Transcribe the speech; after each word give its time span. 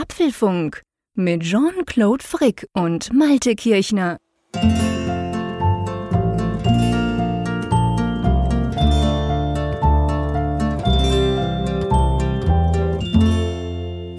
Apfelfunk 0.00 0.82
mit 1.16 1.42
Jean-Claude 1.42 2.22
Frick 2.22 2.68
und 2.72 3.12
Malte 3.12 3.56
Kirchner. 3.56 4.18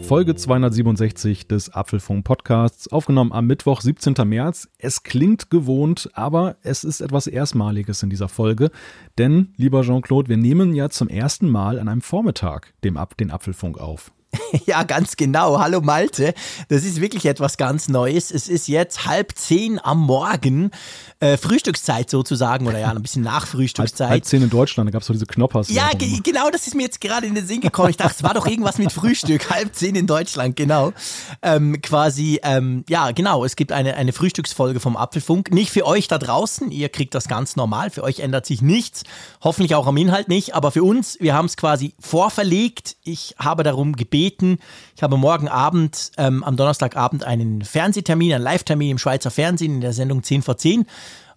Folge 0.02 0.36
267 0.36 1.48
des 1.48 1.70
Apfelfunk 1.70 2.26
Podcasts, 2.26 2.92
aufgenommen 2.92 3.32
am 3.32 3.48
Mittwoch, 3.48 3.80
17. 3.80 4.16
März. 4.28 4.68
Es 4.80 5.04
klingt 5.04 5.50
gewohnt, 5.50 6.10
aber 6.12 6.58
es 6.62 6.84
ist 6.84 7.00
etwas 7.00 7.26
Erstmaliges 7.26 8.04
in 8.04 8.10
dieser 8.10 8.28
Folge. 8.28 8.72
Denn, 9.18 9.54
lieber 9.56 9.84
Jean-Claude, 9.84 10.28
wir 10.28 10.38
nehmen 10.38 10.76
ja 10.76 10.90
zum 10.90 11.08
ersten 11.08 11.48
Mal 11.48 11.80
an 11.80 11.88
einem 11.88 12.02
Vormittag 12.02 12.74
den 12.84 12.98
Apfelfunk 12.98 13.78
auf. 13.78 14.12
Ja, 14.66 14.84
ganz 14.84 15.16
genau. 15.16 15.60
Hallo 15.60 15.82
Malte. 15.82 16.34
Das 16.70 16.84
ist 16.84 17.02
wirklich 17.02 17.26
etwas 17.26 17.58
ganz 17.58 17.88
Neues. 17.88 18.32
Es 18.32 18.48
ist 18.48 18.68
jetzt 18.68 19.06
halb 19.06 19.34
zehn 19.36 19.80
am 19.84 20.00
Morgen. 20.00 20.72
Äh, 21.20 21.38
Frühstückszeit 21.38 22.10
sozusagen, 22.10 22.68
oder 22.68 22.80
ja, 22.80 22.92
ein 22.92 23.02
bisschen 23.02 23.24
nach 23.24 23.46
Frühstückszeit. 23.46 24.08
Halb, 24.08 24.12
halb 24.12 24.26
zehn 24.26 24.42
in 24.42 24.50
Deutschland, 24.50 24.88
da 24.88 24.92
gab 24.92 25.02
es 25.02 25.08
doch 25.08 25.14
diese 25.14 25.26
Knoppers. 25.26 25.70
Ja, 25.70 25.90
ge 25.90 26.20
genau, 26.24 26.50
das 26.50 26.68
ist 26.68 26.76
mir 26.76 26.84
jetzt 26.84 27.02
gerade 27.02 27.28
in 27.28 27.36
den 27.36 27.46
Sinn 27.46 27.62
gekommen. 27.62 27.90
Ich 27.90 27.98
dachte, 27.98 28.16
es 28.18 28.24
war 28.24 28.34
doch 28.34 28.48
irgendwas 28.48 28.78
mit 28.78 28.92
Frühstück. 28.92 29.50
halb 29.50 29.76
zehn 29.76 29.96
in 29.96 30.08
Deutschland, 30.08 30.56
genau. 30.56 30.94
Ähm, 31.42 31.82
quasi, 31.82 32.40
ähm, 32.44 32.86
ja, 32.88 33.12
genau. 33.12 33.44
Es 33.44 33.56
gibt 33.56 33.72
eine, 33.72 33.96
eine 33.96 34.14
Frühstücksfolge 34.14 34.80
vom 34.80 34.96
Apfelfunk. 34.96 35.52
Nicht 35.52 35.72
für 35.72 35.86
euch 35.86 36.08
da 36.08 36.18
draußen. 36.18 36.72
Ihr 36.72 36.90
kriegt 36.90 37.14
das 37.16 37.28
ganz 37.28 37.56
normal. 37.56 37.90
Für 37.90 38.04
euch 38.04 38.20
ändert 38.20 38.46
sich 38.46 38.62
nichts. 38.62 39.04
Hoffentlich 39.42 39.76
auch 39.76 39.88
am 39.88 39.98
Inhalt 39.98 40.28
nicht. 40.30 40.56
Aber 40.56 40.72
für 40.72 40.84
uns, 40.84 41.18
wir 41.20 41.34
haben 41.34 41.46
es 41.46 41.58
quasi 41.58 41.94
vorverlegt. 42.00 42.96
Ich 43.04 43.36
habe 43.40 43.64
darum 43.64 43.96
gebeten. 43.96 44.19
Ich 44.28 45.04
habe 45.04 45.18
morgen 45.18 45.48
Abend, 45.48 46.12
ähm, 46.18 46.44
am 46.44 46.58
Donnerstagabend 46.58 47.24
einen 47.24 47.64
Fernsehtermin, 47.64 48.34
einen 48.34 48.44
Live-Termin 48.44 48.92
im 48.92 48.98
Schweizer 48.98 49.32
Fernsehen 49.32 49.76
in 49.76 49.82
der 49.82 49.94
Sendung 49.94 50.24
10 50.24 50.42
vor 50.42 50.58
10. 50.58 50.86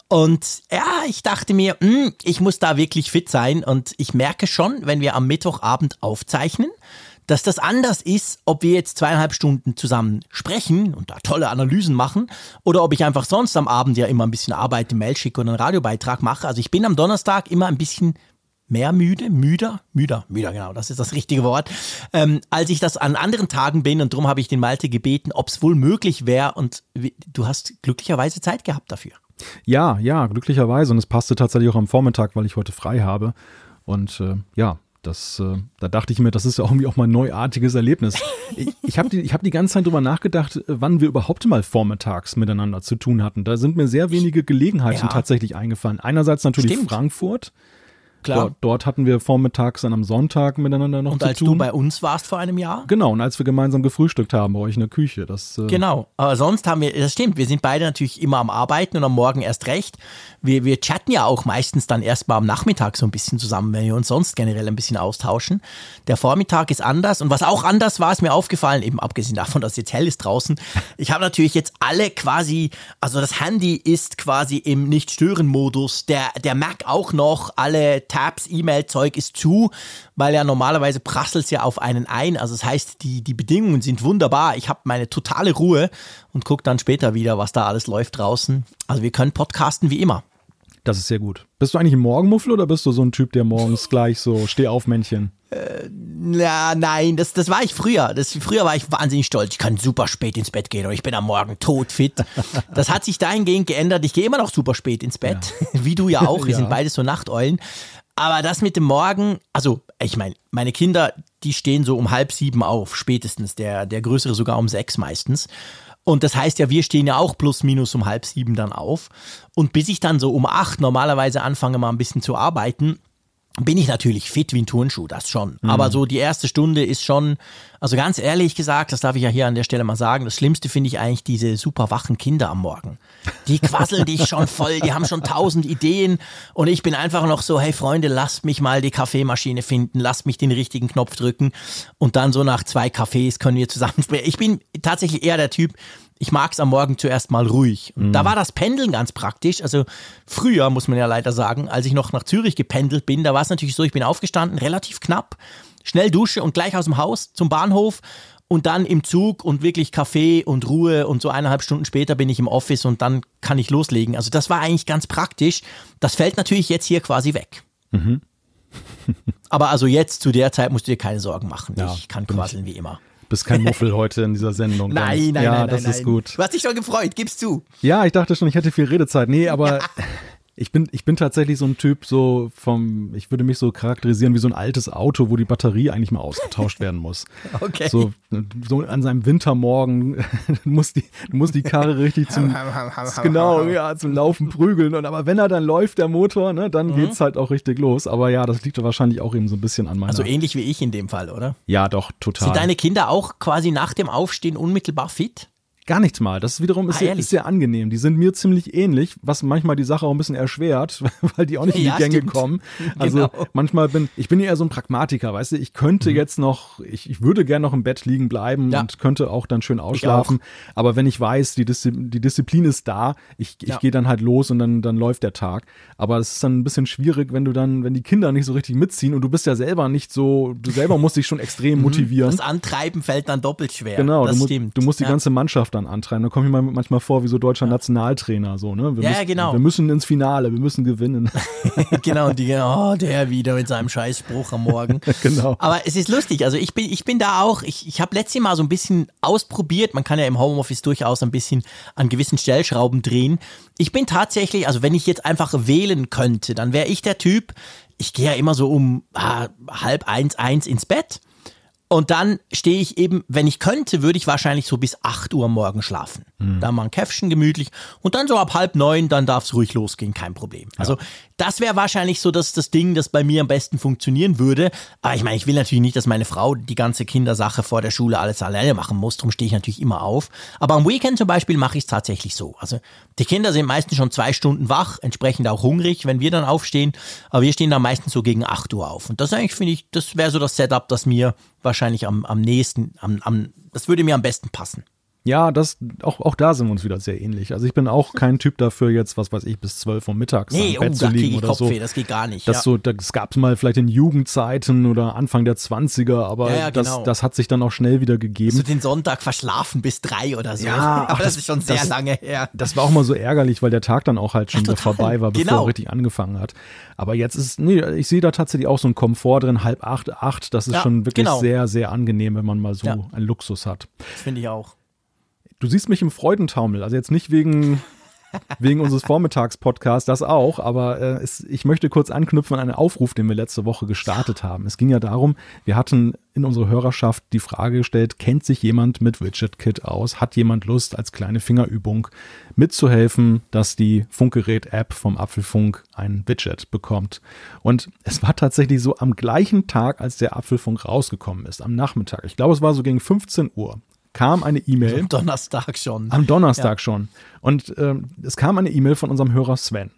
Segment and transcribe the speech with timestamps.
[0.09, 3.63] Und ja, ich dachte mir, mh, hm, ich muss da wirklich fit sein.
[3.63, 6.69] Und ich merke schon, wenn wir am Mittwochabend aufzeichnen,
[7.27, 11.95] dass das anders ist, ob wir jetzt zweieinhalb Stunden zusammen sprechen und da tolle Analysen
[11.95, 12.29] machen
[12.63, 15.47] oder ob ich einfach sonst am Abend ja immer ein bisschen arbeite, Mail schicke und
[15.47, 16.47] einen Radiobeitrag mache.
[16.47, 18.15] Also ich bin am Donnerstag immer ein bisschen
[18.73, 21.69] mehr müde, müder, müder, müder, genau, das ist das richtige Wort,
[22.11, 25.31] ähm, als ich das an anderen Tagen bin und darum habe ich den Malte gebeten,
[25.31, 26.83] ob es wohl möglich wäre und
[27.31, 29.13] du hast glücklicherweise Zeit gehabt dafür.
[29.65, 30.91] Ja, ja, glücklicherweise.
[30.91, 33.33] Und es passte tatsächlich auch am Vormittag, weil ich heute frei habe.
[33.85, 37.05] Und äh, ja, das, äh, da dachte ich mir, das ist ja irgendwie auch mal
[37.05, 38.15] ein neuartiges Erlebnis.
[38.55, 42.35] Ich, ich habe die, hab die ganze Zeit drüber nachgedacht, wann wir überhaupt mal vormittags
[42.35, 43.43] miteinander zu tun hatten.
[43.43, 45.07] Da sind mir sehr wenige Gelegenheiten ja.
[45.07, 45.99] tatsächlich eingefallen.
[45.99, 46.91] Einerseits natürlich Stimmt.
[46.91, 47.51] Frankfurt.
[48.23, 48.37] Klar.
[48.37, 51.27] Dort, dort, hatten wir vormittags dann am Sonntag miteinander noch und zu tun.
[51.27, 52.83] Und als du bei uns warst vor einem Jahr?
[52.87, 55.25] Genau, und als wir gemeinsam gefrühstückt haben bei euch in der Küche.
[55.25, 58.49] Das, äh genau, aber sonst haben wir, das stimmt, wir sind beide natürlich immer am
[58.49, 59.97] Arbeiten und am Morgen erst recht.
[60.41, 63.73] Wir, wir chatten ja auch meistens dann erst mal am Nachmittag so ein bisschen zusammen,
[63.73, 65.61] wenn wir uns sonst generell ein bisschen austauschen.
[66.07, 69.61] Der Vormittag ist anders und was auch anders war, ist mir aufgefallen, eben abgesehen davon,
[69.61, 70.59] dass es jetzt hell ist draußen.
[70.97, 72.69] Ich habe natürlich jetzt alle quasi,
[73.01, 79.17] also das Handy ist quasi im Nicht-Stören-Modus, der, der Mac auch noch, alle Tabs, E-Mail-Zeug
[79.17, 79.71] ist zu,
[80.15, 82.37] weil ja normalerweise prasselt es ja auf einen ein.
[82.37, 84.55] Also das heißt, die, die Bedingungen sind wunderbar.
[84.55, 85.89] Ich habe meine totale Ruhe
[86.31, 88.65] und gucke dann später wieder, was da alles läuft draußen.
[88.87, 90.23] Also wir können podcasten wie immer.
[90.83, 91.47] Das ist sehr gut.
[91.59, 94.47] Bist du eigentlich ein Morgenmuffel oder bist du so ein Typ, der morgens gleich so
[94.47, 95.31] steh auf Männchen?
[95.49, 95.89] Äh,
[96.37, 98.13] ja, nein, das, das war ich früher.
[98.13, 99.53] Das, früher war ich wahnsinnig stolz.
[99.53, 102.25] Ich kann super spät ins Bett gehen und ich bin am Morgen todfit.
[102.73, 104.03] Das hat sich dahingehend geändert.
[104.03, 105.67] Ich gehe immer noch super spät ins Bett, ja.
[105.85, 106.45] wie du ja auch.
[106.45, 106.57] Wir ja.
[106.57, 107.59] sind beide so Nachteulen.
[108.15, 111.13] Aber das mit dem Morgen, also ich meine, meine Kinder,
[111.43, 113.55] die stehen so um halb sieben auf, spätestens.
[113.55, 115.47] Der, der Größere sogar um sechs meistens.
[116.03, 119.09] Und das heißt ja, wir stehen ja auch plus minus um halb sieben dann auf.
[119.55, 122.99] Und bis ich dann so um acht normalerweise anfange, mal ein bisschen zu arbeiten,
[123.61, 125.59] bin ich natürlich fit wie ein Turnschuh, das schon.
[125.61, 125.69] Mhm.
[125.69, 127.37] Aber so die erste Stunde ist schon,
[127.79, 130.35] also ganz ehrlich gesagt, das darf ich ja hier an der Stelle mal sagen, das
[130.35, 132.97] Schlimmste finde ich eigentlich diese super wachen Kinder am Morgen.
[133.47, 136.17] Die quasseln dich schon voll, die haben schon tausend Ideen
[136.55, 140.25] und ich bin einfach noch so, hey Freunde, lasst mich mal die Kaffeemaschine finden, lasst
[140.25, 141.51] mich den richtigen Knopf drücken
[141.99, 144.27] und dann so nach zwei Kaffees können wir zusammen sprechen.
[144.27, 145.73] Ich bin tatsächlich eher der Typ,
[146.19, 147.93] ich mag es am Morgen zuerst mal ruhig.
[147.95, 148.13] Mhm.
[148.13, 149.61] da war das Pendeln ganz praktisch.
[149.61, 149.85] Also
[150.25, 153.41] früher, muss man ja leider sagen, als ich noch nach Zürich gependelt bin, da war
[153.41, 155.37] es natürlich so, ich bin aufgestanden, relativ knapp,
[155.83, 158.01] schnell Dusche und gleich aus dem Haus zum Bahnhof
[158.47, 162.29] und dann im Zug und wirklich Kaffee und Ruhe und so eineinhalb Stunden später bin
[162.29, 164.15] ich im Office und dann kann ich loslegen.
[164.15, 165.61] Also das war eigentlich ganz praktisch.
[165.99, 167.63] Das fällt natürlich jetzt hier quasi weg.
[167.91, 168.21] Mhm.
[169.49, 171.75] Aber also jetzt zu der Zeit musst du dir keine Sorgen machen.
[171.77, 174.91] Ja, ich kann quasseln wie immer bist kein Muffel heute in dieser Sendung.
[174.91, 176.37] nein, nein, ja, nein, das nein, ist gut.
[176.37, 177.63] Du hast dich schon gefreut, gibst du.
[177.81, 179.29] Ja, ich dachte schon, ich hätte viel Redezeit.
[179.29, 179.85] Nee, aber ja.
[180.55, 184.35] Ich bin, ich bin tatsächlich so ein Typ, so vom, ich würde mich so charakterisieren
[184.35, 187.25] wie so ein altes Auto, wo die Batterie eigentlich mal ausgetauscht werden muss.
[187.59, 187.87] Okay.
[187.87, 188.11] So,
[188.67, 190.23] so an seinem Wintermorgen
[190.63, 192.53] muss die, muss die Karre richtig zum,
[193.21, 194.95] genau, ja, zum Laufen prügeln.
[194.95, 196.95] Und aber wenn er dann läuft, der Motor, ne, dann mhm.
[196.95, 198.07] geht's halt auch richtig los.
[198.07, 200.09] Aber ja, das liegt wahrscheinlich auch eben so ein bisschen an meiner.
[200.09, 201.55] Also ähnlich wie ich in dem Fall, oder?
[201.67, 202.47] Ja, doch, total.
[202.47, 205.49] Sind deine Kinder auch quasi nach dem Aufstehen unmittelbar fit?
[205.85, 206.39] Gar nichts mal.
[206.39, 207.89] Das wiederum ist, Ah, sehr, ist sehr angenehm.
[207.89, 211.03] Die sind mir ziemlich ähnlich, was manchmal die Sache auch ein bisschen erschwert,
[211.35, 212.31] weil die auch nicht in die Ja, Gänge stimmt.
[212.31, 212.61] kommen.
[212.97, 213.31] Also Genau.
[213.53, 217.09] manchmal bin ich bin eher so ein Pragmatiker, weißt du, ich könnte jetzt noch, ich,
[217.09, 218.79] ich würde gerne noch im Bett liegen bleiben Ja.
[218.81, 220.39] und könnte auch dann schön ausschlafen.
[220.75, 223.77] Aber wenn ich weiß, die, Diszi die Disziplin ist da, ich, ich Ja.
[223.77, 225.65] gehe dann halt los und dann, dann läuft der Tag.
[225.97, 228.53] Aber es ist dann ein bisschen schwierig, wenn du dann, wenn die Kinder nicht so
[228.53, 231.81] richtig mitziehen und du bist ja selber nicht so, du selber musst dich schon extrem
[231.81, 232.31] motivieren.
[232.31, 233.97] Das Antreiben fällt dann doppelt schwer.
[233.97, 234.77] Genau, das du, stimmt.
[234.77, 236.23] du musst die ganze Mannschaft dann antreiben.
[236.23, 238.57] Da komme ich mir manchmal vor wie so deutscher Nationaltrainer.
[238.57, 238.95] So, ne?
[238.95, 239.53] wir Ja, müssen, genau.
[239.53, 241.29] Wir müssen ins Finale, wir müssen gewinnen.
[242.01, 244.99] genau, und die, oh, der wieder mit seinem Scheißspruch am Morgen.
[245.21, 245.55] Genau.
[245.59, 248.41] Aber es ist lustig, also ich bin, ich bin da auch, ich, ich habe letztes
[248.41, 251.63] Mal so ein bisschen ausprobiert, man kann ja im Homeoffice durchaus ein bisschen
[251.95, 253.39] an gewissen Stellschrauben drehen.
[253.77, 257.53] Ich bin tatsächlich, also wenn ich jetzt einfach wählen könnte, dann wäre ich der Typ,
[257.97, 261.21] ich gehe ja immer so um ah, halb eins, eins ins Bett.
[261.93, 265.47] Und dann stehe ich eben, wenn ich könnte, würde ich wahrscheinlich so bis 8 Uhr
[265.47, 266.25] morgen schlafen.
[266.59, 267.69] Dann mal ein Käffchen gemütlich
[268.01, 270.69] und dann so ab halb neun, dann darf es ruhig losgehen, kein Problem.
[270.77, 270.97] Also
[271.37, 274.71] das wäre wahrscheinlich so das, das Ding, das bei mir am besten funktionieren würde.
[275.01, 277.91] Aber ich meine, ich will natürlich nicht, dass meine Frau die ganze Kindersache vor der
[277.91, 279.17] Schule alles alleine machen muss.
[279.17, 280.29] Darum stehe ich natürlich immer auf.
[280.59, 282.55] Aber am Weekend zum Beispiel mache ich es tatsächlich so.
[282.59, 282.79] Also
[283.19, 286.93] die Kinder sind meistens schon zwei Stunden wach, entsprechend auch hungrig, wenn wir dann aufstehen.
[287.29, 289.09] Aber wir stehen dann meistens so gegen 8 Uhr auf.
[289.09, 292.41] Und das eigentlich finde ich, das wäre so das Setup, das mir wahrscheinlich am, am
[292.41, 294.83] nächsten, am, am, das würde mir am besten passen.
[295.25, 297.53] Ja, das, auch, auch da sind wir uns wieder sehr ähnlich.
[297.53, 300.53] Also ich bin auch kein Typ dafür, jetzt, was weiß ich, bis 12 Uhr mittags
[300.53, 301.79] Nee, im oh, Bett zu da kriege liegen oder Kopfweh, so.
[301.79, 302.45] das geht gar nicht.
[302.45, 302.61] Das ja.
[302.63, 306.69] so, das gab es mal vielleicht in Jugendzeiten oder Anfang der 20er, aber Ja, ja,
[306.71, 306.97] genau.
[306.97, 308.55] das, das hat sich dann auch schnell wieder gegeben.
[308.57, 310.67] so den Sonntag verschlafen bis drei oder so.
[310.67, 310.75] Ja,
[311.07, 312.49] aber ach, das, das- ist schon sehr das- lange her.
[312.53, 315.21] Das war auch mal so ärgerlich, weil der Tag dann auch halt schon wieder vorbei
[315.21, 315.61] war, bevor Genau.
[315.63, 316.53] er richtig angefangen hat.
[316.97, 320.11] Aber jetzt ist, nee, ich sehe da tatsächlich auch so einen Komfort drin, halb acht,
[320.11, 320.53] acht.
[320.53, 321.39] Das ist schon wirklich genau.
[321.39, 323.87] sehr, sehr angenehm, wenn man mal so einen Luxus hat.
[323.99, 324.75] Das finde ich auch.
[325.63, 327.81] Du siehst mich im Freudentaumel, also jetzt nicht wegen,
[328.59, 333.13] wegen unseres Vormittagspodcasts, das auch, aber äh, es, ich möchte kurz anknüpfen an einen Aufruf,
[333.13, 334.65] den wir letzte Woche gestartet haben.
[334.65, 338.99] Es ging ja darum, wir hatten in unserer Hörerschaft die Frage gestellt, kennt sich jemand
[338.99, 340.19] mit WidgetKit aus?
[340.19, 342.09] Hat jemand Lust, als kleine Fingerübung
[342.57, 347.21] mitzuhelfen, dass die Funkgerät-App vom Apfelfunk ein Widget bekommt?
[347.61, 352.25] Und es war tatsächlich so am gleichen Tag, als der Apfelfunk rausgekommen ist, am Nachmittag.
[352.25, 353.79] Ich glaube, es war so gegen 15 Uhr
[354.13, 354.99] kam eine E-Mail.
[355.01, 356.11] Am Donnerstag schon.
[356.11, 357.09] Am Donnerstag schon.
[357.41, 359.91] Und ähm, es kam eine E-Mail von unserem Hörer Sven.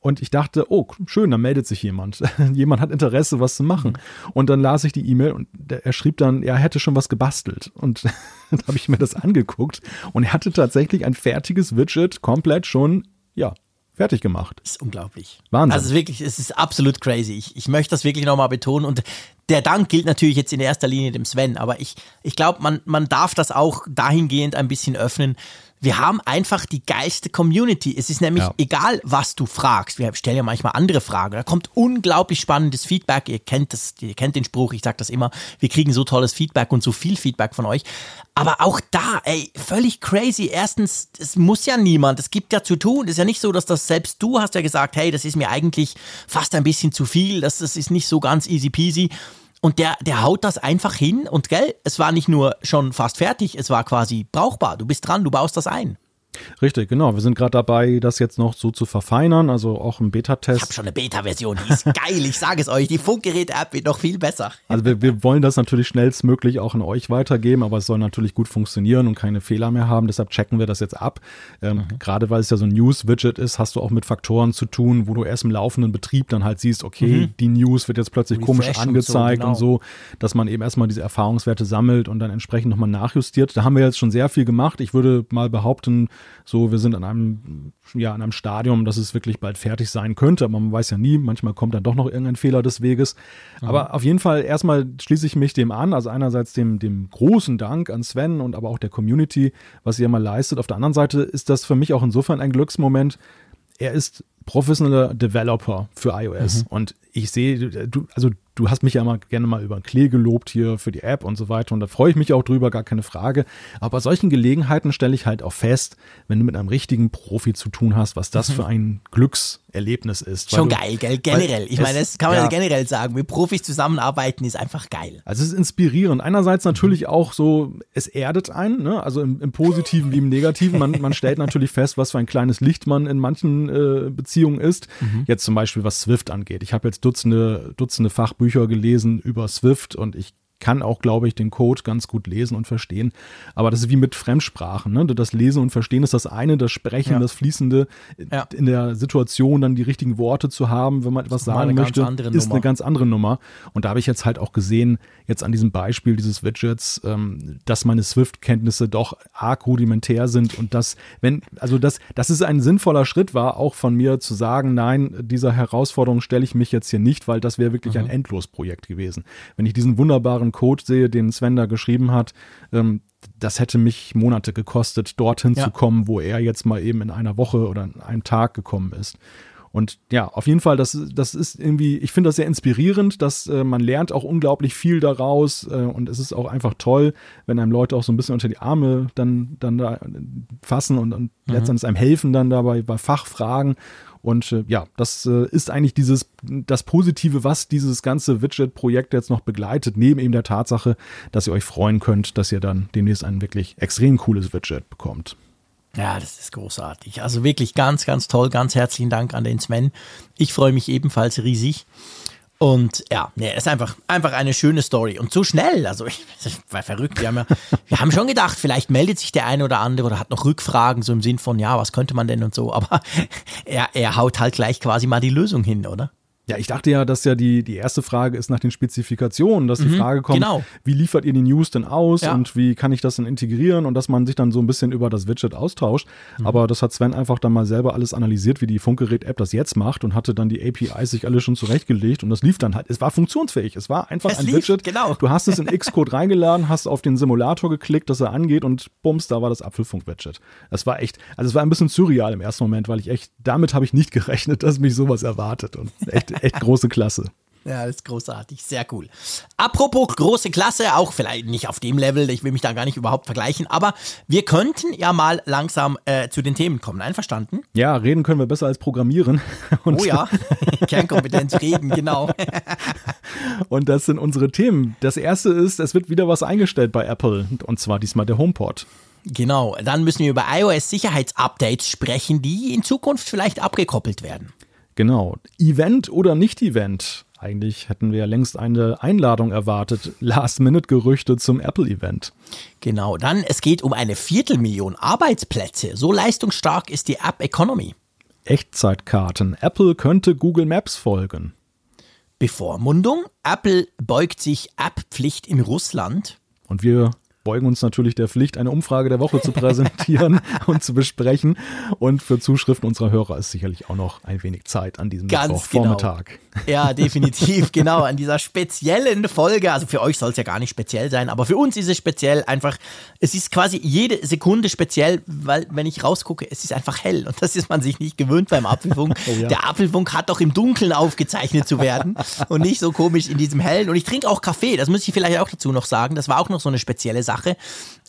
[0.00, 2.22] Und ich dachte, oh, schön, da meldet sich jemand.
[2.52, 3.98] jemand hat Interesse, was zu machen.
[4.32, 7.08] Und dann las ich die E-Mail und der, er schrieb dann, er hätte schon was
[7.08, 7.72] gebastelt.
[7.74, 8.04] Und
[8.50, 9.80] dann habe ich mir das angeguckt.
[10.12, 13.54] Und er hatte tatsächlich ein fertiges Widget komplett schon, ja,
[13.92, 14.60] fertig gemacht.
[14.62, 15.40] Das ist unglaublich.
[15.50, 15.72] Wahnsinn.
[15.72, 17.32] Also wirklich, es ist absolut crazy.
[17.32, 18.86] Ich, ich möchte das wirklich nochmal betonen.
[18.86, 19.02] Und
[19.48, 22.80] der Dank gilt natürlich jetzt in erster Linie dem Sven, aber ich, ich glaube, man,
[22.84, 25.36] man darf das auch dahingehend ein bisschen öffnen.
[25.80, 27.94] Wir haben einfach die geilste Community.
[27.96, 28.52] Es ist nämlich Ja.
[28.58, 30.00] egal, was du fragst.
[30.00, 31.34] Wir stellen ja manchmal andere Fragen.
[31.36, 33.28] Da kommt unglaublich spannendes Feedback.
[33.28, 35.30] Ihr kennt das, ihr kennt den Spruch, ich sage das immer.
[35.60, 37.84] Wir kriegen so tolles Feedback und so viel Feedback von euch.
[38.34, 40.50] Aber auch da, ey, völlig crazy.
[40.52, 42.18] Erstens, es muss ja niemand.
[42.18, 43.04] Es gibt ja zu tun.
[43.04, 45.36] Es ist ja nicht so, dass das selbst du hast ja gesagt, hey, das ist
[45.36, 45.94] mir eigentlich
[46.26, 47.40] fast ein bisschen zu viel.
[47.40, 49.10] Das, das ist nicht so ganz easy peasy.
[49.60, 53.18] Und der, der haut das einfach hin und gell, es war nicht nur schon fast
[53.18, 54.76] fertig, es war quasi brauchbar.
[54.76, 55.98] Du bist dran, du baust das ein.
[56.60, 57.14] Richtig, genau.
[57.14, 60.62] Wir sind gerade dabei, das jetzt noch so zu verfeinern, also auch im Ich Beta-Test.
[60.62, 62.88] habe schon eine Beta-Version, die ist geil, ich sage es euch.
[62.88, 64.52] Die Funkgerät-App wird noch viel besser.
[64.68, 68.34] Also wir, wir wollen das natürlich schnellstmöglich auch an euch weitergeben, aber es soll natürlich
[68.34, 70.06] gut funktionieren und keine Fehler mehr haben.
[70.06, 71.20] Deshalb checken wir das jetzt ab.
[71.62, 74.66] Ähm, Gerade weil es ja so ein News-Widget ist, hast du auch mit Faktoren zu
[74.66, 78.10] tun, wo du erst im laufenden Betrieb dann halt siehst, okay, die News wird jetzt
[78.10, 79.90] plötzlich komisch Refresh und so, angezeigt und so, genau.
[80.18, 83.56] dass man eben erstmal diese Erfahrungswerte sammelt und dann entsprechend nochmal nachjustiert.
[83.56, 84.80] Da haben wir jetzt schon sehr viel gemacht.
[84.80, 86.08] Ich würde mal behaupten,
[86.44, 90.14] so wir sind an einem, ja, an einem Stadium, dass es wirklich bald fertig sein
[90.14, 93.16] könnte, aber man weiß ja nie, manchmal kommt dann doch noch irgendein Fehler des Weges.
[93.60, 97.58] Aber auf jeden Fall erstmal schließe ich mich dem an, also einerseits dem, dem großen
[97.58, 99.52] Dank an Sven und aber auch der Community,
[99.84, 100.58] was ihr mal leistet.
[100.58, 103.18] Auf der anderen Seite ist das für mich auch insofern ein Glücksmoment.
[103.78, 109.04] Er ist professioneller Developer für iOS und ich sehe, du, also du hast mich ja
[109.04, 111.86] mal gerne mal über Klee gelobt hier für die App und so weiter und da
[111.86, 113.44] freue ich mich auch drüber, gar keine Frage.
[113.80, 115.96] Aber bei solchen Gelegenheiten stelle ich halt auch fest,
[116.26, 119.00] wenn du mit einem richtigen Profi zu tun hast, was das für ein
[119.78, 120.50] Glückserlebnis ist.
[120.50, 121.18] Schon geil, gell?
[121.18, 121.66] Generell.
[121.68, 122.48] Ich meine, das kann man ja.
[122.48, 123.14] generell sagen.
[123.14, 125.22] Mit Profis zusammenarbeiten ist einfach geil.
[125.24, 126.20] Also es ist inspirierend.
[126.20, 129.02] Einerseits natürlich auch so, es erdet einen, ne?
[129.02, 130.78] also im, im Positiven wie im Negativen.
[130.78, 134.60] Man, man stellt natürlich fest, was für ein kleines Licht man in manchen äh, Beziehungen
[134.60, 134.88] ist.
[135.26, 136.62] Jetzt zum Beispiel, was Swift angeht.
[136.62, 141.34] Ich habe jetzt Dutzende, Dutzende Fachbücher gelesen über Swift und ich kann auch, glaube ich,
[141.34, 143.12] den Code ganz gut lesen und verstehen.
[143.54, 144.92] Aber das ist wie mit Fremdsprachen.
[144.92, 145.06] Ne?
[145.06, 147.18] Das Lesen und Verstehen ist das eine, das Sprechen, ja.
[147.18, 147.86] das Fließende
[148.30, 148.46] ja.
[148.54, 152.46] in der Situation dann die richtigen Worte zu haben, wenn man etwas sagen möchte, ist
[152.46, 152.54] Nummer.
[152.54, 153.38] eine ganz andere Nummer.
[153.72, 157.58] Und da habe ich jetzt halt auch gesehen, jetzt an diesem Beispiel dieses Widgets, ähm,
[157.64, 162.60] dass meine Swift-Kenntnisse doch arg rudimentär sind und dass, wenn, also dass, dass es ein
[162.60, 166.90] sinnvoller Schritt war, auch von mir zu sagen, nein, dieser Herausforderung stelle ich mich jetzt
[166.90, 168.00] hier nicht, weil das wäre wirklich mhm.
[168.00, 169.24] ein Endlosprojekt gewesen.
[169.56, 172.32] Wenn ich diesen wunderbaren Code sehe, den Sven da geschrieben hat,
[172.72, 173.00] ähm,
[173.38, 175.64] das hätte mich Monate gekostet, dorthin ja.
[175.64, 178.92] zu kommen, wo er jetzt mal eben in einer Woche oder in einem Tag gekommen
[178.92, 179.18] ist.
[179.70, 183.46] Und ja, auf jeden Fall, das, das ist irgendwie, ich finde das sehr inspirierend, dass
[183.46, 187.12] äh, man lernt auch unglaublich viel daraus äh, und es ist auch einfach toll,
[187.46, 190.00] wenn einem Leute auch so ein bisschen unter die Arme dann, dann da
[190.62, 191.54] fassen und, und mhm.
[191.54, 193.76] letztendlich einem helfen dann dabei bei Fachfragen.
[194.22, 199.30] Und äh, ja, das äh, ist eigentlich dieses, das Positive, was dieses ganze Widget-Projekt jetzt
[199.30, 200.96] noch begleitet, neben eben der Tatsache,
[201.32, 205.36] dass ihr euch freuen könnt, dass ihr dann demnächst ein wirklich extrem cooles Widget bekommt.
[205.96, 207.22] Ja, das ist großartig.
[207.22, 208.50] Also wirklich ganz, ganz toll.
[208.50, 209.90] Ganz herzlichen Dank an den Sven.
[210.36, 211.86] Ich freue mich ebenfalls riesig.
[212.58, 215.18] Und ja, nee, ist einfach, einfach eine schöne Story.
[215.18, 217.20] Und so schnell, also ich, ich war verrückt.
[217.20, 217.46] Wir haben, ja,
[217.86, 221.02] wir haben schon gedacht, vielleicht meldet sich der eine oder andere oder hat noch Rückfragen,
[221.02, 222.72] so im Sinn von, ja, was könnte man denn und so.
[222.72, 223.00] Aber
[223.64, 226.10] er, er haut halt gleich quasi mal die Lösung hin, oder?
[226.48, 229.80] Ja, ich dachte ja, dass ja die, die erste Frage ist nach den Spezifikationen, dass
[229.80, 230.64] die mhm, Frage kommt, genau.
[230.82, 232.32] wie liefert ihr die News denn aus ja.
[232.32, 234.90] und wie kann ich das denn integrieren und dass man sich dann so ein bisschen
[234.90, 236.08] über das Widget austauscht.
[236.38, 236.46] Mhm.
[236.46, 239.76] Aber das hat Sven einfach dann mal selber alles analysiert, wie die Funkgerät-App das jetzt
[239.76, 242.86] macht und hatte dann die APIs sich alle schon zurechtgelegt und das lief dann halt.
[242.88, 243.76] Es war funktionsfähig.
[243.76, 244.84] Es war einfach es ein lief, Widget.
[244.84, 245.14] Genau.
[245.14, 248.86] Du hast es in Xcode reingeladen, hast auf den Simulator geklickt, dass er angeht und
[249.02, 250.40] bums, da war das Apfelfunk-Widget.
[250.70, 253.32] Das war echt, also es war ein bisschen surreal im ersten Moment, weil ich echt,
[253.38, 257.30] damit habe ich nicht gerechnet, dass mich sowas erwartet und echt echt große Klasse.
[257.64, 259.08] Ja, das ist großartig, sehr cool.
[259.58, 262.96] Apropos große Klasse, auch vielleicht nicht auf dem Level, ich will mich da gar nicht
[262.96, 263.92] überhaupt vergleichen, aber
[264.26, 267.02] wir könnten ja mal langsam äh, zu den Themen kommen.
[267.02, 267.60] Einverstanden?
[267.74, 269.42] Ja, reden können wir besser als programmieren.
[269.84, 270.28] Und oh ja,
[270.88, 272.30] Kernkompetenz reden, genau.
[273.68, 274.96] Und das sind unsere Themen.
[275.00, 278.86] Das erste ist, es wird wieder was eingestellt bei Apple und zwar diesmal der HomePod.
[279.24, 284.54] Genau, dann müssen wir über iOS-Sicherheitsupdates sprechen, die in Zukunft vielleicht abgekoppelt werden.
[284.98, 285.36] Genau.
[285.60, 287.24] Event oder nicht Event?
[287.38, 290.10] Eigentlich hätten wir ja längst eine Einladung erwartet.
[290.18, 292.32] Last-Minute-Gerüchte zum Apple-Event.
[292.80, 295.96] Genau, dann es geht um eine Viertelmillion Arbeitsplätze.
[295.96, 297.94] So leistungsstark ist die App Economy.
[298.42, 299.56] Echtzeitkarten.
[299.60, 301.52] Apple könnte Google Maps folgen.
[302.40, 303.26] Bevormundung.
[303.44, 306.38] Apple beugt sich App-Pflicht in Russland.
[306.66, 307.12] Und wir
[307.48, 311.56] beugen uns natürlich der Pflicht, eine Umfrage der Woche zu präsentieren und zu besprechen.
[311.98, 315.48] Und für Zuschriften unserer Hörer ist sicherlich auch noch ein wenig Zeit an diesem Ganz
[315.48, 316.24] Mittwochvormittag.
[316.26, 316.38] Genau.
[316.66, 318.02] Ja, definitiv, genau.
[318.02, 319.72] An dieser speziellen Folge.
[319.72, 321.96] Also für euch soll es ja gar nicht speziell sein, aber für uns ist es
[321.96, 322.76] speziell einfach.
[323.18, 327.26] Es ist quasi jede Sekunde speziell, weil wenn ich rausgucke, es ist einfach hell.
[327.26, 329.16] Und das ist man sich nicht gewöhnt beim Apfelfunk.
[329.28, 329.48] Oh ja.
[329.48, 332.14] Der Apfelfunk hat doch im Dunkeln aufgezeichnet zu werden
[332.48, 333.90] und nicht so komisch in diesem hellen.
[333.90, 336.14] Und ich trinke auch Kaffee, das muss ich vielleicht auch dazu noch sagen.
[336.14, 337.37] Das war auch noch so eine spezielle Sache.
[337.38, 337.56] Sache.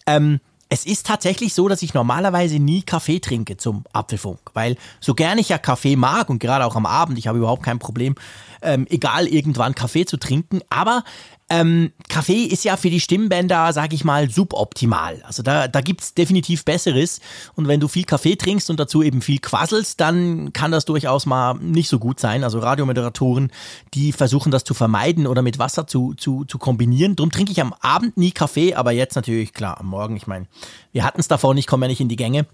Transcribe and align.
Ähm, 0.05 0.39
es 0.71 0.85
ist 0.85 1.07
tatsächlich 1.07 1.55
so, 1.55 1.67
dass 1.67 1.81
ich 1.81 1.95
normalerweise 1.95 2.59
nie 2.59 2.83
Kaffee 2.83 3.19
trinke 3.19 3.57
zum 3.57 3.85
Apfelfunk, 3.91 4.39
weil 4.53 4.75
so 4.99 5.15
gern 5.15 5.39
ich 5.39 5.49
ja 5.49 5.57
Kaffee 5.57 5.95
mag 5.95 6.29
und 6.29 6.37
gerade 6.37 6.63
auch 6.65 6.75
am 6.75 6.85
Abend, 6.85 7.17
ich 7.17 7.27
habe 7.27 7.39
überhaupt 7.39 7.63
kein 7.63 7.79
Problem, 7.79 8.13
ähm, 8.61 8.87
egal 8.89 9.27
irgendwann 9.27 9.75
Kaffee 9.75 10.05
zu 10.05 10.17
trinken, 10.17 10.61
aber 10.69 11.03
ähm, 11.51 11.91
Kaffee 12.09 12.43
ist 12.43 12.63
ja 12.63 12.77
für 12.77 12.91
die 12.91 12.99
Stimmbänder, 12.99 13.73
sag 13.73 13.91
ich 13.91 14.03
mal, 14.03 14.29
suboptimal. 14.29 15.21
Also 15.23 15.41
da, 15.41 15.67
da 15.67 15.81
gibt's 15.81 16.13
definitiv 16.13 16.63
Besseres. 16.63 17.21
Und 17.55 17.67
wenn 17.67 17.79
du 17.79 17.87
viel 17.87 18.03
Kaffee 18.03 18.35
trinkst 18.35 18.69
und 18.69 18.79
dazu 18.79 19.01
eben 19.01 19.23
viel 19.23 19.39
quasselst, 19.39 19.99
dann 19.99 20.53
kann 20.53 20.71
das 20.71 20.85
durchaus 20.85 21.25
mal 21.25 21.55
nicht 21.55 21.89
so 21.89 21.97
gut 21.97 22.19
sein. 22.19 22.43
Also 22.43 22.59
Radiomoderatoren, 22.59 23.51
die 23.95 24.11
versuchen 24.11 24.51
das 24.51 24.63
zu 24.63 24.75
vermeiden 24.75 25.25
oder 25.25 25.41
mit 25.41 25.57
Wasser 25.57 25.87
zu, 25.87 26.13
zu, 26.13 26.45
zu 26.45 26.59
kombinieren. 26.59 27.15
Drum 27.15 27.31
trinke 27.31 27.51
ich 27.51 27.61
am 27.61 27.73
Abend 27.81 28.15
nie 28.15 28.31
Kaffee, 28.31 28.75
aber 28.75 28.91
jetzt 28.91 29.15
natürlich, 29.15 29.53
klar, 29.53 29.79
am 29.79 29.87
Morgen, 29.87 30.17
ich 30.17 30.27
meine, 30.27 30.45
wir 30.91 31.03
hatten 31.03 31.19
es 31.19 31.27
davor, 31.27 31.55
ich 31.55 31.65
komme 31.65 31.87
ja 31.87 31.89
nicht 31.89 32.01
in 32.01 32.09
die 32.09 32.15
Gänge. 32.15 32.45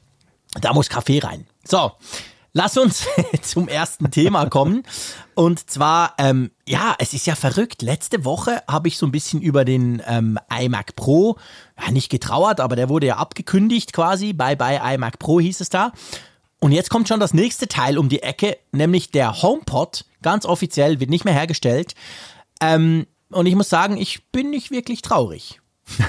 Da 0.61 0.73
muss 0.73 0.87
Kaffee 0.87 1.19
rein. 1.19 1.45
So, 1.65 1.91
Lass 2.57 2.77
uns 2.77 3.05
zum 3.41 3.67
ersten 3.67 4.09
Thema 4.11 4.45
kommen. 4.45 4.83
Und 5.35 5.69
zwar, 5.69 6.13
ähm, 6.17 6.51
ja, 6.65 6.95
es 6.97 7.13
ist 7.13 7.27
ja 7.27 7.35
verrückt. 7.35 7.81
Letzte 7.81 8.23
Woche 8.23 8.63
habe 8.69 8.87
ich 8.87 8.97
so 8.97 9.05
ein 9.05 9.11
bisschen 9.11 9.41
über 9.41 9.65
den 9.65 10.01
ähm, 10.07 10.39
iMac 10.49 10.95
Pro, 10.95 11.37
ja, 11.79 11.91
nicht 11.91 12.09
getrauert, 12.09 12.61
aber 12.61 12.77
der 12.77 12.87
wurde 12.87 13.07
ja 13.07 13.17
abgekündigt 13.17 13.91
quasi. 13.91 14.31
Bye 14.31 14.55
bye 14.55 14.79
iMac 14.95 15.19
Pro 15.19 15.41
hieß 15.41 15.59
es 15.59 15.69
da. 15.69 15.91
Und 16.61 16.71
jetzt 16.71 16.89
kommt 16.89 17.09
schon 17.09 17.19
das 17.19 17.33
nächste 17.33 17.67
Teil 17.67 17.97
um 17.97 18.07
die 18.07 18.23
Ecke, 18.23 18.57
nämlich 18.71 19.11
der 19.11 19.41
HomePod. 19.41 20.05
Ganz 20.21 20.45
offiziell, 20.45 21.01
wird 21.01 21.09
nicht 21.09 21.25
mehr 21.25 21.33
hergestellt. 21.33 21.95
Ähm, 22.61 23.05
und 23.29 23.45
ich 23.45 23.55
muss 23.55 23.69
sagen, 23.69 23.97
ich 23.97 24.31
bin 24.31 24.49
nicht 24.49 24.71
wirklich 24.71 25.01
traurig. 25.01 25.59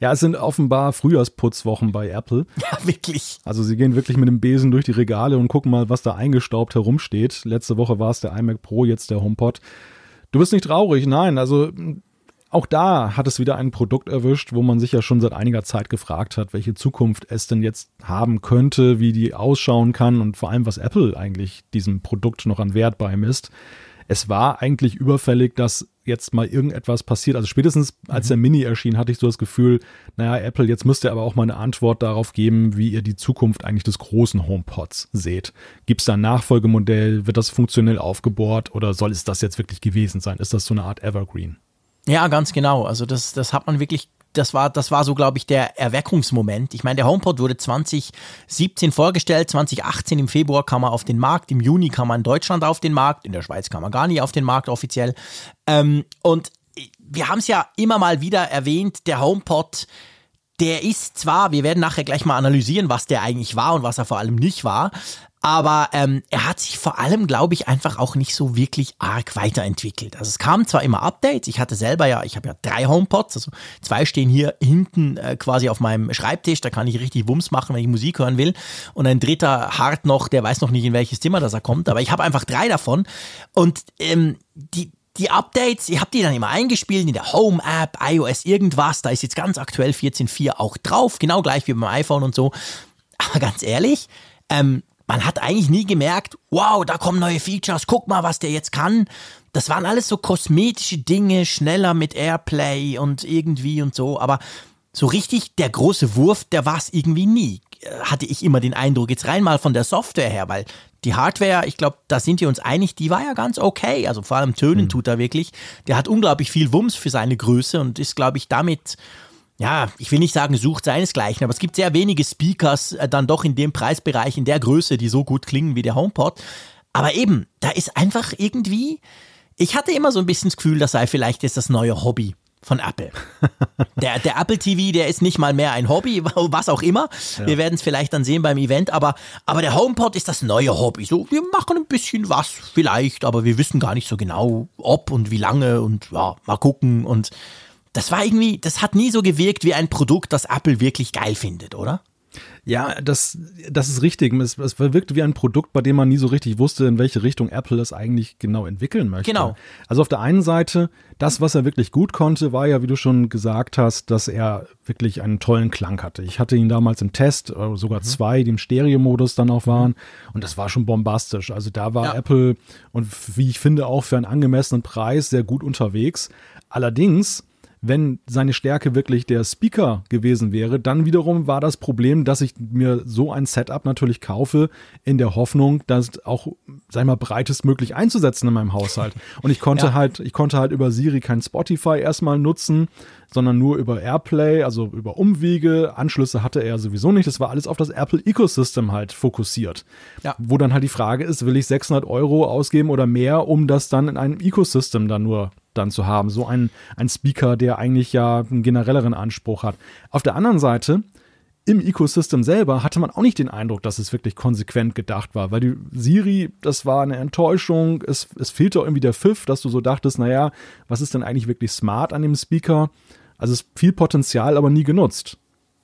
Ja, 0.00 0.12
es 0.12 0.20
sind 0.20 0.36
offenbar 0.36 0.92
Frühjahrsputzwochen 0.92 1.92
bei 1.92 2.08
Apple. 2.10 2.46
Ja, 2.58 2.78
wirklich. 2.86 3.38
Also 3.44 3.62
sie 3.62 3.76
gehen 3.76 3.94
wirklich 3.94 4.16
mit 4.16 4.28
dem 4.28 4.40
Besen 4.40 4.70
durch 4.70 4.84
die 4.84 4.92
Regale 4.92 5.38
und 5.38 5.48
gucken 5.48 5.70
mal, 5.70 5.88
was 5.88 6.02
da 6.02 6.14
eingestaubt 6.14 6.74
herumsteht. 6.74 7.44
Letzte 7.44 7.76
Woche 7.76 7.98
war 7.98 8.10
es 8.10 8.20
der 8.20 8.36
iMac 8.36 8.62
Pro, 8.62 8.84
jetzt 8.84 9.10
der 9.10 9.22
HomePod. 9.22 9.60
Du 10.30 10.38
bist 10.38 10.52
nicht 10.52 10.64
traurig, 10.64 11.06
nein. 11.06 11.38
Also 11.38 11.70
auch 12.50 12.66
da 12.66 13.16
hat 13.16 13.26
es 13.26 13.38
wieder 13.38 13.56
ein 13.56 13.70
Produkt 13.70 14.08
erwischt, 14.08 14.52
wo 14.52 14.62
man 14.62 14.80
sich 14.80 14.92
ja 14.92 15.02
schon 15.02 15.20
seit 15.20 15.32
einiger 15.32 15.64
Zeit 15.64 15.90
gefragt 15.90 16.36
hat, 16.36 16.52
welche 16.52 16.74
Zukunft 16.74 17.26
es 17.30 17.46
denn 17.46 17.62
jetzt 17.62 17.90
haben 18.02 18.40
könnte, 18.40 19.00
wie 19.00 19.12
die 19.12 19.34
ausschauen 19.34 19.92
kann 19.92 20.20
und 20.20 20.36
vor 20.36 20.50
allem, 20.50 20.66
was 20.66 20.78
Apple 20.78 21.16
eigentlich 21.16 21.62
diesem 21.74 22.00
Produkt 22.00 22.46
noch 22.46 22.60
an 22.60 22.74
Wert 22.74 22.98
beimisst 22.98 23.50
es 24.08 24.28
war 24.28 24.62
eigentlich 24.62 24.96
überfällig, 24.96 25.54
dass 25.54 25.86
jetzt 26.04 26.32
mal 26.32 26.46
irgendetwas 26.46 27.02
passiert. 27.02 27.36
Also 27.36 27.46
spätestens 27.46 27.94
als 28.08 28.26
mhm. 28.26 28.28
der 28.28 28.36
Mini 28.38 28.62
erschien, 28.62 28.96
hatte 28.96 29.12
ich 29.12 29.18
so 29.18 29.26
das 29.26 29.36
Gefühl, 29.36 29.80
naja, 30.16 30.42
Apple, 30.44 30.64
jetzt 30.64 30.86
müsst 30.86 31.04
ihr 31.04 31.12
aber 31.12 31.22
auch 31.22 31.34
mal 31.34 31.42
eine 31.42 31.56
Antwort 31.56 32.02
darauf 32.02 32.32
geben, 32.32 32.76
wie 32.78 32.88
ihr 32.88 33.02
die 33.02 33.16
Zukunft 33.16 33.64
eigentlich 33.64 33.84
des 33.84 33.98
großen 33.98 34.48
HomePods 34.48 35.10
seht. 35.12 35.52
Gibt 35.84 36.00
es 36.00 36.06
da 36.06 36.14
ein 36.14 36.22
Nachfolgemodell? 36.22 37.26
Wird 37.26 37.36
das 37.36 37.50
funktionell 37.50 37.98
aufgebohrt 37.98 38.74
oder 38.74 38.94
soll 38.94 39.12
es 39.12 39.24
das 39.24 39.42
jetzt 39.42 39.58
wirklich 39.58 39.82
gewesen 39.82 40.20
sein? 40.20 40.38
Ist 40.38 40.54
das 40.54 40.64
so 40.64 40.72
eine 40.72 40.84
Art 40.84 41.04
Evergreen? 41.04 41.58
Ja, 42.06 42.28
ganz 42.28 42.54
genau. 42.54 42.84
Also 42.84 43.04
das, 43.04 43.34
das 43.34 43.52
hat 43.52 43.66
man 43.66 43.78
wirklich 43.78 44.08
das 44.32 44.54
war, 44.54 44.70
das 44.70 44.90
war 44.90 45.04
so, 45.04 45.14
glaube 45.14 45.38
ich, 45.38 45.46
der 45.46 45.78
Erweckungsmoment. 45.78 46.74
Ich 46.74 46.84
meine, 46.84 46.96
der 46.96 47.06
HomePod 47.06 47.40
wurde 47.40 47.56
2017 47.56 48.92
vorgestellt, 48.92 49.50
2018 49.50 50.18
im 50.18 50.28
Februar 50.28 50.64
kam 50.64 50.84
er 50.84 50.92
auf 50.92 51.04
den 51.04 51.18
Markt, 51.18 51.50
im 51.50 51.60
Juni 51.60 51.88
kam 51.88 52.10
er 52.10 52.16
in 52.16 52.22
Deutschland 52.22 52.64
auf 52.64 52.80
den 52.80 52.92
Markt, 52.92 53.24
in 53.24 53.32
der 53.32 53.42
Schweiz 53.42 53.70
kam 53.70 53.84
er 53.84 53.90
gar 53.90 54.06
nicht 54.06 54.20
auf 54.20 54.32
den 54.32 54.44
Markt 54.44 54.68
offiziell. 54.68 55.14
Ähm, 55.66 56.04
und 56.22 56.52
wir 56.98 57.28
haben 57.28 57.38
es 57.38 57.48
ja 57.48 57.66
immer 57.76 57.98
mal 57.98 58.20
wieder 58.20 58.42
erwähnt, 58.50 59.06
der 59.06 59.20
HomePod, 59.20 59.86
der 60.60 60.82
ist 60.82 61.18
zwar, 61.18 61.52
wir 61.52 61.62
werden 61.62 61.80
nachher 61.80 62.04
gleich 62.04 62.24
mal 62.24 62.36
analysieren, 62.36 62.88
was 62.88 63.06
der 63.06 63.22
eigentlich 63.22 63.56
war 63.56 63.74
und 63.74 63.82
was 63.82 63.98
er 63.98 64.04
vor 64.04 64.18
allem 64.18 64.34
nicht 64.34 64.64
war, 64.64 64.90
aber 65.40 65.90
ähm, 65.92 66.22
er 66.30 66.46
hat 66.48 66.58
sich 66.58 66.78
vor 66.78 66.98
allem, 66.98 67.26
glaube 67.26 67.54
ich, 67.54 67.68
einfach 67.68 67.98
auch 67.98 68.16
nicht 68.16 68.34
so 68.34 68.56
wirklich 68.56 68.94
arg 68.98 69.36
weiterentwickelt. 69.36 70.16
Also 70.16 70.28
es 70.28 70.38
kamen 70.38 70.66
zwar 70.66 70.82
immer 70.82 71.02
Updates, 71.02 71.46
ich 71.48 71.60
hatte 71.60 71.76
selber 71.76 72.06
ja, 72.06 72.24
ich 72.24 72.36
habe 72.36 72.48
ja 72.48 72.56
drei 72.60 72.86
HomePods, 72.86 73.36
also 73.36 73.50
zwei 73.80 74.04
stehen 74.04 74.28
hier 74.28 74.56
hinten 74.60 75.16
äh, 75.16 75.36
quasi 75.36 75.68
auf 75.68 75.80
meinem 75.80 76.12
Schreibtisch, 76.12 76.60
da 76.60 76.70
kann 76.70 76.88
ich 76.88 76.98
richtig 76.98 77.28
Wumms 77.28 77.50
machen, 77.50 77.74
wenn 77.74 77.82
ich 77.82 77.88
Musik 77.88 78.18
hören 78.18 78.36
will. 78.36 78.54
Und 78.94 79.06
ein 79.06 79.20
dritter 79.20 79.78
hart 79.78 80.06
noch, 80.06 80.28
der 80.28 80.42
weiß 80.42 80.60
noch 80.60 80.70
nicht, 80.70 80.84
in 80.84 80.92
welches 80.92 81.20
Zimmer 81.20 81.38
das 81.40 81.52
er 81.52 81.60
kommt, 81.60 81.88
aber 81.88 82.00
ich 82.00 82.10
habe 82.10 82.24
einfach 82.24 82.44
drei 82.44 82.68
davon. 82.68 83.04
Und 83.54 83.84
ähm, 84.00 84.38
die, 84.54 84.90
die 85.18 85.30
Updates, 85.30 85.88
ich 85.88 86.00
habe 86.00 86.10
die 86.12 86.22
dann 86.22 86.34
immer 86.34 86.48
eingespielt 86.48 87.06
in 87.06 87.12
der 87.12 87.32
Home-App, 87.32 87.98
iOS 88.00 88.44
irgendwas, 88.44 89.02
da 89.02 89.10
ist 89.10 89.22
jetzt 89.22 89.36
ganz 89.36 89.58
aktuell 89.58 89.90
14.4 89.90 90.52
auch 90.56 90.76
drauf, 90.76 91.18
genau 91.18 91.42
gleich 91.42 91.66
wie 91.66 91.74
beim 91.74 91.84
iPhone 91.84 92.22
und 92.22 92.34
so. 92.34 92.52
Aber 93.18 93.40
ganz 93.40 93.62
ehrlich, 93.62 94.08
ähm, 94.48 94.82
man 95.06 95.24
hat 95.24 95.42
eigentlich 95.42 95.70
nie 95.70 95.86
gemerkt, 95.86 96.36
wow, 96.50 96.84
da 96.84 96.98
kommen 96.98 97.18
neue 97.18 97.40
Features, 97.40 97.86
guck 97.86 98.08
mal, 98.08 98.22
was 98.22 98.38
der 98.38 98.50
jetzt 98.50 98.72
kann. 98.72 99.08
Das 99.52 99.68
waren 99.68 99.86
alles 99.86 100.06
so 100.06 100.18
kosmetische 100.18 100.98
Dinge, 100.98 101.46
schneller 101.46 101.94
mit 101.94 102.14
Airplay 102.14 102.98
und 102.98 103.24
irgendwie 103.24 103.82
und 103.82 103.94
so, 103.94 104.20
aber 104.20 104.38
so 104.92 105.06
richtig 105.06 105.54
der 105.56 105.70
große 105.70 106.16
Wurf, 106.16 106.44
der 106.44 106.66
war 106.66 106.76
es 106.76 106.92
irgendwie 106.92 107.26
nie. 107.26 107.60
Hatte 108.02 108.26
ich 108.26 108.42
immer 108.42 108.60
den 108.60 108.74
Eindruck, 108.74 109.10
jetzt 109.10 109.26
rein 109.26 109.42
mal 109.42 109.58
von 109.58 109.72
der 109.72 109.84
Software 109.84 110.30
her, 110.30 110.48
weil 110.48 110.64
die 111.04 111.14
Hardware, 111.14 111.66
ich 111.66 111.76
glaube, 111.76 111.98
da 112.08 112.18
sind 112.18 112.40
wir 112.40 112.48
uns 112.48 112.58
einig, 112.58 112.94
die 112.96 113.10
war 113.10 113.22
ja 113.22 113.34
ganz 113.34 113.58
okay. 113.58 114.08
Also 114.08 114.22
vor 114.22 114.36
allem 114.36 114.54
Tönen 114.54 114.86
mhm. 114.86 114.88
tut 114.88 115.06
er 115.06 115.18
wirklich. 115.18 115.52
Der 115.86 115.96
hat 115.96 116.08
unglaublich 116.08 116.50
viel 116.50 116.72
Wumms 116.72 116.96
für 116.96 117.10
seine 117.10 117.36
Größe 117.36 117.80
und 117.80 117.98
ist, 117.98 118.16
glaube 118.16 118.38
ich, 118.38 118.48
damit 118.48 118.96
ja, 119.60 119.90
ich 119.98 120.12
will 120.12 120.20
nicht 120.20 120.32
sagen, 120.32 120.56
sucht 120.56 120.84
seinesgleichen, 120.84 121.42
aber 121.42 121.52
es 121.52 121.58
gibt 121.58 121.74
sehr 121.74 121.92
wenige 121.92 122.22
Speakers 122.24 122.92
äh, 122.92 123.08
dann 123.08 123.26
doch 123.26 123.44
in 123.44 123.56
dem 123.56 123.72
Preisbereich, 123.72 124.38
in 124.38 124.44
der 124.44 124.60
Größe, 124.60 124.96
die 124.96 125.08
so 125.08 125.24
gut 125.24 125.46
klingen 125.46 125.74
wie 125.74 125.82
der 125.82 125.96
HomePod. 125.96 126.40
Aber 126.92 127.14
eben, 127.14 127.46
da 127.58 127.70
ist 127.70 127.96
einfach 127.96 128.32
irgendwie, 128.38 129.00
ich 129.56 129.74
hatte 129.74 129.90
immer 129.90 130.12
so 130.12 130.20
ein 130.20 130.26
bisschen 130.26 130.48
das 130.48 130.56
Gefühl, 130.56 130.78
das 130.78 130.92
sei 130.92 131.08
vielleicht 131.08 131.42
jetzt 131.42 131.56
das 131.56 131.68
neue 131.68 132.04
Hobby 132.04 132.36
von 132.68 132.78
Apple. 132.78 133.10
Der, 134.00 134.18
der 134.20 134.36
Apple 134.36 134.58
TV, 134.58 134.92
der 134.92 135.08
ist 135.08 135.22
nicht 135.22 135.38
mal 135.38 135.52
mehr 135.52 135.72
ein 135.72 135.88
Hobby, 135.88 136.22
was 136.34 136.68
auch 136.68 136.82
immer. 136.82 137.08
Ja. 137.38 137.46
Wir 137.46 137.58
werden 137.58 137.74
es 137.74 137.82
vielleicht 137.82 138.12
dann 138.12 138.22
sehen 138.22 138.42
beim 138.42 138.58
Event, 138.58 138.90
aber, 138.92 139.14
aber 139.46 139.62
der 139.62 139.74
HomePod 139.74 140.14
ist 140.14 140.28
das 140.28 140.42
neue 140.42 140.78
Hobby. 140.78 141.04
So, 141.04 141.26
wir 141.30 141.42
machen 141.52 141.76
ein 141.76 141.86
bisschen 141.86 142.28
was 142.28 142.48
vielleicht, 142.48 143.24
aber 143.24 143.44
wir 143.44 143.58
wissen 143.58 143.80
gar 143.80 143.94
nicht 143.94 144.06
so 144.06 144.16
genau, 144.16 144.68
ob 144.76 145.10
und 145.10 145.30
wie 145.30 145.38
lange 145.38 145.80
und 145.80 146.10
ja, 146.12 146.36
mal 146.46 146.56
gucken 146.58 147.04
und 147.04 147.30
das 147.92 148.12
war 148.12 148.24
irgendwie, 148.24 148.58
das 148.58 148.82
hat 148.82 148.94
nie 148.94 149.10
so 149.10 149.22
gewirkt 149.22 149.64
wie 149.64 149.74
ein 149.74 149.88
Produkt, 149.88 150.32
das 150.32 150.44
Apple 150.44 150.78
wirklich 150.80 151.12
geil 151.12 151.34
findet, 151.34 151.74
oder? 151.74 152.02
Ja, 152.64 153.00
das, 153.00 153.38
das 153.70 153.88
ist 153.88 154.02
richtig. 154.02 154.32
Es, 154.34 154.58
es 154.58 154.78
wirkte 154.78 155.14
wie 155.14 155.22
ein 155.22 155.32
Produkt, 155.32 155.72
bei 155.72 155.80
dem 155.80 155.96
man 155.96 156.08
nie 156.08 156.16
so 156.16 156.26
richtig 156.26 156.58
wusste, 156.58 156.86
in 156.86 156.98
welche 156.98 157.22
Richtung 157.22 157.48
Apple 157.48 157.80
es 157.80 157.92
eigentlich 157.92 158.38
genau 158.38 158.66
entwickeln 158.66 159.08
möchte. 159.08 159.30
Genau. 159.30 159.56
Also 159.86 160.02
auf 160.02 160.08
der 160.08 160.20
einen 160.20 160.42
Seite, 160.42 160.90
das, 161.18 161.40
was 161.40 161.54
er 161.54 161.64
wirklich 161.64 161.92
gut 161.92 162.12
konnte, 162.12 162.52
war 162.52 162.66
ja, 162.66 162.82
wie 162.82 162.86
du 162.86 162.96
schon 162.96 163.28
gesagt 163.28 163.78
hast, 163.78 164.10
dass 164.10 164.28
er 164.28 164.66
wirklich 164.84 165.22
einen 165.22 165.40
tollen 165.40 165.70
Klang 165.70 166.02
hatte. 166.02 166.22
Ich 166.22 166.38
hatte 166.38 166.56
ihn 166.56 166.68
damals 166.68 167.02
im 167.02 167.12
Test, 167.12 167.50
äh, 167.50 167.76
sogar 167.76 168.00
mhm. 168.00 168.04
zwei, 168.04 168.42
die 168.42 168.50
im 168.50 168.58
Stereo-Modus 168.58 169.34
dann 169.34 169.50
auch 169.50 169.66
waren. 169.66 169.94
Und 170.34 170.44
das 170.44 170.58
war 170.58 170.68
schon 170.68 170.86
bombastisch. 170.86 171.50
Also 171.50 171.70
da 171.70 171.94
war 171.94 172.04
ja. 172.06 172.14
Apple 172.14 172.56
und 172.92 173.08
wie 173.36 173.48
ich 173.48 173.58
finde 173.58 173.86
auch 173.86 174.04
für 174.04 174.16
einen 174.16 174.26
angemessenen 174.26 174.82
Preis 174.82 175.30
sehr 175.30 175.42
gut 175.42 175.62
unterwegs. 175.62 176.28
Allerdings 176.68 177.44
wenn 177.80 178.18
seine 178.28 178.52
Stärke 178.52 178.94
wirklich 178.94 179.26
der 179.26 179.44
Speaker 179.44 180.04
gewesen 180.08 180.52
wäre, 180.52 180.80
dann 180.80 181.04
wiederum 181.04 181.46
war 181.46 181.60
das 181.60 181.76
Problem, 181.76 182.24
dass 182.24 182.40
ich 182.40 182.54
mir 182.58 183.02
so 183.04 183.32
ein 183.32 183.46
Setup 183.46 183.84
natürlich 183.84 184.20
kaufe, 184.20 184.70
in 185.04 185.18
der 185.18 185.36
Hoffnung, 185.36 185.82
das 185.86 186.24
auch, 186.24 186.48
sag 186.88 187.02
ich 187.02 187.06
mal, 187.06 187.16
breitestmöglich 187.16 187.94
einzusetzen 187.94 188.48
in 188.48 188.54
meinem 188.54 188.72
Haushalt. 188.72 189.14
Und 189.42 189.50
ich 189.50 189.60
konnte 189.60 189.86
ja. 189.86 189.94
halt, 189.94 190.20
ich 190.20 190.32
konnte 190.32 190.58
halt 190.58 190.72
über 190.72 190.90
Siri 190.90 191.20
kein 191.20 191.42
Spotify 191.42 192.00
erstmal 192.00 192.38
nutzen, 192.38 192.88
sondern 193.32 193.58
nur 193.58 193.76
über 193.76 194.00
Airplay, 194.00 194.62
also 194.62 194.86
über 194.86 195.18
Umwege. 195.18 195.96
Anschlüsse 195.96 196.42
hatte 196.42 196.60
er 196.60 196.78
sowieso 196.78 197.12
nicht. 197.12 197.26
Das 197.26 197.40
war 197.40 197.50
alles 197.50 197.66
auf 197.66 197.76
das 197.76 197.90
Apple 197.90 198.20
Ecosystem 198.24 198.92
halt 198.92 199.12
fokussiert. 199.12 199.84
Ja. 200.22 200.34
Wo 200.38 200.58
dann 200.58 200.72
halt 200.72 200.84
die 200.84 200.88
Frage 200.88 201.24
ist, 201.24 201.44
will 201.44 201.56
ich 201.56 201.66
600 201.66 202.04
Euro 202.04 202.46
ausgeben 202.46 202.90
oder 202.90 203.06
mehr, 203.06 203.46
um 203.46 203.66
das 203.66 203.88
dann 203.88 204.08
in 204.08 204.16
einem 204.16 204.40
Ecosystem 204.40 205.08
dann 205.08 205.22
nur 205.22 205.50
dann 205.78 205.90
zu 205.90 206.06
haben. 206.06 206.28
So 206.28 206.46
ein, 206.46 206.70
ein 206.96 207.08
Speaker, 207.08 207.56
der 207.56 207.78
eigentlich 207.78 208.12
ja 208.12 208.40
einen 208.40 208.62
generelleren 208.62 209.14
Anspruch 209.14 209.62
hat. 209.62 209.76
Auf 210.10 210.22
der 210.22 210.34
anderen 210.34 210.58
Seite, 210.58 211.02
im 211.68 211.80
Ecosystem 211.80 212.42
selber 212.44 212.82
hatte 212.82 212.98
man 212.98 213.10
auch 213.10 213.20
nicht 213.20 213.38
den 213.38 213.50
Eindruck, 213.50 213.82
dass 213.82 213.98
es 213.98 214.12
wirklich 214.12 214.34
konsequent 214.34 214.94
gedacht 214.94 215.34
war, 215.34 215.50
weil 215.50 215.60
die 215.60 215.76
Siri, 215.92 216.50
das 216.62 216.86
war 216.86 217.02
eine 217.02 217.16
Enttäuschung, 217.16 218.02
es, 218.06 218.28
es 218.38 218.50
fehlte 218.50 218.78
irgendwie 218.78 219.00
der 219.00 219.12
Pfiff, 219.12 219.44
dass 219.44 219.60
du 219.60 219.68
so 219.68 219.82
dachtest, 219.82 220.18
naja, 220.18 220.50
was 220.88 221.02
ist 221.02 221.12
denn 221.12 221.22
eigentlich 221.22 221.46
wirklich 221.46 221.70
smart 221.70 222.14
an 222.14 222.22
dem 222.22 222.34
Speaker? 222.34 222.90
Also 223.36 223.52
es 223.52 223.60
ist 223.60 223.68
viel 223.76 223.92
Potenzial, 223.92 224.56
aber 224.56 224.70
nie 224.70 224.82
genutzt. 224.82 225.36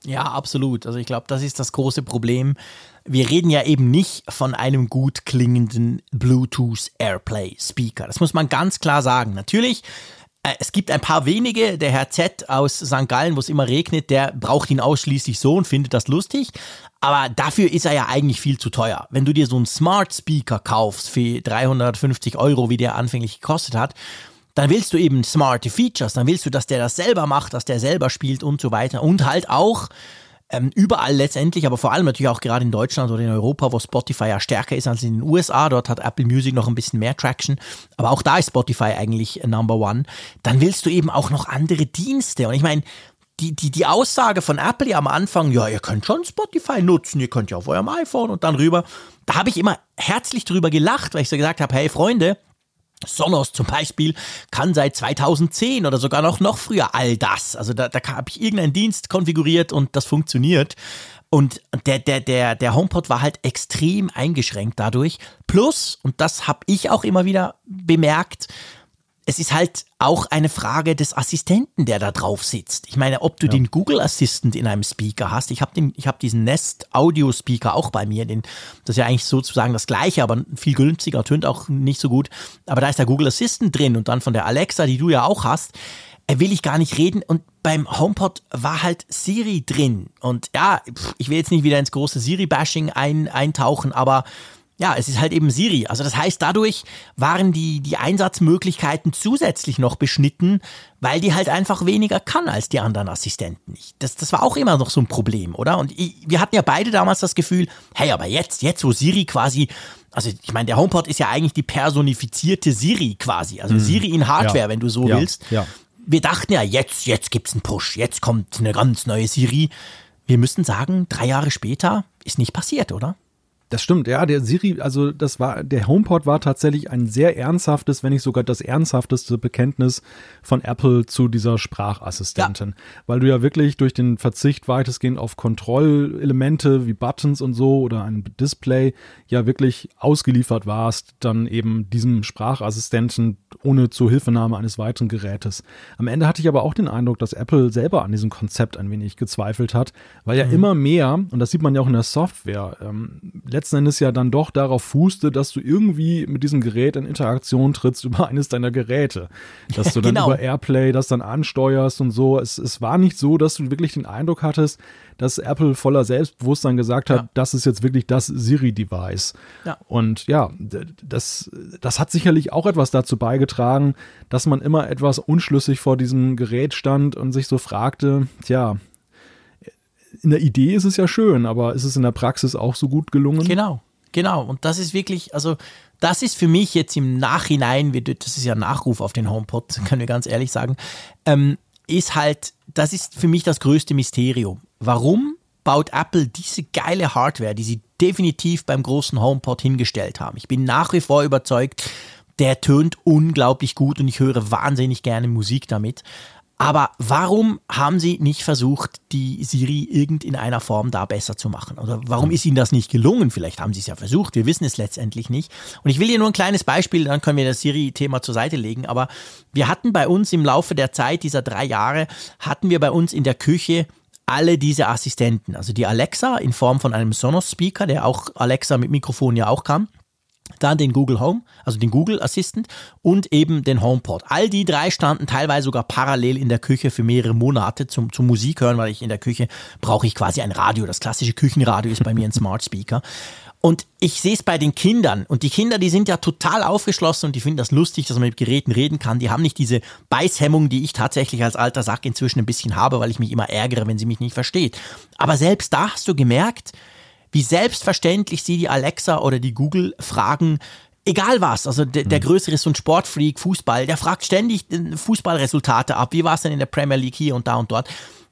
Ja, 0.06 0.22
absolut. 0.22 0.86
Also 0.86 0.98
ich 0.98 1.06
glaube, 1.06 1.26
das 1.28 1.42
ist 1.42 1.58
das 1.58 1.72
große 1.72 2.02
Problem. 2.02 2.54
Wir 3.06 3.28
reden 3.28 3.50
ja 3.50 3.62
eben 3.64 3.90
nicht 3.90 4.24
von 4.32 4.54
einem 4.54 4.88
gut 4.88 5.26
klingenden 5.26 6.00
Bluetooth 6.10 6.90
Airplay 6.98 7.56
Speaker. 7.60 8.06
Das 8.06 8.20
muss 8.20 8.32
man 8.32 8.48
ganz 8.48 8.80
klar 8.80 9.02
sagen. 9.02 9.34
Natürlich, 9.34 9.82
äh, 10.42 10.54
es 10.58 10.72
gibt 10.72 10.90
ein 10.90 11.00
paar 11.00 11.26
wenige. 11.26 11.76
Der 11.76 11.90
Herr 11.90 12.10
Z 12.10 12.48
aus 12.48 12.78
St. 12.78 13.08
Gallen, 13.08 13.36
wo 13.36 13.40
es 13.40 13.48
immer 13.48 13.68
regnet, 13.68 14.10
der 14.10 14.32
braucht 14.32 14.70
ihn 14.70 14.80
ausschließlich 14.80 15.38
so 15.38 15.56
und 15.56 15.66
findet 15.66 15.92
das 15.92 16.08
lustig. 16.08 16.48
Aber 17.00 17.28
dafür 17.28 17.70
ist 17.70 17.84
er 17.84 17.92
ja 17.92 18.06
eigentlich 18.06 18.40
viel 18.40 18.58
zu 18.58 18.70
teuer. 18.70 19.06
Wenn 19.10 19.24
du 19.26 19.34
dir 19.34 19.46
so 19.46 19.56
einen 19.56 19.66
Smart 19.66 20.14
Speaker 20.14 20.58
kaufst 20.58 21.10
für 21.10 21.42
350 21.42 22.36
Euro, 22.38 22.70
wie 22.70 22.78
der 22.78 22.94
anfänglich 22.94 23.40
gekostet 23.40 23.74
hat, 23.74 23.94
dann 24.54 24.70
willst 24.70 24.92
du 24.92 24.98
eben 24.98 25.24
smarte 25.24 25.68
Features, 25.68 26.12
dann 26.12 26.26
willst 26.26 26.46
du, 26.46 26.50
dass 26.50 26.66
der 26.66 26.78
das 26.78 26.96
selber 26.96 27.26
macht, 27.26 27.54
dass 27.54 27.64
der 27.64 27.80
selber 27.80 28.08
spielt 28.08 28.42
und 28.42 28.60
so 28.60 28.70
weiter. 28.70 29.02
Und 29.02 29.26
halt 29.26 29.50
auch 29.50 29.88
ähm, 30.54 30.70
überall 30.74 31.14
letztendlich, 31.14 31.66
aber 31.66 31.76
vor 31.76 31.92
allem 31.92 32.04
natürlich 32.06 32.28
auch 32.28 32.40
gerade 32.40 32.64
in 32.64 32.70
Deutschland 32.70 33.10
oder 33.10 33.22
in 33.22 33.30
Europa, 33.30 33.72
wo 33.72 33.78
Spotify 33.78 34.28
ja 34.28 34.40
stärker 34.40 34.76
ist 34.76 34.86
als 34.86 35.02
in 35.02 35.14
den 35.14 35.22
USA, 35.22 35.68
dort 35.68 35.88
hat 35.88 36.00
Apple 36.00 36.26
Music 36.26 36.54
noch 36.54 36.68
ein 36.68 36.74
bisschen 36.74 36.98
mehr 36.98 37.16
Traction, 37.16 37.56
aber 37.96 38.10
auch 38.10 38.22
da 38.22 38.38
ist 38.38 38.48
Spotify 38.48 38.94
eigentlich 38.96 39.42
Number 39.44 39.76
One. 39.76 40.04
Dann 40.42 40.60
willst 40.60 40.86
du 40.86 40.90
eben 40.90 41.10
auch 41.10 41.30
noch 41.30 41.48
andere 41.48 41.86
Dienste. 41.86 42.48
Und 42.48 42.54
ich 42.54 42.62
meine, 42.62 42.82
die, 43.40 43.54
die, 43.54 43.70
die 43.70 43.86
Aussage 43.86 44.42
von 44.42 44.58
Apple 44.58 44.90
ja 44.90 44.98
am 44.98 45.08
Anfang, 45.08 45.50
ja, 45.50 45.68
ihr 45.68 45.80
könnt 45.80 46.06
schon 46.06 46.24
Spotify 46.24 46.82
nutzen, 46.82 47.20
ihr 47.20 47.28
könnt 47.28 47.50
ja 47.50 47.56
auf 47.56 47.68
eurem 47.68 47.88
iPhone 47.88 48.30
und 48.30 48.44
dann 48.44 48.54
rüber. 48.54 48.84
Da 49.26 49.34
habe 49.34 49.48
ich 49.48 49.56
immer 49.56 49.78
herzlich 49.96 50.44
drüber 50.44 50.70
gelacht, 50.70 51.14
weil 51.14 51.22
ich 51.22 51.28
so 51.28 51.36
gesagt 51.36 51.60
habe, 51.60 51.74
hey 51.74 51.88
Freunde, 51.88 52.38
Sonos 53.06 53.52
zum 53.52 53.66
Beispiel 53.66 54.14
kann 54.50 54.74
seit 54.74 54.96
2010 54.96 55.86
oder 55.86 55.98
sogar 55.98 56.22
noch, 56.22 56.40
noch 56.40 56.58
früher 56.58 56.94
all 56.94 57.16
das. 57.16 57.56
Also 57.56 57.72
da, 57.72 57.88
da 57.88 58.00
habe 58.06 58.30
ich 58.30 58.40
irgendeinen 58.40 58.72
Dienst 58.72 59.08
konfiguriert 59.08 59.72
und 59.72 59.94
das 59.96 60.04
funktioniert. 60.04 60.76
Und 61.30 61.62
der, 61.86 61.98
der, 61.98 62.20
der, 62.20 62.54
der 62.54 62.74
HomePod 62.76 63.10
war 63.10 63.20
halt 63.20 63.40
extrem 63.42 64.08
eingeschränkt 64.14 64.78
dadurch. 64.78 65.18
Plus, 65.48 65.98
und 66.02 66.20
das 66.20 66.46
habe 66.46 66.60
ich 66.66 66.90
auch 66.90 67.02
immer 67.02 67.24
wieder 67.24 67.56
bemerkt, 67.64 68.46
es 69.26 69.38
ist 69.38 69.52
halt 69.52 69.86
auch 69.98 70.26
eine 70.26 70.48
Frage 70.48 70.94
des 70.94 71.16
Assistenten, 71.16 71.86
der 71.86 71.98
da 71.98 72.12
drauf 72.12 72.44
sitzt. 72.44 72.86
Ich 72.88 72.96
meine, 72.96 73.22
ob 73.22 73.40
du 73.40 73.46
ja. 73.46 73.52
den 73.52 73.70
Google 73.70 74.00
Assistant 74.00 74.54
in 74.54 74.66
einem 74.66 74.82
Speaker 74.82 75.30
hast. 75.30 75.50
Ich 75.50 75.62
habe 75.62 75.72
den, 75.74 75.92
ich 75.96 76.06
habe 76.06 76.18
diesen 76.20 76.44
Nest 76.44 76.88
Audio 76.92 77.32
Speaker 77.32 77.74
auch 77.74 77.90
bei 77.90 78.04
mir. 78.04 78.26
Den, 78.26 78.42
das 78.84 78.94
ist 78.94 78.98
ja 78.98 79.06
eigentlich 79.06 79.24
sozusagen 79.24 79.72
das 79.72 79.86
Gleiche, 79.86 80.22
aber 80.22 80.44
viel 80.54 80.74
günstiger, 80.74 81.24
tönt 81.24 81.46
auch 81.46 81.68
nicht 81.68 82.00
so 82.00 82.10
gut. 82.10 82.28
Aber 82.66 82.82
da 82.82 82.88
ist 82.88 82.98
der 82.98 83.06
Google 83.06 83.28
Assistant 83.28 83.76
drin 83.76 83.96
und 83.96 84.08
dann 84.08 84.20
von 84.20 84.34
der 84.34 84.44
Alexa, 84.44 84.84
die 84.84 84.98
du 84.98 85.08
ja 85.08 85.24
auch 85.24 85.44
hast, 85.44 85.72
will 86.30 86.52
ich 86.52 86.62
gar 86.62 86.78
nicht 86.78 86.98
reden. 86.98 87.22
Und 87.26 87.42
beim 87.62 87.88
HomePod 87.90 88.42
war 88.50 88.82
halt 88.82 89.06
Siri 89.08 89.64
drin. 89.64 90.10
Und 90.20 90.50
ja, 90.54 90.82
ich 91.16 91.30
will 91.30 91.38
jetzt 91.38 91.50
nicht 91.50 91.64
wieder 91.64 91.78
ins 91.78 91.92
große 91.92 92.20
Siri-Bashing 92.20 92.90
ein, 92.90 93.28
eintauchen, 93.28 93.92
aber 93.92 94.24
ja, 94.84 94.94
es 94.98 95.08
ist 95.08 95.18
halt 95.18 95.32
eben 95.32 95.48
Siri. 95.48 95.86
Also 95.86 96.04
das 96.04 96.14
heißt, 96.14 96.42
dadurch 96.42 96.84
waren 97.16 97.52
die, 97.52 97.80
die 97.80 97.96
Einsatzmöglichkeiten 97.96 99.14
zusätzlich 99.14 99.78
noch 99.78 99.96
beschnitten, 99.96 100.60
weil 101.00 101.22
die 101.22 101.32
halt 101.32 101.48
einfach 101.48 101.86
weniger 101.86 102.20
kann 102.20 102.50
als 102.50 102.68
die 102.68 102.80
anderen 102.80 103.08
Assistenten. 103.08 103.78
Das, 103.98 104.14
das 104.14 104.30
war 104.34 104.42
auch 104.42 104.58
immer 104.58 104.76
noch 104.76 104.90
so 104.90 105.00
ein 105.00 105.06
Problem, 105.06 105.54
oder? 105.54 105.78
Und 105.78 105.98
ich, 105.98 106.16
wir 106.26 106.38
hatten 106.38 106.54
ja 106.54 106.60
beide 106.60 106.90
damals 106.90 107.20
das 107.20 107.34
Gefühl, 107.34 107.66
hey, 107.94 108.10
aber 108.10 108.26
jetzt, 108.26 108.60
jetzt, 108.60 108.84
wo 108.84 108.92
Siri 108.92 109.24
quasi, 109.24 109.68
also 110.10 110.28
ich 110.28 110.52
meine, 110.52 110.66
der 110.66 110.76
HomePod 110.76 111.08
ist 111.08 111.18
ja 111.18 111.30
eigentlich 111.30 111.54
die 111.54 111.62
personifizierte 111.62 112.72
Siri 112.72 113.16
quasi, 113.18 113.62
also 113.62 113.74
hm. 113.76 113.80
Siri 113.80 114.08
in 114.08 114.28
Hardware, 114.28 114.58
ja. 114.58 114.68
wenn 114.68 114.80
du 114.80 114.90
so 114.90 115.08
ja. 115.08 115.18
willst. 115.18 115.46
Ja 115.50 115.66
wir 116.06 116.20
dachten 116.20 116.52
ja, 116.52 116.60
jetzt, 116.60 117.06
jetzt 117.06 117.30
gibt's 117.30 117.52
einen 117.52 117.62
Push, 117.62 117.96
jetzt 117.96 118.20
kommt 118.20 118.58
eine 118.58 118.72
ganz 118.72 119.06
neue 119.06 119.26
Siri. 119.26 119.70
Wir 120.26 120.36
müssen 120.36 120.62
sagen, 120.62 121.06
drei 121.08 121.24
Jahre 121.24 121.50
später 121.50 122.04
ist 122.24 122.38
nicht 122.38 122.52
passiert, 122.52 122.92
oder? 122.92 123.16
Das 123.70 123.82
stimmt, 123.82 124.06
ja, 124.06 124.26
der 124.26 124.40
Siri, 124.40 124.80
also 124.80 125.10
das 125.10 125.40
war, 125.40 125.64
der 125.64 125.88
HomePod 125.88 126.26
war 126.26 126.38
tatsächlich 126.38 126.90
ein 126.90 127.06
sehr 127.06 127.36
ernsthaftes, 127.36 128.02
wenn 128.02 128.12
nicht 128.12 128.22
sogar 128.22 128.44
das 128.44 128.60
ernsthafteste 128.60 129.38
Bekenntnis 129.38 130.02
von 130.42 130.62
Apple 130.62 131.06
zu 131.06 131.28
dieser 131.28 131.56
Sprachassistentin. 131.56 132.68
Ja. 132.68 132.74
Weil 133.06 133.20
du 133.20 133.28
ja 133.28 133.42
wirklich 133.42 133.76
durch 133.76 133.94
den 133.94 134.18
Verzicht 134.18 134.68
weitestgehend 134.68 135.18
auf 135.18 135.36
Kontrollelemente 135.36 136.86
wie 136.86 136.92
Buttons 136.92 137.40
und 137.40 137.54
so 137.54 137.80
oder 137.80 138.04
ein 138.04 138.24
Display 138.38 138.94
ja 139.26 139.46
wirklich 139.46 139.88
ausgeliefert 139.98 140.66
warst, 140.66 141.14
dann 141.20 141.46
eben 141.46 141.88
diesem 141.88 142.22
Sprachassistenten 142.22 143.38
ohne 143.62 143.88
Zuhilfenahme 143.90 144.56
eines 144.58 144.78
weiteren 144.78 145.08
Gerätes. 145.08 145.64
Am 145.96 146.06
Ende 146.06 146.26
hatte 146.26 146.42
ich 146.42 146.48
aber 146.48 146.62
auch 146.62 146.74
den 146.74 146.88
Eindruck, 146.88 147.18
dass 147.18 147.32
Apple 147.32 147.72
selber 147.72 148.04
an 148.04 148.12
diesem 148.12 148.30
Konzept 148.30 148.76
ein 148.76 148.90
wenig 148.90 149.16
gezweifelt 149.16 149.74
hat, 149.74 149.92
weil 150.24 150.38
ja 150.38 150.46
mhm. 150.46 150.52
immer 150.52 150.74
mehr, 150.74 151.14
und 151.14 151.38
das 151.38 151.50
sieht 151.50 151.62
man 151.62 151.74
ja 151.74 151.80
auch 151.80 151.86
in 151.86 151.92
der 151.94 152.02
Software, 152.02 152.76
ähm, 152.82 153.42
letzten 153.54 153.76
Endes 153.76 154.00
ja 154.00 154.12
dann 154.12 154.30
doch 154.30 154.50
darauf 154.50 154.82
fußte, 154.82 155.30
dass 155.30 155.52
du 155.52 155.60
irgendwie 155.60 156.26
mit 156.26 156.42
diesem 156.42 156.60
Gerät 156.60 156.96
in 156.96 157.06
Interaktion 157.06 157.72
trittst 157.72 158.04
über 158.04 158.28
eines 158.28 158.48
deiner 158.48 158.70
Geräte. 158.70 159.28
Dass 159.74 159.94
du 159.94 160.00
dann 160.00 160.14
genau. 160.14 160.26
über 160.26 160.38
Airplay 160.38 160.92
das 160.92 161.06
dann 161.08 161.22
ansteuerst 161.22 162.00
und 162.00 162.10
so. 162.10 162.38
Es, 162.38 162.58
es 162.58 162.80
war 162.80 162.98
nicht 162.98 163.16
so, 163.16 163.38
dass 163.38 163.54
du 163.54 163.70
wirklich 163.70 163.94
den 163.94 164.06
Eindruck 164.06 164.42
hattest, 164.42 164.80
dass 165.16 165.38
Apple 165.38 165.74
voller 165.74 166.04
Selbstbewusstsein 166.04 166.76
gesagt 166.76 167.08
hat, 167.08 167.16
ja. 167.16 167.28
das 167.34 167.54
ist 167.54 167.64
jetzt 167.64 167.82
wirklich 167.82 168.06
das 168.06 168.26
Siri-Device. 168.26 169.34
Ja. 169.64 169.78
Und 169.86 170.26
ja, 170.26 170.50
das, 170.58 171.50
das 171.80 172.00
hat 172.00 172.10
sicherlich 172.10 172.52
auch 172.52 172.66
etwas 172.66 172.90
dazu 172.90 173.16
beigetragen, 173.16 173.94
dass 174.28 174.46
man 174.46 174.60
immer 174.60 174.90
etwas 174.90 175.20
unschlüssig 175.20 175.78
vor 175.78 175.96
diesem 175.96 176.36
Gerät 176.36 176.74
stand 176.74 177.16
und 177.16 177.32
sich 177.32 177.46
so 177.46 177.58
fragte, 177.58 178.26
tja, 178.44 178.76
in 180.24 180.30
der 180.30 180.40
Idee 180.40 180.74
ist 180.74 180.84
es 180.84 180.96
ja 180.96 181.06
schön, 181.06 181.46
aber 181.46 181.74
ist 181.74 181.84
es 181.84 181.96
in 181.96 182.02
der 182.02 182.12
Praxis 182.12 182.56
auch 182.56 182.74
so 182.74 182.88
gut 182.88 183.12
gelungen? 183.12 183.46
Genau, 183.46 183.80
genau. 184.12 184.42
Und 184.44 184.64
das 184.64 184.78
ist 184.78 184.94
wirklich, 184.94 185.34
also 185.34 185.56
das 186.00 186.22
ist 186.22 186.36
für 186.36 186.48
mich 186.48 186.74
jetzt 186.74 186.96
im 186.96 187.18
Nachhinein, 187.18 187.92
das 187.92 188.36
ist 188.36 188.44
ja 188.44 188.54
ein 188.54 188.58
Nachruf 188.58 189.00
auf 189.00 189.12
den 189.12 189.30
HomePod, 189.30 189.80
können 189.86 190.00
wir 190.00 190.06
ganz 190.06 190.26
ehrlich 190.26 190.50
sagen, 190.50 190.76
ähm, 191.26 191.58
ist 191.86 192.14
halt, 192.14 192.54
das 192.72 192.92
ist 192.92 193.14
für 193.14 193.28
mich 193.28 193.42
das 193.42 193.60
größte 193.60 193.94
Mysterium. 193.94 194.60
Warum 194.80 195.36
baut 195.64 195.90
Apple 195.92 196.26
diese 196.26 196.62
geile 196.62 197.14
Hardware, 197.14 197.54
die 197.54 197.62
sie 197.62 197.80
definitiv 198.00 198.64
beim 198.64 198.82
großen 198.82 199.20
HomePod 199.20 199.62
hingestellt 199.62 200.20
haben? 200.20 200.36
Ich 200.36 200.48
bin 200.48 200.64
nach 200.64 200.92
wie 200.92 201.00
vor 201.00 201.22
überzeugt, 201.22 201.88
der 202.38 202.60
tönt 202.60 202.96
unglaublich 203.04 203.74
gut 203.74 204.00
und 204.00 204.08
ich 204.08 204.20
höre 204.20 204.50
wahnsinnig 204.50 205.02
gerne 205.02 205.28
Musik 205.28 205.68
damit. 205.68 206.02
Aber 206.64 206.92
warum 206.96 207.60
haben 207.70 208.00
sie 208.00 208.16
nicht 208.22 208.42
versucht, 208.42 209.02
die 209.12 209.44
Siri 209.44 209.82
irgend 209.82 210.24
in 210.24 210.34
einer 210.34 210.60
Form 210.60 210.90
da 210.90 211.04
besser 211.04 211.36
zu 211.36 211.50
machen? 211.50 211.78
Oder 211.78 212.00
warum 212.06 212.30
ist 212.30 212.46
ihnen 212.46 212.56
das 212.56 212.72
nicht 212.72 212.90
gelungen? 212.90 213.30
Vielleicht 213.30 213.60
haben 213.60 213.74
sie 213.74 213.80
es 213.80 213.86
ja 213.86 213.96
versucht, 213.96 214.34
wir 214.34 214.46
wissen 214.46 214.64
es 214.64 214.78
letztendlich 214.78 215.28
nicht. 215.28 215.52
Und 215.82 215.90
ich 215.90 215.98
will 215.98 216.08
hier 216.08 216.18
nur 216.18 216.28
ein 216.28 216.32
kleines 216.32 216.64
Beispiel, 216.64 217.04
dann 217.04 217.20
können 217.20 217.36
wir 217.36 217.44
das 217.44 217.60
Siri-Thema 217.60 218.22
zur 218.22 218.32
Seite 218.32 218.56
legen. 218.56 218.86
Aber 218.86 219.08
wir 219.52 219.68
hatten 219.68 219.92
bei 219.92 220.08
uns 220.08 220.32
im 220.32 220.42
Laufe 220.42 220.74
der 220.74 220.90
Zeit 220.90 221.22
dieser 221.22 221.42
drei 221.42 221.66
Jahre, 221.66 222.06
hatten 222.38 222.70
wir 222.70 222.80
bei 222.80 222.90
uns 222.90 223.12
in 223.12 223.24
der 223.24 223.34
Küche 223.34 223.86
alle 224.24 224.56
diese 224.56 224.88
Assistenten. 224.88 225.56
Also 225.56 225.74
die 225.74 225.84
Alexa 225.84 226.38
in 226.38 226.54
Form 226.54 226.80
von 226.80 226.94
einem 226.94 227.12
Sonos-Speaker, 227.12 227.86
der 227.86 228.06
auch 228.06 228.30
Alexa 228.36 228.78
mit 228.78 228.90
Mikrofon 228.90 229.36
ja 229.36 229.48
auch 229.48 229.64
kann 229.64 229.88
dann 230.64 230.78
den 230.78 230.92
Google 230.92 231.20
Home, 231.20 231.42
also 231.64 231.78
den 231.78 231.90
Google 231.90 232.22
Assistant 232.22 232.66
und 233.02 233.32
eben 233.32 233.62
den 233.62 233.82
HomePod. 233.82 234.24
All 234.28 234.48
die 234.48 234.64
drei 234.64 234.90
standen 234.90 235.26
teilweise 235.26 235.66
sogar 235.66 235.84
parallel 235.84 236.38
in 236.38 236.48
der 236.48 236.58
Küche 236.58 236.90
für 236.90 237.02
mehrere 237.02 237.34
Monate 237.34 237.86
zum, 237.86 238.12
zum 238.12 238.26
Musik 238.26 238.62
hören, 238.62 238.78
weil 238.78 238.90
ich 238.90 239.02
in 239.02 239.08
der 239.08 239.18
Küche 239.18 239.48
brauche 239.80 240.06
ich 240.06 240.14
quasi 240.14 240.40
ein 240.40 240.52
Radio. 240.52 240.86
Das 240.86 241.00
klassische 241.00 241.34
Küchenradio 241.34 241.92
ist 241.92 242.02
bei 242.02 242.14
mir 242.14 242.24
ein 242.24 242.32
Smart 242.32 242.64
Speaker. 242.64 243.02
Und 243.64 243.86
ich 243.98 244.20
sehe 244.20 244.34
es 244.34 244.42
bei 244.42 244.58
den 244.58 244.74
Kindern. 244.74 245.24
Und 245.26 245.42
die 245.42 245.48
Kinder, 245.48 245.78
die 245.78 245.88
sind 245.88 246.06
ja 246.06 246.18
total 246.18 246.62
aufgeschlossen 246.62 247.28
und 247.28 247.36
die 247.36 247.40
finden 247.40 247.56
das 247.56 247.70
lustig, 247.70 248.06
dass 248.06 248.18
man 248.18 248.28
mit 248.28 248.36
Geräten 248.36 248.72
reden 248.72 248.98
kann. 248.98 249.20
Die 249.20 249.30
haben 249.30 249.42
nicht 249.42 249.56
diese 249.56 249.80
Beißhemmung, 250.10 250.68
die 250.68 250.84
ich 250.84 250.92
tatsächlich 250.92 251.42
als 251.42 251.56
alter 251.56 251.82
Sack 251.82 252.04
inzwischen 252.04 252.40
ein 252.40 252.44
bisschen 252.44 252.76
habe, 252.76 253.00
weil 253.00 253.10
ich 253.10 253.18
mich 253.18 253.32
immer 253.32 253.48
ärgere, 253.48 253.86
wenn 253.86 253.96
sie 253.96 254.04
mich 254.04 254.20
nicht 254.20 254.34
versteht. 254.34 254.78
Aber 255.16 255.38
selbst 255.38 255.72
da 255.72 255.94
hast 255.94 256.06
du 256.08 256.14
gemerkt, 256.14 256.72
wie 257.34 257.42
selbstverständlich 257.42 258.44
sie 258.44 258.56
die 258.56 258.68
Alexa 258.68 259.18
oder 259.18 259.40
die 259.40 259.52
Google 259.52 259.92
fragen, 259.98 260.60
egal 261.04 261.40
was, 261.40 261.66
also 261.66 261.84
der, 261.84 262.04
der 262.04 262.20
mhm. 262.20 262.24
größere 262.24 262.54
ist 262.54 262.62
so 262.62 262.70
ein 262.70 262.76
Sportfreak, 262.76 263.40
Fußball, 263.40 263.86
der 263.86 263.96
fragt 263.96 264.24
ständig 264.24 264.66
Fußballresultate 264.94 265.96
ab, 265.96 266.12
wie 266.12 266.22
war 266.22 266.34
es 266.34 266.42
denn 266.42 266.52
in 266.52 266.60
der 266.60 266.66
Premier 266.66 266.96
League 266.96 267.16
hier 267.16 267.34
und 267.34 267.48
da 267.48 267.56
und 267.56 267.72
dort. 267.72 267.88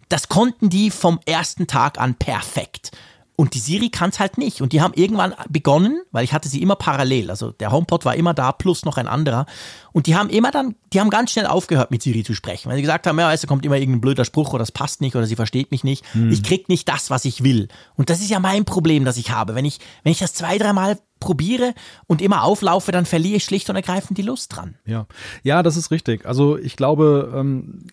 Das 0.09 0.29
konnten 0.29 0.69
die 0.69 0.91
vom 0.91 1.19
ersten 1.27 1.67
Tag 1.67 1.99
an 1.99 2.15
perfekt. 2.15 2.93
Und 3.35 3.55
die 3.55 3.59
Siri 3.59 3.89
kann 3.89 4.11
es 4.11 4.21
halt 4.21 4.37
nicht. 4.37 4.61
Und 4.61 4.73
die 4.73 4.83
haben 4.83 4.93
irgendwann 4.95 5.35
begonnen, 5.49 6.03
weil 6.13 6.23
ich 6.23 6.33
hatte 6.33 6.49
sie 6.49 6.61
immer 6.61 6.77
parallel. 6.77 7.31
Also 7.31 7.51
der 7.51 7.73
HomePod 7.73 8.05
war 8.05 8.15
immer 8.15 8.35
da, 8.35 8.53
plus 8.53 8.85
noch 8.85 8.99
ein 8.99 9.09
anderer. 9.09 9.47
Und 9.93 10.07
die 10.07 10.15
haben 10.15 10.29
immer 10.29 10.51
dann, 10.51 10.75
die 10.93 11.01
haben 11.01 11.11
ganz 11.11 11.33
schnell 11.33 11.47
aufgehört, 11.47 11.91
mit 11.91 12.03
Siri 12.03 12.25
zu 12.25 12.35
sprechen. 12.35 12.69
Weil 12.69 12.77
sie 12.77 12.83
gesagt 12.83 13.07
haben, 13.07 13.19
ja, 13.19 13.29
weißt 13.29 13.45
du, 13.45 13.49
kommt 13.49 13.65
immer 13.65 13.77
irgendein 13.77 14.03
blöder 14.03 14.25
Spruch 14.25 14.51
oder 14.51 14.61
das 14.61 14.73
passt 14.73 15.01
nicht 15.01 15.17
oder 15.17 15.27
sie 15.27 15.37
versteht 15.37 15.71
mich 15.71 15.83
nicht. 15.83 16.05
Hm. 16.13 16.31
Ich 16.31 16.43
krieg 16.43 16.69
nicht 16.69 16.89
das, 16.89 17.11
was 17.11 17.25
ich 17.25 17.43
will. 17.43 17.69
Und 17.97 18.11
das 18.11 18.21
ist 18.21 18.31
ja 18.31 18.39
mein 18.39 18.65
Problem, 18.67 19.05
das 19.05 19.17
ich 19.17 19.31
habe. 19.31 19.55
Wenn 19.55 19.65
ich, 19.65 19.81
wenn 20.03 20.13
ich 20.13 20.19
das 20.19 20.35
zwei, 20.35 20.59
dreimal 20.59 20.99
probiere 21.19 21.75
und 22.07 22.21
immer 22.21 22.43
auflaufe, 22.43 22.93
dann 22.93 23.07
verliere 23.07 23.37
ich 23.37 23.45
schlicht 23.45 23.71
und 23.71 23.77
ergreifend 23.77 24.19
die 24.19 24.23
Lust 24.23 24.55
dran. 24.55 24.77
Ja, 24.85 25.07
ja, 25.43 25.63
das 25.63 25.77
ist 25.77 25.91
richtig. 25.91 26.27
Also 26.27 26.59
ich 26.59 26.77
glaube, 26.77 27.33
ähm, 27.35 27.87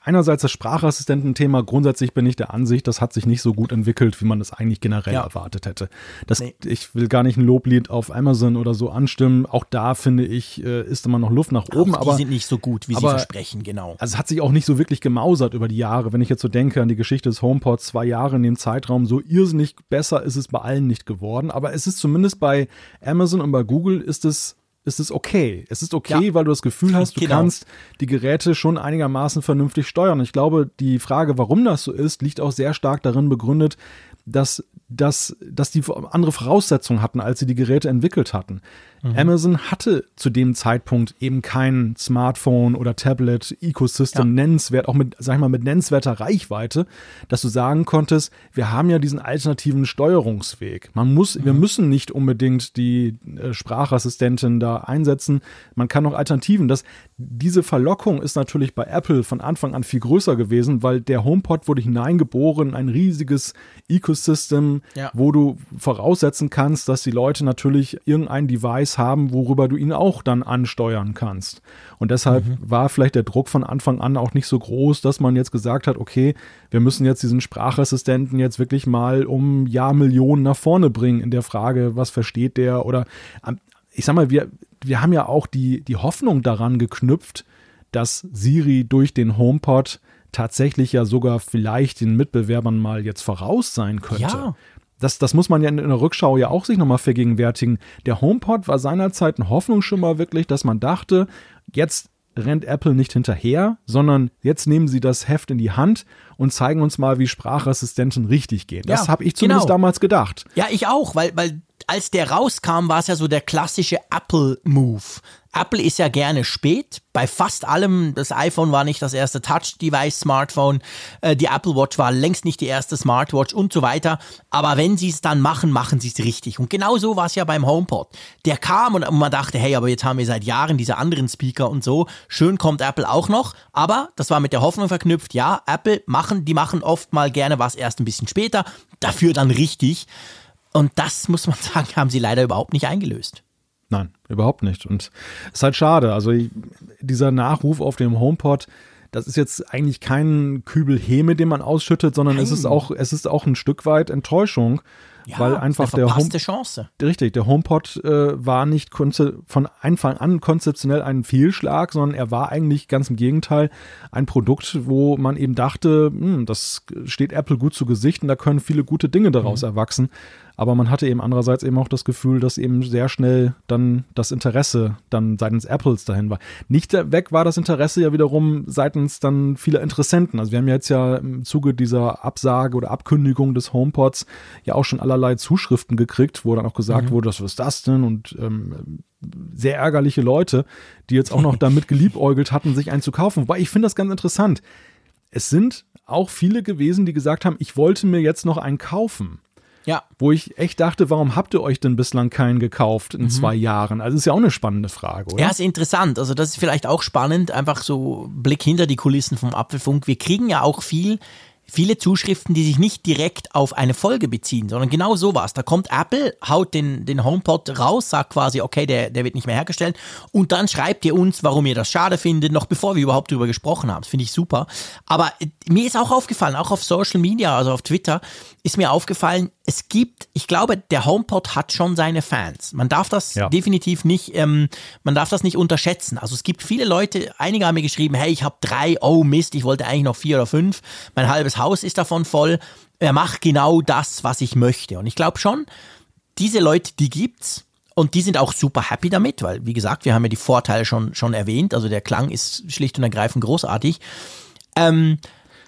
einerseits 0.00 0.42
das 0.42 0.50
Sprachassistententhema, 0.50 1.62
grundsätzlich 1.62 2.12
bin 2.12 2.26
ich 2.26 2.36
der 2.36 2.52
Ansicht, 2.52 2.86
das 2.86 3.00
hat 3.00 3.12
sich 3.12 3.26
nicht 3.26 3.42
so 3.42 3.54
gut 3.54 3.72
entwickelt, 3.72 4.20
wie 4.20 4.24
man 4.24 4.38
das 4.38 4.52
eigentlich 4.52 4.80
generell 4.80 5.14
ja. 5.14 5.22
erwartet 5.22 5.66
hätte. 5.66 5.88
Das, 6.26 6.40
nee. 6.40 6.54
Ich 6.64 6.94
will 6.94 7.08
gar 7.08 7.22
nicht 7.22 7.36
ein 7.36 7.44
Loblied 7.44 7.90
auf 7.90 8.14
Amazon 8.14 8.56
oder 8.56 8.74
so 8.74 8.90
anstimmen. 8.90 9.46
Auch 9.46 9.64
da 9.64 9.94
finde 9.94 10.24
ich, 10.24 10.64
äh, 10.64 10.82
ist 10.82 11.06
immer 11.06 11.18
noch 11.18 11.30
Luft 11.30 11.52
nach 11.52 11.68
oben. 11.74 11.94
Auch 11.94 12.00
die 12.00 12.08
aber, 12.08 12.16
sind 12.16 12.30
nicht 12.30 12.46
so 12.46 12.58
gut, 12.58 12.88
wie 12.88 12.96
aber, 12.96 13.08
sie 13.08 13.16
versprechen, 13.16 13.62
genau. 13.62 13.96
Also 13.98 14.14
es 14.14 14.18
hat 14.18 14.28
sich 14.28 14.40
auch 14.40 14.52
nicht 14.52 14.66
so 14.66 14.78
wirklich 14.78 15.00
gemausert 15.00 15.54
über 15.54 15.68
die 15.68 15.76
Jahre. 15.76 16.12
Wenn 16.12 16.20
ich 16.20 16.28
jetzt 16.28 16.42
so 16.42 16.48
denke 16.48 16.82
an 16.82 16.88
die 16.88 16.96
Geschichte 16.96 17.28
des 17.28 17.42
HomePods, 17.42 17.86
zwei 17.86 18.04
Jahre 18.04 18.36
in 18.36 18.42
dem 18.42 18.56
Zeitraum, 18.56 19.06
so 19.06 19.20
irrsinnig 19.20 19.76
besser 19.88 20.22
ist 20.22 20.36
es 20.36 20.48
bei 20.48 20.60
allen 20.60 20.86
nicht 20.86 21.06
geworden. 21.06 21.50
Aber 21.50 21.72
es 21.72 21.86
ist 21.86 21.98
zumindest 21.98 22.40
bei 22.40 22.68
Amazon 23.04 23.40
und 23.40 23.52
bei 23.52 23.62
Google 23.62 24.00
ist 24.00 24.24
es 24.24 24.56
ist 24.84 25.00
es 25.00 25.12
okay. 25.12 25.64
Es 25.68 25.82
ist 25.82 25.94
okay, 25.94 26.26
ja. 26.26 26.34
weil 26.34 26.44
du 26.44 26.50
das 26.50 26.62
Gefühl 26.62 26.94
hast, 26.94 27.16
du 27.16 27.20
genau. 27.20 27.36
kannst 27.36 27.66
die 28.00 28.06
Geräte 28.06 28.54
schon 28.54 28.78
einigermaßen 28.78 29.42
vernünftig 29.42 29.86
steuern. 29.86 30.20
Ich 30.20 30.32
glaube, 30.32 30.70
die 30.80 30.98
Frage, 30.98 31.38
warum 31.38 31.64
das 31.64 31.84
so 31.84 31.92
ist, 31.92 32.22
liegt 32.22 32.40
auch 32.40 32.52
sehr 32.52 32.74
stark 32.74 33.02
darin 33.02 33.28
begründet, 33.28 33.76
dass, 34.24 34.64
dass, 34.96 35.36
dass 35.40 35.70
die 35.70 35.82
andere 36.10 36.32
Voraussetzungen 36.32 37.02
hatten, 37.02 37.20
als 37.20 37.38
sie 37.38 37.46
die 37.46 37.54
Geräte 37.54 37.88
entwickelt 37.88 38.32
hatten. 38.32 38.60
Mhm. 39.02 39.18
Amazon 39.18 39.58
hatte 39.58 40.04
zu 40.14 40.30
dem 40.30 40.54
Zeitpunkt 40.54 41.16
eben 41.18 41.42
kein 41.42 41.96
Smartphone 41.98 42.76
oder 42.76 42.94
Tablet 42.94 43.56
Ecosystem 43.60 44.28
ja. 44.28 44.32
nennenswert, 44.32 44.86
auch 44.86 44.94
mit, 44.94 45.16
sag 45.18 45.34
ich 45.34 45.40
mal, 45.40 45.48
mit 45.48 45.64
nennenswerter 45.64 46.12
Reichweite, 46.12 46.86
dass 47.28 47.42
du 47.42 47.48
sagen 47.48 47.84
konntest, 47.84 48.32
wir 48.52 48.70
haben 48.70 48.90
ja 48.90 49.00
diesen 49.00 49.18
alternativen 49.18 49.86
Steuerungsweg. 49.86 50.90
Man 50.94 51.12
muss, 51.14 51.36
mhm. 51.36 51.44
wir 51.44 51.52
müssen 51.52 51.88
nicht 51.88 52.12
unbedingt 52.12 52.76
die 52.76 53.18
äh, 53.36 53.52
Sprachassistentin 53.52 54.60
da 54.60 54.76
einsetzen. 54.76 55.40
Man 55.74 55.88
kann 55.88 56.06
auch 56.06 56.14
Alternativen. 56.14 56.68
Das, 56.68 56.84
diese 57.16 57.64
Verlockung 57.64 58.22
ist 58.22 58.36
natürlich 58.36 58.74
bei 58.74 58.84
Apple 58.84 59.24
von 59.24 59.40
Anfang 59.40 59.74
an 59.74 59.82
viel 59.82 60.00
größer 60.00 60.36
gewesen, 60.36 60.84
weil 60.84 61.00
der 61.00 61.24
HomePod 61.24 61.66
wurde 61.66 61.82
hineingeboren, 61.82 62.74
ein 62.74 62.88
riesiges 62.88 63.54
Ecosystem, 63.88 64.81
ja. 64.94 65.10
wo 65.14 65.32
du 65.32 65.56
voraussetzen 65.76 66.50
kannst, 66.50 66.88
dass 66.88 67.02
die 67.02 67.10
Leute 67.10 67.44
natürlich 67.44 67.98
irgendein 68.04 68.48
Device 68.48 68.62
Device 68.62 68.98
haben, 68.98 69.32
worüber 69.32 69.68
du 69.68 69.76
ihn 69.76 69.92
auch 69.92 70.22
dann 70.22 70.42
ansteuern 70.42 71.14
kannst. 71.14 71.62
Und 71.98 72.10
deshalb 72.10 72.46
mhm. 72.46 72.58
war 72.60 72.88
vielleicht 72.88 73.14
der 73.14 73.22
Druck 73.22 73.48
von 73.48 73.64
Anfang 73.64 74.00
an 74.00 74.16
auch 74.16 74.34
nicht 74.34 74.46
so 74.46 74.58
groß, 74.58 75.00
dass 75.00 75.20
man 75.20 75.36
jetzt 75.36 75.52
gesagt 75.52 75.86
hat, 75.86 75.96
okay, 75.96 76.34
wir 76.70 76.80
müssen 76.80 77.04
jetzt 77.04 77.22
diesen 77.22 77.40
Sprachassistenten 77.40 78.38
jetzt 78.38 78.58
wirklich 78.58 78.86
mal 78.86 79.24
um 79.24 79.66
Jahrmillionen 79.66 80.42
nach 80.42 80.56
vorne 80.56 80.90
bringen 80.90 81.20
in 81.20 81.30
der 81.30 81.42
Frage, 81.42 81.96
was 81.96 82.10
versteht 82.10 82.56
der 82.56 82.86
oder 82.86 83.06
ähm, 83.46 83.58
ich 83.94 84.06
sag 84.06 84.14
mal, 84.14 84.30
wir, 84.30 84.48
wir 84.82 85.02
haben 85.02 85.12
ja 85.12 85.26
auch 85.26 85.46
die, 85.46 85.82
die 85.82 85.96
Hoffnung 85.96 86.42
daran 86.42 86.78
geknüpft, 86.78 87.44
dass 87.90 88.26
Siri 88.32 88.84
durch 88.88 89.12
den 89.12 89.36
HomePod 89.36 90.00
tatsächlich 90.32 90.94
ja 90.94 91.04
sogar 91.04 91.40
vielleicht 91.40 92.00
den 92.00 92.16
Mitbewerbern 92.16 92.78
mal 92.78 93.04
jetzt 93.04 93.20
voraus 93.20 93.74
sein 93.74 94.00
könnte. 94.00 94.22
Ja 94.22 94.56
das, 95.02 95.18
das 95.18 95.34
muss 95.34 95.48
man 95.48 95.62
ja 95.62 95.68
in, 95.68 95.78
in 95.78 95.88
der 95.88 96.00
Rückschau 96.00 96.36
ja 96.36 96.48
auch 96.48 96.64
sich 96.64 96.78
nochmal 96.78 96.98
vergegenwärtigen. 96.98 97.78
Der 98.06 98.20
HomePod 98.20 98.68
war 98.68 98.78
seinerzeit 98.78 99.38
ein 99.38 99.48
Hoffnungsschimmer 99.48 100.18
wirklich, 100.18 100.46
dass 100.46 100.64
man 100.64 100.80
dachte, 100.80 101.26
jetzt 101.74 102.08
rennt 102.36 102.64
Apple 102.64 102.94
nicht 102.94 103.12
hinterher, 103.12 103.76
sondern 103.84 104.30
jetzt 104.40 104.66
nehmen 104.66 104.88
sie 104.88 105.00
das 105.00 105.28
Heft 105.28 105.50
in 105.50 105.58
die 105.58 105.72
Hand 105.72 106.06
und 106.36 106.52
zeigen 106.52 106.80
uns 106.80 106.96
mal, 106.96 107.18
wie 107.18 107.26
Sprachassistenten 107.26 108.24
richtig 108.24 108.66
gehen. 108.66 108.84
Das 108.86 109.06
ja, 109.06 109.08
habe 109.08 109.24
ich 109.24 109.36
zumindest 109.36 109.66
genau. 109.66 109.74
damals 109.74 110.00
gedacht. 110.00 110.44
Ja, 110.54 110.66
ich 110.70 110.86
auch, 110.86 111.14
weil, 111.14 111.32
weil 111.36 111.60
als 111.86 112.10
der 112.10 112.30
rauskam, 112.30 112.88
war 112.88 113.00
es 113.00 113.06
ja 113.06 113.16
so 113.16 113.28
der 113.28 113.40
klassische 113.40 113.98
Apple-Move. 114.10 115.02
Apple 115.54 115.82
ist 115.82 115.98
ja 115.98 116.08
gerne 116.08 116.44
spät. 116.44 117.02
Bei 117.12 117.26
fast 117.26 117.66
allem, 117.66 118.14
das 118.14 118.32
iPhone 118.32 118.72
war 118.72 118.84
nicht 118.84 119.02
das 119.02 119.12
erste 119.12 119.42
Touch-Device-Smartphone, 119.42 120.80
äh, 121.20 121.36
die 121.36 121.46
Apple 121.46 121.76
Watch 121.76 121.98
war 121.98 122.10
längst 122.10 122.46
nicht 122.46 122.60
die 122.60 122.66
erste 122.66 122.96
Smartwatch 122.96 123.52
und 123.52 123.72
so 123.72 123.82
weiter. 123.82 124.18
Aber 124.48 124.78
wenn 124.78 124.96
sie 124.96 125.10
es 125.10 125.20
dann 125.20 125.40
machen, 125.40 125.70
machen 125.70 126.00
sie 126.00 126.08
es 126.08 126.24
richtig. 126.24 126.58
Und 126.58 126.70
genau 126.70 126.96
so 126.96 127.16
war 127.16 127.26
es 127.26 127.34
ja 127.34 127.44
beim 127.44 127.66
HomePod. 127.66 128.08
Der 128.46 128.56
kam 128.56 128.94
und 128.94 129.10
man 129.10 129.30
dachte, 129.30 129.58
hey, 129.58 129.76
aber 129.76 129.88
jetzt 129.88 130.04
haben 130.04 130.18
wir 130.18 130.26
seit 130.26 130.44
Jahren 130.44 130.78
diese 130.78 130.96
anderen 130.96 131.28
Speaker 131.28 131.68
und 131.68 131.84
so. 131.84 132.06
Schön 132.28 132.56
kommt 132.56 132.80
Apple 132.80 133.08
auch 133.08 133.28
noch. 133.28 133.54
Aber 133.72 134.08
das 134.16 134.30
war 134.30 134.40
mit 134.40 134.54
der 134.54 134.62
Hoffnung 134.62 134.88
verknüpft, 134.88 135.34
ja, 135.34 135.62
Apple 135.66 136.02
machen, 136.06 136.46
die 136.46 136.54
machen 136.54 136.82
oft 136.82 137.12
mal 137.12 137.30
gerne 137.30 137.58
was 137.58 137.74
erst 137.74 138.00
ein 138.00 138.04
bisschen 138.06 138.28
später, 138.28 138.64
dafür 139.00 139.34
dann 139.34 139.50
richtig. 139.50 140.06
Und 140.72 140.92
das 140.94 141.28
muss 141.28 141.46
man 141.46 141.56
sagen, 141.60 141.88
haben 141.96 142.10
sie 142.10 142.18
leider 142.18 142.42
überhaupt 142.42 142.72
nicht 142.72 142.86
eingelöst. 142.86 143.42
Nein, 143.92 144.08
überhaupt 144.30 144.62
nicht. 144.62 144.86
Und 144.86 145.10
es 145.48 145.58
ist 145.58 145.62
halt 145.62 145.76
schade. 145.76 146.14
Also 146.14 146.32
dieser 147.00 147.30
Nachruf 147.30 147.82
auf 147.82 147.96
dem 147.96 148.18
HomePod, 148.18 148.66
das 149.10 149.26
ist 149.26 149.36
jetzt 149.36 149.72
eigentlich 149.72 150.00
kein 150.00 150.62
Kübel 150.64 150.98
Häme, 150.98 151.36
den 151.36 151.48
man 151.48 151.60
ausschüttet, 151.60 152.14
sondern 152.14 152.38
es 152.38 152.50
ist 152.50 152.64
auch, 152.64 152.90
es 152.90 153.12
ist 153.12 153.28
auch 153.28 153.44
ein 153.44 153.54
Stück 153.54 153.84
weit 153.84 154.08
Enttäuschung. 154.08 154.80
Ja, 155.24 155.38
weil 155.38 155.56
einfach 155.56 155.88
der 155.92 156.16
Home 156.16 156.30
Chance. 156.30 156.88
Richtig, 157.00 157.32
der 157.34 157.46
HomePod 157.46 158.00
äh, 158.02 158.44
war 158.44 158.66
nicht 158.66 158.90
von 158.92 159.68
Anfang 159.80 160.16
an 160.16 160.40
konzeptionell 160.40 161.00
ein 161.00 161.22
Fehlschlag, 161.22 161.92
sondern 161.92 162.18
er 162.18 162.32
war 162.32 162.50
eigentlich 162.50 162.88
ganz 162.88 163.08
im 163.08 163.14
Gegenteil 163.14 163.70
ein 164.10 164.26
Produkt, 164.26 164.80
wo 164.84 165.16
man 165.16 165.36
eben 165.36 165.54
dachte, 165.54 166.06
hm, 166.06 166.44
das 166.44 166.84
steht 167.04 167.32
Apple 167.32 167.56
gut 167.56 167.72
zu 167.72 167.86
Gesicht 167.86 168.22
und 168.22 168.28
da 168.28 168.34
können 168.34 168.58
viele 168.58 168.82
gute 168.82 169.08
Dinge 169.08 169.30
daraus 169.30 169.62
mhm. 169.62 169.68
erwachsen. 169.68 170.10
Aber 170.62 170.76
man 170.76 170.90
hatte 170.90 171.08
eben 171.08 171.20
andererseits 171.20 171.64
eben 171.64 171.76
auch 171.76 171.88
das 171.88 172.04
Gefühl, 172.04 172.38
dass 172.38 172.56
eben 172.56 172.84
sehr 172.84 173.08
schnell 173.08 173.56
dann 173.66 174.04
das 174.14 174.30
Interesse 174.30 174.96
dann 175.10 175.36
seitens 175.36 175.64
Apples 175.64 176.04
dahin 176.04 176.30
war. 176.30 176.38
Nicht 176.68 176.92
weg 176.92 177.32
war 177.32 177.44
das 177.44 177.56
Interesse 177.56 178.00
ja 178.00 178.12
wiederum 178.12 178.62
seitens 178.68 179.18
dann 179.18 179.56
vieler 179.56 179.80
Interessenten. 179.80 180.38
Also 180.38 180.52
wir 180.52 180.60
haben 180.60 180.68
ja 180.68 180.74
jetzt 180.74 180.88
ja 180.88 181.16
im 181.16 181.44
Zuge 181.44 181.74
dieser 181.74 182.24
Absage 182.24 182.76
oder 182.76 182.92
Abkündigung 182.92 183.54
des 183.54 183.72
HomePods 183.72 184.24
ja 184.62 184.76
auch 184.76 184.84
schon 184.84 185.00
allerlei 185.00 185.34
Zuschriften 185.34 185.96
gekriegt, 185.96 186.44
wo 186.44 186.54
dann 186.54 186.64
auch 186.64 186.74
gesagt 186.74 187.08
mhm. 187.08 187.10
wurde, 187.10 187.30
was 187.30 187.40
ist 187.40 187.58
das 187.58 187.82
denn? 187.82 188.04
Und 188.04 188.36
ähm, 188.38 189.00
sehr 189.52 189.78
ärgerliche 189.78 190.20
Leute, 190.20 190.64
die 191.10 191.16
jetzt 191.16 191.32
auch 191.32 191.42
noch 191.42 191.56
damit 191.56 191.88
geliebäugelt 191.88 192.52
hatten, 192.52 192.76
sich 192.76 192.92
einen 192.92 193.02
zu 193.02 193.10
kaufen. 193.10 193.40
Wobei 193.40 193.58
ich 193.58 193.68
finde 193.68 193.86
das 193.86 193.96
ganz 193.96 194.12
interessant. 194.12 194.62
Es 195.32 195.50
sind 195.50 195.86
auch 196.06 196.30
viele 196.30 196.62
gewesen, 196.62 197.04
die 197.04 197.12
gesagt 197.12 197.44
haben, 197.44 197.56
ich 197.58 197.76
wollte 197.76 198.06
mir 198.06 198.20
jetzt 198.20 198.46
noch 198.46 198.58
einen 198.58 198.78
kaufen. 198.78 199.40
Ja. 199.84 200.04
Wo 200.18 200.32
ich 200.32 200.58
echt 200.58 200.80
dachte, 200.80 201.10
warum 201.10 201.36
habt 201.36 201.54
ihr 201.54 201.60
euch 201.60 201.80
denn 201.80 201.96
bislang 201.96 202.30
keinen 202.30 202.58
gekauft 202.58 203.14
in 203.14 203.22
mhm. 203.22 203.30
zwei 203.30 203.54
Jahren? 203.54 204.00
Also 204.00 204.16
ist 204.16 204.24
ja 204.24 204.32
auch 204.32 204.38
eine 204.38 204.50
spannende 204.50 204.88
Frage, 204.88 205.32
oder? 205.32 205.42
Ja, 205.42 205.50
ist 205.50 205.60
interessant. 205.60 206.18
Also 206.18 206.34
das 206.34 206.50
ist 206.50 206.58
vielleicht 206.58 206.86
auch 206.86 207.02
spannend, 207.02 207.50
einfach 207.50 207.82
so 207.82 208.28
Blick 208.30 208.62
hinter 208.62 208.86
die 208.86 208.96
Kulissen 208.96 209.36
vom 209.36 209.54
Apfelfunk. 209.54 210.06
Wir 210.06 210.16
kriegen 210.16 210.48
ja 210.48 210.62
auch 210.62 210.82
viel 210.82 211.18
viele 211.66 211.96
Zuschriften, 211.96 212.54
die 212.54 212.64
sich 212.64 212.78
nicht 212.78 213.06
direkt 213.06 213.54
auf 213.54 213.72
eine 213.72 213.94
Folge 213.94 214.28
beziehen, 214.28 214.68
sondern 214.68 214.90
genau 214.90 215.16
sowas. 215.16 215.54
Da 215.54 215.62
kommt 215.62 215.88
Apple, 215.90 216.36
haut 216.46 216.74
den, 216.74 217.06
den 217.06 217.24
HomePod 217.24 217.78
raus, 217.78 218.10
sagt 218.10 218.30
quasi, 218.30 218.60
okay, 218.60 218.86
der, 218.86 219.10
der 219.10 219.24
wird 219.24 219.34
nicht 219.34 219.46
mehr 219.46 219.56
hergestellt 219.56 219.96
und 220.32 220.52
dann 220.52 220.68
schreibt 220.68 221.04
ihr 221.04 221.14
uns, 221.14 221.42
warum 221.42 221.66
ihr 221.66 221.74
das 221.74 221.90
schade 221.90 222.18
findet, 222.18 222.52
noch 222.52 222.66
bevor 222.66 222.94
wir 222.94 223.02
überhaupt 223.02 223.30
darüber 223.30 223.46
gesprochen 223.46 223.90
haben. 223.90 224.02
Das 224.02 224.10
finde 224.10 224.24
ich 224.24 224.32
super. 224.32 224.66
Aber 225.06 225.32
äh, 225.40 225.46
mir 225.68 225.86
ist 225.86 225.96
auch 225.96 226.10
aufgefallen, 226.10 226.56
auch 226.56 226.70
auf 226.70 226.84
Social 226.84 227.20
Media, 227.20 227.56
also 227.56 227.72
auf 227.72 227.82
Twitter, 227.82 228.20
ist 228.62 228.76
mir 228.76 228.92
aufgefallen, 228.92 229.50
es 229.64 229.88
gibt, 229.88 230.28
ich 230.32 230.46
glaube, 230.46 230.76
der 230.76 231.04
HomePod 231.04 231.54
hat 231.54 231.72
schon 231.72 231.94
seine 231.96 232.20
Fans. 232.22 232.72
Man 232.72 232.88
darf 232.88 233.08
das 233.08 233.34
ja. 233.34 233.48
definitiv 233.48 234.04
nicht, 234.04 234.34
ähm, 234.34 234.68
man 235.04 235.14
darf 235.14 235.28
das 235.28 235.42
nicht 235.42 235.56
unterschätzen. 235.56 236.18
Also 236.18 236.34
es 236.34 236.42
gibt 236.42 236.62
viele 236.62 236.84
Leute, 236.84 237.32
einige 237.38 237.66
haben 237.66 237.74
mir 237.74 237.82
geschrieben, 237.82 238.14
hey, 238.14 238.30
ich 238.30 238.42
habe 238.42 238.56
drei, 238.60 238.96
oh 239.00 239.24
Mist, 239.24 239.54
ich 239.54 239.64
wollte 239.64 239.86
eigentlich 239.86 240.02
noch 240.02 240.16
vier 240.16 240.36
oder 240.36 240.46
fünf, 240.46 240.82
mein 241.14 241.28
halbes 241.28 241.51
Haus 241.58 241.82
ist 241.82 241.98
davon 241.98 242.24
voll. 242.24 242.58
Er 242.98 243.12
macht 243.12 243.40
genau 243.40 243.80
das, 243.80 244.24
was 244.24 244.40
ich 244.40 244.54
möchte. 244.56 244.98
Und 244.98 245.06
ich 245.06 245.14
glaube 245.14 245.38
schon, 245.38 245.66
diese 246.38 246.60
Leute, 246.60 246.92
die 246.98 247.10
gibt's. 247.10 247.64
Und 247.94 248.14
die 248.14 248.22
sind 248.22 248.38
auch 248.38 248.54
super 248.54 248.90
happy 248.90 249.10
damit, 249.10 249.42
weil, 249.42 249.66
wie 249.66 249.74
gesagt, 249.74 250.06
wir 250.06 250.14
haben 250.14 250.24
ja 250.24 250.30
die 250.30 250.36
Vorteile 250.36 250.86
schon, 250.86 251.14
schon 251.14 251.34
erwähnt. 251.34 251.74
Also 251.74 251.90
der 251.90 252.00
Klang 252.00 252.30
ist 252.30 252.72
schlicht 252.72 252.96
und 252.96 253.04
ergreifend 253.04 253.44
großartig. 253.44 254.00
Ähm, 254.76 255.18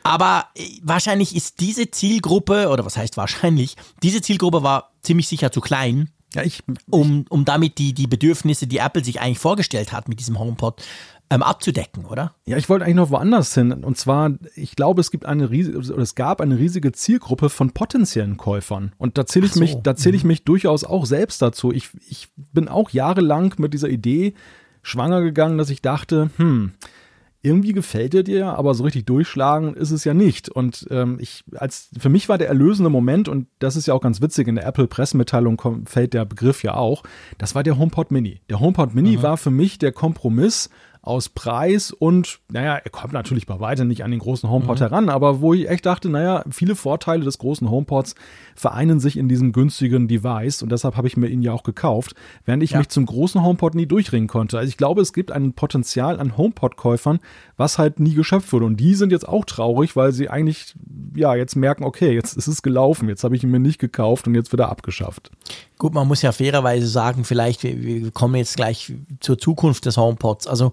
aber 0.02 0.46
äh, 0.54 0.62
wahrscheinlich 0.82 1.36
ist 1.36 1.60
diese 1.60 1.90
Zielgruppe, 1.90 2.68
oder 2.68 2.84
was 2.84 2.96
heißt 2.96 3.16
wahrscheinlich, 3.16 3.76
diese 4.02 4.22
Zielgruppe 4.22 4.62
war 4.62 4.92
ziemlich 5.02 5.28
sicher 5.28 5.52
zu 5.52 5.60
klein, 5.60 6.10
ja, 6.34 6.42
ich, 6.42 6.62
um, 6.90 7.26
um 7.28 7.44
damit 7.44 7.78
die, 7.78 7.92
die 7.92 8.06
Bedürfnisse, 8.06 8.66
die 8.66 8.78
Apple 8.78 9.04
sich 9.04 9.20
eigentlich 9.20 9.38
vorgestellt 9.38 9.92
hat 9.92 10.08
mit 10.08 10.18
diesem 10.18 10.38
HomePod, 10.38 10.82
ähm, 11.30 11.42
abzudecken, 11.42 12.04
oder? 12.04 12.34
Ja, 12.46 12.56
ich 12.56 12.68
wollte 12.68 12.84
eigentlich 12.84 12.96
noch 12.96 13.10
woanders 13.10 13.54
hin. 13.54 13.72
Und 13.72 13.96
zwar, 13.96 14.32
ich 14.54 14.76
glaube, 14.76 15.00
es 15.00 15.10
gibt 15.10 15.26
eine 15.26 15.50
riesige, 15.50 15.78
oder 15.78 16.02
es 16.02 16.14
gab 16.14 16.40
eine 16.40 16.58
riesige 16.58 16.92
Zielgruppe 16.92 17.48
von 17.48 17.72
potenziellen 17.72 18.36
Käufern. 18.36 18.92
Und 18.98 19.18
da 19.18 19.26
zähle 19.26 19.46
ich 19.46 19.52
so. 19.52 19.60
mich, 19.60 19.76
da 19.82 19.96
zähle 19.96 20.16
ich 20.16 20.24
mhm. 20.24 20.28
mich 20.28 20.44
durchaus 20.44 20.84
auch 20.84 21.06
selbst 21.06 21.40
dazu. 21.40 21.72
Ich, 21.72 21.90
ich 22.08 22.28
bin 22.36 22.68
auch 22.68 22.90
jahrelang 22.90 23.54
mit 23.58 23.74
dieser 23.74 23.88
Idee 23.88 24.34
schwanger 24.82 25.22
gegangen, 25.22 25.56
dass 25.56 25.70
ich 25.70 25.80
dachte, 25.80 26.30
hm, 26.36 26.72
irgendwie 27.44 27.74
gefällt 27.74 28.14
er 28.14 28.22
dir, 28.22 28.46
aber 28.58 28.74
so 28.74 28.84
richtig 28.84 29.04
durchschlagen 29.04 29.74
ist 29.74 29.90
es 29.90 30.04
ja 30.04 30.14
nicht. 30.14 30.48
Und 30.48 30.86
ähm, 30.90 31.18
ich, 31.20 31.44
als 31.56 31.90
für 31.98 32.08
mich 32.08 32.30
war 32.30 32.38
der 32.38 32.48
erlösende 32.48 32.88
Moment, 32.88 33.28
und 33.28 33.48
das 33.58 33.76
ist 33.76 33.86
ja 33.86 33.92
auch 33.92 34.00
ganz 34.00 34.22
witzig, 34.22 34.48
in 34.48 34.54
der 34.54 34.66
Apple-Pressemitteilung 34.66 35.84
fällt 35.84 36.14
der 36.14 36.24
Begriff 36.24 36.62
ja 36.62 36.74
auch, 36.74 37.02
das 37.36 37.54
war 37.54 37.62
der 37.62 37.78
HomePod 37.78 38.10
Mini. 38.10 38.40
Der 38.48 38.60
HomePod 38.60 38.94
Mini 38.94 39.18
mhm. 39.18 39.22
war 39.22 39.36
für 39.36 39.50
mich 39.50 39.78
der 39.78 39.92
Kompromiss 39.92 40.70
aus 41.04 41.28
Preis 41.28 41.90
und, 41.90 42.40
naja, 42.50 42.76
er 42.76 42.90
kommt 42.90 43.12
natürlich 43.12 43.46
bei 43.46 43.60
weitem 43.60 43.88
nicht 43.88 44.04
an 44.04 44.10
den 44.10 44.20
großen 44.20 44.48
HomePod 44.48 44.76
mhm. 44.78 44.84
heran, 44.84 45.08
aber 45.10 45.42
wo 45.42 45.52
ich 45.52 45.68
echt 45.68 45.84
dachte, 45.84 46.08
naja, 46.08 46.44
viele 46.50 46.74
Vorteile 46.74 47.24
des 47.24 47.36
großen 47.36 47.70
HomePods 47.70 48.14
vereinen 48.54 49.00
sich 49.00 49.16
in 49.16 49.28
diesem 49.28 49.52
günstigen 49.52 50.08
Device 50.08 50.62
und 50.62 50.70
deshalb 50.70 50.96
habe 50.96 51.06
ich 51.06 51.16
mir 51.16 51.28
ihn 51.28 51.42
ja 51.42 51.52
auch 51.52 51.62
gekauft, 51.62 52.14
während 52.44 52.62
ich 52.62 52.70
ja. 52.70 52.78
mich 52.78 52.88
zum 52.88 53.06
großen 53.06 53.42
HomePod 53.42 53.74
nie 53.74 53.86
durchringen 53.86 54.28
konnte. 54.28 54.58
Also 54.58 54.68
ich 54.68 54.76
glaube, 54.76 55.02
es 55.02 55.12
gibt 55.12 55.32
ein 55.32 55.52
Potenzial 55.52 56.18
an 56.20 56.36
HomePod-Käufern, 56.36 57.20
was 57.56 57.78
halt 57.78 58.00
nie 58.00 58.14
geschöpft 58.14 58.52
wurde 58.52 58.66
und 58.66 58.76
die 58.76 58.94
sind 58.94 59.12
jetzt 59.12 59.28
auch 59.28 59.44
traurig, 59.44 59.96
weil 59.96 60.12
sie 60.12 60.28
eigentlich, 60.28 60.74
ja, 61.14 61.34
jetzt 61.34 61.56
merken, 61.56 61.84
okay, 61.84 62.12
jetzt 62.12 62.36
ist 62.36 62.46
es 62.46 62.62
gelaufen, 62.62 63.08
jetzt 63.08 63.24
habe 63.24 63.36
ich 63.36 63.44
ihn 63.44 63.50
mir 63.50 63.60
nicht 63.60 63.78
gekauft 63.78 64.26
und 64.26 64.34
jetzt 64.34 64.52
wird 64.52 64.60
er 64.60 64.70
abgeschafft. 64.70 65.30
Gut, 65.78 65.94
man 65.94 66.06
muss 66.06 66.22
ja 66.22 66.32
fairerweise 66.32 66.86
sagen, 66.86 67.24
vielleicht, 67.24 67.62
wir, 67.62 67.82
wir 67.82 68.10
kommen 68.10 68.36
jetzt 68.36 68.56
gleich 68.56 68.92
zur 69.20 69.38
Zukunft 69.38 69.86
des 69.86 69.96
HomePods. 69.96 70.46
Also 70.46 70.72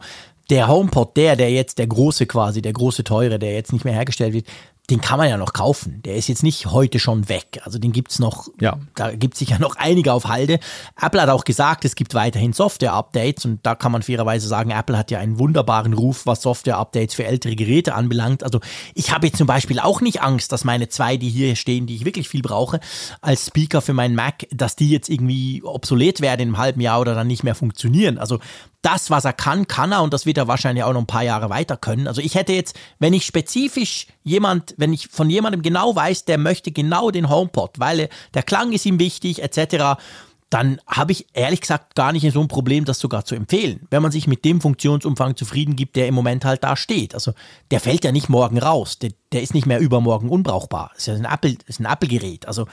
der 0.50 0.68
HomePod, 0.68 1.16
der, 1.16 1.36
der 1.36 1.52
jetzt, 1.52 1.78
der 1.80 1.88
große 1.88 2.26
quasi, 2.26 2.62
der 2.62 2.74
große 2.74 3.04
teure, 3.04 3.40
der 3.40 3.54
jetzt 3.54 3.74
nicht 3.74 3.86
mehr 3.86 3.94
hergestellt 3.94 4.34
wird, 4.34 4.48
den 4.92 5.00
kann 5.00 5.18
man 5.18 5.30
ja 5.30 5.38
noch 5.38 5.54
kaufen. 5.54 6.02
Der 6.04 6.16
ist 6.16 6.28
jetzt 6.28 6.44
nicht 6.44 6.68
heute 6.68 7.00
schon 7.00 7.30
weg. 7.30 7.62
Also 7.64 7.80
den 7.80 7.94
gibt 7.94 8.12
es 8.12 8.20
noch, 8.20 8.50
ja. 8.60 8.78
da 8.96 9.12
gibt 9.12 9.36
es 9.36 9.40
sicher 9.40 9.58
noch 9.58 9.78
einige 9.78 10.12
auf 10.12 10.28
Halde. 10.28 10.60
Apple 11.02 11.22
hat 11.22 11.30
auch 11.30 11.46
gesagt, 11.46 11.86
es 11.86 11.96
gibt 11.96 12.14
weiterhin 12.14 12.52
Software-Updates 12.52 13.46
und 13.46 13.66
da 13.66 13.74
kann 13.76 13.94
man 13.94 14.04
fairerweise 14.04 14.48
sagen, 14.48 14.72
Apple 14.72 14.98
hat 14.98 15.10
ja 15.10 15.20
einen 15.20 15.40
wunderbaren 15.40 15.94
Ruf, 15.94 16.26
was 16.26 16.42
Software-Updates 16.42 17.16
für 17.16 17.26
ältere 17.26 17.56
Geräte 17.56 17.96
anbelangt. 17.96 18.44
Also 18.44 18.60
ich 18.94 19.12
habe 19.12 19.28
jetzt 19.28 19.38
zum 19.38 19.48
Beispiel 19.48 19.80
auch 19.80 20.02
nicht 20.02 20.22
Angst, 20.22 20.52
dass 20.52 20.66
meine 20.66 20.90
zwei, 20.90 21.16
die 21.16 21.30
hier 21.30 21.56
stehen, 21.56 21.88
die 21.88 21.96
ich 21.96 22.06
wirklich 22.06 22.28
viel 22.28 22.42
brauche, 22.42 22.82
als 23.22 23.48
Speaker 23.48 23.82
für 23.82 23.94
meinen 23.94 24.16
Mac, 24.16 24.46
dass 24.52 24.76
die 24.76 24.90
jetzt 24.90 25.10
irgendwie 25.10 25.64
obsolet 25.64 26.20
werden 26.20 26.50
im 26.50 26.58
halben 26.58 26.82
Jahr 26.82 27.00
oder 27.00 27.16
dann 27.16 27.28
nicht 27.28 27.44
mehr 27.44 27.56
funktionieren. 27.56 28.18
Also 28.18 28.40
das, 28.82 29.10
was 29.12 29.26
er 29.26 29.34
kann, 29.34 29.68
kann 29.68 29.92
er 29.92 30.02
und 30.02 30.14
das 30.14 30.26
wird 30.26 30.38
er 30.38 30.48
wahrscheinlich 30.48 30.84
auch 30.84 30.94
noch 30.94 31.02
ein 31.02 31.08
paar 31.08 31.24
Jahre 31.24 31.50
weiter 31.50 31.78
können. 31.78 32.08
Also 32.08 32.22
ich 32.22 32.36
hätte 32.36 32.54
jetzt, 32.54 32.78
wenn 33.00 33.14
ich 33.14 33.26
spezifisch 33.26 34.08
jemand, 34.24 34.74
wenn 34.78 34.94
ich 34.94 35.08
von 35.08 35.30
jemandem 35.30 35.62
genau 35.62 35.96
weiß, 35.96 36.26
der 36.26 36.38
möchte 36.38 36.72
genau 36.72 37.12
den 37.12 37.30
HomePod, 37.30 37.80
weil 37.80 38.10
der 38.34 38.44
Klang 38.44 38.72
ist 38.72 38.86
ihm 38.86 39.00
wichtig 39.00 39.44
etc., 39.44 40.02
dann 40.50 40.82
habe 40.86 41.14
ich 41.14 41.28
ehrlich 41.32 41.62
gesagt 41.62 41.96
gar 41.96 42.12
nicht 42.12 42.30
so 42.34 42.42
ein 42.42 42.50
Problem, 42.50 42.84
das 42.84 43.00
sogar 43.00 43.24
zu 43.24 43.36
empfehlen, 43.36 43.88
wenn 43.90 44.02
man 44.02 44.12
sich 44.12 44.28
mit 44.28 44.44
dem 44.44 44.60
Funktionsumfang 44.60 45.38
zufrieden 45.38 45.78
gibt, 45.78 45.96
der 45.96 46.10
im 46.10 46.14
Moment 46.14 46.44
halt 46.44 46.62
da 46.66 46.76
steht. 46.76 47.14
Also 47.14 47.34
der 47.72 47.80
fällt 47.80 48.04
ja 48.04 48.12
nicht 48.12 48.28
morgen 48.28 48.60
raus, 48.60 49.00
der, 49.00 49.12
der 49.32 49.44
ist 49.44 49.54
nicht 49.54 49.66
mehr 49.66 49.80
übermorgen 49.80 50.28
unbrauchbar. 50.28 50.92
Ist 50.98 51.08
ja 51.08 51.14
ein 51.14 51.24
Apple, 51.24 51.56
ist 51.68 51.80
ein 51.80 51.86
Apple-Gerät. 51.86 52.48
Also 52.50 52.68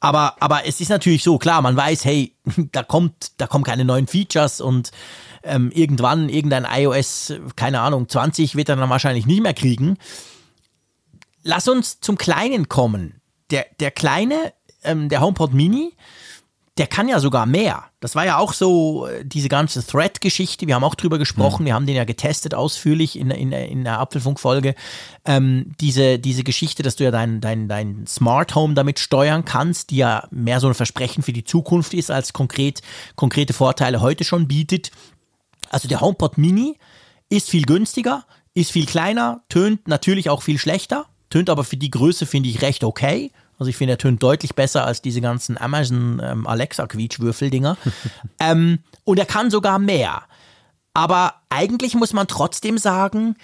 aber, 0.00 0.36
aber 0.40 0.66
es 0.66 0.80
ist 0.80 0.88
natürlich 0.88 1.22
so, 1.22 1.36
klar, 1.36 1.60
man 1.60 1.76
weiß, 1.76 2.06
hey, 2.06 2.32
da 2.72 2.82
kommt, 2.82 3.32
da 3.36 3.46
kommen 3.46 3.64
keine 3.64 3.84
neuen 3.84 4.06
Features 4.06 4.62
und 4.62 4.90
ähm, 5.42 5.70
irgendwann 5.72 6.28
irgendein 6.28 6.66
iOS, 6.70 7.34
keine 7.56 7.80
Ahnung, 7.80 8.08
20 8.08 8.56
wird 8.56 8.68
er 8.68 8.76
dann 8.76 8.90
wahrscheinlich 8.90 9.26
nicht 9.26 9.42
mehr 9.42 9.54
kriegen. 9.54 9.96
Lass 11.42 11.68
uns 11.68 12.00
zum 12.00 12.18
Kleinen 12.18 12.68
kommen. 12.68 13.20
Der, 13.50 13.66
der 13.80 13.90
kleine, 13.90 14.52
ähm, 14.84 15.08
der 15.08 15.20
HomePod 15.20 15.54
Mini, 15.54 15.92
der 16.80 16.86
kann 16.86 17.08
ja 17.08 17.20
sogar 17.20 17.44
mehr. 17.44 17.84
Das 18.00 18.14
war 18.14 18.24
ja 18.24 18.38
auch 18.38 18.54
so 18.54 19.06
äh, 19.06 19.22
diese 19.22 19.50
ganze 19.50 19.86
Thread-Geschichte. 19.86 20.66
Wir 20.66 20.76
haben 20.76 20.84
auch 20.84 20.94
drüber 20.94 21.18
gesprochen. 21.18 21.62
Mhm. 21.62 21.66
Wir 21.66 21.74
haben 21.74 21.86
den 21.86 21.96
ja 21.96 22.04
getestet 22.04 22.54
ausführlich 22.54 23.18
in, 23.18 23.30
in, 23.30 23.52
in 23.52 23.84
der 23.84 23.98
Apfelfunk-Folge. 23.98 24.74
Ähm, 25.26 25.72
diese, 25.80 26.18
diese 26.18 26.42
Geschichte, 26.42 26.82
dass 26.82 26.96
du 26.96 27.04
ja 27.04 27.10
dein, 27.10 27.42
dein, 27.42 27.68
dein 27.68 28.06
Smart 28.06 28.54
Home 28.54 28.72
damit 28.72 28.98
steuern 28.98 29.44
kannst, 29.44 29.90
die 29.90 29.96
ja 29.96 30.26
mehr 30.30 30.60
so 30.60 30.68
ein 30.68 30.74
Versprechen 30.74 31.22
für 31.22 31.34
die 31.34 31.44
Zukunft 31.44 31.92
ist, 31.92 32.10
als 32.10 32.32
konkret, 32.32 32.80
konkrete 33.14 33.52
Vorteile 33.52 34.00
heute 34.00 34.24
schon 34.24 34.48
bietet. 34.48 34.90
Also 35.70 35.88
der 35.88 36.02
HomePod 36.02 36.36
Mini 36.36 36.76
ist 37.30 37.48
viel 37.48 37.64
günstiger, 37.64 38.26
ist 38.52 38.72
viel 38.72 38.84
kleiner, 38.84 39.42
tönt 39.48 39.88
natürlich 39.88 40.28
auch 40.28 40.42
viel 40.42 40.58
schlechter, 40.58 41.06
tönt 41.30 41.48
aber 41.48 41.64
für 41.64 41.78
die 41.78 41.90
Größe 41.90 42.26
finde 42.26 42.50
ich 42.50 42.60
recht 42.60 42.84
okay. 42.84 43.32
Also 43.58 43.70
ich 43.70 43.76
finde, 43.76 43.94
er 43.94 43.98
tönt 43.98 44.22
deutlich 44.22 44.54
besser 44.54 44.86
als 44.86 45.02
diese 45.02 45.20
ganzen 45.20 45.58
Amazon 45.58 46.20
ähm, 46.22 46.46
Alexa 46.46 46.86
Quietschwürfeldinger. 46.86 47.76
ähm, 48.40 48.80
und 49.04 49.18
er 49.18 49.26
kann 49.26 49.50
sogar 49.50 49.78
mehr. 49.78 50.22
Aber 50.94 51.34
eigentlich 51.50 51.94
muss 51.94 52.12
man 52.12 52.26
trotzdem 52.26 52.78
sagen, 52.78 53.36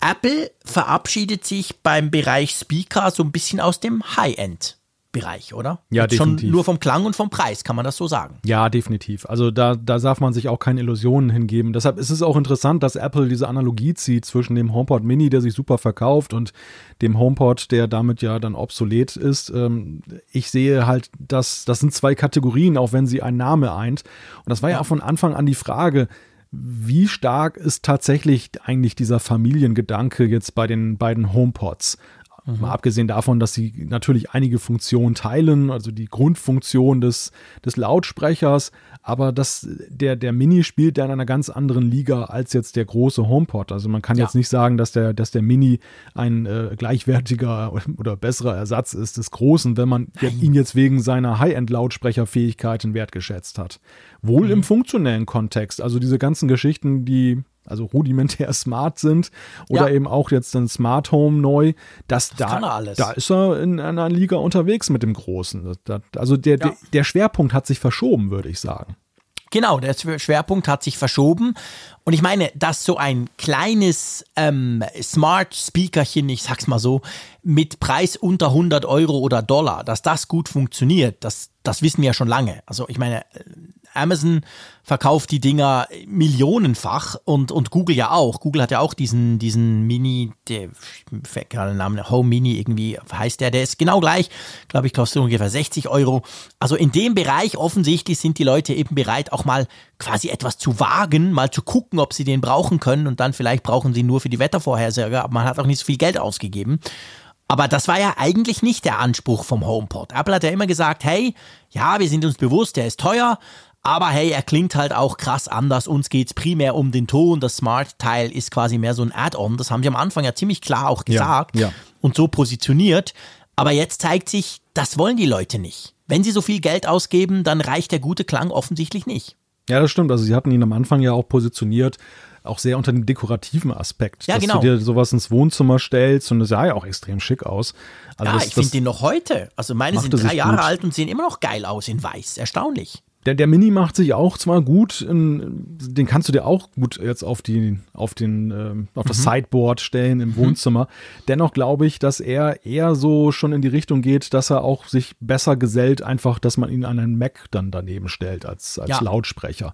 Apple 0.00 0.50
verabschiedet 0.64 1.44
sich 1.44 1.80
beim 1.82 2.10
Bereich 2.10 2.52
Speaker 2.52 3.10
so 3.10 3.22
ein 3.22 3.32
bisschen 3.32 3.60
aus 3.60 3.80
dem 3.80 4.02
High-End. 4.16 4.78
Bereich, 5.12 5.52
oder? 5.52 5.80
Ja, 5.90 6.04
Jetzt 6.04 6.12
definitiv. 6.12 6.40
Schon 6.40 6.50
nur 6.50 6.64
vom 6.64 6.80
Klang 6.80 7.04
und 7.04 7.14
vom 7.14 7.28
Preis, 7.28 7.64
kann 7.64 7.76
man 7.76 7.84
das 7.84 7.98
so 7.98 8.06
sagen. 8.06 8.38
Ja, 8.46 8.70
definitiv. 8.70 9.26
Also 9.26 9.50
da, 9.50 9.76
da 9.76 9.98
darf 9.98 10.20
man 10.20 10.32
sich 10.32 10.48
auch 10.48 10.58
keine 10.58 10.80
Illusionen 10.80 11.28
hingeben. 11.28 11.74
Deshalb 11.74 11.98
ist 11.98 12.08
es 12.08 12.22
auch 12.22 12.34
interessant, 12.34 12.82
dass 12.82 12.96
Apple 12.96 13.28
diese 13.28 13.46
Analogie 13.46 13.92
zieht 13.92 14.24
zwischen 14.24 14.54
dem 14.54 14.72
HomePod 14.72 15.04
Mini, 15.04 15.28
der 15.28 15.42
sich 15.42 15.52
super 15.52 15.76
verkauft, 15.76 16.32
und 16.32 16.54
dem 17.02 17.18
HomePod, 17.18 17.70
der 17.70 17.88
damit 17.88 18.22
ja 18.22 18.38
dann 18.38 18.54
obsolet 18.54 19.16
ist. 19.16 19.50
Ähm, 19.50 20.00
ich 20.30 20.50
sehe 20.50 20.86
halt, 20.86 21.10
dass 21.18 21.66
das 21.66 21.80
sind 21.80 21.92
zwei 21.92 22.14
Kategorien, 22.14 22.78
auch 22.78 22.94
wenn 22.94 23.06
sie 23.06 23.20
ein 23.22 23.36
Name 23.36 23.74
eint. 23.74 24.04
Und 24.38 24.50
das 24.50 24.62
war 24.62 24.70
ja, 24.70 24.76
ja 24.76 24.80
auch 24.80 24.86
von 24.86 25.02
Anfang 25.02 25.34
an 25.34 25.44
die 25.44 25.54
Frage, 25.54 26.08
wie 26.52 27.08
stark 27.08 27.56
ist 27.56 27.82
tatsächlich 27.82 28.50
eigentlich 28.62 28.94
dieser 28.94 29.20
Familiengedanke 29.20 30.24
jetzt 30.24 30.54
bei 30.54 30.66
den 30.66 30.98
beiden 30.98 31.32
HomePods? 31.32 31.96
Mhm. 32.44 32.60
Mal 32.60 32.72
abgesehen 32.72 33.06
davon, 33.06 33.38
dass 33.38 33.54
sie 33.54 33.72
natürlich 33.76 34.32
einige 34.32 34.58
Funktionen 34.58 35.14
teilen, 35.14 35.70
also 35.70 35.92
die 35.92 36.06
Grundfunktion 36.06 37.00
des, 37.00 37.30
des 37.64 37.76
Lautsprechers, 37.76 38.72
aber 39.02 39.32
das, 39.32 39.68
der, 39.88 40.16
der 40.16 40.32
Mini 40.32 40.64
spielt 40.64 40.98
da 40.98 41.04
in 41.04 41.10
einer 41.10 41.26
ganz 41.26 41.50
anderen 41.50 41.90
Liga 41.90 42.24
als 42.24 42.52
jetzt 42.52 42.76
der 42.76 42.84
große 42.84 43.28
HomePod. 43.28 43.70
Also 43.72 43.88
man 43.88 44.02
kann 44.02 44.16
ja. 44.16 44.24
jetzt 44.24 44.34
nicht 44.34 44.48
sagen, 44.48 44.76
dass 44.76 44.92
der, 44.92 45.12
dass 45.12 45.30
der 45.30 45.42
Mini 45.42 45.80
ein 46.14 46.46
äh, 46.46 46.74
gleichwertiger 46.76 47.72
oder 47.96 48.16
besserer 48.16 48.56
Ersatz 48.56 48.94
ist 48.94 49.18
des 49.18 49.30
großen, 49.30 49.76
wenn 49.76 49.88
man 49.88 50.08
Nein. 50.20 50.38
ihn 50.40 50.54
jetzt 50.54 50.74
wegen 50.74 51.00
seiner 51.00 51.38
High-End-Lautsprecherfähigkeiten 51.38 52.94
wertgeschätzt 52.94 53.58
hat. 53.58 53.80
Wohl 54.20 54.46
mhm. 54.46 54.52
im 54.52 54.62
funktionellen 54.62 55.26
Kontext. 55.26 55.80
Also 55.80 55.98
diese 55.98 56.18
ganzen 56.18 56.48
Geschichten, 56.48 57.04
die 57.04 57.42
also 57.66 57.84
rudimentär 57.84 58.52
smart 58.52 58.98
sind 58.98 59.30
oder 59.68 59.88
ja. 59.88 59.94
eben 59.94 60.06
auch 60.06 60.30
jetzt 60.30 60.54
ein 60.54 60.68
Smart 60.68 61.12
Home 61.12 61.40
neu, 61.40 61.72
dass 62.08 62.30
das 62.30 62.38
da, 62.38 62.82
da 62.82 63.12
ist 63.12 63.30
er 63.30 63.60
in 63.60 63.80
einer 63.80 64.08
Liga 64.08 64.36
unterwegs 64.36 64.90
mit 64.90 65.02
dem 65.02 65.14
Großen. 65.14 65.76
also 66.16 66.36
der, 66.36 66.58
ja. 66.58 66.66
der, 66.68 66.76
der 66.92 67.04
Schwerpunkt 67.04 67.52
hat 67.52 67.66
sich 67.66 67.78
verschoben, 67.78 68.30
würde 68.30 68.48
ich 68.48 68.60
sagen. 68.60 68.96
Genau, 69.52 69.78
der 69.80 69.94
Schwerpunkt 70.18 70.66
hat 70.66 70.82
sich 70.82 70.96
verschoben. 70.96 71.52
Und 72.04 72.14
ich 72.14 72.22
meine, 72.22 72.50
dass 72.54 72.86
so 72.86 72.96
ein 72.96 73.28
kleines 73.36 74.24
ähm, 74.34 74.82
Smart 75.02 75.54
Speakerchen, 75.54 76.30
ich 76.30 76.42
sag's 76.42 76.66
mal 76.66 76.78
so, 76.78 77.02
mit 77.42 77.78
Preis 77.78 78.16
unter 78.16 78.46
100 78.46 78.86
Euro 78.86 79.18
oder 79.18 79.42
Dollar, 79.42 79.84
dass 79.84 80.00
das 80.00 80.26
gut 80.26 80.48
funktioniert, 80.48 81.22
das, 81.22 81.50
das 81.64 81.82
wissen 81.82 82.00
wir 82.00 82.08
ja 82.08 82.14
schon 82.14 82.28
lange. 82.28 82.62
Also 82.64 82.88
ich 82.88 82.96
meine, 82.96 83.26
Amazon 83.94 84.42
verkauft 84.84 85.30
die 85.30 85.40
Dinger 85.40 85.86
millionenfach 86.06 87.16
und, 87.24 87.52
und 87.52 87.70
Google 87.70 87.94
ja 87.96 88.10
auch. 88.10 88.40
Google 88.40 88.62
hat 88.62 88.70
ja 88.72 88.80
auch 88.80 88.94
diesen, 88.94 89.38
diesen 89.38 89.86
Mini, 89.86 90.32
der 90.48 90.70
fällt 91.22 91.50
gerade 91.50 91.72
den 91.72 91.78
Namen, 91.78 92.10
Home 92.10 92.28
Mini 92.28 92.58
irgendwie 92.58 92.98
heißt 93.12 93.40
der, 93.40 93.50
der 93.50 93.62
ist 93.62 93.78
genau 93.78 94.00
gleich, 94.00 94.28
glaube 94.68 94.86
ich, 94.86 94.92
kostet 94.92 95.22
ungefähr 95.22 95.50
60 95.50 95.88
Euro. 95.88 96.22
Also 96.58 96.74
in 96.74 96.90
dem 96.90 97.14
Bereich 97.14 97.56
offensichtlich 97.56 98.18
sind 98.18 98.38
die 98.38 98.44
Leute 98.44 98.74
eben 98.74 98.94
bereit, 98.94 99.32
auch 99.32 99.44
mal 99.44 99.68
quasi 99.98 100.30
etwas 100.30 100.58
zu 100.58 100.80
wagen, 100.80 101.30
mal 101.30 101.50
zu 101.50 101.62
gucken, 101.62 102.00
ob 102.00 102.12
sie 102.12 102.24
den 102.24 102.40
brauchen 102.40 102.80
können 102.80 103.06
und 103.06 103.20
dann 103.20 103.32
vielleicht 103.32 103.62
brauchen 103.62 103.94
sie 103.94 104.02
nur 104.02 104.20
für 104.20 104.28
die 104.28 104.40
Wettervorhersage, 104.40 105.22
aber 105.22 105.32
man 105.32 105.44
hat 105.44 105.58
auch 105.58 105.66
nicht 105.66 105.78
so 105.78 105.86
viel 105.86 105.98
Geld 105.98 106.18
ausgegeben. 106.18 106.80
Aber 107.52 107.68
das 107.68 107.86
war 107.86 108.00
ja 108.00 108.14
eigentlich 108.16 108.62
nicht 108.62 108.86
der 108.86 108.98
Anspruch 108.98 109.44
vom 109.44 109.66
HomePod. 109.66 110.12
Apple 110.12 110.34
hat 110.34 110.42
ja 110.42 110.48
immer 110.48 110.66
gesagt, 110.66 111.04
hey, 111.04 111.34
ja, 111.68 112.00
wir 112.00 112.08
sind 112.08 112.24
uns 112.24 112.36
bewusst, 112.36 112.76
der 112.76 112.86
ist 112.86 112.98
teuer, 112.98 113.38
aber 113.82 114.08
hey, 114.08 114.30
er 114.30 114.42
klingt 114.42 114.74
halt 114.76 114.92
auch 114.92 115.16
krass 115.16 115.48
anders. 115.48 115.88
Uns 115.88 116.08
geht's 116.08 116.34
primär 116.34 116.74
um 116.76 116.92
den 116.92 117.06
Ton. 117.08 117.40
Das 117.40 117.56
Smart-Teil 117.56 118.30
ist 118.30 118.50
quasi 118.52 118.78
mehr 118.78 118.94
so 118.94 119.02
ein 119.02 119.12
Add-on. 119.12 119.56
Das 119.56 119.70
haben 119.70 119.82
sie 119.82 119.88
am 119.88 119.96
Anfang 119.96 120.24
ja 120.24 120.34
ziemlich 120.34 120.60
klar 120.60 120.88
auch 120.88 121.04
gesagt 121.04 121.56
ja, 121.56 121.68
ja. 121.68 121.72
und 122.00 122.14
so 122.14 122.28
positioniert. 122.28 123.12
Aber 123.56 123.72
jetzt 123.72 124.00
zeigt 124.00 124.28
sich, 124.28 124.60
das 124.72 124.98
wollen 124.98 125.16
die 125.16 125.26
Leute 125.26 125.58
nicht. 125.58 125.94
Wenn 126.06 126.22
sie 126.22 126.30
so 126.30 126.42
viel 126.42 126.60
Geld 126.60 126.86
ausgeben, 126.86 127.42
dann 127.42 127.60
reicht 127.60 127.90
der 127.92 127.98
gute 127.98 128.24
Klang 128.24 128.50
offensichtlich 128.50 129.06
nicht. 129.06 129.36
Ja, 129.68 129.80
das 129.80 129.90
stimmt. 129.90 130.10
Also 130.10 130.24
sie 130.24 130.34
hatten 130.34 130.50
ihn 130.50 130.62
am 130.62 130.72
Anfang 130.72 131.00
ja 131.00 131.12
auch 131.12 131.28
positioniert, 131.28 131.98
auch 132.44 132.58
sehr 132.58 132.76
unter 132.76 132.92
dem 132.92 133.06
dekorativen 133.06 133.72
Aspekt. 133.72 134.26
Ja, 134.26 134.34
dass 134.34 134.42
genau. 134.42 134.60
du 134.60 134.60
dir 134.60 134.78
sowas 134.78 135.12
ins 135.12 135.30
Wohnzimmer 135.30 135.78
stellst 135.78 136.30
und 136.32 136.40
es 136.40 136.48
sah 136.48 136.66
ja 136.66 136.74
auch 136.74 136.84
extrem 136.84 137.20
schick 137.20 137.44
aus. 137.44 137.74
Also 138.16 138.32
ja, 138.32 138.38
das, 138.38 138.46
ich 138.46 138.54
finde 138.54 138.70
den 138.70 138.84
noch 138.84 139.00
heute. 139.00 139.48
Also 139.56 139.74
meine 139.74 140.00
sind 140.00 140.10
drei 140.10 140.34
Jahre 140.34 140.56
gut. 140.56 140.64
alt 140.64 140.84
und 140.84 140.94
sehen 140.94 141.08
immer 141.08 141.22
noch 141.22 141.40
geil 141.40 141.64
aus 141.64 141.88
in 141.88 142.02
weiß. 142.02 142.38
Erstaunlich. 142.38 143.02
Der, 143.24 143.34
der 143.34 143.46
Mini 143.46 143.70
macht 143.70 143.94
sich 143.94 144.14
auch 144.14 144.36
zwar 144.36 144.62
gut, 144.62 145.06
den 145.08 146.06
kannst 146.06 146.28
du 146.28 146.32
dir 146.32 146.44
auch 146.44 146.70
gut 146.72 146.98
jetzt 147.00 147.22
auf, 147.22 147.40
die, 147.40 147.78
auf, 147.92 148.14
den, 148.14 148.50
äh, 148.50 148.98
auf 148.98 149.06
das 149.06 149.18
mhm. 149.18 149.30
Sideboard 149.30 149.80
stellen 149.80 150.20
im 150.20 150.30
mhm. 150.30 150.36
Wohnzimmer. 150.36 150.88
Dennoch 151.28 151.52
glaube 151.52 151.86
ich, 151.86 152.00
dass 152.00 152.18
er 152.18 152.66
eher 152.66 152.96
so 152.96 153.30
schon 153.30 153.52
in 153.52 153.62
die 153.62 153.68
Richtung 153.68 154.02
geht, 154.02 154.34
dass 154.34 154.50
er 154.50 154.64
auch 154.64 154.86
sich 154.86 155.14
besser 155.20 155.56
gesellt, 155.56 156.02
einfach, 156.02 156.40
dass 156.40 156.56
man 156.56 156.70
ihn 156.70 156.84
an 156.84 156.98
einen 156.98 157.16
Mac 157.16 157.46
dann 157.52 157.70
daneben 157.70 158.08
stellt 158.08 158.44
als, 158.44 158.78
als 158.78 158.90
ja. 158.90 159.00
Lautsprecher. 159.00 159.72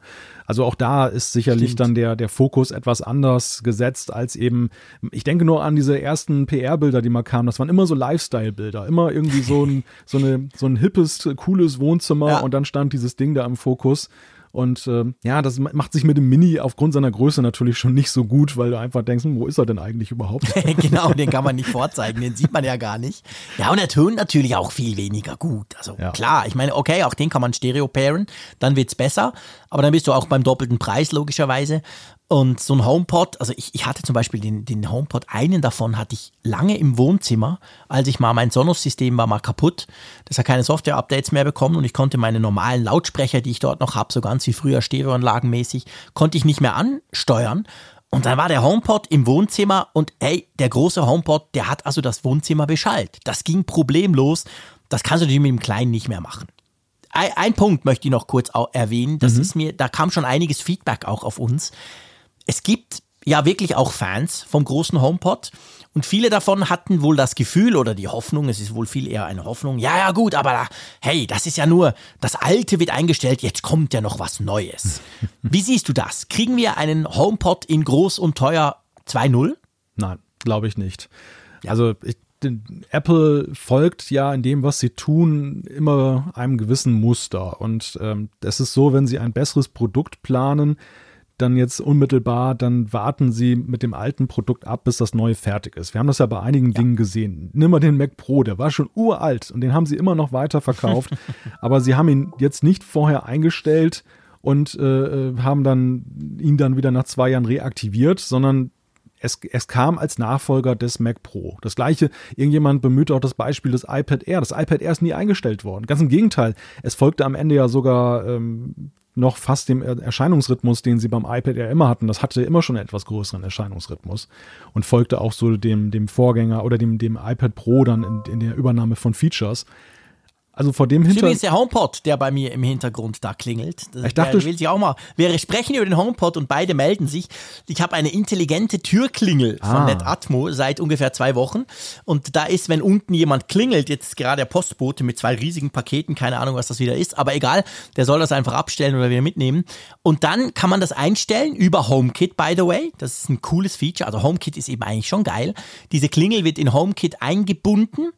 Also 0.49 0.65
auch 0.65 0.75
da 0.75 1.07
ist 1.07 1.35
sicherlich 1.35 1.73
Stimmt. 1.73 1.81
dann 1.81 1.95
der, 1.95 2.17
der 2.17 2.31
Fokus 2.31 2.71
etwas 2.71 3.03
anders 3.03 3.63
gesetzt 3.63 4.11
als 4.15 4.35
eben, 4.35 4.71
ich 5.13 5.23
denke 5.23 5.45
nur 5.45 5.63
an 5.63 5.77
diese 5.77 6.01
ersten 6.01 6.47
PR-Bilder, 6.47 7.03
die 7.03 7.11
mal 7.11 7.23
kamen. 7.23 7.45
Das 7.45 7.59
waren 7.59 7.69
immer 7.69 7.87
so 7.87 7.95
Lifestyle-Bilder, 7.95 8.87
immer 8.87 9.13
irgendwie 9.13 9.43
so 9.43 9.67
ein, 9.67 9.85
so 10.07 10.17
eine, 10.17 10.49
so 10.57 10.65
ein 10.65 10.77
hippes, 10.77 11.29
cooles 11.37 11.81
Wohnzimmer 11.81 12.29
ja. 12.29 12.41
und 12.41 12.55
dann 12.55 12.65
stand 12.65 12.95
dieses 12.95 13.15
Ding 13.15 13.35
da 13.35 13.45
im 13.45 13.57
Fokus. 13.57 14.09
Und 14.53 14.87
äh, 14.87 15.05
ja, 15.23 15.43
das 15.43 15.59
macht 15.59 15.93
sich 15.93 16.05
mit 16.05 16.17
dem 16.17 16.29
Mini 16.29 16.61
aufgrund 16.61 16.95
seiner 16.95 17.11
Größe 17.11 17.43
natürlich 17.43 17.79
schon 17.79 17.95
nicht 17.95 18.11
so 18.11 18.25
gut, 18.25 18.57
weil 18.57 18.71
du 18.71 18.79
einfach 18.79 19.03
denkst, 19.03 19.25
hm, 19.25 19.37
wo 19.37 19.47
ist 19.47 19.59
er 19.59 19.67
denn 19.67 19.79
eigentlich 19.79 20.11
überhaupt? 20.11 20.53
genau, 20.79 21.13
den 21.13 21.31
kann 21.31 21.45
man 21.45 21.57
nicht 21.57 21.69
vorzeigen, 21.69 22.21
den 22.21 22.37
sieht 22.37 22.53
man 22.53 22.65
ja 22.65 22.77
gar 22.77 22.99
nicht. 22.99 23.25
Ja, 23.59 23.71
und 23.71 23.79
er 23.79 23.89
tönt 23.89 24.17
natürlich 24.17 24.57
auch 24.57 24.73
viel 24.73 24.97
weniger 24.97 25.37
gut. 25.37 25.77
Also 25.77 25.97
ja. 25.99 26.11
klar, 26.13 26.47
ich 26.47 26.55
meine, 26.55 26.75
okay, 26.75 27.05
auch 27.05 27.15
den 27.15 27.29
kann 27.29 27.43
man 27.43 27.53
stereo 27.53 27.89
pairen, 27.89 28.27
dann 28.59 28.77
wird's 28.77 28.95
besser, 28.95 29.33
aber 29.71 29.83
dann 29.83 29.93
bist 29.93 30.07
du 30.07 30.13
auch 30.13 30.27
beim 30.27 30.43
doppelten 30.43 30.79
Preis 30.79 31.13
logischerweise. 31.13 31.83
Und 32.31 32.61
so 32.61 32.75
ein 32.75 32.85
HomePod, 32.85 33.41
also 33.41 33.55
ich, 33.57 33.75
ich 33.75 33.87
hatte 33.87 34.03
zum 34.03 34.13
Beispiel 34.13 34.39
den, 34.39 34.67
den 34.67 34.93
HomePod, 34.93 35.25
einen 35.29 35.63
davon 35.63 35.97
hatte 35.97 36.13
ich 36.15 36.33
lange 36.43 36.77
im 36.77 36.99
Wohnzimmer, 36.99 37.59
als 37.89 38.07
ich 38.07 38.21
mal, 38.21 38.35
mein 38.35 38.51
Sonos-System 38.51 39.17
war 39.17 39.27
mal 39.27 39.39
kaputt. 39.39 39.87
Das 40.27 40.37
hat 40.37 40.45
keine 40.45 40.63
Software-Updates 40.63 41.33
mehr 41.33 41.45
bekommen 41.45 41.77
und 41.77 41.85
ich 41.85 41.95
konnte 41.95 42.19
meine 42.19 42.39
normalen 42.39 42.85
Lautsprecher, 42.85 43.41
die 43.41 43.51
ich 43.51 43.61
dort 43.61 43.81
noch 43.81 43.95
habe, 43.95 44.13
so 44.13 44.21
ganz 44.21 44.47
wie 44.47 44.53
früher 44.53 44.83
Stereoanlagenmäßig, 44.83 45.87
konnte 46.13 46.37
ich 46.37 46.45
nicht 46.45 46.61
mehr 46.61 46.77
ansteuern. 46.77 47.67
Und 48.11 48.27
dann 48.27 48.37
war 48.37 48.49
der 48.49 48.63
HomePod 48.63 49.07
im 49.07 49.27
Wohnzimmer 49.27 49.89
und 49.95 50.13
hey, 50.21 50.49
der 50.59 50.69
große 50.69 51.07
HomePod, 51.07 51.55
der 51.55 51.69
hat 51.69 51.87
also 51.87 52.03
das 52.03 52.25
Wohnzimmer 52.25 52.67
beschallt. 52.67 53.21
Das 53.25 53.43
ging 53.43 53.65
problemlos. 53.65 54.45
Das 54.91 55.03
kannst 55.03 55.23
du 55.23 55.27
natürlich 55.27 55.41
mit 55.41 55.51
dem 55.51 55.61
Kleinen 55.61 55.91
nicht 55.91 56.09
mehr 56.09 56.21
machen. 56.21 56.47
Ein, 57.11 57.31
ein 57.37 57.55
Punkt 57.55 57.87
möchte 57.87 58.09
ich 58.09 58.13
noch 58.13 58.27
kurz 58.27 58.51
erwähnen. 58.73 59.19
Das 59.19 59.35
mhm. 59.35 59.41
ist 59.41 59.55
mir, 59.57 59.73
da 59.73 59.89
kam 59.89 60.11
schon 60.11 60.27
einiges 60.27 60.61
Feedback 60.61 61.07
auch 61.07 61.25
auf 61.25 61.39
uns 61.39 61.73
es 62.49 62.65
gibt 62.65 63.03
ja 63.25 63.45
wirklich 63.45 63.77
auch 63.77 63.93
Fans 63.93 64.43
vom 64.43 64.65
großen 64.65 65.01
HomePod. 65.01 65.53
Und 65.95 66.07
viele 66.07 66.31
davon 66.31 66.71
hatten 66.71 67.03
wohl 67.03 67.17
das 67.17 67.35
Gefühl 67.35 67.77
oder 67.77 67.95
die 67.95 68.09
Hoffnung, 68.09 68.49
es 68.49 68.61
ist 68.61 68.75
wohl 68.75 68.87
viel 68.87 69.07
eher 69.07 69.27
eine 69.27 69.45
Hoffnung, 69.45 69.79
ja, 69.79 69.97
ja 69.99 70.13
gut, 70.13 70.35
aber 70.35 70.69
hey, 71.01 71.27
das 71.27 71.47
ist 71.47 71.57
ja 71.57 71.67
nur, 71.67 71.95
das 72.21 72.37
Alte 72.37 72.79
wird 72.79 72.91
eingestellt, 72.91 73.43
jetzt 73.43 73.63
kommt 73.63 73.95
ja 73.95 74.01
noch 74.01 74.19
was 74.19 74.41
Neues. 74.41 75.01
Wie 75.43 75.61
siehst 75.61 75.89
du 75.89 75.93
das? 75.93 76.29
Kriegen 76.29 76.57
wir 76.57 76.77
einen 76.77 77.07
HomePod 77.07 77.65
in 77.65 77.85
groß 77.85 78.19
und 78.19 78.37
teuer 78.37 78.77
2.0? 79.09 79.57
Nein, 79.97 80.19
glaube 80.39 80.69
ich 80.69 80.77
nicht. 80.77 81.09
Ja. 81.65 81.73
Also 81.73 81.95
ich, 82.05 82.17
Apple 82.91 83.49
folgt 83.53 84.11
ja 84.11 84.33
in 84.33 84.43
dem, 84.43 84.63
was 84.63 84.79
sie 84.79 84.91
tun, 84.91 85.63
immer 85.63 86.31
einem 86.35 86.57
gewissen 86.57 86.93
Muster. 86.93 87.61
Und 87.61 87.99
ähm, 88.01 88.29
es 88.41 88.61
ist 88.61 88.73
so, 88.73 88.93
wenn 88.93 89.09
sie 89.09 89.19
ein 89.19 89.33
besseres 89.33 89.69
Produkt 89.69 90.23
planen, 90.23 90.79
dann 91.39 91.57
jetzt 91.57 91.81
unmittelbar, 91.81 92.55
dann 92.55 92.93
warten 92.93 93.33
sie 93.33 93.57
mit 93.57 93.83
dem 93.83 93.95
alten 93.95 94.29
Produkt 94.29 94.67
ab, 94.67 94.85
bis 94.85 94.99
das 94.99 95.15
neue 95.15 95.35
fertig 95.35 95.77
ist. 95.77 95.95
Wir 95.95 96.01
haben 96.01 96.07
das 96.07 96.19
ja 96.19 96.27
bei 96.27 96.41
einigen 96.41 96.73
ja. 96.73 96.81
Dingen 96.81 96.97
gesehen. 96.97 97.51
Nimm 97.53 97.71
mal 97.71 97.81
den 97.81 97.97
Mac 97.97 98.17
Pro, 98.17 98.43
der 98.43 98.59
war 98.59 98.71
schon 98.71 98.91
uralt 98.95 99.51
und 99.51 99.61
den 99.61 99.73
haben 99.73 99.87
sie 99.87 99.97
immer 99.97 100.15
noch 100.15 100.33
weiter 100.33 100.61
verkauft, 100.61 101.11
aber 101.61 101.81
sie 101.81 101.95
haben 101.95 102.09
ihn 102.09 102.33
jetzt 102.39 102.63
nicht 102.63 102.85
vorher 102.85 103.27
eingestellt 103.27 104.05
und 104.41 104.75
äh, 104.79 104.83
äh, 104.85 105.39
haben 105.39 105.65
dann 105.65 106.39
ihn 106.41 106.57
dann 106.57 106.77
wieder 106.77 106.91
nach 106.91 107.05
zwei 107.05 107.31
Jahren 107.31 107.45
reaktiviert, 107.45 108.21
sondern 108.21 108.71
es, 109.21 109.41
es 109.51 109.69
kam 109.69 109.99
als 109.99 110.19
Nachfolger 110.19 110.77
des 110.77 111.01
Mac 111.01 111.23
Pro. 111.23 111.59
Das 111.63 111.75
gleiche, 111.75 112.11
irgendjemand 112.37 112.83
bemüht 112.83 113.11
auch 113.11 113.21
das 113.21 113.35
Beispiel 113.35 113.73
des 113.73 113.85
iPad 113.89 114.25
Air. 114.25 114.41
Das 114.41 114.53
iPad 114.53 114.81
Air 114.81 114.93
ist 114.93 115.03
nie 115.03 115.15
eingestellt 115.15 115.65
worden. 115.65 115.87
Ganz 115.87 116.01
im 116.01 116.09
Gegenteil, 116.09 116.55
es 116.83 116.95
folgte 116.95 117.25
am 117.25 117.35
Ende 117.35 117.57
ja 117.57 117.69
sogar 117.69 118.27
ähm, 118.27 118.93
noch 119.19 119.37
fast 119.37 119.69
dem 119.69 119.83
Erscheinungsrhythmus, 119.83 120.83
den 120.83 120.99
sie 120.99 121.09
beim 121.09 121.27
iPad 121.29 121.57
ja 121.57 121.69
immer 121.71 121.89
hatten. 121.89 122.07
Das 122.07 122.23
hatte 122.23 122.43
immer 122.43 122.63
schon 122.63 122.77
einen 122.77 122.87
etwas 122.87 123.05
größeren 123.05 123.43
Erscheinungsrhythmus 123.43 124.29
und 124.75 124.87
folgte 124.87 125.21
auch 125.21 125.33
so 125.33 125.57
dem, 125.57 125.91
dem 125.91 126.09
Vorgänger 126.09 126.65
oder 126.65 126.79
dem, 126.79 126.99
dem 126.99 127.19
iPad 127.23 127.55
Pro 127.55 127.85
dann 127.85 128.05
in, 128.05 128.33
in 128.33 128.41
der 128.41 128.57
Übernahme 128.57 128.97
von 128.97 129.15
Features. 129.15 129.67
Also 130.59 130.73
vor 130.73 130.89
dem 130.89 131.05
Hintergrund. 131.05 131.35
ist 131.35 131.45
der 131.45 131.53
HomePod, 131.53 132.05
der 132.05 132.17
bei 132.17 132.33
mir 132.33 132.51
im 132.51 132.65
Hintergrund 132.65 133.23
da 133.23 133.33
klingelt. 133.33 133.83
Das, 133.93 134.07
ich 134.07 134.15
dachte, 134.15 134.43
will 134.43 134.59
sich 134.59 134.67
auch 134.67 134.77
mal. 134.77 134.97
Wir 135.15 135.39
sprechen 135.39 135.77
über 135.77 135.85
den 135.85 135.97
HomePod 135.97 136.37
und 136.37 136.49
beide 136.49 136.75
melden 136.75 137.07
sich. 137.07 137.29
Ich 137.69 137.81
habe 137.81 137.93
eine 137.93 138.09
intelligente 138.09 138.81
Türklingel 138.81 139.59
von 139.59 139.69
ah. 139.69 139.85
NetAtmo 139.85 140.51
seit 140.51 140.81
ungefähr 140.81 141.13
zwei 141.13 141.37
Wochen. 141.37 141.65
Und 142.05 142.35
da 142.35 142.45
ist, 142.45 142.69
wenn 142.69 142.83
unten 142.83 143.15
jemand 143.15 143.47
klingelt, 143.47 143.89
jetzt 143.89 144.17
gerade 144.17 144.41
der 144.41 144.47
Postbote 144.47 145.05
mit 145.05 145.17
zwei 145.17 145.37
riesigen 145.37 145.71
Paketen, 145.71 146.17
keine 146.17 146.41
Ahnung, 146.41 146.57
was 146.57 146.67
das 146.67 146.81
wieder 146.81 146.97
ist, 146.97 147.17
aber 147.17 147.37
egal, 147.37 147.63
der 147.95 148.05
soll 148.05 148.19
das 148.19 148.33
einfach 148.33 148.55
abstellen 148.55 148.97
oder 148.97 149.11
wieder 149.11 149.23
mitnehmen. 149.23 149.65
Und 150.03 150.25
dann 150.25 150.55
kann 150.55 150.71
man 150.71 150.81
das 150.81 150.91
einstellen 150.91 151.55
über 151.55 151.87
HomeKit, 151.87 152.37
by 152.37 152.55
the 152.57 152.67
way. 152.67 152.93
Das 152.99 153.17
ist 153.17 153.29
ein 153.29 153.41
cooles 153.43 153.77
Feature. 153.77 154.09
Also 154.09 154.25
HomeKit 154.25 154.57
ist 154.57 154.69
eben 154.69 154.83
eigentlich 154.83 155.07
schon 155.07 155.23
geil. 155.23 155.55
Diese 155.93 156.09
Klingel 156.09 156.43
wird 156.43 156.59
in 156.59 156.73
HomeKit 156.73 157.23
eingebunden 157.23 158.09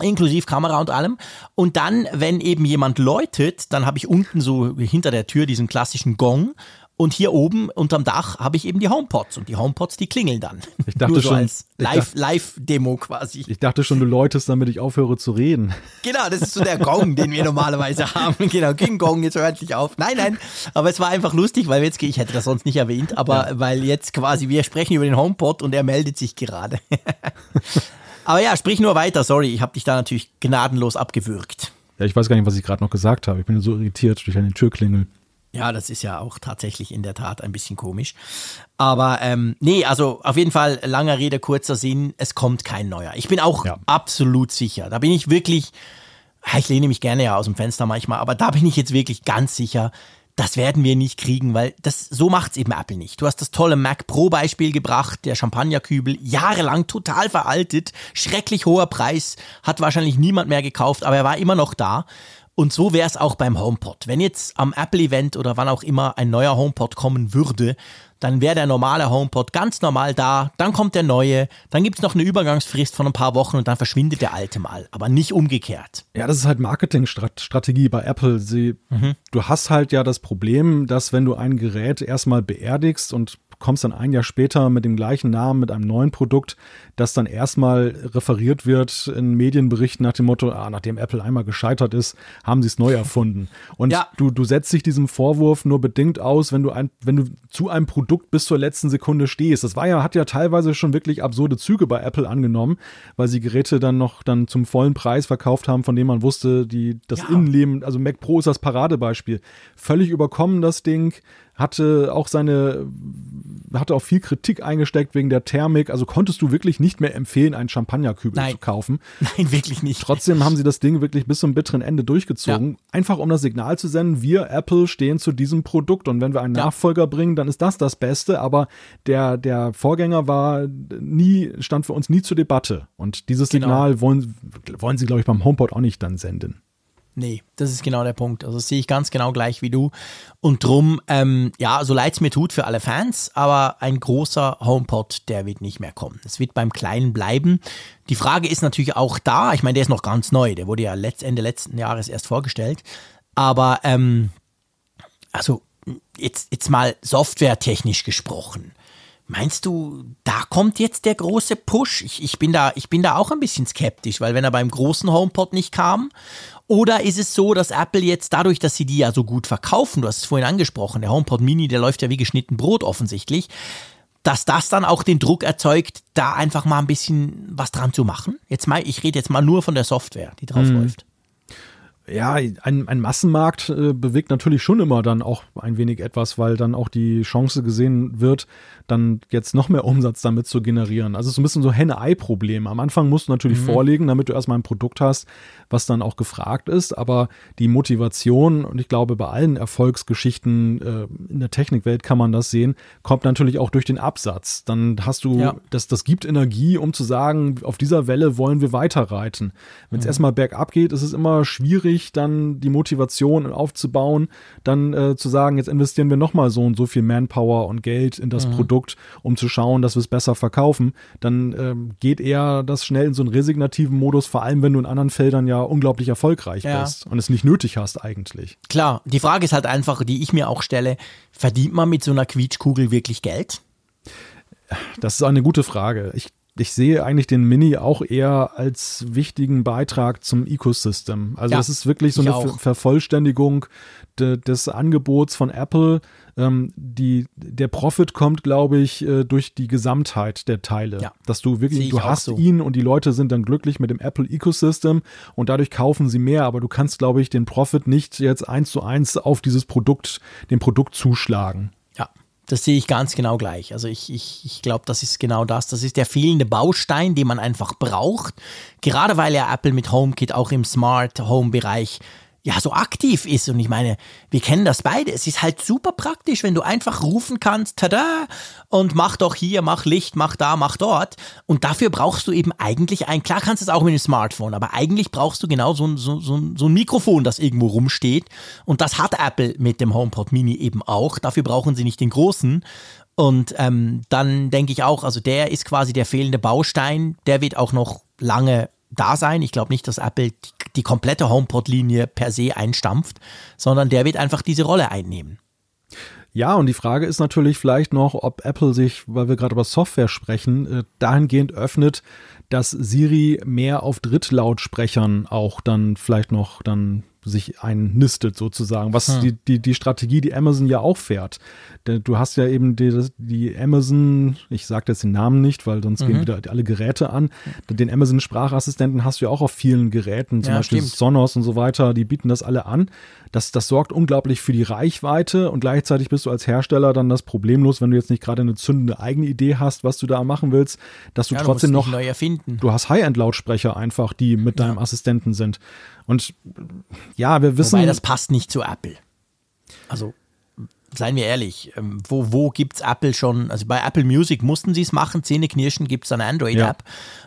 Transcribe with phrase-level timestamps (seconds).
[0.00, 1.18] inklusive Kamera und allem.
[1.54, 5.66] Und dann, wenn eben jemand läutet, dann habe ich unten so hinter der Tür diesen
[5.66, 6.54] klassischen Gong.
[6.98, 10.40] Und hier oben unterm Dach habe ich eben die HomePods und die HomePods, die klingeln
[10.40, 10.62] dann.
[10.86, 13.44] Ich dachte Nur so schon, als Live, Live-Demo quasi.
[13.46, 15.74] Ich dachte schon, du läutest, damit ich aufhöre zu reden.
[16.02, 18.48] Genau, das ist so der Gong, den wir normalerweise haben.
[18.48, 19.98] Genau, King Gong, jetzt hört sich auf.
[19.98, 20.38] Nein, nein,
[20.72, 23.58] aber es war einfach lustig, weil jetzt, ich hätte das sonst nicht erwähnt, aber ja.
[23.58, 26.78] weil jetzt quasi wir sprechen über den HomePod und er meldet sich gerade.
[28.26, 29.24] Aber ja, sprich nur weiter.
[29.24, 31.72] Sorry, ich habe dich da natürlich gnadenlos abgewürgt.
[31.98, 33.40] Ja, ich weiß gar nicht, was ich gerade noch gesagt habe.
[33.40, 35.06] Ich bin so irritiert durch eine Türklingel.
[35.52, 38.14] Ja, das ist ja auch tatsächlich in der Tat ein bisschen komisch.
[38.76, 43.12] Aber ähm, nee, also auf jeden Fall langer Rede, kurzer Sinn, es kommt kein neuer.
[43.14, 43.78] Ich bin auch ja.
[43.86, 44.90] absolut sicher.
[44.90, 45.70] Da bin ich wirklich,
[46.58, 49.24] ich lehne mich gerne ja aus dem Fenster manchmal, aber da bin ich jetzt wirklich
[49.24, 49.92] ganz sicher,
[50.36, 53.20] das werden wir nicht kriegen, weil das so macht's eben Apple nicht.
[53.20, 58.86] Du hast das tolle Mac Pro Beispiel gebracht, der Champagnerkübel, jahrelang total veraltet, schrecklich hoher
[58.86, 62.04] Preis, hat wahrscheinlich niemand mehr gekauft, aber er war immer noch da.
[62.54, 64.06] Und so wäre es auch beim HomePod.
[64.06, 67.76] Wenn jetzt am Apple-Event oder wann auch immer ein neuer HomePod kommen würde,
[68.20, 72.02] dann wäre der normale HomePod ganz normal da, dann kommt der neue, dann gibt es
[72.02, 75.32] noch eine Übergangsfrist von ein paar Wochen und dann verschwindet der alte mal, aber nicht
[75.32, 76.04] umgekehrt.
[76.16, 78.38] Ja, das ist halt Marketingstrategie bei Apple.
[78.38, 79.14] Sie, mhm.
[79.30, 83.84] Du hast halt ja das Problem, dass wenn du ein Gerät erstmal beerdigst und kommst
[83.84, 86.56] dann ein Jahr später mit dem gleichen Namen, mit einem neuen Produkt,
[86.96, 91.94] das dann erstmal referiert wird in Medienberichten nach dem Motto, ah, nachdem Apple einmal gescheitert
[91.94, 93.48] ist, haben sie es neu erfunden.
[93.76, 94.08] Und ja.
[94.16, 97.68] du, du setzt dich diesem Vorwurf nur bedingt aus, wenn du ein, wenn du zu
[97.68, 99.64] einem Produkt bis zur letzten Sekunde stehst.
[99.64, 102.78] Das war ja, hat ja teilweise schon wirklich absurde Züge bei Apple angenommen,
[103.16, 106.66] weil sie Geräte dann noch dann zum vollen Preis verkauft haben, von dem man wusste,
[106.66, 107.28] die, das ja.
[107.28, 109.40] Innenleben, also Mac Pro ist das Paradebeispiel.
[109.76, 111.14] Völlig überkommen das Ding
[111.56, 112.86] hatte auch seine,
[113.72, 115.90] hatte auch viel Kritik eingesteckt wegen der Thermik.
[115.90, 118.52] Also konntest du wirklich nicht mehr empfehlen, einen Champagnerkübel Nein.
[118.52, 119.00] zu kaufen.
[119.38, 120.02] Nein, wirklich nicht.
[120.02, 122.72] Trotzdem haben sie das Ding wirklich bis zum bitteren Ende durchgezogen.
[122.72, 122.78] Ja.
[122.92, 126.42] Einfach um das Signal zu senden, wir Apple stehen zu diesem Produkt und wenn wir
[126.42, 126.66] einen ja.
[126.66, 128.40] Nachfolger bringen, dann ist das das Beste.
[128.40, 128.68] Aber
[129.06, 130.66] der, der Vorgänger war
[131.00, 132.86] nie, stand für uns nie zur Debatte.
[132.96, 133.66] Und dieses genau.
[133.66, 134.34] Signal wollen,
[134.78, 136.60] wollen sie, glaube ich, beim HomePod auch nicht dann senden.
[137.18, 138.44] Nee, das ist genau der Punkt.
[138.44, 139.90] Also das sehe ich ganz genau gleich wie du.
[140.40, 144.58] Und drum, ähm, ja, so leid es mir tut für alle Fans, aber ein großer
[144.60, 146.20] HomePod, der wird nicht mehr kommen.
[146.26, 147.60] Es wird beim Kleinen bleiben.
[148.10, 150.82] Die Frage ist natürlich auch da, ich meine, der ist noch ganz neu, der wurde
[150.82, 152.82] ja Ende letzten Jahres erst vorgestellt.
[153.34, 154.28] Aber ähm,
[155.32, 155.62] also
[156.18, 158.72] jetzt, jetzt mal softwaretechnisch gesprochen.
[159.28, 162.02] Meinst du, da kommt jetzt der große Push?
[162.02, 164.70] Ich, ich, bin da, ich bin da auch ein bisschen skeptisch, weil wenn er beim
[164.70, 166.10] großen HomePod nicht kam
[166.68, 170.02] oder ist es so, dass Apple jetzt dadurch, dass sie die ja so gut verkaufen,
[170.02, 173.48] du hast es vorhin angesprochen, der HomePod Mini, der läuft ja wie geschnitten Brot offensichtlich,
[174.22, 178.04] dass das dann auch den Druck erzeugt, da einfach mal ein bisschen was dran zu
[178.04, 178.38] machen?
[178.48, 180.82] Jetzt mal, ich rede jetzt mal nur von der Software, die drauf mhm.
[180.82, 181.05] läuft
[182.08, 186.56] ja, ein, ein Massenmarkt äh, bewegt natürlich schon immer dann auch ein wenig etwas, weil
[186.56, 188.46] dann auch die Chance gesehen wird,
[188.86, 191.16] dann jetzt noch mehr Umsatz damit zu generieren.
[191.16, 192.66] Also es ist ein bisschen so Henne-Ei-Problem.
[192.68, 193.64] Am Anfang musst du natürlich mhm.
[193.64, 195.26] vorlegen, damit du erstmal ein Produkt hast,
[195.68, 196.96] was dann auch gefragt ist.
[196.96, 197.28] Aber
[197.58, 202.50] die Motivation, und ich glaube, bei allen Erfolgsgeschichten äh, in der Technikwelt kann man das
[202.50, 204.64] sehen, kommt natürlich auch durch den Absatz.
[204.64, 205.56] Dann hast du, ja.
[205.70, 209.52] das, das gibt Energie, um zu sagen, auf dieser Welle wollen wir weiterreiten.
[209.90, 210.10] Wenn es mhm.
[210.10, 214.28] erstmal bergab geht, ist es immer schwierig, dann die Motivation aufzubauen,
[214.64, 218.18] dann äh, zu sagen, jetzt investieren wir nochmal so und so viel Manpower und Geld
[218.18, 218.52] in das mhm.
[218.52, 223.06] Produkt um zu schauen, dass wir es besser verkaufen, dann ähm, geht eher das schnell
[223.06, 226.64] in so einen resignativen Modus, vor allem wenn du in anderen Feldern ja unglaublich erfolgreich
[226.64, 226.82] ja.
[226.82, 228.58] bist und es nicht nötig hast eigentlich.
[228.68, 230.96] Klar, die Frage ist halt einfach, die ich mir auch stelle,
[231.32, 233.62] verdient man mit so einer Quietschkugel wirklich Geld?
[235.00, 236.10] Das ist eine gute Frage.
[236.14, 236.28] Ich
[236.58, 241.34] ich sehe eigentlich den Mini auch eher als wichtigen Beitrag zum Ecosystem.
[241.36, 242.42] Also Ja, es ist wirklich so eine auch.
[242.42, 243.66] Ver Vervollständigung
[244.18, 246.00] de, des Angebots von Apple.
[246.38, 251.00] Ähm, die, der Profit kommt, glaube ich, äh, durch die Gesamtheit der Teile.
[251.00, 252.36] Ja, Dass du wirklich, ich du hast so.
[252.36, 255.02] ihn und die Leute sind dann glücklich mit dem Apple Ecosystem
[255.34, 258.70] und dadurch kaufen sie mehr, aber du kannst, glaube ich, den Profit nicht jetzt eins
[258.70, 261.70] zu eins auf dieses Produkt, dem Produkt zuschlagen.
[262.46, 263.72] Das sehe ich ganz genau gleich.
[263.72, 265.66] Also ich, ich, ich glaube, das ist genau das.
[265.66, 268.34] Das ist der fehlende Baustein, den man einfach braucht.
[268.80, 271.98] Gerade weil ja Apple mit HomeKit auch im Smart Home Bereich
[272.46, 273.48] ja so aktiv ist.
[273.48, 273.96] Und ich meine,
[274.30, 275.12] wir kennen das beide.
[275.12, 278.28] Es ist halt super praktisch, wenn du einfach rufen kannst, tada,
[278.68, 281.16] und mach doch hier, mach Licht, mach da, mach dort.
[281.46, 284.54] Und dafür brauchst du eben eigentlich ein, klar kannst du es auch mit dem Smartphone,
[284.54, 288.26] aber eigentlich brauchst du genau so ein, so, so, so ein Mikrofon, das irgendwo rumsteht.
[288.64, 291.18] Und das hat Apple mit dem HomePod Mini eben auch.
[291.18, 292.64] Dafür brauchen sie nicht den großen.
[293.16, 297.16] Und ähm, dann denke ich auch, also der ist quasi der fehlende Baustein.
[297.26, 299.42] Der wird auch noch lange da sein.
[299.42, 300.34] Ich glaube nicht, dass Apple die,
[300.76, 303.18] die komplette HomePod-Linie per se einstampft,
[303.56, 305.38] sondern der wird einfach diese Rolle einnehmen.
[306.32, 309.64] Ja, und die Frage ist natürlich vielleicht noch, ob Apple sich, weil wir gerade über
[309.64, 312.02] Software sprechen, äh, dahingehend öffnet,
[312.50, 319.32] dass Siri mehr auf Drittlautsprechern auch dann vielleicht noch dann sich einnistet sozusagen, was die,
[319.32, 321.38] die, die Strategie, die Amazon ja auch fährt.
[321.86, 325.82] Denn Du hast ja eben die, die Amazon, ich sage jetzt den Namen nicht, weil
[325.82, 327.30] sonst gehen wieder alle Geräte an.
[327.68, 330.94] Den Amazon Sprachassistenten hast du ja auch auf vielen Geräten, zum Ja, Beispiel stimmt.
[330.96, 332.90] Sonos und so weiter, die bieten das alle an.
[333.32, 337.22] Das, das sorgt unglaublich für die Reichweite und gleichzeitig bist du als Hersteller dann das
[337.22, 340.52] problemlos, wenn du jetzt nicht gerade eine zündende eigene Idee hast, was du da machen
[340.52, 340.78] willst,
[341.14, 342.58] dass du Ja, du trotzdem musst noch neu erfinden.
[342.60, 345.58] du hast High-End-Lautsprecher einfach, die mit deinem Assistenten sind.
[346.06, 346.34] Und
[347.16, 348.96] ja, wir wissen, Wobei das passt nicht zu Apple.
[349.88, 350.14] Also,
[350.94, 353.50] seien wir ehrlich, ähm, wo, wo gibt's Apple schon?
[353.50, 356.84] Also bei Apple Music mussten sie es machen, Zähneknirschen gibt's eine Android-App.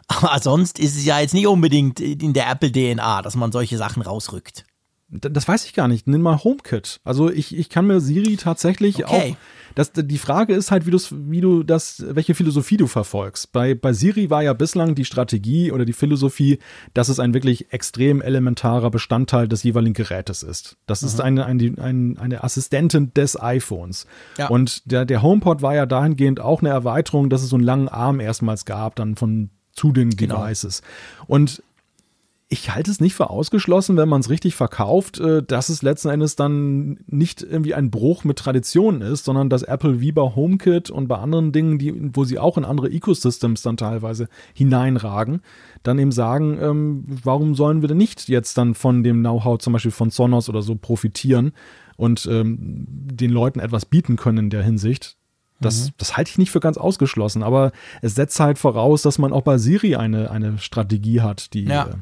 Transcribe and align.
Aber 0.07 0.39
sonst 0.39 0.80
ist 0.80 0.95
es 0.95 1.05
ja 1.05 1.19
jetzt 1.19 1.34
nicht 1.34 1.47
unbedingt 1.47 1.99
in 1.99 2.34
der 2.34 2.49
Apple-DNA, 2.49 3.21
dass 3.21 3.36
man 3.36 3.51
solche 3.51 3.77
Sachen 3.77 4.01
rausrückt. 4.01 4.65
Das 5.12 5.47
weiß 5.47 5.66
ich 5.66 5.74
gar 5.74 5.88
nicht. 5.88 6.07
Nimm 6.07 6.22
mal 6.22 6.43
HomeKit. 6.43 6.99
Also 7.03 7.32
ich, 7.32 7.57
ich 7.57 7.70
kann 7.70 7.88
mir 7.88 7.99
Siri 7.99 8.38
tatsächlich 8.38 9.05
Okay. 9.05 9.32
auch. 9.32 9.38
Das, 9.76 9.91
die 9.93 10.18
Frage 10.18 10.53
ist 10.55 10.72
halt, 10.72 10.86
wie, 10.88 10.91
wie 10.91 11.41
du 11.41 11.64
das, 11.64 12.03
welche 12.07 12.34
Philosophie 12.36 12.76
du 12.78 12.88
verfolgst. 12.88 13.51
Bei, 13.51 13.76
bei 13.76 13.93
Siri 13.93 14.30
war 14.30 14.43
ja 14.43 14.53
bislang 14.53 14.93
die 14.95 15.05
Strategie 15.05 15.72
oder 15.72 15.86
die 15.86 15.93
Philosophie, 15.93 16.60
dass 16.93 17.07
es 17.07 17.20
ein 17.20 17.34
wirklich 17.34 17.72
extrem 17.72 18.22
elementarer 18.22 18.89
Bestandteil 18.91 19.47
des 19.47 19.64
jeweiligen 19.64 19.93
Gerätes 19.93 20.43
ist. 20.43 20.76
Das 20.86 21.03
ist 21.03 21.22
eine, 21.22 21.45
eine, 21.45 21.76
eine, 21.80 22.16
eine 22.20 22.43
Assistentin 22.43 23.14
des 23.14 23.39
iPhones. 23.39 24.05
Ja. 24.38 24.47
Und 24.49 24.91
der, 24.91 25.05
der 25.05 25.22
HomePod 25.22 25.62
war 25.62 25.76
ja 25.76 25.86
dahingehend 25.86 26.39
auch 26.39 26.62
eine 26.62 26.70
Erweiterung, 26.70 27.30
dass 27.30 27.43
es 27.43 27.49
so 27.49 27.55
einen 27.55 27.64
langen 27.66 27.89
Arm 27.89 28.20
erstmals 28.20 28.66
gab, 28.66 28.95
dann 28.95 29.16
von 29.16 29.49
zu 29.72 29.91
den 29.93 30.10
Genau. 30.10 30.43
Devices. 30.43 30.82
Und 31.28 31.64
ich 32.52 32.74
halte 32.74 32.89
es 32.89 33.00
nicht 33.00 33.14
für 33.14 33.30
ausgeschlossen, 33.30 33.95
wenn 33.95 34.10
man 34.10 34.22
es 34.22 34.30
richtig 34.32 34.56
verkauft, 34.56 35.20
äh, 35.20 35.43
dass 35.43 35.70
es 35.70 35.84
letzten 35.84 36.10
Endes 36.10 36.36
dann 36.36 37.00
nicht 37.06 37.43
irgendwie 37.43 37.76
ein 37.76 37.91
Bruch 37.91 38.24
mit 38.24 38.39
Traditionen 38.39 39.02
ist, 39.02 39.26
sondern 39.26 39.52
dass 39.52 39.62
Apple 39.62 40.02
wie 40.02 40.12
bei 40.12 40.24
HomeKit 40.24 40.89
und 40.89 41.08
bei 41.08 41.18
anderen 41.18 41.52
Dingen, 41.52 41.78
die, 41.78 41.93
wo 42.16 42.24
sie 42.24 42.39
auch 42.39 42.58
in 42.58 42.66
andere 42.66 42.89
Ecosystems 42.89 43.62
dann 43.62 43.78
teilweise 43.78 44.30
hineinragen, 44.56 45.41
dann 45.84 46.00
eben 46.00 46.12
sagen, 46.12 46.58
ähm, 46.60 47.06
warum 47.08 47.54
sollen 47.54 47.82
wir 47.82 47.88
denn 47.88 47.97
nicht 47.97 48.28
jetzt 48.30 48.58
dann 48.58 48.74
von 48.74 49.04
dem 49.04 49.20
Know-how 49.20 49.60
zum 49.60 49.74
Beispiel 49.74 49.91
von 49.91 50.10
Sonos 50.10 50.50
oder 50.50 50.64
so 50.64 50.74
profitieren 50.74 51.52
und 51.97 52.28
ähm, 52.32 52.88
den 52.88 53.30
Leuten 53.30 53.60
etwas 53.60 53.86
bieten 53.86 54.16
können 54.16 54.45
in 54.45 54.50
der 54.50 54.64
Hinsicht. 54.64 55.18
Das, 55.62 55.91
das 55.97 56.16
halte 56.16 56.32
ich 56.32 56.38
nicht 56.38 56.52
für 56.52 56.62
ganz 56.62 56.78
ausgeschlossen, 56.78 57.43
aber 57.43 57.74
es 58.02 58.16
setzt 58.16 58.39
halt 58.39 58.58
voraus, 58.58 59.02
dass 59.02 59.18
man 59.18 59.34
auch 59.34 59.41
bei 59.41 59.58
Siri 59.58 59.95
eine, 59.97 60.32
eine 60.32 60.58
Strategie 60.58 61.20
hat, 61.20 61.54
die, 61.54 61.66
Ja. 61.89 62.00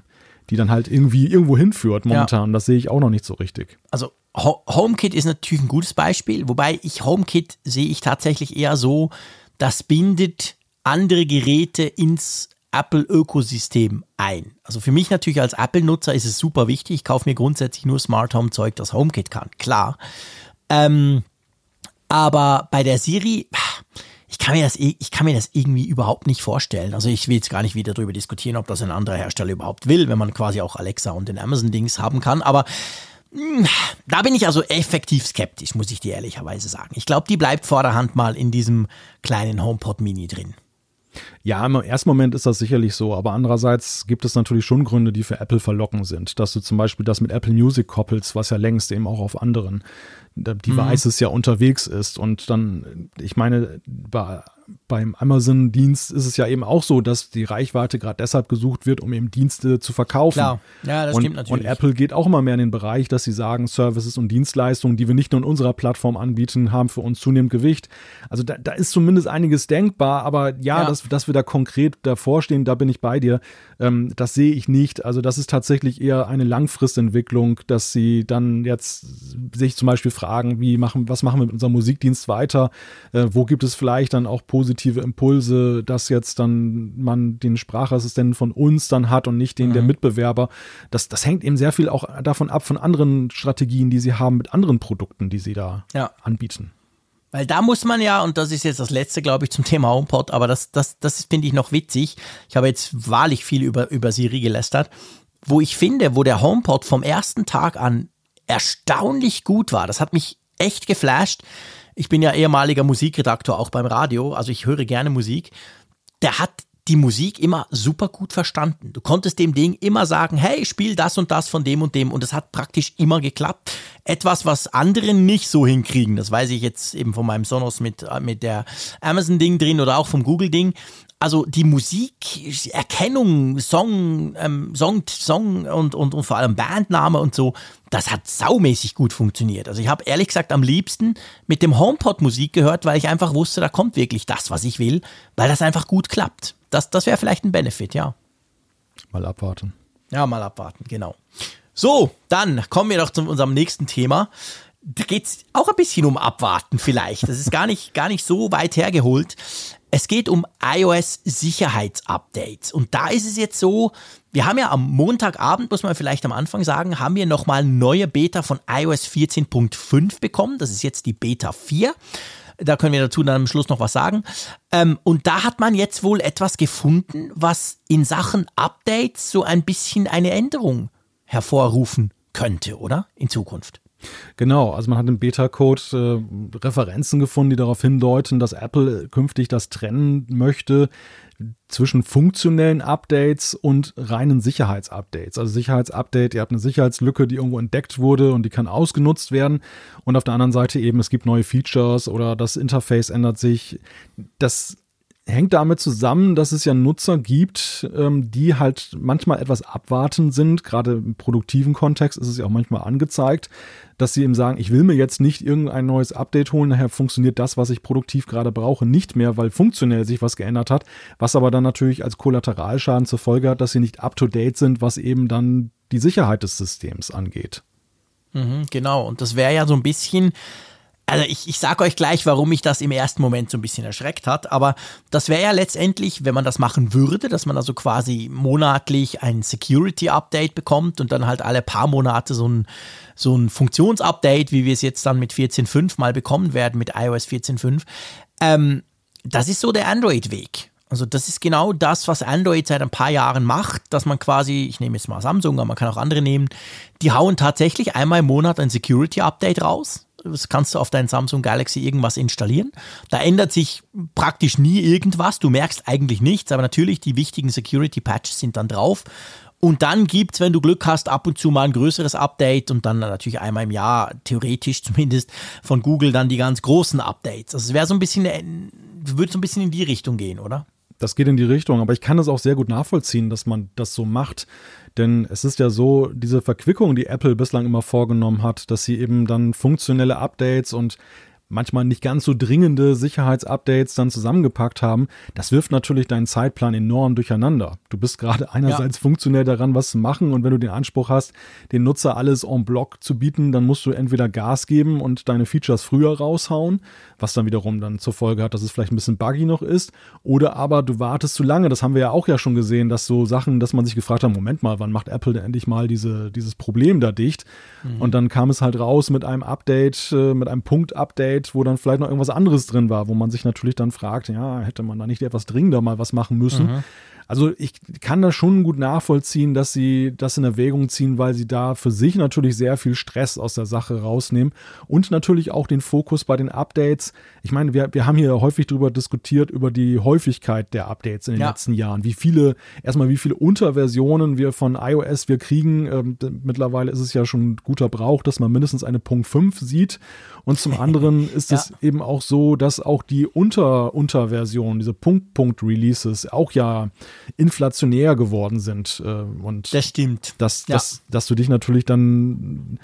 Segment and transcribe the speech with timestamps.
[0.50, 2.54] Die dann halt irgendwie irgendwo hinführt momentan.
[2.54, 3.78] Das sehe ich auch noch nicht so richtig.
[3.92, 8.78] Also Ho HomeKit ist natürlich ein gutes Beispiel, wobei ich HomeKit sehe ich tatsächlich eher
[8.78, 9.10] so,
[9.58, 14.52] das bindet andere Geräte ins Apple-Ökosystem ein.
[14.64, 16.96] Also für mich natürlich als Apple-Nutzer ist es super wichtig.
[16.96, 19.98] Ich kaufe mir grundsätzlich nur Smart Home-Zeug, das HomeKit kann, klar.
[20.70, 21.24] Ähm,
[22.10, 23.48] aber bei der Siri,
[24.30, 26.94] ich kann, mir das, ich kann mir das irgendwie überhaupt nicht vorstellen.
[26.94, 29.88] Also ich will jetzt gar nicht wieder darüber diskutieren, ob das ein anderer Hersteller überhaupt
[29.88, 32.42] will, wenn man quasi auch Alexa und den Amazon-Dings haben kann.
[32.42, 32.66] Aber
[34.08, 36.92] da bin ich also effektiv skeptisch, muss ich dir ehrlicherweise sagen.
[36.96, 38.88] Ich glaube, die bleibt vorderhand mal in diesem
[39.22, 40.54] kleinen HomePod Mini drin.
[41.44, 45.12] Ja, im ersten Moment ist das sicherlich so, aber andererseits gibt es natürlich schon Gründe,
[45.12, 46.40] die für Apple verlockend sind.
[46.40, 49.42] Dass du zum Beispiel das mit Apple Music koppelst, was ja längst eben auch auf
[49.42, 49.84] anderen
[50.36, 52.20] Devices ja unterwegs ist.
[52.20, 54.42] Und dann, ich meine, bei,
[54.88, 59.02] beim Amazon-Dienst ist es ja eben auch so, dass die Reichweite gerade deshalb gesucht wird,
[59.02, 60.40] um eben Dienste zu verkaufen.
[60.40, 60.60] Klar.
[60.84, 61.66] Ja, das und, stimmt natürlich.
[61.66, 64.98] Und Apple geht auch immer mehr in den Bereich, dass sie sagen, Services und Dienstleistungen,
[64.98, 67.90] die wir nicht nur in unserer Plattform anbieten, haben für uns zunehmend Gewicht.
[68.30, 70.86] Also da, da ist zumindest einiges denkbar, aber ja, Ja.
[70.88, 73.40] Dass, dass wir da konkret davor stehen, da bin ich bei dir.
[73.80, 75.06] Ähm, das sehe ich nicht.
[75.06, 79.06] Also das ist tatsächlich eher eine Langfristentwicklung, dass sie dann jetzt
[79.56, 82.72] sich zum Beispiel fragen, wie machen, was machen wir mit unserem Musikdienst weiter?
[83.14, 88.34] Äh, wo gibt es vielleicht dann auch positive Impulse, dass jetzt dann man den Sprachassistenten
[88.34, 90.50] von uns dann hat und nicht den der Mitbewerber?
[90.90, 94.38] Das, das hängt eben sehr viel auch davon ab, von anderen Strategien, die sie haben
[94.38, 96.12] mit anderen Produkten, die sie da Ja.
[96.24, 96.72] anbieten.
[97.30, 99.90] Weil da muss man ja, und das ist jetzt das letzte, glaube ich, zum Thema
[99.94, 102.16] HomePod, aber das, das, das finde ich noch witzig.
[102.50, 104.90] Ich habe jetzt wahrlich viel über, über Siri gelästert,
[105.46, 108.10] wo ich finde, wo der HomePod vom ersten Tag an
[108.48, 109.86] erstaunlich gut war.
[109.88, 111.44] Das hat mich echt geflasht.
[112.00, 115.50] Ich bin ja ehemaliger Musikredakteur auch beim Radio, also ich höre gerne Musik.
[116.22, 116.52] Der hat
[116.88, 118.94] die Musik immer super gut verstanden.
[118.94, 122.12] Du konntest dem Ding immer sagen, hey, spiel das und das von dem und dem
[122.12, 123.72] und es hat praktisch immer geklappt.
[124.04, 126.16] Etwas, was andere nicht so hinkriegen.
[126.18, 128.66] Das weiß ich jetzt eben von meinem Sonos mit, äh, mit der
[129.02, 130.76] Amazon-Ding drin oder auch vom Google-Ding.
[131.20, 137.54] Also die Musikerkennung, Song, ähm, Song, Song und, und, und vor allem Bandname und so,
[137.90, 139.68] das hat saumäßig gut funktioniert.
[139.68, 141.16] Also ich habe ehrlich gesagt am liebsten
[141.48, 144.78] mit dem HomePod Musik gehört, weil ich einfach wusste, da kommt wirklich das, was ich
[144.78, 145.02] will,
[145.36, 146.54] weil das einfach gut klappt.
[146.70, 148.14] Das, das wäre vielleicht ein Benefit, ja.
[149.12, 149.74] Mal abwarten.
[150.12, 151.16] Ja, mal abwarten, genau.
[151.74, 154.30] So, dann kommen wir doch zu unserem nächsten Thema.
[154.82, 157.24] Da geht es auch ein bisschen um Abwarten vielleicht.
[157.24, 159.36] Das ist gar nicht, gar nicht so weit hergeholt.
[159.90, 162.74] Es geht um iOS Sicherheitsupdates.
[162.74, 163.94] Und da ist es jetzt so,
[164.32, 168.08] wir haben ja am Montagabend, muss man vielleicht am Anfang sagen, haben wir nochmal neue
[168.08, 170.58] Beta von iOS 14.5 bekommen.
[170.58, 171.96] Das ist jetzt die Beta 4.
[172.58, 174.24] Da können wir dazu dann am Schluss noch was sagen.
[174.72, 179.64] Ähm, und da hat man jetzt wohl etwas gefunden, was in Sachen Updates so ein
[179.64, 180.90] bisschen eine Änderung
[181.26, 183.08] hervorrufen könnte, oder?
[183.16, 183.82] In Zukunft.
[184.36, 185.82] Genau, also man hat im Beta-Code
[186.54, 190.90] äh, Referenzen gefunden, die darauf hindeuten, dass Apple künftig das trennen möchte
[191.68, 195.38] zwischen funktionellen Updates und reinen Sicherheitsupdates.
[195.38, 199.62] Also Sicherheitsupdate, ihr habt eine Sicherheitslücke, die irgendwo entdeckt wurde und die kann ausgenutzt werden.
[200.04, 203.80] Und auf der anderen Seite eben, es gibt neue Features oder das Interface ändert sich.
[204.40, 204.78] Das
[205.28, 210.64] hängt damit zusammen, dass es ja Nutzer gibt, ähm, die halt manchmal etwas abwartend sind.
[210.64, 213.50] Gerade im produktiven Kontext ist es ja auch manchmal angezeigt,
[213.98, 217.40] dass sie eben sagen, ich will mir jetzt nicht irgendein neues Update holen, nachher funktioniert
[217.40, 220.86] das, was ich produktiv gerade brauche, nicht mehr, weil funktionell sich was geändert hat,
[221.20, 224.98] was aber dann natürlich als Kollateralschaden zur Folge hat, dass sie nicht up-to-date sind, was
[224.98, 227.64] eben dann die Sicherheit des Systems angeht.
[228.34, 230.32] Mhm, genau, und das wäre ja so ein bisschen
[231.10, 233.86] also ich, ich sage euch gleich, warum mich das im ersten Moment so ein bisschen
[233.86, 234.76] erschreckt hat, aber
[235.10, 239.42] das wäre ja letztendlich, wenn man das machen würde, dass man also quasi monatlich ein
[239.42, 242.68] Security-Update bekommt und dann halt alle paar Monate so ein,
[243.16, 247.26] so ein Funktionsupdate, wie wir es jetzt dann mit 14.5 mal bekommen werden, mit iOS
[247.26, 247.84] 14.5.
[248.42, 248.84] Ähm,
[249.24, 250.72] das ist so der Android-Weg.
[250.90, 254.66] Also das ist genau das, was Android seit ein paar Jahren macht, dass man quasi,
[254.66, 256.50] ich nehme jetzt mal Samsung, aber man kann auch andere nehmen,
[257.02, 260.07] die hauen tatsächlich einmal im Monat ein Security-Update raus
[260.50, 262.72] kannst du auf dein Samsung Galaxy irgendwas installieren.
[263.10, 263.84] Da ändert sich
[264.16, 265.40] praktisch nie irgendwas.
[265.40, 269.04] Du merkst eigentlich nichts, aber natürlich die wichtigen Security Patches sind dann drauf.
[269.60, 272.70] Und dann gibt es, wenn du Glück hast, ab und zu mal ein größeres Update
[272.70, 275.32] und dann natürlich einmal im Jahr, theoretisch zumindest,
[275.64, 277.56] von Google dann die ganz großen Updates.
[277.56, 278.72] Also es wäre so ein bisschen,
[279.04, 280.68] würde so ein bisschen in die Richtung gehen, oder?
[281.00, 283.70] Das geht in die Richtung, aber ich kann es auch sehr gut nachvollziehen, dass man
[283.76, 284.48] das so macht.
[284.98, 289.00] Denn es ist ja so, diese Verquickung, die Apple bislang immer vorgenommen hat, dass sie
[289.00, 290.98] eben dann funktionelle Updates und
[291.50, 297.16] manchmal nicht ganz so dringende Sicherheitsupdates dann zusammengepackt haben, das wirft natürlich deinen Zeitplan enorm
[297.16, 297.78] durcheinander.
[297.90, 299.02] Du bist gerade einerseits ja.
[299.02, 301.34] funktionell daran, was zu machen und wenn du den Anspruch hast,
[301.72, 305.46] den Nutzer alles en bloc zu bieten, dann musst du entweder Gas geben und deine
[305.46, 306.82] Features früher raushauen,
[307.20, 309.92] was dann wiederum dann zur Folge hat, dass es vielleicht ein bisschen buggy noch ist,
[310.24, 311.70] oder aber du wartest zu lange.
[311.70, 314.24] Das haben wir ja auch ja schon gesehen, dass so Sachen, dass man sich gefragt
[314.24, 317.46] hat, Moment mal, wann macht Apple denn endlich mal diese, dieses Problem da dicht?
[317.84, 318.02] Mhm.
[318.02, 321.64] Und dann kam es halt raus mit einem Update, äh, mit einem Punkt-Update, Update, wo
[321.64, 324.84] dann vielleicht noch irgendwas anderes drin war, wo man sich natürlich dann fragt, ja, hätte
[324.84, 326.68] man da nicht etwas dringender mal was machen müssen.
[326.68, 326.84] Mhm.
[327.28, 331.48] Also ich kann das schon gut nachvollziehen, dass sie das in Erwägung ziehen, weil sie
[331.48, 334.54] da für sich natürlich sehr viel Stress aus der Sache rausnehmen
[334.88, 337.14] und natürlich auch den Fokus bei den Updates.
[337.44, 341.36] Ich meine, wir, wir haben hier häufig darüber diskutiert, über die Häufigkeit der Updates in
[341.36, 341.50] den ja.
[341.50, 342.04] letzten Jahren.
[342.04, 345.86] Wie viele, erstmal wie viele Unterversionen wir von iOS wir kriegen.
[345.88, 350.00] Ähm, mittlerweile ist es ja schon guter Brauch, dass man mindestens eine Punkt 5 sieht.
[350.46, 351.58] Und zum anderen ist ja.
[351.58, 356.90] es eben auch so, dass auch die Unter-Unterversionen, diese Punkt-Punkt-Releases auch ja
[357.36, 359.02] inflationär geworden sind.
[359.04, 360.36] Äh, und das stimmt.
[360.38, 360.76] Dass, ja.
[360.76, 362.80] dass, dass du dich natürlich dann.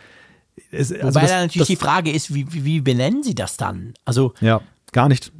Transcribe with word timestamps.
Es, 0.71 0.91
also 0.91 1.07
Wobei 1.07 1.21
das, 1.21 1.29
da 1.29 1.41
natürlich 1.41 1.59
das, 1.59 1.67
die 1.67 1.75
Frage 1.75 2.11
ist, 2.11 2.33
wie, 2.33 2.51
wie, 2.53 2.65
wie 2.65 2.81
benennen 2.81 3.23
sie 3.23 3.35
das 3.35 3.57
dann? 3.57 3.93
Also. 4.05 4.33
Ja, 4.41 4.61
gar 4.91 5.09
nicht. 5.09 5.31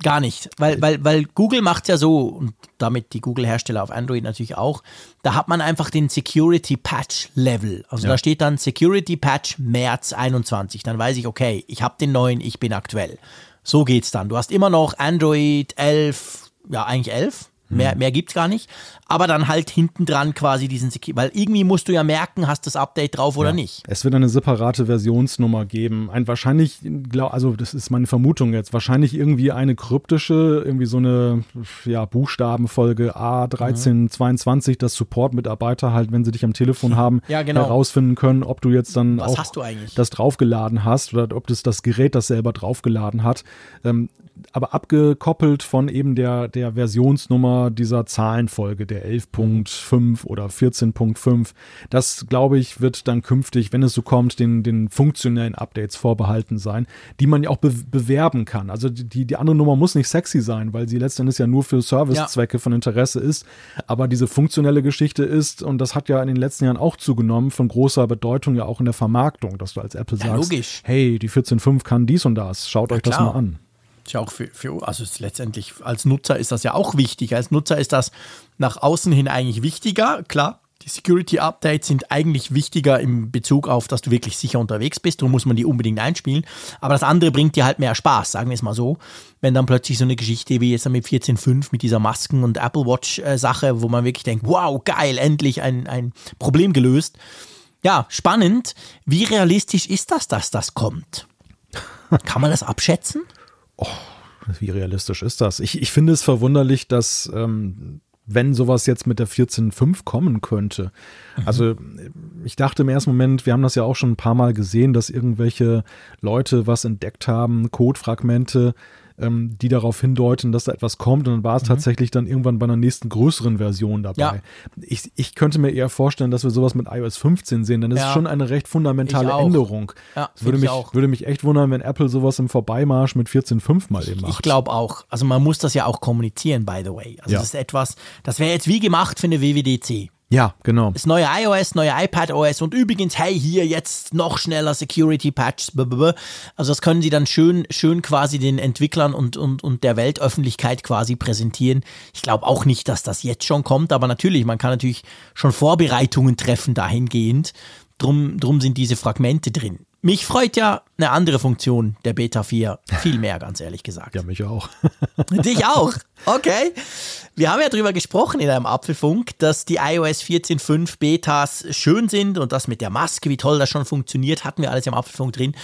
Gar 0.00 0.20
nicht, 0.20 0.48
weil, 0.58 0.80
weil, 0.80 1.02
weil 1.02 1.24
Google 1.24 1.60
macht 1.60 1.88
ja 1.88 1.96
so, 1.96 2.28
und 2.28 2.54
damit 2.78 3.14
die 3.14 3.20
Google-Hersteller 3.20 3.82
auf 3.82 3.90
Android 3.90 4.22
natürlich 4.22 4.56
auch, 4.56 4.84
da 5.24 5.34
hat 5.34 5.48
man 5.48 5.60
einfach 5.60 5.90
den 5.90 6.08
Security 6.08 6.76
Patch 6.76 7.30
Level. 7.34 7.84
Also 7.88 8.06
ja. 8.06 8.12
da 8.12 8.18
steht 8.18 8.40
dann 8.40 8.58
Security 8.58 9.16
Patch 9.16 9.58
März 9.58 10.12
21. 10.12 10.84
Dann 10.84 10.98
weiß 10.98 11.16
ich, 11.16 11.26
okay, 11.26 11.64
ich 11.66 11.82
habe 11.82 11.96
den 12.00 12.12
neuen, 12.12 12.40
ich 12.40 12.60
bin 12.60 12.72
aktuell. 12.72 13.18
So 13.64 13.84
geht's 13.84 14.12
dann. 14.12 14.28
Du 14.28 14.36
hast 14.36 14.52
immer 14.52 14.70
noch 14.70 14.96
Android 14.98 15.74
11, 15.76 16.52
ja 16.70 16.86
eigentlich 16.86 17.12
11, 17.12 17.47
Mehr, 17.70 17.92
hm. 17.92 17.98
mehr 17.98 18.10
gibt's 18.12 18.34
gar 18.34 18.48
nicht. 18.48 18.70
Aber 19.06 19.26
dann 19.26 19.48
halt 19.48 19.70
hinten 19.70 20.06
dran 20.06 20.34
quasi 20.34 20.68
diesen 20.68 20.90
Security, 20.90 21.16
weil 21.16 21.30
irgendwie 21.34 21.64
musst 21.64 21.88
du 21.88 21.92
ja 21.92 22.02
merken, 22.02 22.46
hast 22.46 22.66
das 22.66 22.76
Update 22.76 23.16
drauf 23.16 23.36
oder 23.36 23.50
ja. 23.50 23.54
nicht. 23.54 23.82
Es 23.86 24.04
wird 24.04 24.14
eine 24.14 24.28
separate 24.28 24.86
Versionsnummer 24.86 25.64
geben. 25.64 26.10
Ein 26.10 26.26
wahrscheinlich, 26.28 26.80
also 27.18 27.56
das 27.56 27.74
ist 27.74 27.90
meine 27.90 28.06
Vermutung 28.06 28.52
jetzt, 28.52 28.72
wahrscheinlich 28.72 29.14
irgendwie 29.14 29.52
eine 29.52 29.74
kryptische, 29.74 30.62
irgendwie 30.64 30.86
so 30.86 30.98
eine 30.98 31.44
ja, 31.84 32.04
Buchstabenfolge 32.04 33.16
A1322, 33.16 34.70
mhm. 34.70 34.78
dass 34.78 34.94
Support-Mitarbeiter 34.94 35.92
halt, 35.92 36.12
wenn 36.12 36.24
sie 36.24 36.30
dich 36.30 36.44
am 36.44 36.52
Telefon 36.52 36.96
haben, 36.96 37.20
ja, 37.28 37.42
genau. 37.42 37.62
herausfinden 37.62 38.14
können, 38.14 38.42
ob 38.42 38.60
du 38.60 38.70
jetzt 38.70 38.96
dann 38.96 39.18
Was 39.18 39.38
auch 39.38 39.52
das 39.94 40.10
draufgeladen 40.10 40.84
hast 40.84 41.14
oder 41.14 41.34
ob 41.36 41.46
das 41.46 41.62
das 41.62 41.82
Gerät 41.82 42.14
das 42.14 42.26
selber 42.28 42.52
draufgeladen 42.52 43.22
hat. 43.22 43.44
Ähm, 43.84 44.08
aber 44.52 44.74
abgekoppelt 44.74 45.62
von 45.62 45.88
eben 45.88 46.14
der, 46.14 46.48
der 46.48 46.74
Versionsnummer 46.74 47.57
dieser, 47.58 47.70
dieser 47.70 48.06
Zahlenfolge, 48.06 48.86
der 48.86 49.06
11.5 49.08 50.24
oder 50.24 50.46
14.5. 50.46 51.52
Das, 51.90 52.26
glaube 52.28 52.58
ich, 52.58 52.80
wird 52.80 53.08
dann 53.08 53.22
künftig, 53.22 53.72
wenn 53.72 53.82
es 53.82 53.94
so 53.94 54.02
kommt, 54.02 54.38
den, 54.38 54.62
den 54.62 54.88
funktionellen 54.88 55.54
Updates 55.54 55.96
vorbehalten 55.96 56.58
sein, 56.58 56.86
die 57.20 57.26
man 57.26 57.42
ja 57.42 57.50
auch 57.50 57.56
be 57.56 57.68
bewerben 57.90 58.44
kann. 58.44 58.70
Also 58.70 58.88
die, 58.88 59.24
die 59.24 59.36
andere 59.36 59.56
Nummer 59.56 59.76
muss 59.76 59.94
nicht 59.94 60.08
sexy 60.08 60.40
sein, 60.40 60.72
weil 60.72 60.88
sie 60.88 60.98
letztendlich 60.98 61.38
ja 61.38 61.46
nur 61.46 61.62
für 61.62 61.80
Servicezwecke 61.80 62.56
ja. 62.56 62.60
von 62.60 62.72
Interesse 62.72 63.20
ist. 63.20 63.46
Aber 63.86 64.08
diese 64.08 64.26
funktionelle 64.26 64.82
Geschichte 64.82 65.24
ist, 65.24 65.62
und 65.62 65.78
das 65.78 65.94
hat 65.94 66.08
ja 66.08 66.20
in 66.20 66.28
den 66.28 66.36
letzten 66.36 66.64
Jahren 66.64 66.76
auch 66.76 66.96
zugenommen, 66.96 67.50
von 67.50 67.68
großer 67.68 68.06
Bedeutung 68.06 68.56
ja 68.56 68.64
auch 68.64 68.80
in 68.80 68.84
der 68.84 68.94
Vermarktung, 68.94 69.58
dass 69.58 69.74
du 69.74 69.80
als 69.80 69.94
Apple 69.94 70.18
ja, 70.18 70.26
sagst, 70.26 70.50
logisch. 70.50 70.80
hey, 70.84 71.18
die 71.18 71.30
14.5 71.30 71.82
kann 71.82 72.06
dies 72.06 72.24
und 72.24 72.34
das, 72.34 72.68
schaut 72.68 72.90
ja, 72.90 72.96
euch 72.96 73.02
klar. 73.02 73.18
das 73.18 73.26
mal 73.26 73.38
an. 73.38 73.58
Ist 74.08 74.14
ja 74.14 74.20
auch 74.20 74.32
für, 74.32 74.46
für 74.46 74.88
also 74.88 75.04
letztendlich 75.18 75.74
als 75.82 76.06
Nutzer 76.06 76.38
ist 76.38 76.50
das 76.50 76.62
ja 76.62 76.72
auch 76.72 76.96
wichtig. 76.96 77.34
Als 77.34 77.50
Nutzer 77.50 77.76
ist 77.76 77.92
das 77.92 78.10
nach 78.56 78.78
außen 78.78 79.12
hin 79.12 79.28
eigentlich 79.28 79.60
wichtiger, 79.60 80.22
klar. 80.22 80.62
Die 80.80 80.88
Security 80.88 81.40
Updates 81.40 81.88
sind 81.88 82.10
eigentlich 82.10 82.54
wichtiger 82.54 83.00
im 83.00 83.30
Bezug 83.30 83.68
auf, 83.68 83.86
dass 83.86 84.00
du 84.00 84.10
wirklich 84.10 84.38
sicher 84.38 84.60
unterwegs 84.60 84.98
bist. 84.98 85.20
Darum 85.20 85.32
muss 85.32 85.44
man 85.44 85.56
die 85.56 85.66
unbedingt 85.66 85.98
einspielen. 85.98 86.46
Aber 86.80 86.94
das 86.94 87.02
andere 87.02 87.30
bringt 87.32 87.54
dir 87.54 87.66
halt 87.66 87.80
mehr 87.80 87.94
Spaß, 87.94 88.32
sagen 88.32 88.48
wir 88.48 88.54
es 88.54 88.62
mal 88.62 88.72
so. 88.72 88.96
Wenn 89.42 89.52
dann 89.52 89.66
plötzlich 89.66 89.98
so 89.98 90.04
eine 90.04 90.16
Geschichte 90.16 90.58
wie 90.62 90.70
jetzt 90.70 90.88
mit 90.88 91.04
14.5 91.04 91.66
mit 91.70 91.82
dieser 91.82 91.98
Masken- 91.98 92.44
und 92.44 92.56
Apple 92.56 92.86
Watch-Sache, 92.86 93.66
äh, 93.66 93.82
wo 93.82 93.90
man 93.90 94.06
wirklich 94.06 94.24
denkt, 94.24 94.46
wow, 94.46 94.82
geil, 94.82 95.18
endlich 95.18 95.60
ein, 95.60 95.86
ein 95.86 96.14
Problem 96.38 96.72
gelöst. 96.72 97.18
Ja, 97.84 98.06
spannend. 98.08 98.74
Wie 99.04 99.24
realistisch 99.24 99.86
ist 99.86 100.12
das, 100.12 100.28
dass 100.28 100.50
das 100.50 100.72
kommt? 100.72 101.26
Kann 102.24 102.40
man 102.40 102.50
das 102.50 102.62
abschätzen? 102.62 103.24
Oh, 103.78 103.86
wie 104.60 104.70
realistisch 104.70 105.22
ist 105.22 105.40
das? 105.40 105.60
Ich, 105.60 105.80
ich 105.80 105.90
finde 105.90 106.12
es 106.12 106.22
verwunderlich, 106.22 106.88
dass 106.88 107.30
ähm, 107.34 108.00
wenn 108.28 108.52
sowas 108.52 108.84
jetzt 108.86 109.06
mit 109.06 109.18
der 109.18 109.26
14.5 109.26 110.04
kommen 110.04 110.40
könnte. 110.42 110.92
Mhm. 111.36 111.42
Also 111.46 111.74
ich 112.44 112.56
dachte 112.56 112.82
im 112.82 112.90
ersten 112.90 113.10
Moment, 113.10 113.46
wir 113.46 113.54
haben 113.54 113.62
das 113.62 113.74
ja 113.74 113.84
auch 113.84 113.96
schon 113.96 114.12
ein 114.12 114.16
paar 114.16 114.34
Mal 114.34 114.52
gesehen, 114.52 114.92
dass 114.92 115.08
irgendwelche 115.08 115.82
Leute 116.20 116.66
was 116.66 116.84
entdeckt 116.84 117.26
haben, 117.26 117.70
Codefragmente, 117.70 118.74
ähm, 119.20 119.56
die 119.60 119.68
darauf 119.68 120.00
hindeuten, 120.00 120.52
dass 120.52 120.64
da 120.64 120.72
etwas 120.72 120.98
kommt. 120.98 121.28
Und 121.28 121.34
dann 121.34 121.44
war 121.44 121.56
es 121.56 121.64
mhm. 121.64 121.68
tatsächlich 121.68 122.10
dann 122.10 122.26
irgendwann 122.26 122.58
bei 122.58 122.64
einer 122.64 122.76
nächsten 122.76 123.08
größeren 123.08 123.58
Version 123.58 124.02
dabei. 124.02 124.20
Ja. 124.20 124.34
Ich, 124.80 125.10
ich 125.14 125.34
könnte 125.34 125.58
mir 125.58 125.70
eher 125.70 125.88
vorstellen, 125.88 126.30
dass 126.30 126.44
wir 126.44 126.50
sowas 126.50 126.74
mit 126.74 126.86
iOS 126.90 127.16
15 127.16 127.64
sehen, 127.64 127.80
denn 127.80 127.90
das 127.90 128.00
ja. 128.00 128.08
ist 128.08 128.14
schon 128.14 128.26
eine 128.26 128.50
recht 128.50 128.68
fundamentale 128.68 129.32
Änderung. 129.32 129.92
Ja, 130.14 130.30
würde, 130.40 130.58
mich, 130.58 130.68
auch. 130.68 130.94
würde 130.94 131.08
mich 131.08 131.26
echt 131.26 131.44
wundern, 131.44 131.70
wenn 131.70 131.80
Apple 131.80 132.08
sowas 132.08 132.38
im 132.38 132.48
Vorbeimarsch 132.48 133.14
mit 133.14 133.28
14.5 133.28 133.84
mal 133.88 134.08
eben 134.08 134.20
macht. 134.20 134.32
Ich 134.32 134.42
glaube 134.42 134.70
auch. 134.70 135.04
Also 135.08 135.24
man 135.24 135.42
muss 135.42 135.58
das 135.58 135.74
ja 135.74 135.86
auch 135.86 136.00
kommunizieren, 136.00 136.64
by 136.64 136.82
the 136.84 136.90
way. 136.90 137.18
Also 137.22 137.36
das 137.36 137.44
ist 137.44 137.54
etwas, 137.54 137.96
das 138.22 138.38
wäre 138.38 138.50
jetzt 138.50 138.68
wie 138.68 138.80
gemacht 138.80 139.18
für 139.18 139.26
eine 139.26 139.40
WWDC. 139.40 140.10
Ja, 140.30 140.54
genau. 140.62 140.90
Das 140.90 141.06
neue 141.06 141.26
iOS, 141.42 141.74
neue 141.74 141.90
iPad 141.90 142.32
OS 142.32 142.60
und 142.60 142.74
übrigens, 142.74 143.18
hey, 143.18 143.38
hier 143.38 143.66
jetzt 143.66 144.12
noch 144.12 144.36
schneller 144.36 144.74
Security 144.74 145.30
Patches. 145.30 145.72
Also 146.54 146.70
das 146.70 146.82
können 146.82 147.00
sie 147.00 147.08
dann 147.08 147.26
schön, 147.26 147.66
schön 147.70 148.02
quasi 148.02 148.38
den 148.38 148.58
Entwicklern 148.58 149.14
und, 149.14 149.38
und, 149.38 149.64
und 149.64 149.84
der 149.84 149.96
Weltöffentlichkeit 149.96 150.82
quasi 150.82 151.16
präsentieren. 151.16 151.82
Ich 152.12 152.20
glaube 152.20 152.46
auch 152.46 152.66
nicht, 152.66 152.88
dass 152.88 153.02
das 153.02 153.22
jetzt 153.22 153.44
schon 153.44 153.64
kommt, 153.64 153.90
aber 153.90 154.06
natürlich, 154.06 154.44
man 154.44 154.58
kann 154.58 154.70
natürlich 154.70 155.02
schon 155.32 155.52
Vorbereitungen 155.52 156.36
treffen 156.36 156.74
dahingehend. 156.74 157.54
Drum, 157.96 158.38
drum 158.38 158.60
sind 158.60 158.76
diese 158.76 158.96
Fragmente 158.96 159.50
drin. 159.50 159.86
Mich 160.00 160.26
freut 160.26 160.56
ja 160.56 160.82
eine 160.96 161.10
andere 161.10 161.40
Funktion 161.40 161.96
der 162.04 162.12
Beta 162.12 162.44
4 162.44 162.78
viel 163.00 163.18
mehr, 163.18 163.40
ganz 163.40 163.60
ehrlich 163.60 163.82
gesagt. 163.82 164.14
Ja, 164.14 164.22
mich 164.22 164.44
auch. 164.44 164.68
Dich 165.30 165.66
auch? 165.66 165.92
Okay. 166.24 166.72
Wir 167.34 167.50
haben 167.50 167.60
ja 167.60 167.68
darüber 167.68 167.92
gesprochen 167.92 168.38
in 168.40 168.48
einem 168.48 168.66
Apfelfunk, 168.66 169.36
dass 169.38 169.64
die 169.64 169.76
iOS 169.76 170.22
14.5 170.22 170.98
Betas 171.00 171.64
schön 171.70 172.08
sind 172.08 172.38
und 172.38 172.52
das 172.52 172.68
mit 172.68 172.80
der 172.80 172.90
Maske, 172.90 173.28
wie 173.28 173.36
toll 173.36 173.58
das 173.58 173.70
schon 173.70 173.84
funktioniert, 173.84 174.44
hatten 174.44 174.62
wir 174.62 174.70
alles 174.70 174.86
im 174.86 174.94
Apfelfunk 174.94 175.32
drin. 175.32 175.56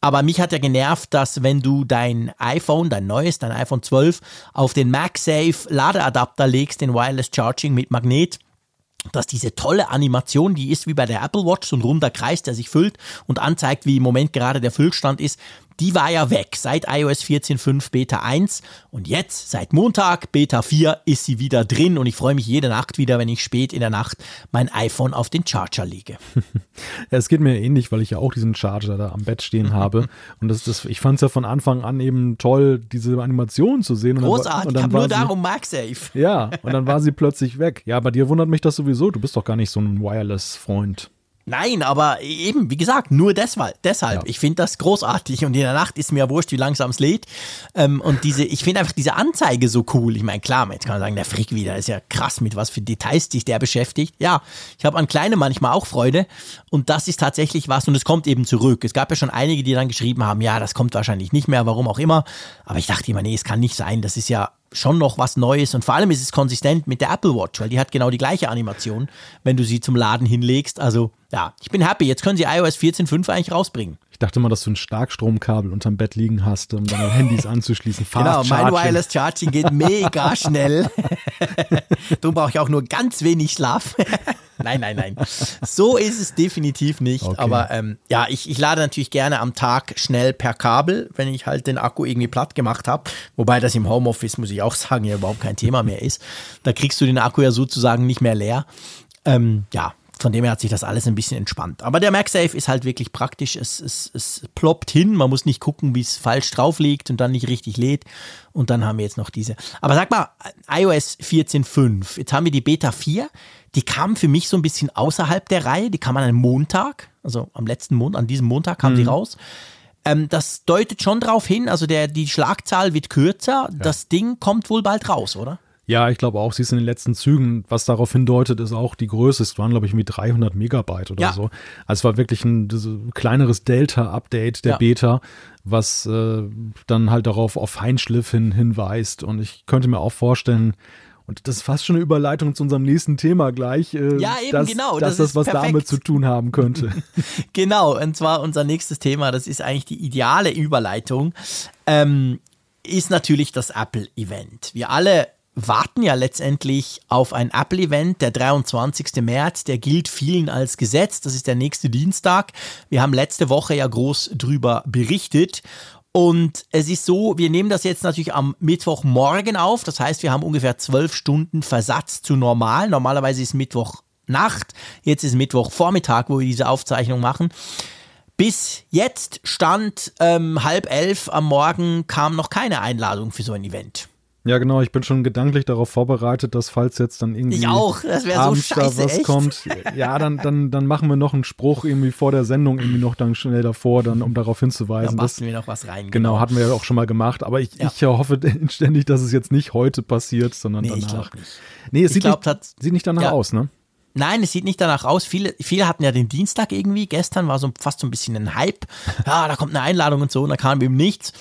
Aber 0.00 0.22
mich 0.22 0.40
hat 0.40 0.52
ja 0.52 0.58
genervt, 0.58 1.12
dass 1.12 1.42
wenn 1.42 1.60
du 1.60 1.84
dein 1.84 2.32
iPhone, 2.38 2.88
dein 2.90 3.06
neues, 3.06 3.38
dein 3.38 3.52
iPhone 3.52 3.82
12 3.82 4.20
auf 4.54 4.72
den 4.72 4.90
MagSafe 4.90 5.68
Ladeadapter 5.68 6.46
legst, 6.46 6.80
den 6.80 6.94
Wireless 6.94 7.30
Charging 7.34 7.74
mit 7.74 7.90
Magnet, 7.90 8.38
dass 9.12 9.26
diese 9.26 9.54
tolle 9.54 9.88
Animation, 9.90 10.54
die 10.54 10.70
ist 10.70 10.86
wie 10.86 10.94
bei 10.94 11.06
der 11.06 11.22
Apple 11.22 11.44
Watch, 11.44 11.68
so 11.68 11.76
ein 11.76 11.82
runder 11.82 12.10
Kreis, 12.10 12.42
der 12.42 12.54
sich 12.54 12.68
füllt 12.68 12.98
und 13.26 13.38
anzeigt, 13.38 13.86
wie 13.86 13.96
im 13.96 14.02
Moment 14.02 14.32
gerade 14.32 14.60
der 14.60 14.70
Füllstand 14.70 15.20
ist, 15.20 15.38
die 15.80 15.94
war 15.94 16.10
ja 16.10 16.30
weg 16.30 16.56
seit 16.56 16.86
iOS 16.88 17.22
14.5 17.22 17.90
Beta 17.90 18.20
1 18.20 18.62
und 18.90 19.08
jetzt 19.08 19.50
seit 19.50 19.72
Montag 19.72 20.32
Beta 20.32 20.62
4 20.62 21.00
ist 21.04 21.24
sie 21.24 21.38
wieder 21.38 21.64
drin 21.64 21.98
und 21.98 22.06
ich 22.06 22.16
freue 22.16 22.34
mich 22.34 22.46
jede 22.46 22.68
Nacht 22.68 22.98
wieder, 22.98 23.18
wenn 23.18 23.28
ich 23.28 23.42
spät 23.42 23.72
in 23.72 23.80
der 23.80 23.90
Nacht 23.90 24.18
mein 24.52 24.72
iPhone 24.72 25.14
auf 25.14 25.30
den 25.30 25.46
Charger 25.46 25.84
lege. 25.84 26.18
ja, 27.10 27.18
es 27.18 27.28
geht 27.28 27.40
mir 27.40 27.60
ähnlich, 27.60 27.90
weil 27.92 28.02
ich 28.02 28.10
ja 28.10 28.18
auch 28.18 28.32
diesen 28.32 28.54
Charger 28.54 28.96
da 28.96 29.10
am 29.10 29.24
Bett 29.24 29.42
stehen 29.42 29.72
habe 29.72 30.06
und 30.40 30.48
das, 30.48 30.64
das, 30.64 30.84
ich 30.84 31.00
fand 31.00 31.16
es 31.16 31.22
ja 31.22 31.28
von 31.28 31.44
Anfang 31.44 31.82
an 31.82 32.00
eben 32.00 32.38
toll, 32.38 32.78
diese 32.78 33.20
Animation 33.22 33.82
zu 33.82 33.94
sehen. 33.94 34.18
Und 34.18 34.24
Großartig, 34.24 34.52
dann, 34.52 34.68
und 34.68 34.74
dann 34.74 34.80
ich 34.80 34.84
habe 34.84 34.98
nur 34.98 35.08
darum 35.08 35.42
MagSafe. 35.42 36.18
Ja, 36.18 36.50
und 36.62 36.72
dann 36.72 36.86
war 36.86 37.00
sie 37.00 37.12
plötzlich 37.12 37.58
weg. 37.58 37.82
Ja, 37.86 38.00
bei 38.00 38.10
dir 38.10 38.28
wundert 38.28 38.48
mich 38.48 38.60
das 38.60 38.76
sowieso, 38.76 39.10
du 39.10 39.20
bist 39.20 39.36
doch 39.36 39.44
gar 39.44 39.56
nicht 39.56 39.70
so 39.70 39.80
ein 39.80 40.00
Wireless-Freund. 40.00 41.10
Nein, 41.46 41.82
aber 41.82 42.22
eben, 42.22 42.70
wie 42.70 42.76
gesagt, 42.76 43.10
nur 43.10 43.34
deshalb. 43.34 43.80
deshalb. 43.82 44.22
Ja. 44.22 44.28
Ich 44.28 44.38
finde 44.38 44.56
das 44.56 44.78
großartig 44.78 45.44
und 45.44 45.54
in 45.54 45.60
der 45.60 45.74
Nacht 45.74 45.98
ist 45.98 46.10
mir 46.10 46.20
ja 46.20 46.30
wurscht, 46.30 46.52
wie 46.52 46.56
langsam 46.56 46.90
es 46.90 47.00
lädt. 47.00 47.26
Ähm, 47.74 48.00
und 48.00 48.24
diese, 48.24 48.44
ich 48.44 48.64
finde 48.64 48.80
einfach 48.80 48.92
diese 48.92 49.14
Anzeige 49.14 49.68
so 49.68 49.84
cool. 49.92 50.16
Ich 50.16 50.22
meine, 50.22 50.40
klar, 50.40 50.66
jetzt 50.72 50.86
kann 50.86 50.94
man 50.94 51.00
sagen, 51.00 51.16
der 51.16 51.26
Frick 51.26 51.52
wieder 51.52 51.76
ist 51.76 51.88
ja 51.88 52.00
krass, 52.08 52.40
mit 52.40 52.56
was 52.56 52.70
für 52.70 52.80
Details 52.80 53.28
sich 53.30 53.44
der 53.44 53.58
beschäftigt. 53.58 54.14
Ja, 54.18 54.40
ich 54.78 54.86
habe 54.86 54.96
an 54.96 55.06
kleine 55.06 55.36
manchmal 55.36 55.72
auch 55.72 55.84
Freude 55.86 56.26
und 56.70 56.88
das 56.88 57.08
ist 57.08 57.20
tatsächlich 57.20 57.68
was 57.68 57.86
und 57.88 57.94
es 57.94 58.04
kommt 58.04 58.26
eben 58.26 58.46
zurück. 58.46 58.82
Es 58.82 58.94
gab 58.94 59.10
ja 59.10 59.16
schon 59.16 59.30
einige, 59.30 59.62
die 59.62 59.74
dann 59.74 59.88
geschrieben 59.88 60.24
haben, 60.24 60.40
ja, 60.40 60.58
das 60.58 60.72
kommt 60.72 60.94
wahrscheinlich 60.94 61.32
nicht 61.32 61.48
mehr, 61.48 61.66
warum 61.66 61.88
auch 61.88 61.98
immer. 61.98 62.24
Aber 62.64 62.78
ich 62.78 62.86
dachte 62.86 63.10
immer, 63.10 63.22
nee, 63.22 63.34
es 63.34 63.44
kann 63.44 63.60
nicht 63.60 63.74
sein. 63.74 64.00
Das 64.00 64.16
ist 64.16 64.30
ja 64.30 64.50
schon 64.72 64.98
noch 64.98 65.18
was 65.18 65.36
Neues 65.36 65.74
und 65.74 65.84
vor 65.84 65.94
allem 65.94 66.10
ist 66.10 66.20
es 66.20 66.32
konsistent 66.32 66.86
mit 66.86 67.00
der 67.00 67.10
Apple 67.10 67.34
Watch, 67.34 67.60
weil 67.60 67.68
die 67.68 67.78
hat 67.78 67.92
genau 67.92 68.10
die 68.10 68.18
gleiche 68.18 68.48
Animation, 68.48 69.08
wenn 69.44 69.56
du 69.56 69.64
sie 69.64 69.80
zum 69.80 69.94
Laden 69.94 70.26
hinlegst. 70.26 70.80
Also 70.80 71.12
ja, 71.34 71.52
ich 71.60 71.68
bin 71.68 71.84
happy. 71.84 72.04
Jetzt 72.04 72.22
können 72.22 72.36
sie 72.36 72.44
iOS 72.44 72.76
14.5 72.76 73.28
eigentlich 73.28 73.50
rausbringen. 73.50 73.98
Ich 74.12 74.20
dachte 74.20 74.38
mal, 74.38 74.48
dass 74.48 74.62
du 74.62 74.70
ein 74.70 74.76
Starkstromkabel 74.76 75.72
unterm 75.72 75.96
Bett 75.96 76.14
liegen 76.14 76.44
hast, 76.44 76.72
um 76.74 76.86
deine 76.86 77.10
Handys 77.10 77.44
anzuschließen. 77.44 78.06
Fast 78.06 78.24
genau, 78.24 78.44
mein 78.44 78.72
Charging. 78.72 78.84
Wireless 78.84 79.12
Charging 79.12 79.50
geht 79.50 79.72
mega 79.72 80.36
schnell. 80.36 80.88
Darum 82.20 82.36
brauche 82.36 82.50
ich 82.50 82.60
auch 82.60 82.68
nur 82.68 82.84
ganz 82.84 83.22
wenig 83.22 83.50
Schlaf. 83.50 83.96
nein, 84.62 84.78
nein, 84.78 84.94
nein. 84.94 85.16
So 85.66 85.96
ist 85.96 86.20
es 86.20 86.36
definitiv 86.36 87.00
nicht. 87.00 87.24
Okay. 87.24 87.34
Aber 87.36 87.72
ähm, 87.72 87.98
ja, 88.08 88.26
ich, 88.28 88.48
ich 88.48 88.58
lade 88.58 88.80
natürlich 88.80 89.10
gerne 89.10 89.40
am 89.40 89.54
Tag 89.54 89.94
schnell 89.96 90.32
per 90.32 90.54
Kabel, 90.54 91.10
wenn 91.16 91.26
ich 91.26 91.46
halt 91.46 91.66
den 91.66 91.78
Akku 91.78 92.04
irgendwie 92.04 92.28
platt 92.28 92.54
gemacht 92.54 92.86
habe. 92.86 93.10
Wobei 93.34 93.58
das 93.58 93.74
im 93.74 93.88
Homeoffice, 93.88 94.38
muss 94.38 94.52
ich 94.52 94.62
auch 94.62 94.76
sagen, 94.76 95.04
ja 95.04 95.16
überhaupt 95.16 95.40
kein 95.40 95.56
Thema 95.56 95.82
mehr 95.82 96.00
ist. 96.00 96.22
Da 96.62 96.72
kriegst 96.72 97.00
du 97.00 97.06
den 97.06 97.18
Akku 97.18 97.42
ja 97.42 97.50
sozusagen 97.50 98.06
nicht 98.06 98.20
mehr 98.20 98.36
leer. 98.36 98.66
Ähm, 99.24 99.64
ja, 99.72 99.94
von 100.18 100.32
dem 100.32 100.44
her 100.44 100.52
hat 100.52 100.60
sich 100.60 100.70
das 100.70 100.84
alles 100.84 101.06
ein 101.06 101.14
bisschen 101.14 101.36
entspannt. 101.36 101.82
Aber 101.82 102.00
der 102.00 102.10
MagSafe 102.10 102.56
ist 102.56 102.68
halt 102.68 102.84
wirklich 102.84 103.12
praktisch. 103.12 103.56
Es, 103.56 103.80
es, 103.80 104.10
es 104.14 104.48
ploppt 104.54 104.90
hin. 104.90 105.14
Man 105.14 105.30
muss 105.30 105.44
nicht 105.44 105.60
gucken, 105.60 105.94
wie 105.94 106.00
es 106.00 106.16
falsch 106.16 106.50
drauf 106.50 106.78
liegt 106.78 107.10
und 107.10 107.20
dann 107.20 107.32
nicht 107.32 107.48
richtig 107.48 107.76
lädt. 107.76 108.04
Und 108.52 108.70
dann 108.70 108.84
haben 108.84 108.98
wir 108.98 109.04
jetzt 109.04 109.16
noch 109.16 109.30
diese. 109.30 109.56
Aber 109.80 109.94
sag 109.94 110.10
mal, 110.10 110.30
iOS 110.70 111.18
14.5. 111.18 112.18
Jetzt 112.18 112.32
haben 112.32 112.44
wir 112.44 112.52
die 112.52 112.60
Beta 112.60 112.92
4. 112.92 113.28
Die 113.74 113.82
kam 113.82 114.16
für 114.16 114.28
mich 114.28 114.48
so 114.48 114.56
ein 114.56 114.62
bisschen 114.62 114.90
außerhalb 114.90 115.48
der 115.48 115.64
Reihe. 115.64 115.90
Die 115.90 115.98
kam 115.98 116.16
an 116.16 116.22
einem 116.22 116.38
Montag. 116.38 117.08
Also 117.22 117.50
am 117.52 117.66
letzten 117.66 117.96
Montag, 117.96 118.20
an 118.20 118.26
diesem 118.26 118.46
Montag 118.46 118.78
kam 118.78 118.92
mhm. 118.92 118.98
die 118.98 119.04
raus. 119.04 119.36
Ähm, 120.04 120.28
das 120.28 120.64
deutet 120.64 121.02
schon 121.02 121.20
darauf 121.20 121.46
hin, 121.46 121.68
also 121.68 121.86
der, 121.86 122.08
die 122.08 122.28
Schlagzahl 122.28 122.92
wird 122.92 123.08
kürzer. 123.08 123.68
Ja. 123.72 123.78
Das 123.78 124.08
Ding 124.08 124.38
kommt 124.38 124.68
wohl 124.68 124.82
bald 124.82 125.08
raus, 125.08 125.34
oder? 125.34 125.58
Ja, 125.86 126.08
ich 126.08 126.18
glaube 126.18 126.40
auch, 126.40 126.52
sie 126.52 126.62
ist 126.62 126.72
in 126.72 126.78
den 126.78 126.86
letzten 126.86 127.14
Zügen. 127.14 127.64
Was 127.68 127.84
darauf 127.84 128.12
hindeutet, 128.12 128.60
ist 128.60 128.72
auch 128.72 128.94
die 128.94 129.06
Größe. 129.06 129.42
Es 129.42 129.58
waren, 129.58 129.70
glaube 129.70 129.86
ich, 129.86 129.92
mit 129.92 130.08
300 130.16 130.54
Megabyte 130.54 131.10
oder 131.10 131.20
ja. 131.20 131.32
so. 131.32 131.50
Also 131.86 132.00
es 132.00 132.04
war 132.04 132.16
wirklich 132.16 132.44
ein 132.44 132.68
kleineres 133.14 133.64
Delta-Update 133.64 134.64
der 134.64 134.72
ja. 134.72 134.78
Beta, 134.78 135.20
was 135.64 136.06
äh, 136.06 136.42
dann 136.86 137.10
halt 137.10 137.26
darauf 137.26 137.56
auf 137.56 137.70
Feinschliff 137.70 138.30
hin, 138.30 138.52
hinweist. 138.52 139.22
Und 139.22 139.40
ich 139.40 139.66
könnte 139.66 139.88
mir 139.88 139.98
auch 139.98 140.12
vorstellen, 140.12 140.74
und 141.26 141.48
das 141.48 141.56
ist 141.56 141.62
fast 141.62 141.86
schon 141.86 141.96
eine 141.96 142.02
Überleitung 142.02 142.54
zu 142.54 142.62
unserem 142.62 142.82
nächsten 142.82 143.16
Thema 143.16 143.50
gleich. 143.50 143.94
Äh, 143.94 144.18
ja, 144.18 144.36
eben 144.42 144.52
dass, 144.52 144.68
genau. 144.68 144.98
Dass 144.98 145.16
das, 145.16 145.28
das 145.28 145.34
was 145.34 145.46
perfekt. 145.46 145.72
damit 145.72 145.88
zu 145.88 145.98
tun 145.98 146.26
haben 146.26 146.52
könnte. 146.52 146.92
genau, 147.52 147.98
und 147.98 148.16
zwar 148.16 148.40
unser 148.40 148.64
nächstes 148.64 148.98
Thema, 148.98 149.30
das 149.32 149.46
ist 149.46 149.62
eigentlich 149.62 149.86
die 149.86 150.04
ideale 150.04 150.50
Überleitung, 150.50 151.32
ähm, 151.86 152.40
ist 152.86 153.10
natürlich 153.10 153.52
das 153.52 153.70
Apple-Event. 153.70 154.70
Wir 154.74 154.90
alle 154.90 155.28
warten 155.54 156.02
ja 156.02 156.14
letztendlich 156.14 157.00
auf 157.08 157.32
ein 157.32 157.50
Apple-Event, 157.50 158.20
der 158.20 158.30
23. 158.30 159.22
März, 159.22 159.64
der 159.64 159.78
gilt 159.78 160.08
vielen 160.08 160.48
als 160.48 160.76
Gesetz, 160.76 161.20
das 161.20 161.34
ist 161.34 161.46
der 161.46 161.54
nächste 161.54 161.90
Dienstag. 161.90 162.52
Wir 162.88 163.02
haben 163.02 163.12
letzte 163.12 163.48
Woche 163.48 163.74
ja 163.74 163.86
groß 163.86 164.32
drüber 164.34 164.82
berichtet 164.86 165.62
Und 166.16 166.66
es 166.70 166.88
ist 166.88 167.04
so, 167.06 167.38
wir 167.38 167.50
nehmen 167.50 167.70
das 167.70 167.82
jetzt 167.82 168.04
natürlich 168.04 168.32
am 168.32 168.54
Mittwochmorgen 168.60 169.56
auf. 169.56 169.82
Das 169.82 169.98
heißt, 169.98 170.22
wir 170.22 170.30
haben 170.30 170.44
ungefähr 170.44 170.78
zwölf 170.78 171.12
Stunden 171.12 171.64
Versatz 171.64 172.22
zu 172.22 172.36
normal. 172.36 172.88
Normalerweise 172.88 173.42
ist 173.42 173.52
Mittwochnacht. 173.52 174.74
Jetzt 175.02 175.24
ist 175.24 175.34
Mittwochvormittag, 175.34 176.26
wo 176.28 176.38
wir 176.38 176.46
diese 176.46 176.68
Aufzeichnung 176.68 177.18
machen. 177.18 177.48
Bis 178.36 178.84
jetzt 178.90 179.40
stand 179.42 180.12
ähm, 180.20 180.62
halb 180.62 180.88
elf 180.90 181.28
am 181.28 181.46
Morgen 181.46 182.06
kam 182.06 182.36
noch 182.36 182.48
keine 182.48 182.80
Einladung 182.80 183.32
für 183.32 183.42
so 183.42 183.52
ein 183.52 183.64
Event. 183.64 184.08
Ja, 184.46 184.58
genau, 184.58 184.82
ich 184.82 184.92
bin 184.92 185.02
schon 185.02 185.24
gedanklich 185.24 185.64
darauf 185.64 185.88
vorbereitet, 185.88 186.54
dass 186.54 186.68
falls 186.68 186.98
jetzt 186.98 187.22
dann 187.22 187.34
irgendwie 187.34 187.56
ich 187.56 187.66
auch, 187.66 188.02
das 188.02 188.28
abends 188.28 188.68
so 188.68 188.74
scheiße, 188.74 188.98
da 188.98 189.04
was 189.04 189.16
echt? 189.16 189.24
kommt, 189.24 189.64
ja, 189.96 190.18
dann, 190.18 190.36
dann, 190.36 190.70
dann 190.70 190.86
machen 190.86 191.08
wir 191.08 191.16
noch 191.16 191.32
einen 191.32 191.44
Spruch 191.44 191.86
irgendwie 191.86 192.10
vor 192.10 192.30
der 192.30 192.44
Sendung, 192.44 192.78
irgendwie 192.78 192.98
noch 192.98 193.14
dann 193.14 193.34
schnell 193.34 193.62
davor, 193.62 194.02
dann 194.02 194.20
um 194.20 194.34
darauf 194.34 194.60
hinzuweisen. 194.60 195.16
Da 195.16 195.22
basteln 195.22 195.46
wir 195.46 195.54
noch 195.54 195.66
was 195.66 195.86
rein. 195.86 196.10
Genau, 196.10 196.32
genau, 196.32 196.40
hatten 196.40 196.56
wir 196.56 196.68
ja 196.68 196.74
auch 196.74 196.84
schon 196.84 196.94
mal 196.94 197.06
gemacht, 197.06 197.42
aber 197.42 197.62
ich, 197.62 197.74
ja. 197.76 197.90
ich 197.94 198.02
hoffe 198.02 198.38
ständig, 198.68 199.06
dass 199.06 199.22
es 199.22 199.32
jetzt 199.32 199.50
nicht 199.50 199.72
heute 199.72 200.02
passiert, 200.02 200.54
sondern 200.54 200.82
nee, 200.82 200.90
danach. 200.90 201.28
Ich 201.28 201.40
nicht. 201.40 201.60
Nee, 201.90 202.04
es 202.04 202.10
ich 202.10 202.14
sieht, 202.14 202.22
glaub, 202.24 202.44
nicht, 202.44 202.82
sieht 202.82 202.92
nicht 202.92 203.06
danach 203.06 203.22
ja. 203.22 203.30
aus, 203.30 203.54
ne? 203.54 203.70
Nein, 204.12 204.42
es 204.44 204.52
sieht 204.52 204.64
nicht 204.64 204.80
danach 204.80 205.04
aus. 205.04 205.24
Viele, 205.24 205.54
viele 205.58 205.88
hatten 205.88 206.04
ja 206.04 206.12
den 206.12 206.28
Dienstag 206.28 206.70
irgendwie. 206.70 207.06
Gestern 207.06 207.48
war 207.48 207.58
so 207.58 207.72
fast 207.80 207.98
so 207.98 208.06
ein 208.06 208.10
bisschen 208.10 208.36
ein 208.36 208.54
Hype. 208.54 208.86
Ja, 209.26 209.48
da 209.48 209.56
kommt 209.56 209.74
eine 209.74 209.82
Einladung 209.82 210.22
und 210.22 210.30
so 210.30 210.42
und 210.42 210.50
da 210.50 210.56
kam 210.56 210.80
eben 210.82 210.94
nichts. 210.94 211.32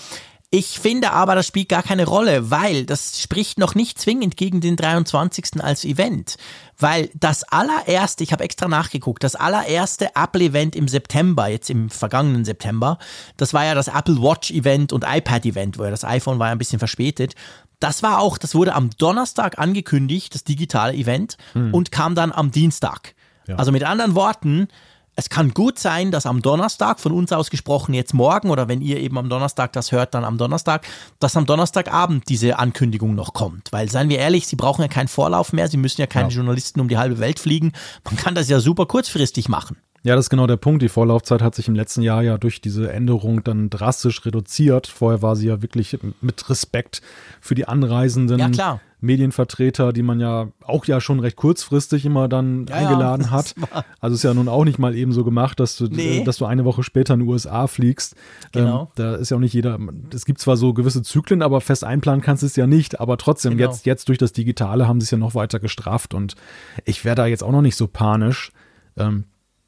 Ich 0.56 0.80
finde 0.80 1.14
aber, 1.14 1.34
das 1.34 1.48
spielt 1.48 1.70
gar 1.70 1.82
keine 1.82 2.06
Rolle, 2.06 2.52
weil 2.52 2.86
das 2.86 3.20
spricht 3.20 3.58
noch 3.58 3.74
nicht 3.74 4.00
zwingend 4.00 4.38
gegen 4.38 4.62
den 4.62 4.76
23. 4.76 5.64
als 5.64 5.84
Event. 5.84 6.36
Weil 6.78 7.10
das 7.16 7.42
allererste, 7.42 8.24
ich 8.24 8.32
habe 8.32 8.44
extra 8.44 8.68
nachgeguckt, 8.68 9.24
das 9.24 9.34
allererste 9.34 10.12
Apple-Event 10.14 10.76
im 10.76 10.88
September, 10.88 11.48
jetzt 11.48 11.72
im 11.72 11.90
vergangenen 11.90 12.46
September, 12.46 13.00
das 13.36 13.56
war 13.56 13.66
ja 13.66 13.74
das 13.74 13.88
Apple 13.88 14.22
Watch-Event 14.22 14.94
und 14.94 15.04
iPad-Event, 15.08 15.80
wo 15.80 15.86
ja 15.86 15.90
das 15.90 16.06
iPhone 16.06 16.38
war 16.38 16.50
ja 16.50 16.52
ein 16.52 16.60
bisschen 16.60 16.78
verspätet. 16.78 17.34
Das 17.80 18.04
war 18.04 18.20
auch, 18.20 18.38
das 18.38 18.54
wurde 18.54 18.76
am 18.76 18.92
Donnerstag 18.92 19.58
angekündigt, 19.58 20.36
das 20.36 20.44
digitale 20.44 20.94
Event, 20.94 21.38
hm. 21.54 21.74
und 21.74 21.92
kam 21.92 22.14
dann 22.14 22.32
am 22.32 22.52
Dienstag. 22.52 23.16
Ja. 23.48 23.56
Also 23.56 23.72
mit 23.72 23.84
anderen 23.84 24.14
Worten, 24.14 24.68
es 25.16 25.30
kann 25.30 25.54
gut 25.54 25.78
sein, 25.78 26.12
dass 26.12 26.26
am 26.26 26.42
Donnerstag, 26.42 27.00
von 27.00 27.12
uns 27.12 27.32
aus 27.32 27.50
gesprochen 27.50 27.94
jetzt 27.94 28.14
morgen 28.14 28.50
oder 28.50 28.68
wenn 28.68 28.82
ihr 28.82 29.00
eben 29.00 29.18
am 29.18 29.30
Donnerstag 29.30 29.74
das 29.74 29.92
hört, 29.92 30.14
dann 30.14 30.24
am 30.24 30.38
Donnerstag, 30.38 30.88
dass 31.20 31.38
am 31.38 31.46
Donnerstagabend 31.46 32.30
diese 32.30 32.58
Ankündigung 32.58 33.14
noch 33.14 33.34
kommt. 33.34 33.72
Weil, 33.72 33.90
seien 33.90 34.10
wir 34.10 34.18
ehrlich, 34.18 34.48
sie 34.48 34.56
brauchen 34.56 34.82
ja 34.82 34.88
keinen 34.88 35.08
Vorlauf 35.08 35.54
mehr, 35.54 35.68
sie 35.68 35.78
müssen 35.78 36.02
ja 36.02 36.08
keine 36.08 36.30
ja. 36.30 36.36
Journalisten 36.36 36.80
um 36.80 36.88
die 36.88 36.98
halbe 36.98 37.20
Welt 37.20 37.40
fliegen. 37.40 37.74
Man 38.06 38.16
kann 38.16 38.34
das 38.34 38.50
ja 38.50 38.60
super 38.60 38.86
kurzfristig 38.86 39.50
machen. 39.50 39.78
Ja, 40.06 40.18
das 40.18 40.26
ist 40.26 40.30
genau 40.30 40.48
der 40.48 40.58
Punkt. 40.58 40.82
Die 40.82 40.90
Vorlaufzeit 40.90 41.42
hat 41.42 41.56
sich 41.56 41.70
im 41.70 41.76
letzten 41.76 42.02
Jahr 42.02 42.22
ja 42.24 42.38
durch 42.38 42.60
diese 42.60 42.92
Änderung 42.92 43.42
dann 43.42 43.70
drastisch 43.70 44.26
reduziert. 44.26 44.88
Vorher 44.88 45.22
war 45.22 45.38
sie 45.38 45.48
ja 45.48 45.62
wirklich 45.62 45.98
mit 46.20 46.50
Respekt 46.50 47.02
für 47.40 47.56
die 47.56 47.70
Anreisenden 47.70 48.54
ja, 48.54 48.82
Medienvertreter, 49.00 49.94
die 49.94 50.04
man 50.04 50.20
ja 50.20 50.50
auch 50.62 50.84
ja 50.86 51.00
schon 51.00 51.22
recht 51.22 51.38
kurzfristig 51.38 52.06
immer 52.06 52.28
dann 52.28 52.66
ja, 52.68 52.76
eingeladen 52.76 53.24
ja, 53.24 53.32
hat. 53.32 53.56
Also 54.02 54.16
ist 54.16 54.24
ja 54.24 54.34
nun 54.34 54.50
auch 54.50 54.66
nicht 54.66 54.78
mal 54.78 54.94
eben 54.94 55.14
so 55.14 55.24
gemacht, 55.24 55.62
dass 55.62 55.78
du, 55.78 55.86
nee. 55.86 56.26
dass 56.26 56.36
du 56.36 56.46
eine 56.46 56.66
Woche 56.66 56.84
später 56.84 57.14
in 57.14 57.22
die 57.22 57.26
USA 57.26 57.68
fliegst. 57.68 58.16
Genau. 58.52 58.82
Ähm, 58.82 58.88
da 58.96 59.16
ist 59.16 59.32
ja 59.32 59.38
auch 59.38 59.42
nicht 59.42 59.54
jeder, 59.54 59.80
es 60.14 60.26
gibt 60.26 60.42
zwar 60.42 60.58
so 60.58 60.74
gewisse 60.74 61.02
Zyklen, 61.02 61.42
aber 61.42 61.62
fest 61.62 61.86
einplanen 61.86 62.22
kannst 62.22 62.44
du 62.44 62.48
es 62.48 62.58
ja 62.58 62.68
nicht. 62.68 63.00
Aber 63.00 63.18
trotzdem, 63.18 63.56
genau. 63.56 63.70
jetzt, 63.70 63.86
jetzt 63.86 64.10
durch 64.10 64.18
das 64.18 64.34
Digitale 64.34 64.86
haben 64.86 65.00
sie 65.00 65.06
es 65.06 65.12
ja 65.12 65.18
noch 65.18 65.36
weiter 65.36 65.62
gestrafft 65.62 66.14
und 66.14 66.36
ich 66.84 67.06
wäre 67.06 67.16
da 67.16 67.26
jetzt 67.26 67.44
auch 67.44 67.54
noch 67.54 67.62
nicht 67.62 67.78
so 67.78 67.88
panisch. 67.88 68.52
Ähm, 68.98 69.24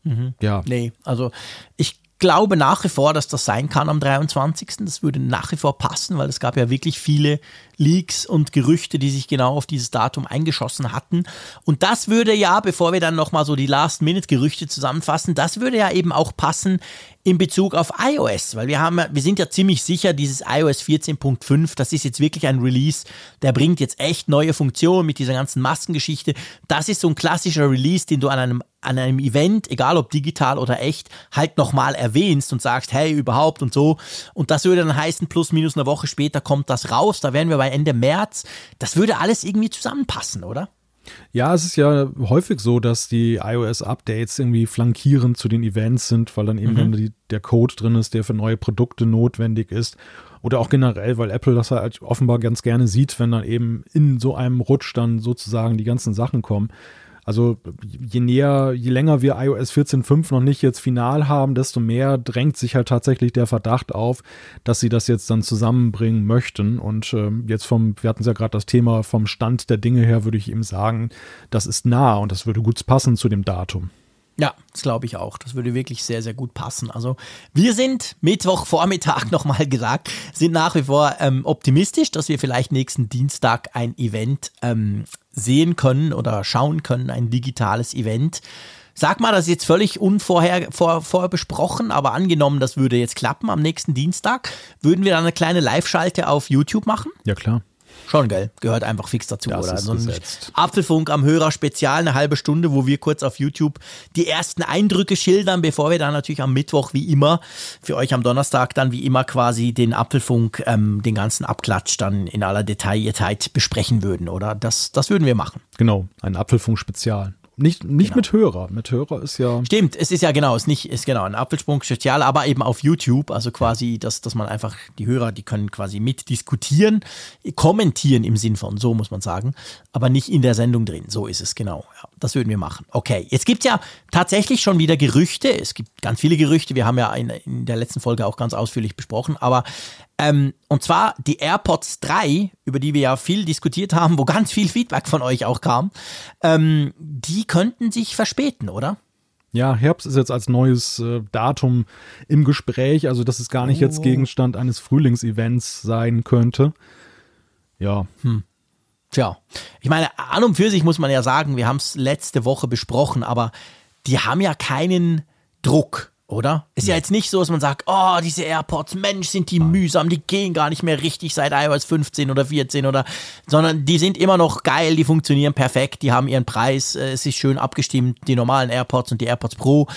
Mhm. 0.05 0.33
Ja. 0.41 0.63
Nee, 0.65 0.93
also 1.03 1.31
ich 1.75 1.99
glaube 2.19 2.55
nach 2.55 2.83
wie 2.83 2.89
vor, 2.89 3.13
dass 3.13 3.27
das 3.27 3.45
sein 3.45 3.69
kann 3.69 3.89
am 3.89 3.99
23. 3.99 4.69
Das 4.79 5.03
würde 5.03 5.19
nach 5.19 5.51
wie 5.51 5.57
vor 5.57 5.77
passen, 5.77 6.17
weil 6.17 6.29
es 6.29 6.39
gab 6.39 6.55
ja 6.55 6.69
wirklich 6.69 6.99
viele 6.99 7.39
Leaks 7.77 8.25
und 8.25 8.53
Gerüchte, 8.53 8.99
die 8.99 9.09
sich 9.09 9.27
genau 9.27 9.55
auf 9.57 9.65
dieses 9.65 9.91
Datum 9.91 10.25
eingeschossen 10.25 10.93
hatten. 10.93 11.23
Und 11.65 11.83
das 11.83 12.07
würde 12.07 12.33
ja, 12.33 12.61
bevor 12.61 12.93
wir 12.93 13.01
dann 13.01 13.15
nochmal 13.15 13.45
so 13.45 13.57
die 13.57 13.67
Last-Minute-Gerüchte 13.67 14.67
zusammenfassen, 14.67 15.35
das 15.35 15.59
würde 15.59 15.77
ja 15.77 15.91
eben 15.91 16.13
auch 16.13 16.35
passen 16.35 16.79
in 17.23 17.37
Bezug 17.37 17.73
auf 17.73 17.91
iOS, 17.99 18.55
weil 18.55 18.67
wir 18.67 18.79
haben, 18.79 19.01
wir 19.11 19.21
sind 19.21 19.39
ja 19.39 19.49
ziemlich 19.49 19.83
sicher, 19.83 20.13
dieses 20.13 20.41
iOS 20.41 20.83
14.5, 20.83 21.73
das 21.75 21.91
ist 21.91 22.05
jetzt 22.05 22.19
wirklich 22.19 22.45
ein 22.47 22.59
Release, 22.59 23.05
der 23.41 23.51
bringt 23.51 23.79
jetzt 23.79 23.99
echt 23.99 24.29
neue 24.29 24.53
Funktionen 24.53 25.07
mit 25.07 25.17
dieser 25.17 25.33
ganzen 25.33 25.61
Maskengeschichte. 25.61 26.35
Das 26.67 26.87
ist 26.87 27.01
so 27.01 27.09
ein 27.09 27.15
klassischer 27.15 27.69
Release, 27.69 28.05
den 28.05 28.19
du 28.19 28.29
an 28.29 28.39
einem 28.39 28.63
an 28.85 28.97
einem 28.97 29.19
Event, 29.19 29.69
egal 29.69 29.97
ob 29.97 30.09
digital 30.09 30.57
oder 30.57 30.81
echt, 30.81 31.09
halt 31.31 31.57
nochmal 31.57 31.95
erwähnst 31.95 32.53
und 32.53 32.61
sagst, 32.61 32.93
hey, 32.93 33.11
überhaupt 33.11 33.61
und 33.61 33.73
so. 33.73 33.97
Und 34.33 34.51
das 34.51 34.65
würde 34.65 34.81
dann 34.81 34.95
heißen, 34.95 35.27
plus 35.27 35.51
minus 35.51 35.75
eine 35.75 35.85
Woche 35.85 36.07
später 36.07 36.41
kommt 36.41 36.69
das 36.69 36.91
raus. 36.91 37.21
Da 37.21 37.33
wären 37.33 37.49
wir 37.49 37.57
bei 37.57 37.69
Ende 37.69 37.93
März. 37.93 38.45
Das 38.79 38.95
würde 38.95 39.17
alles 39.17 39.43
irgendwie 39.43 39.69
zusammenpassen, 39.69 40.43
oder? 40.43 40.69
Ja, 41.31 41.53
es 41.53 41.65
ist 41.65 41.75
ja 41.75 42.09
häufig 42.19 42.59
so, 42.59 42.79
dass 42.79 43.07
die 43.07 43.35
iOS-Updates 43.35 44.39
irgendwie 44.39 44.65
flankierend 44.65 45.37
zu 45.37 45.47
den 45.47 45.63
Events 45.63 46.07
sind, 46.07 46.35
weil 46.37 46.45
dann 46.45 46.57
eben 46.57 46.73
mhm. 46.73 46.77
dann 46.77 46.91
die, 46.93 47.11
der 47.29 47.39
Code 47.39 47.75
drin 47.75 47.95
ist, 47.95 48.13
der 48.13 48.23
für 48.23 48.33
neue 48.33 48.57
Produkte 48.57 49.05
notwendig 49.05 49.71
ist. 49.71 49.97
Oder 50.41 50.59
auch 50.59 50.69
generell, 50.69 51.17
weil 51.17 51.31
Apple 51.31 51.55
das 51.55 51.71
halt 51.71 52.01
offenbar 52.01 52.39
ganz 52.39 52.61
gerne 52.61 52.87
sieht, 52.87 53.19
wenn 53.19 53.31
dann 53.31 53.43
eben 53.43 53.83
in 53.93 54.19
so 54.19 54.35
einem 54.35 54.61
Rutsch 54.61 54.93
dann 54.93 55.19
sozusagen 55.19 55.77
die 55.77 55.83
ganzen 55.83 56.13
Sachen 56.13 56.41
kommen. 56.41 56.69
Also 57.25 57.57
je 57.81 58.19
näher, 58.19 58.73
je 58.73 58.91
länger 58.91 59.23
wir 59.23 59.35
iOS 59.39 59.71
14.5 59.71 60.31
noch 60.31 60.41
nicht 60.41 60.61
jetzt 60.61 60.79
final 60.79 61.27
haben, 61.27 61.55
desto 61.55 61.79
mehr 61.79 62.19
drängt 62.19 62.55
sich 62.55 62.75
halt 62.75 62.87
tatsächlich 62.87 63.33
der 63.33 63.47
Verdacht 63.47 63.95
auf, 63.95 64.21
dass 64.63 64.79
sie 64.79 64.89
das 64.89 65.07
jetzt 65.07 65.29
dann 65.31 65.41
zusammenbringen 65.41 66.25
möchten. 66.25 66.77
Und 66.77 67.13
ähm, 67.15 67.45
jetzt 67.47 67.65
vom, 67.65 67.95
wir 67.99 68.11
hatten 68.11 68.23
ja 68.23 68.33
gerade 68.33 68.51
das 68.51 68.67
Thema 68.67 69.01
vom 69.01 69.25
Stand 69.25 69.71
der 69.71 69.77
Dinge 69.77 70.05
her, 70.05 70.23
würde 70.23 70.37
ich 70.37 70.49
ihm 70.49 70.61
sagen, 70.61 71.09
das 71.49 71.65
ist 71.65 71.87
nah 71.87 72.15
und 72.15 72.31
das 72.31 72.45
würde 72.45 72.61
gut 72.61 72.85
passen 72.85 73.17
zu 73.17 73.27
dem 73.27 73.43
Datum. 73.43 73.89
Ja, 74.37 74.53
das 74.71 74.81
glaube 74.81 75.05
ich 75.05 75.15
auch. 75.15 75.37
Das 75.37 75.55
würde 75.55 75.73
wirklich 75.73 76.03
sehr, 76.03 76.21
sehr 76.21 76.33
gut 76.33 76.53
passen. 76.53 76.91
Also 76.91 77.15
wir 77.53 77.73
sind 77.73 78.17
Mittwochvormittag 78.21 79.25
nochmal 79.31 79.67
gesagt, 79.67 80.09
sind 80.33 80.51
nach 80.51 80.75
wie 80.75 80.83
vor 80.83 81.15
ähm, 81.19 81.45
optimistisch, 81.45 82.11
dass 82.11 82.27
wir 82.27 82.37
vielleicht 82.37 82.71
nächsten 82.71 83.07
Dienstag 83.07 83.69
ein 83.73 83.97
Event 83.97 84.51
ähm, 84.61 85.05
sehen 85.31 85.75
können 85.75 86.11
oder 86.11 86.43
schauen 86.43 86.83
können, 86.83 87.09
ein 87.09 87.29
digitales 87.29 87.93
Event. 87.93 88.41
Sag 88.93 89.19
mal, 89.19 89.31
das 89.31 89.41
ist 89.41 89.49
jetzt 89.49 89.65
völlig 89.65 89.99
unvorher 89.99 90.69
vor, 90.71 91.01
vorher 91.01 91.29
aber 91.91 92.13
angenommen, 92.13 92.61
das 92.61 92.77
würde 92.77 92.95
jetzt 92.95 93.17
klappen 93.17 93.49
am 93.49 93.61
nächsten 93.61 93.93
Dienstag, 93.93 94.51
würden 94.81 95.03
wir 95.03 95.11
dann 95.11 95.23
eine 95.23 95.33
kleine 95.33 95.59
Live-Schalte 95.59 96.29
auf 96.29 96.49
YouTube 96.49 96.85
machen? 96.85 97.11
Ja, 97.25 97.35
klar. 97.35 97.61
Schon, 98.07 98.27
gell? 98.27 98.51
Gehört 98.61 98.83
einfach 98.83 99.07
fix 99.07 99.27
dazu, 99.27 99.49
das 99.49 99.67
oder? 99.67 99.77
So 99.77 99.91
ein 99.91 99.97
gesetzt. 99.97 100.51
Apfelfunk 100.53 101.09
am 101.09 101.23
Hörer 101.23 101.51
Spezial, 101.51 101.99
eine 101.99 102.13
halbe 102.13 102.35
Stunde, 102.35 102.71
wo 102.71 102.85
wir 102.85 102.97
kurz 102.97 103.23
auf 103.23 103.39
YouTube 103.39 103.79
die 104.15 104.27
ersten 104.27 104.63
Eindrücke 104.63 105.15
schildern, 105.15 105.61
bevor 105.61 105.89
wir 105.91 105.99
dann 105.99 106.13
natürlich 106.13 106.41
am 106.41 106.53
Mittwoch 106.53 106.93
wie 106.93 107.11
immer, 107.11 107.39
für 107.81 107.95
euch 107.95 108.13
am 108.13 108.23
Donnerstag 108.23 108.73
dann 108.73 108.91
wie 108.91 109.05
immer 109.05 109.23
quasi 109.23 109.73
den 109.73 109.93
Apfelfunk, 109.93 110.63
ähm, 110.65 111.01
den 111.03 111.15
ganzen 111.15 111.45
Abklatsch 111.45 111.97
dann 111.97 112.27
in 112.27 112.43
aller 112.43 112.63
Detailliertheit 112.63 113.53
besprechen 113.53 114.03
würden, 114.03 114.29
oder? 114.29 114.55
Das, 114.55 114.91
das 114.91 115.09
würden 115.09 115.25
wir 115.25 115.35
machen. 115.35 115.61
Genau, 115.77 116.07
ein 116.21 116.35
Apfelfunk-Spezial. 116.35 117.33
Nicht, 117.57 117.85
nicht 117.85 118.09
genau. 118.09 118.17
mit 118.17 118.33
Hörer. 118.33 118.67
Mit 118.69 118.91
Hörer 118.91 119.21
ist 119.21 119.37
ja. 119.37 119.63
Stimmt, 119.65 119.95
es 119.95 120.11
ist 120.11 120.21
ja 120.21 120.31
genau, 120.31 120.55
es 120.55 120.63
ist 120.63 120.67
nicht, 120.67 120.89
ist 120.89 121.05
genau 121.05 121.23
ein 121.23 121.35
Apfelsprung-Spezial, 121.35 122.21
aber 122.21 122.47
eben 122.47 122.61
auf 122.61 122.83
YouTube. 122.83 123.31
Also 123.31 123.51
quasi, 123.51 123.97
dass, 123.97 124.19
dass 124.21 124.35
man 124.35 124.47
einfach, 124.47 124.75
die 124.97 125.05
Hörer, 125.05 125.31
die 125.31 125.43
können 125.43 125.71
quasi 125.71 126.01
mitdiskutieren, 126.01 126.99
kommentieren 127.55 128.25
im 128.25 128.35
Sinn 128.35 128.57
von, 128.57 128.77
so 128.77 128.93
muss 128.93 129.09
man 129.09 129.21
sagen, 129.21 129.55
aber 129.93 130.09
nicht 130.09 130.29
in 130.29 130.41
der 130.41 130.53
Sendung 130.53 130.85
drin. 130.85 131.05
So 131.07 131.27
ist 131.27 131.39
es, 131.39 131.55
genau. 131.55 131.85
Ja, 132.01 132.09
das 132.19 132.35
würden 132.35 132.49
wir 132.49 132.57
machen. 132.57 132.85
Okay, 132.91 133.25
jetzt 133.29 133.45
gibt 133.45 133.63
es 133.63 133.71
ja 133.71 133.79
tatsächlich 134.11 134.61
schon 134.61 134.77
wieder 134.77 134.97
Gerüchte. 134.97 135.49
Es 135.49 135.73
gibt 135.73 136.01
ganz 136.01 136.19
viele 136.19 136.35
Gerüchte. 136.35 136.75
Wir 136.75 136.85
haben 136.85 136.97
ja 136.97 137.13
in, 137.13 137.29
in 137.29 137.65
der 137.65 137.77
letzten 137.77 138.01
Folge 138.01 138.25
auch 138.25 138.35
ganz 138.35 138.53
ausführlich 138.53 138.97
besprochen, 138.97 139.37
aber 139.37 139.63
ähm, 140.17 140.53
und 140.69 140.81
zwar 140.81 141.15
die 141.19 141.37
AirPods 141.37 141.99
3, 141.99 142.51
über 142.63 142.79
die 142.79 142.93
wir 142.93 143.01
ja 143.01 143.15
viel 143.17 143.45
diskutiert 143.45 143.93
haben, 143.93 144.17
wo 144.17 144.25
ganz 144.25 144.51
viel 144.51 144.69
Feedback 144.69 145.07
von 145.07 145.21
euch 145.21 145.45
auch 145.45 145.61
kam, 145.61 145.91
ähm, 146.41 146.93
die 146.97 147.45
könnten 147.45 147.91
sich 147.91 148.15
verspäten, 148.15 148.69
oder? 148.69 148.97
Ja, 149.51 149.73
Herbst 149.73 150.05
ist 150.05 150.17
jetzt 150.17 150.31
als 150.31 150.49
neues 150.49 150.99
äh, 150.99 151.21
Datum 151.31 151.85
im 152.27 152.43
Gespräch, 152.43 153.07
also 153.07 153.23
dass 153.23 153.39
es 153.39 153.49
gar 153.49 153.65
nicht 153.65 153.77
oh. 153.77 153.85
jetzt 153.85 154.03
Gegenstand 154.03 154.57
eines 154.57 154.79
Frühlingsevents 154.79 155.81
sein 155.81 156.23
könnte. 156.23 156.73
Ja. 157.79 158.05
Hm. 158.21 158.43
Tja, 159.11 159.37
ich 159.79 159.89
meine, 159.89 160.09
an 160.19 160.43
und 160.43 160.55
für 160.55 160.69
sich 160.69 160.83
muss 160.83 160.99
man 160.99 161.09
ja 161.09 161.23
sagen, 161.23 161.55
wir 161.55 161.67
haben 161.67 161.77
es 161.77 161.95
letzte 161.95 162.43
Woche 162.43 162.67
besprochen, 162.67 163.23
aber 163.23 163.51
die 164.07 164.19
haben 164.19 164.41
ja 164.41 164.53
keinen 164.53 165.21
Druck. 165.61 166.11
Oder? 166.27 166.65
Ist 166.73 166.87
ja 166.87 166.95
jetzt 166.95 167.11
nicht 167.11 167.29
so, 167.29 167.39
dass 167.39 167.51
man 167.51 167.59
sagt, 167.59 167.83
oh, 167.85 168.17
diese 168.23 168.43
AirPods, 168.43 168.95
Mensch, 168.95 169.27
sind 169.27 169.51
die 169.51 169.59
mühsam, 169.59 170.09
die 170.09 170.19
gehen 170.19 170.55
gar 170.55 170.71
nicht 170.71 170.81
mehr 170.81 171.01
richtig 171.01 171.35
seit 171.35 171.51
iOS 171.51 171.85
15 171.85 172.31
oder 172.31 172.47
14 172.47 172.87
oder, 172.87 173.05
sondern 173.45 173.85
die 173.85 173.99
sind 173.99 174.17
immer 174.17 174.37
noch 174.37 174.63
geil, 174.63 174.95
die 174.95 175.03
funktionieren 175.03 175.53
perfekt, 175.53 176.01
die 176.01 176.11
haben 176.11 176.27
ihren 176.27 176.45
Preis, 176.45 176.95
äh, 176.95 177.11
es 177.11 177.27
ist 177.27 177.35
schön 177.35 177.59
abgestimmt, 177.59 178.17
die 178.27 178.35
normalen 178.35 178.71
AirPods 178.71 179.11
und 179.11 179.21
die 179.21 179.25
AirPods 179.25 179.55
Pro. 179.55 179.87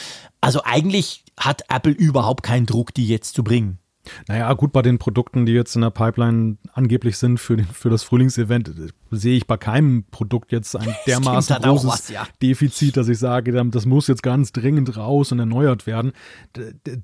Also 0.42 0.60
eigentlich 0.64 1.24
hat 1.38 1.62
Apple 1.70 1.92
überhaupt 1.92 2.42
keinen 2.42 2.66
Druck, 2.66 2.92
die 2.92 3.08
jetzt 3.08 3.34
zu 3.34 3.42
bringen. 3.42 3.78
Naja, 4.28 4.52
gut, 4.54 4.72
bei 4.72 4.82
den 4.82 4.98
Produkten, 4.98 5.46
die 5.46 5.52
jetzt 5.52 5.74
in 5.74 5.82
der 5.82 5.90
Pipeline 5.90 6.56
angeblich 6.72 7.18
sind 7.18 7.38
für, 7.38 7.56
den, 7.56 7.66
für 7.66 7.90
das 7.90 8.02
Frühlingsevent, 8.02 8.70
sehe 9.10 9.36
ich 9.36 9.46
bei 9.46 9.56
keinem 9.56 10.04
Produkt 10.10 10.52
jetzt 10.52 10.76
ein 10.76 10.94
dermaßen 11.06 11.56
großes 11.62 11.88
was, 11.88 12.08
ja. 12.08 12.26
Defizit, 12.42 12.96
dass 12.96 13.08
ich 13.08 13.18
sage, 13.18 13.52
das 13.70 13.86
muss 13.86 14.06
jetzt 14.06 14.22
ganz 14.22 14.52
dringend 14.52 14.96
raus 14.96 15.32
und 15.32 15.38
erneuert 15.38 15.86
werden. 15.86 16.12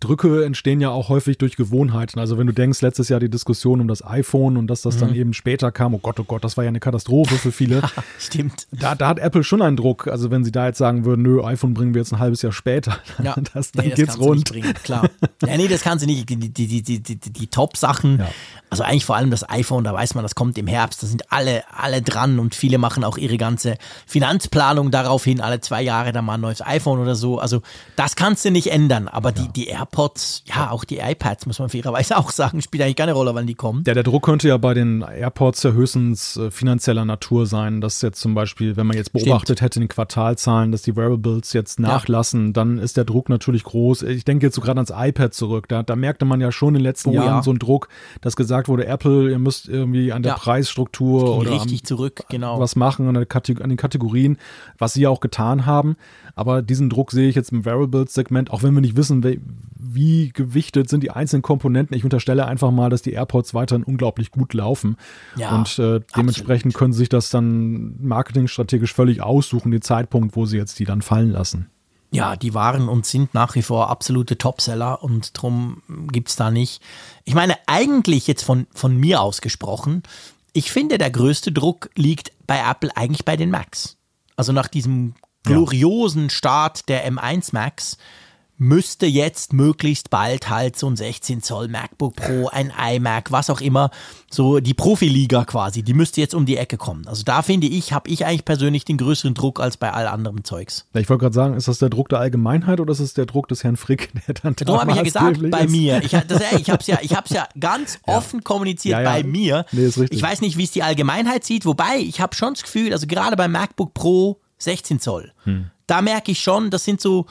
Drücke 0.01 0.45
entstehen 0.45 0.81
ja 0.81 0.91
auch 0.91 1.09
häufig 1.09 1.39
durch 1.39 1.57
Gewohnheiten. 1.57 2.19
Also 2.19 2.39
wenn 2.39 2.47
du 2.47 2.53
denkst, 2.53 2.81
letztes 2.83 3.09
Jahr 3.09 3.21
die 3.21 3.31
Diskussion 3.31 3.81
um 3.81 3.89
das 3.89 4.05
iPhone 4.05 4.57
und 4.57 4.67
dass 4.69 4.83
das 4.83 4.97
Mhm. 4.97 5.01
dann 5.01 5.15
eben 5.15 5.35
später 5.35 5.73
kam, 5.73 5.95
oh 5.95 5.99
Gott, 5.99 6.19
oh 6.21 6.25
Gott, 6.25 6.45
das 6.45 6.57
war 6.57 6.65
ja 6.65 6.69
eine 6.69 6.81
Katastrophe 6.81 7.37
für 7.37 7.53
viele. 7.53 7.83
Stimmt. 8.19 8.67
Da, 8.73 8.95
da 8.95 9.09
hat 9.09 9.19
Apple 9.19 9.45
schon 9.45 9.63
einen 9.63 9.77
Druck. 9.77 10.07
Also 10.09 10.31
wenn 10.31 10.45
sie 10.45 10.53
da 10.53 10.67
jetzt 10.67 10.79
sagen 10.79 11.05
würden, 11.05 11.23
nö, 11.23 11.43
iPhone 11.43 11.75
bringen 11.75 11.95
wir 11.95 12.01
jetzt 12.01 12.13
ein 12.13 12.19
halbes 12.19 12.43
Jahr 12.43 12.53
später, 12.53 12.99
Ja. 13.23 13.35
das, 13.55 13.73
dann 13.73 13.85
Nee, 13.85 13.91
das 13.91 13.99
geht's 13.99 14.19
rund. 14.19 14.37
Nicht 14.37 14.51
bringen, 14.51 14.75
klar. 14.83 15.09
Ja, 15.47 15.57
nee, 15.57 15.69
das 15.69 15.83
kann 15.83 15.99
sie 15.99 16.07
nicht. 16.07 16.29
Die, 16.29 16.37
die, 16.37 16.83
die, 16.83 16.94
die, 17.01 17.17
die, 17.17 17.31
die 17.33 17.47
Top-Sachen, 17.47 18.19
Ja. 18.19 18.29
also 18.71 18.83
eigentlich 18.83 19.05
vor 19.05 19.17
allem 19.17 19.31
das 19.31 19.49
iPhone, 19.49 19.85
da 19.85 19.93
weiß 19.93 20.15
man, 20.15 20.23
das 20.23 20.35
kommt 20.35 20.59
im 20.59 20.67
Herbst, 20.67 21.03
da 21.03 21.07
sind 21.07 21.31
alle, 21.33 21.63
alle 21.77 22.03
dran 22.03 22.39
und 22.39 22.55
viele 22.55 22.79
machen 22.79 23.05
auch 23.05 23.19
ihre 23.19 23.37
ganze 23.37 23.77
Finanzplanung 24.07 24.91
darauf 24.91 25.25
hin, 25.25 25.41
alle 25.41 25.61
zwei 25.61 25.83
Jahre 25.83 26.13
dann 26.13 26.25
mal 26.25 26.35
ein 26.35 26.41
neues 26.41 26.65
iPhone 26.65 26.99
oder 27.01 27.15
so. 27.15 27.39
Also 27.39 27.63
das 27.97 28.17
kannst 28.17 28.45
du 28.45 28.51
nicht 28.51 28.69
ändern. 28.73 29.09
Aber 29.09 29.33
die, 29.33 29.49
die 29.49 29.67
AirPods, 29.67 30.45
ja, 30.47 30.71
auch 30.71 30.85
die 30.85 30.99
iPads, 30.99 31.47
muss 31.47 31.59
man 31.59 31.69
fairerweise 31.69 32.17
auch 32.19 32.31
sagen, 32.31 32.63
spielt 32.63 32.83
eigentlich 32.83 32.97
keine 32.97 33.13
Rolle, 33.13 33.35
wann 33.35 33.47
die 33.47 33.55
kommen. 33.55 33.85
Ja, 33.87 33.95
der 33.95 34.03
Druck 34.03 34.25
könnte 34.25 34.49
ja 34.49 34.57
bei 34.57 34.73
den 34.75 35.03
AirPods 35.03 35.63
ja 35.63 35.73
höchstens 35.73 36.37
äh, 36.37 36.51
finanzieller 36.51 37.05
Natur 37.05 37.47
sein, 37.47 37.81
dass 37.81 38.01
jetzt 38.03 38.21
zum 38.21 38.35
Beispiel, 38.35 38.77
wenn 38.77 38.87
man 38.87 38.97
jetzt 38.97 39.13
beobachtet 39.13 39.61
hätte 39.61 39.79
in 39.81 39.85
den 39.85 39.89
Quartalzahlen, 39.89 40.73
dass 40.73 40.83
die 40.83 40.97
Wearables 40.97 41.53
jetzt 41.53 41.79
nachlassen, 41.81 42.53
dann 42.53 42.79
ist 42.79 42.97
der 42.97 43.05
Druck 43.05 43.29
natürlich 43.29 43.65
groß. 43.65 44.03
Ich 44.05 44.25
denke 44.25 44.47
jetzt 44.47 44.55
so 44.55 44.61
gerade 44.63 44.79
ans 44.81 44.93
iPad 44.95 45.35
zurück. 45.35 45.69
Da, 45.69 45.83
da 45.83 45.97
merkte 45.97 46.25
man 46.25 46.41
ja 46.41 46.53
schon 46.53 46.75
in 46.77 46.81
den 46.85 46.91
letzten 46.91 47.11
Oh, 47.11 47.15
Jahren 47.15 47.27
ja. 47.27 47.43
so 47.43 47.51
einen 47.51 47.59
Druck, 47.59 47.89
dass 48.21 48.37
gesagt 48.37 48.69
wurde, 48.69 48.87
Apple, 48.87 49.31
ihr 49.31 49.39
müsst 49.39 49.69
irgendwie 49.69 50.13
an 50.13 50.23
der 50.23 50.33
Ja. 50.33 50.39
Preisstruktur 50.39 51.37
oder 51.39 51.51
am, 51.51 51.57
richtig 51.59 51.85
zurück, 51.85 52.23
genau. 52.29 52.61
was 52.61 52.77
machen 52.77 53.09
an, 53.09 53.17
an 53.17 53.69
den 53.69 53.77
Kategorien, 53.77 54.39
was 54.79 54.95
sie 54.95 55.03
ja 55.03 55.09
auch 55.09 55.21
getan 55.21 55.67
haben. 55.67 55.97
Aber 56.37 56.63
diesen 56.63 56.91
Druck 56.91 57.13
sehe 57.13 57.29
ich 57.29 57.35
jetzt 57.37 57.53
im 57.53 57.65
Wearables-Segment, 57.65 58.51
auch 58.51 58.63
wenn 58.63 58.75
wir 58.75 58.81
nicht 58.81 58.97
wissen, 58.97 59.23
wie, 59.77 60.31
gewichtet 60.31 60.89
sind 60.89 61.03
die 61.03 61.11
einzelnen 61.11 61.43
Komponenten. 61.43 61.97
Ich 61.97 62.05
unterstelle 62.05 62.47
einfach 62.47 62.71
mal, 62.71 62.91
dass 62.91 63.03
die 63.03 63.13
AirPods 63.13 63.55
weiterhin 63.55 63.85
unglaublich 63.85 64.31
gut 64.31 64.55
laufen. 64.55 64.97
Ja, 65.37 65.55
und 65.57 65.79
äh, 65.79 66.01
dementsprechend 66.17 66.75
können 66.75 66.93
sie 66.93 66.99
sich 67.01 67.09
das 67.09 67.31
dann 67.31 67.95
marketingstrategisch 68.03 68.93
völlig 68.93 69.23
aussuchen, 69.23 69.71
den 69.71 69.83
Zeitpunkt, 69.83 70.37
wo 70.37 70.47
sie 70.47 70.57
jetzt 70.57 70.79
die 70.79 70.85
dann 70.85 71.03
fallen 71.03 71.31
lassen. 71.31 71.69
Ja, 72.11 72.37
die 72.37 72.55
waren 72.55 72.89
und 72.89 73.07
sind 73.07 73.35
nach 73.35 73.55
wie 73.57 73.63
vor 73.63 73.91
absolute 73.91 74.39
Topseller 74.39 75.03
und 75.03 75.31
drum 75.35 75.83
gibt's 76.13 76.37
da 76.37 76.51
nicht. 76.51 76.81
Ich 77.25 77.35
meine, 77.35 77.57
eigentlich 77.67 78.27
jetzt 78.27 78.45
von, 78.45 78.67
von 78.73 78.97
mir 78.97 79.21
aus 79.21 79.41
gesprochen, 79.41 80.03
ich 80.53 80.71
finde, 80.71 80.99
der 80.99 81.11
größte 81.11 81.51
Druck 81.51 81.91
liegt 81.97 82.33
bei 82.47 82.59
Apple 82.59 82.97
eigentlich 82.97 83.25
bei 83.25 83.37
den 83.37 83.51
Macs. 83.51 83.97
Also 84.37 84.53
nach 84.53 84.69
diesem 84.69 85.15
gloriosen 85.43 86.31
Start 86.31 86.89
der 86.89 87.11
M1 87.11 87.51
Macs 87.53 87.99
müsste 88.57 89.07
jetzt 89.07 89.53
möglichst 89.53 90.11
bald 90.11 90.49
halt 90.49 90.79
so 90.79 90.89
ein 90.89 90.97
16 90.97 91.43
Zoll 91.43 91.67
MacBook 91.69 92.15
Pro, 92.15 92.49
ein 92.49 92.73
iMac, 92.93 93.33
was 93.33 93.51
auch 93.51 93.61
immer, 93.61 93.91
so 94.31 94.61
die 94.61 94.75
Profiliga 94.75 95.45
quasi, 95.45 95.83
die 95.83 95.93
müsste 95.95 96.21
jetzt 96.21 96.35
um 96.35 96.47
die 96.47 96.57
Ecke 96.57 96.77
kommen. 96.77 97.07
Also 97.09 97.25
da 97.25 97.43
finde 97.43 97.67
ich, 97.67 97.93
habe 97.93 98.09
ich 98.09 98.25
eigentlich 98.27 98.45
persönlich 98.45 98.85
den 98.85 98.97
größeren 98.97 99.35
Druck 99.35 99.59
als 99.59 99.77
bei 99.77 99.93
all 99.93 100.07
anderem 100.07 100.45
Zeugs. 100.45 100.87
Ja, 100.95 101.01
ich 101.01 101.09
wollte 101.11 101.23
gerade 101.23 101.35
sagen, 101.35 101.55
ist 101.55 101.67
das 101.67 101.79
der 101.79 101.89
Druck 101.91 102.09
der 102.11 102.21
Allgemeinheit 102.21 102.79
oder 102.79 102.93
ist 102.93 103.01
es 103.01 103.13
der 103.15 103.27
Druck 103.27 103.49
des 103.49 103.65
Herrn 103.65 103.77
Frick, 103.77 104.13
der 104.29 104.35
dann 104.35 104.55
Darum 104.55 104.81
habe 104.81 104.91
ich 104.93 104.97
ja 104.99 105.03
gesagt, 105.03 105.51
bei 105.51 105.65
ist? 105.65 105.71
mir. 105.71 106.01
Ich, 106.05 106.13
das, 106.13 106.43
ich 106.59 106.71
habe 106.71 106.81
es 106.81 106.87
ja, 106.87 106.99
ich 107.03 107.15
hab's 107.17 107.31
ja 107.35 107.49
ganz 107.59 107.99
offen 108.07 108.45
kommuniziert 108.45 108.93
Ja, 108.93 109.01
ja. 109.03 109.11
bei 109.11 109.25
mir. 109.25 109.67
Nee, 109.73 109.85
ist 109.87 109.99
richtig. 109.99 110.17
Ich 110.17 110.23
weiß 110.23 110.41
nicht, 110.43 110.57
wie 110.59 110.65
es 110.65 110.71
die 110.71 110.83
Allgemeinheit 110.85 111.43
sieht, 111.45 111.67
wobei 111.67 111.99
ich 111.99 112.21
habe 112.21 112.35
schon 112.37 112.55
das 112.55 112.63
Gefühl, 112.63 112.93
also 112.93 113.09
gerade 113.09 113.37
beim 113.37 113.51
MacBook 113.53 113.95
Pro 113.95 114.41
16 114.59 115.01
Zoll, 115.01 115.33
Hm. 115.43 115.71
da 115.89 116.01
merke 116.01 116.31
ich 116.31 116.39
schon, 116.41 116.71
das 116.71 116.85
sind 116.85 117.01
so 117.01 117.27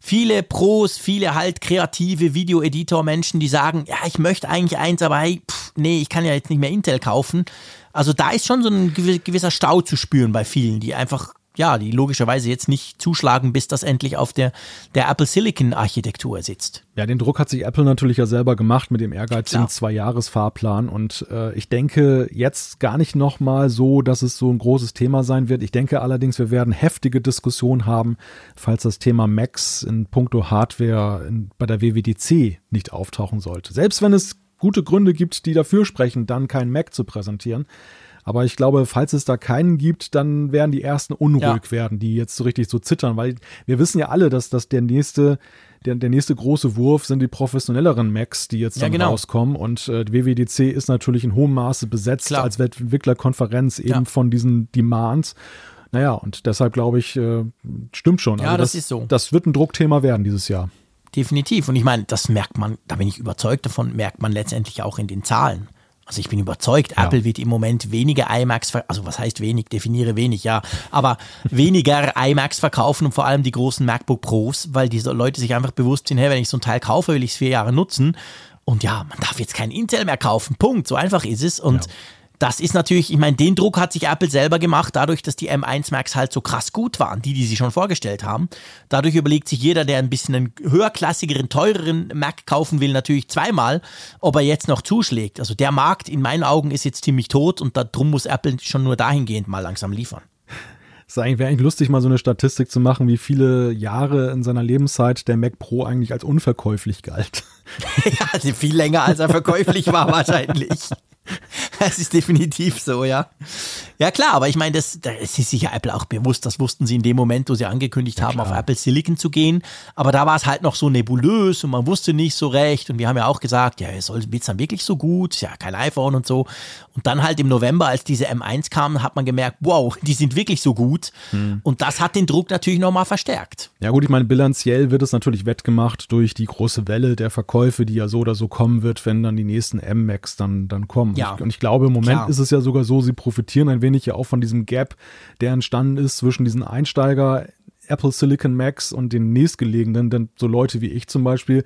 viele 0.00 0.42
Pros, 0.42 0.96
viele 0.98 1.34
halt 1.34 1.60
kreative 1.60 2.34
Video-Editor-Menschen, 2.34 3.40
die 3.40 3.48
sagen, 3.48 3.84
ja, 3.86 3.96
ich 4.06 4.18
möchte 4.18 4.48
eigentlich 4.48 4.78
eins, 4.78 5.02
aber 5.02 5.18
hey, 5.18 5.42
pff, 5.50 5.72
nee, 5.76 6.00
ich 6.00 6.08
kann 6.08 6.24
ja 6.24 6.34
jetzt 6.34 6.50
nicht 6.50 6.58
mehr 6.58 6.70
Intel 6.70 6.98
kaufen. 6.98 7.44
Also 7.92 8.12
da 8.12 8.30
ist 8.30 8.46
schon 8.46 8.62
so 8.62 8.68
ein 8.68 8.94
gewi- 8.94 9.20
gewisser 9.20 9.50
Stau 9.50 9.80
zu 9.80 9.96
spüren 9.96 10.32
bei 10.32 10.44
vielen, 10.44 10.80
die 10.80 10.94
einfach, 10.94 11.32
ja, 11.58 11.76
die 11.76 11.90
logischerweise 11.90 12.48
jetzt 12.48 12.68
nicht 12.68 13.02
zuschlagen, 13.02 13.52
bis 13.52 13.68
das 13.68 13.82
endlich 13.82 14.16
auf 14.16 14.32
der, 14.32 14.52
der 14.94 15.08
Apple 15.10 15.26
Silicon 15.26 15.74
Architektur 15.74 16.42
sitzt. 16.42 16.84
Ja, 16.96 17.06
den 17.06 17.18
Druck 17.18 17.38
hat 17.38 17.48
sich 17.48 17.64
Apple 17.64 17.84
natürlich 17.84 18.16
ja 18.16 18.26
selber 18.26 18.56
gemacht 18.56 18.90
mit 18.90 19.00
dem 19.00 19.12
ehrgeizigen. 19.12 19.68
Zwei-Jahres-Fahrplan. 19.68 20.88
Und 20.88 21.26
äh, 21.30 21.52
ich 21.54 21.68
denke 21.68 22.28
jetzt 22.32 22.80
gar 22.80 22.96
nicht 22.96 23.14
nochmal 23.14 23.68
so, 23.68 24.02
dass 24.02 24.22
es 24.22 24.38
so 24.38 24.50
ein 24.50 24.58
großes 24.58 24.94
Thema 24.94 25.22
sein 25.22 25.48
wird. 25.48 25.62
Ich 25.62 25.72
denke 25.72 26.00
allerdings, 26.00 26.38
wir 26.38 26.50
werden 26.50 26.72
heftige 26.72 27.20
Diskussionen 27.20 27.86
haben, 27.86 28.16
falls 28.56 28.84
das 28.84 28.98
Thema 28.98 29.26
Macs 29.26 29.82
in 29.82 30.06
puncto 30.06 30.50
Hardware 30.50 31.26
in, 31.28 31.50
bei 31.58 31.66
der 31.66 31.80
WWDC 31.82 32.58
nicht 32.70 32.92
auftauchen 32.92 33.40
sollte. 33.40 33.72
Selbst 33.72 34.00
wenn 34.00 34.12
es 34.12 34.36
gute 34.58 34.82
Gründe 34.82 35.14
gibt, 35.14 35.46
die 35.46 35.54
dafür 35.54 35.84
sprechen, 35.84 36.26
dann 36.26 36.48
kein 36.48 36.70
Mac 36.70 36.92
zu 36.92 37.04
präsentieren. 37.04 37.66
Aber 38.28 38.44
ich 38.44 38.56
glaube, 38.56 38.84
falls 38.84 39.14
es 39.14 39.24
da 39.24 39.38
keinen 39.38 39.78
gibt, 39.78 40.14
dann 40.14 40.52
werden 40.52 40.70
die 40.70 40.82
ersten 40.82 41.14
unruhig 41.14 41.42
Ja. 41.64 41.70
werden, 41.70 41.98
die 41.98 42.14
jetzt 42.14 42.36
so 42.36 42.44
richtig 42.44 42.68
so 42.68 42.78
zittern, 42.78 43.16
weil 43.16 43.36
wir 43.64 43.78
wissen 43.78 43.98
ja 43.98 44.10
alle, 44.10 44.28
dass 44.28 44.50
das 44.50 44.68
der 44.68 44.82
nächste, 44.82 45.38
der, 45.86 45.94
der 45.94 46.10
nächste 46.10 46.34
große 46.34 46.76
Wurf 46.76 47.06
sind 47.06 47.20
die 47.20 47.26
professionelleren 47.28 48.12
Macs, 48.12 48.46
die 48.48 48.58
jetzt 48.58 48.76
Ja, 48.76 48.82
dann 48.82 48.92
genau. 48.92 49.08
rauskommen. 49.08 49.56
Und 49.56 49.88
äh, 49.88 50.04
WWDC 50.12 50.70
ist 50.70 50.88
natürlich 50.88 51.24
in 51.24 51.34
hohem 51.34 51.54
Maße 51.54 51.86
besetzt 51.86 52.26
Klar. 52.26 52.42
als 52.42 52.58
Entwicklerkonferenz 52.58 53.78
eben 53.78 53.88
Ja. 53.88 54.04
von 54.04 54.30
diesen 54.30 54.70
Demands. 54.72 55.34
Naja, 55.90 56.12
und 56.12 56.44
deshalb 56.44 56.74
glaube 56.74 56.98
ich, 56.98 57.16
äh, 57.16 57.44
stimmt 57.94 58.20
schon. 58.20 58.40
Ja, 58.40 58.58
das 58.58 58.74
ist 58.74 58.88
so. 58.88 59.06
Das 59.08 59.32
wird 59.32 59.46
ein 59.46 59.54
Druckthema 59.54 60.02
werden 60.02 60.22
dieses 60.22 60.48
Jahr. 60.48 60.68
Definitiv. 61.16 61.68
Und 61.70 61.76
ich 61.76 61.84
meine, 61.84 62.04
das 62.04 62.28
merkt 62.28 62.58
man, 62.58 62.76
da 62.86 62.96
bin 62.96 63.08
ich 63.08 63.16
überzeugt 63.18 63.64
davon, 63.64 63.96
merkt 63.96 64.20
man 64.20 64.32
letztendlich 64.32 64.82
auch 64.82 64.98
in 64.98 65.06
den 65.06 65.24
Zahlen. 65.24 65.68
Also 66.08 66.20
ich 66.20 66.30
bin 66.30 66.38
überzeugt, 66.38 66.94
Ja. 66.96 67.04
Apple 67.04 67.22
wird 67.24 67.38
im 67.38 67.48
Moment 67.48 67.90
weniger 67.90 68.26
iMacs, 68.30 68.74
also 68.88 69.04
was 69.04 69.18
heißt 69.18 69.40
wenig, 69.40 69.66
definiere 69.66 70.16
wenig, 70.16 70.42
ja, 70.42 70.62
aber 70.90 71.18
weniger 71.44 72.14
iMacs 72.16 72.58
verkaufen 72.58 73.04
und 73.04 73.12
vor 73.12 73.26
allem 73.26 73.42
die 73.42 73.50
großen 73.50 73.84
MacBook 73.84 74.22
Pros, 74.22 74.70
weil 74.72 74.88
diese 74.88 75.12
Leute 75.12 75.38
sich 75.38 75.54
einfach 75.54 75.70
bewusst 75.72 76.08
sind, 76.08 76.16
hey, 76.16 76.30
wenn 76.30 76.40
ich 76.40 76.48
so 76.48 76.56
ein 76.56 76.62
Teil 76.62 76.80
kaufe, 76.80 77.12
will 77.12 77.22
ich 77.22 77.32
es 77.32 77.36
vier 77.36 77.50
Jahre 77.50 77.72
nutzen. 77.74 78.16
Und 78.64 78.82
ja, 78.82 79.04
man 79.08 79.18
darf 79.20 79.38
jetzt 79.38 79.52
kein 79.54 79.70
Intel 79.70 80.04
mehr 80.06 80.16
kaufen. 80.16 80.56
Punkt. 80.58 80.88
So 80.88 80.94
einfach 80.94 81.24
ist 81.24 81.42
es. 81.42 81.60
Und 81.60 81.86
das 82.38 82.60
ist 82.60 82.74
natürlich, 82.74 83.12
ich 83.12 83.18
meine, 83.18 83.36
den 83.36 83.54
Druck 83.54 83.78
hat 83.78 83.92
sich 83.92 84.04
Apple 84.04 84.30
selber 84.30 84.58
gemacht, 84.58 84.94
dadurch, 84.94 85.22
dass 85.22 85.36
die 85.36 85.50
M1 85.50 85.90
Macs 85.90 86.14
halt 86.14 86.32
so 86.32 86.40
krass 86.40 86.72
gut 86.72 87.00
waren, 87.00 87.20
die, 87.20 87.32
die 87.32 87.44
sie 87.44 87.56
schon 87.56 87.70
vorgestellt 87.70 88.22
haben. 88.22 88.48
Dadurch 88.88 89.16
überlegt 89.16 89.48
sich 89.48 89.60
jeder, 89.60 89.84
der 89.84 89.98
ein 89.98 90.10
bisschen 90.10 90.34
einen 90.34 90.52
höherklassigeren, 90.62 91.48
teureren 91.48 92.12
Mac 92.14 92.46
kaufen 92.46 92.80
will, 92.80 92.92
natürlich 92.92 93.28
zweimal, 93.28 93.82
ob 94.20 94.36
er 94.36 94.42
jetzt 94.42 94.68
noch 94.68 94.82
zuschlägt. 94.82 95.40
Also 95.40 95.54
der 95.54 95.72
Markt 95.72 96.08
in 96.08 96.22
meinen 96.22 96.44
Augen 96.44 96.70
ist 96.70 96.84
jetzt 96.84 97.04
ziemlich 97.04 97.28
tot 97.28 97.60
und 97.60 97.76
darum 97.76 98.10
muss 98.10 98.26
Apple 98.26 98.56
schon 98.60 98.84
nur 98.84 98.96
dahingehend 98.96 99.48
mal 99.48 99.60
langsam 99.60 99.92
liefern. 99.92 100.22
Es 101.08 101.16
wäre 101.16 101.46
eigentlich 101.46 101.60
lustig, 101.60 101.88
mal 101.88 102.02
so 102.02 102.08
eine 102.08 102.18
Statistik 102.18 102.70
zu 102.70 102.80
machen, 102.80 103.08
wie 103.08 103.16
viele 103.16 103.72
Jahre 103.72 104.30
in 104.30 104.42
seiner 104.42 104.62
Lebenszeit 104.62 105.26
der 105.26 105.38
Mac 105.38 105.58
Pro 105.58 105.84
eigentlich 105.84 106.12
als 106.12 106.22
unverkäuflich 106.22 107.02
galt. 107.02 107.44
ja, 108.04 108.26
also 108.32 108.52
viel 108.52 108.76
länger 108.76 109.04
als 109.04 109.18
er 109.18 109.30
verkäuflich 109.30 109.86
war 109.86 110.06
wahrscheinlich. 110.12 110.90
Das 111.78 111.98
ist 112.00 112.12
definitiv 112.12 112.80
so, 112.80 113.04
ja. 113.04 113.28
Ja 114.00 114.10
klar, 114.10 114.34
aber 114.34 114.48
ich 114.48 114.56
meine, 114.56 114.72
das, 114.72 114.98
das 115.00 115.38
ist 115.38 115.50
sicher 115.50 115.70
Apple 115.72 115.94
auch 115.94 116.06
bewusst. 116.06 116.44
Das 116.44 116.58
wussten 116.58 116.86
sie 116.86 116.96
in 116.96 117.02
dem 117.02 117.16
Moment, 117.16 117.48
wo 117.48 117.54
sie 117.54 117.66
angekündigt 117.66 118.20
haben, 118.20 118.40
auf 118.40 118.50
Apple 118.50 118.74
Silicon 118.74 119.16
zu 119.16 119.30
gehen. 119.30 119.62
Aber 119.94 120.10
da 120.10 120.26
war 120.26 120.34
es 120.34 120.46
halt 120.46 120.62
noch 120.62 120.74
so 120.74 120.90
nebulös 120.90 121.62
und 121.62 121.70
man 121.70 121.86
wusste 121.86 122.12
nicht 122.14 122.34
so 122.34 122.48
recht. 122.48 122.90
Und 122.90 122.98
wir 122.98 123.08
haben 123.08 123.16
ja 123.16 123.26
auch 123.26 123.38
gesagt, 123.38 123.80
ja, 123.80 123.88
soll 124.00 124.18
es 124.18 124.46
dann 124.46 124.58
wirklich 124.58 124.82
so 124.82 124.96
gut? 124.96 125.40
Ja 125.40 125.56
kein 125.56 125.74
iPhone 125.74 126.14
und 126.16 126.26
so. 126.26 126.46
Und 126.94 127.06
dann 127.06 127.22
halt 127.22 127.38
im 127.38 127.46
November, 127.46 127.86
als 127.86 128.02
diese 128.02 128.26
M1 128.26 128.70
kamen, 128.70 129.02
hat 129.02 129.14
man 129.14 129.24
gemerkt, 129.24 129.58
wow, 129.60 129.96
die 130.02 130.14
sind 130.14 130.34
wirklich 130.34 130.60
so 130.60 130.74
gut. 130.74 131.12
Und 131.62 131.80
das 131.80 132.00
hat 132.00 132.16
den 132.16 132.26
Druck 132.26 132.50
natürlich 132.50 132.80
nochmal 132.80 133.04
verstärkt. 133.04 133.70
Ja 133.80 133.90
gut, 133.90 134.02
ich 134.02 134.10
meine, 134.10 134.24
bilanziell 134.24 134.90
wird 134.90 135.02
es 135.02 135.12
natürlich 135.12 135.46
wettgemacht 135.46 136.10
durch 136.10 136.34
die 136.34 136.46
große 136.46 136.88
Welle 136.88 137.14
der 137.14 137.30
Verkäufe, 137.30 137.86
die 137.86 137.94
ja 137.94 138.08
so 138.08 138.18
oder 138.20 138.34
so 138.34 138.48
kommen 138.48 138.82
wird, 138.82 139.06
wenn 139.06 139.22
dann 139.22 139.36
die 139.36 139.44
nächsten 139.44 139.78
M-Macs 139.78 140.36
dann, 140.36 140.66
dann 140.66 140.88
kommen. 140.88 141.14
Ja. 141.18 141.30
Und 141.30 141.36
ich, 141.36 141.42
und 141.42 141.50
ich 141.50 141.58
glaube, 141.60 141.86
im 141.86 141.92
Moment 141.92 142.18
Klar. 142.18 142.28
ist 142.28 142.38
es 142.38 142.50
ja 142.50 142.60
sogar 142.60 142.84
so, 142.84 143.00
sie 143.00 143.12
profitieren 143.12 143.68
ein 143.68 143.82
wenig 143.82 144.06
ja 144.06 144.14
auch 144.14 144.24
von 144.24 144.40
diesem 144.40 144.66
Gap, 144.66 144.96
der 145.40 145.52
entstanden 145.52 145.96
ist 145.96 146.18
zwischen 146.18 146.44
diesen 146.44 146.62
Einsteiger 146.62 147.46
Apple 147.88 148.12
Silicon 148.12 148.54
Macs 148.54 148.92
und 148.92 149.12
den 149.12 149.32
nächstgelegenen, 149.32 150.10
denn 150.10 150.28
so 150.36 150.46
Leute 150.46 150.80
wie 150.80 150.88
ich 150.88 151.08
zum 151.08 151.24
Beispiel, 151.24 151.64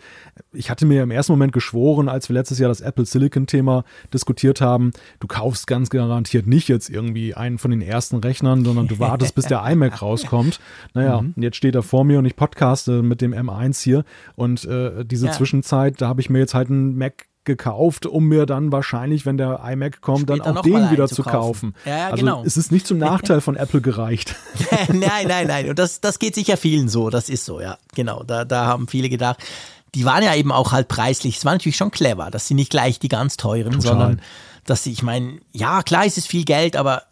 ich 0.53 0.71
hatte 0.71 0.87
mir 0.87 1.03
im 1.03 1.11
ersten 1.11 1.33
Moment 1.33 1.53
geschworen, 1.53 2.09
als 2.09 2.29
wir 2.29 2.35
letztes 2.35 2.59
Jahr 2.59 2.69
das 2.69 2.81
Apple 2.81 3.05
Silicon 3.05 3.47
Thema 3.47 3.85
diskutiert 4.13 4.61
haben, 4.61 4.93
du 5.21 5.27
kaufst 5.27 5.67
ganz 5.67 5.91
garantiert 5.91 6.47
nicht 6.47 6.69
jetzt 6.69 6.89
irgendwie 6.89 7.35
einen 7.35 7.59
von 7.59 7.71
den 7.71 7.83
ersten 7.83 8.17
Rechnern, 8.17 8.65
sondern 8.65 8.89
du 8.89 8.99
wartest, 8.99 9.35
bis 9.35 9.47
der 9.47 9.65
iMac 9.69 10.01
rauskommt. 10.01 10.61
Naja, 10.95 11.17
und 11.17 11.35
jetzt 11.37 11.57
steht 11.57 11.75
er 11.75 11.83
vor 11.83 12.05
mir 12.05 12.19
und 12.19 12.25
ich 12.25 12.37
podcaste 12.37 13.03
mit 13.03 13.21
dem 13.21 13.33
M1 13.33 13.83
hier 13.83 14.05
und 14.37 14.65
äh, 14.65 15.05
diese 15.05 15.27
Ja. 15.27 15.33
Zwischenzeit, 15.33 16.01
da 16.01 16.09
habe 16.09 16.21
ich 16.21 16.31
mir 16.31 16.39
jetzt 16.39 16.55
halt 16.55 16.71
einen 16.71 16.97
Mac 16.97 17.27
gekauft, 17.45 18.07
um 18.07 18.27
mir 18.27 18.47
dann 18.47 18.71
wahrscheinlich, 18.73 19.27
wenn 19.27 19.37
der 19.37 19.61
iMac 19.65 20.01
kommt, 20.01 20.23
Später 20.23 20.45
dann 20.45 20.57
auch 20.59 20.63
den 20.63 20.91
wieder 20.91 21.09
zu 21.09 21.23
kaufen. 21.23 21.75
Ja, 21.85 21.97
ja, 21.97 22.05
also 22.07 22.17
genau. 22.17 22.43
es 22.45 22.57
ist 22.57 22.71
nicht 22.71 22.87
zum 22.87 22.99
Nachteil 22.99 23.41
von 23.41 23.57
Apple 23.57 23.81
gereicht. 23.81 24.35
nein, 24.89 25.27
nein, 25.27 25.47
nein. 25.47 25.69
Und 25.69 25.79
das, 25.79 26.01
das 26.01 26.19
geht 26.19 26.35
sicher 26.35 26.57
vielen 26.57 26.89
so. 26.89 27.11
Das 27.11 27.29
ist 27.29 27.45
so, 27.45 27.61
ja. 27.61 27.79
Genau. 27.95 28.23
Da, 28.23 28.45
da 28.45 28.67
haben 28.67 28.87
viele 28.87 29.09
gedacht. 29.09 29.39
Die 29.95 30.05
waren 30.05 30.23
ja 30.23 30.35
eben 30.35 30.53
auch 30.53 30.73
halt 30.73 30.89
preislich. 30.89 31.39
Es 31.39 31.45
war 31.45 31.53
natürlich 31.53 31.77
schon 31.77 31.91
clever, 31.91 32.31
dass 32.31 32.47
sie 32.47 32.55
nicht 32.55 32.71
gleich 32.71 32.99
die 32.99 33.09
ganz 33.09 33.37
teuren, 33.37 33.73
Total. 33.73 33.83
sondern 33.83 34.23
dass 34.65 34.85
sie, 34.85 34.93
ich 34.93 35.03
meine, 35.03 35.41
ja, 35.53 35.83
klar 35.83 36.07
ist 36.07 36.19
es 36.19 36.27
viel 36.27 36.45
Geld, 36.45 36.77
aber 36.77 37.03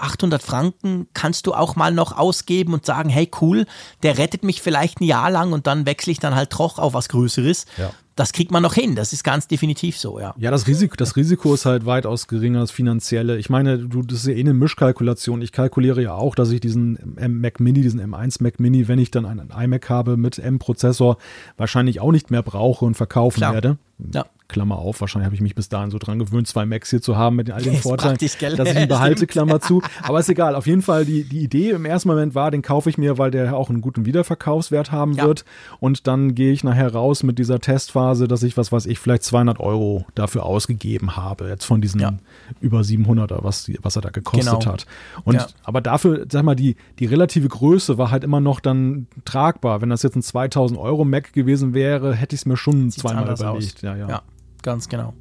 800 0.00 0.42
Franken 0.42 1.06
kannst 1.14 1.46
du 1.46 1.54
auch 1.54 1.76
mal 1.76 1.92
noch 1.92 2.16
ausgeben 2.16 2.74
und 2.74 2.84
sagen, 2.84 3.08
hey, 3.08 3.30
cool, 3.40 3.66
der 4.02 4.18
rettet 4.18 4.42
mich 4.42 4.60
vielleicht 4.60 5.00
ein 5.00 5.04
Jahr 5.04 5.30
lang 5.30 5.52
und 5.52 5.66
dann 5.66 5.86
wechsle 5.86 6.12
ich 6.12 6.18
dann 6.18 6.34
halt 6.34 6.52
doch 6.52 6.78
auf 6.78 6.94
was 6.94 7.08
Größeres. 7.08 7.66
Ja. 7.78 7.90
Das 8.16 8.32
kriegt 8.32 8.50
man 8.50 8.62
noch 8.62 8.72
hin. 8.72 8.94
Das 8.94 9.12
ist 9.12 9.22
ganz 9.22 9.46
definitiv 9.46 9.98
so, 9.98 10.18
ja. 10.18 10.34
Ja, 10.38 10.50
das 10.50 10.66
Risiko, 10.66 10.96
das 10.96 11.16
Risiko 11.16 11.52
ist 11.52 11.66
halt 11.66 11.84
weitaus 11.84 12.26
geringer 12.28 12.60
als 12.60 12.70
finanzielle. 12.70 13.36
Ich 13.36 13.50
meine, 13.50 13.78
du, 13.78 14.02
das 14.02 14.20
ist 14.20 14.26
ja 14.26 14.32
eh 14.32 14.40
eine 14.40 14.54
Mischkalkulation. 14.54 15.42
Ich 15.42 15.52
kalkuliere 15.52 16.02
ja 16.02 16.14
auch, 16.14 16.34
dass 16.34 16.50
ich 16.50 16.60
diesen 16.60 17.16
M 17.18 17.42
Mac 17.42 17.60
Mini, 17.60 17.82
diesen 17.82 18.00
M1 18.00 18.42
Mac 18.42 18.58
Mini, 18.58 18.88
wenn 18.88 18.98
ich 18.98 19.10
dann 19.10 19.26
einen 19.26 19.50
iMac 19.50 19.90
habe 19.90 20.16
mit 20.16 20.38
M-Prozessor, 20.38 21.18
wahrscheinlich 21.58 22.00
auch 22.00 22.10
nicht 22.10 22.30
mehr 22.30 22.42
brauche 22.42 22.86
und 22.86 22.94
verkaufen 22.94 23.36
Klar. 23.36 23.52
werde. 23.52 23.76
Ja. 24.12 24.26
Klammer 24.48 24.78
auf, 24.78 25.00
wahrscheinlich 25.00 25.24
habe 25.26 25.34
ich 25.34 25.40
mich 25.40 25.56
bis 25.56 25.68
dahin 25.68 25.90
so 25.90 25.98
dran 25.98 26.20
gewöhnt, 26.20 26.46
zwei 26.46 26.66
Macs 26.66 26.90
hier 26.90 27.02
zu 27.02 27.16
haben 27.16 27.34
mit 27.34 27.50
all 27.50 27.62
den 27.62 27.74
Ist 27.74 27.82
Vorteilen, 27.82 28.16
dass 28.16 28.68
ich 28.70 28.76
ihn 28.80 28.86
behalte. 28.86 29.26
Klammer 29.26 29.60
zu. 29.60 29.82
Aber 30.04 30.20
ist 30.20 30.28
egal. 30.28 30.54
Auf 30.54 30.68
jeden 30.68 30.82
Fall, 30.82 31.04
die, 31.04 31.24
die 31.24 31.40
Idee 31.40 31.70
im 31.70 31.84
ersten 31.84 32.08
Moment 32.08 32.36
war, 32.36 32.52
den 32.52 32.62
kaufe 32.62 32.88
ich 32.88 32.96
mir, 32.96 33.18
weil 33.18 33.32
der 33.32 33.56
auch 33.56 33.70
einen 33.70 33.80
guten 33.80 34.06
Wiederverkaufswert 34.06 34.92
haben 34.92 35.14
Ja. 35.14 35.24
wird. 35.26 35.44
Und 35.80 36.06
dann 36.06 36.36
gehe 36.36 36.52
ich 36.52 36.62
nachher 36.62 36.92
raus 36.94 37.24
mit 37.24 37.40
dieser 37.40 37.58
Testphase, 37.58 38.28
dass 38.28 38.44
ich, 38.44 38.56
was 38.56 38.70
weiß 38.70 38.86
ich, 38.86 39.00
vielleicht 39.00 39.24
200 39.24 39.58
Euro 39.58 40.06
dafür 40.14 40.44
ausgegeben 40.46 41.16
habe. 41.16 41.48
Jetzt 41.48 41.64
von 41.64 41.80
diesen 41.80 42.00
Ja. 42.00 42.12
über 42.60 42.82
700er, 42.84 43.42
was, 43.42 43.68
was 43.82 43.96
er 43.96 44.02
da 44.02 44.10
gekostet 44.10 44.60
Genau. 44.60 44.64
hat. 44.72 44.86
Und, 45.24 45.34
Ja. 45.34 45.46
aber 45.64 45.80
dafür, 45.80 46.24
sag 46.30 46.44
mal, 46.44 46.54
die, 46.54 46.76
die 47.00 47.06
relative 47.06 47.48
Größe 47.48 47.98
war 47.98 48.12
halt 48.12 48.22
immer 48.22 48.38
noch 48.40 48.60
dann 48.60 49.08
tragbar. 49.24 49.80
Wenn 49.80 49.90
das 49.90 50.04
jetzt 50.04 50.14
ein 50.14 50.22
2000 50.22 50.78
Euro 50.78 51.04
Mac 51.04 51.32
gewesen 51.32 51.74
wäre, 51.74 52.14
hätte 52.14 52.36
ich 52.36 52.42
es 52.42 52.46
mir 52.46 52.56
schon 52.56 52.90
Sieht's 52.90 52.98
zweimal 53.02 53.24
überlegt. 53.34 53.82
Ja, 53.86 53.94
ja. 53.94 54.08
ja, 54.08 54.22
ganz 54.62 54.88
genau. 54.88 55.14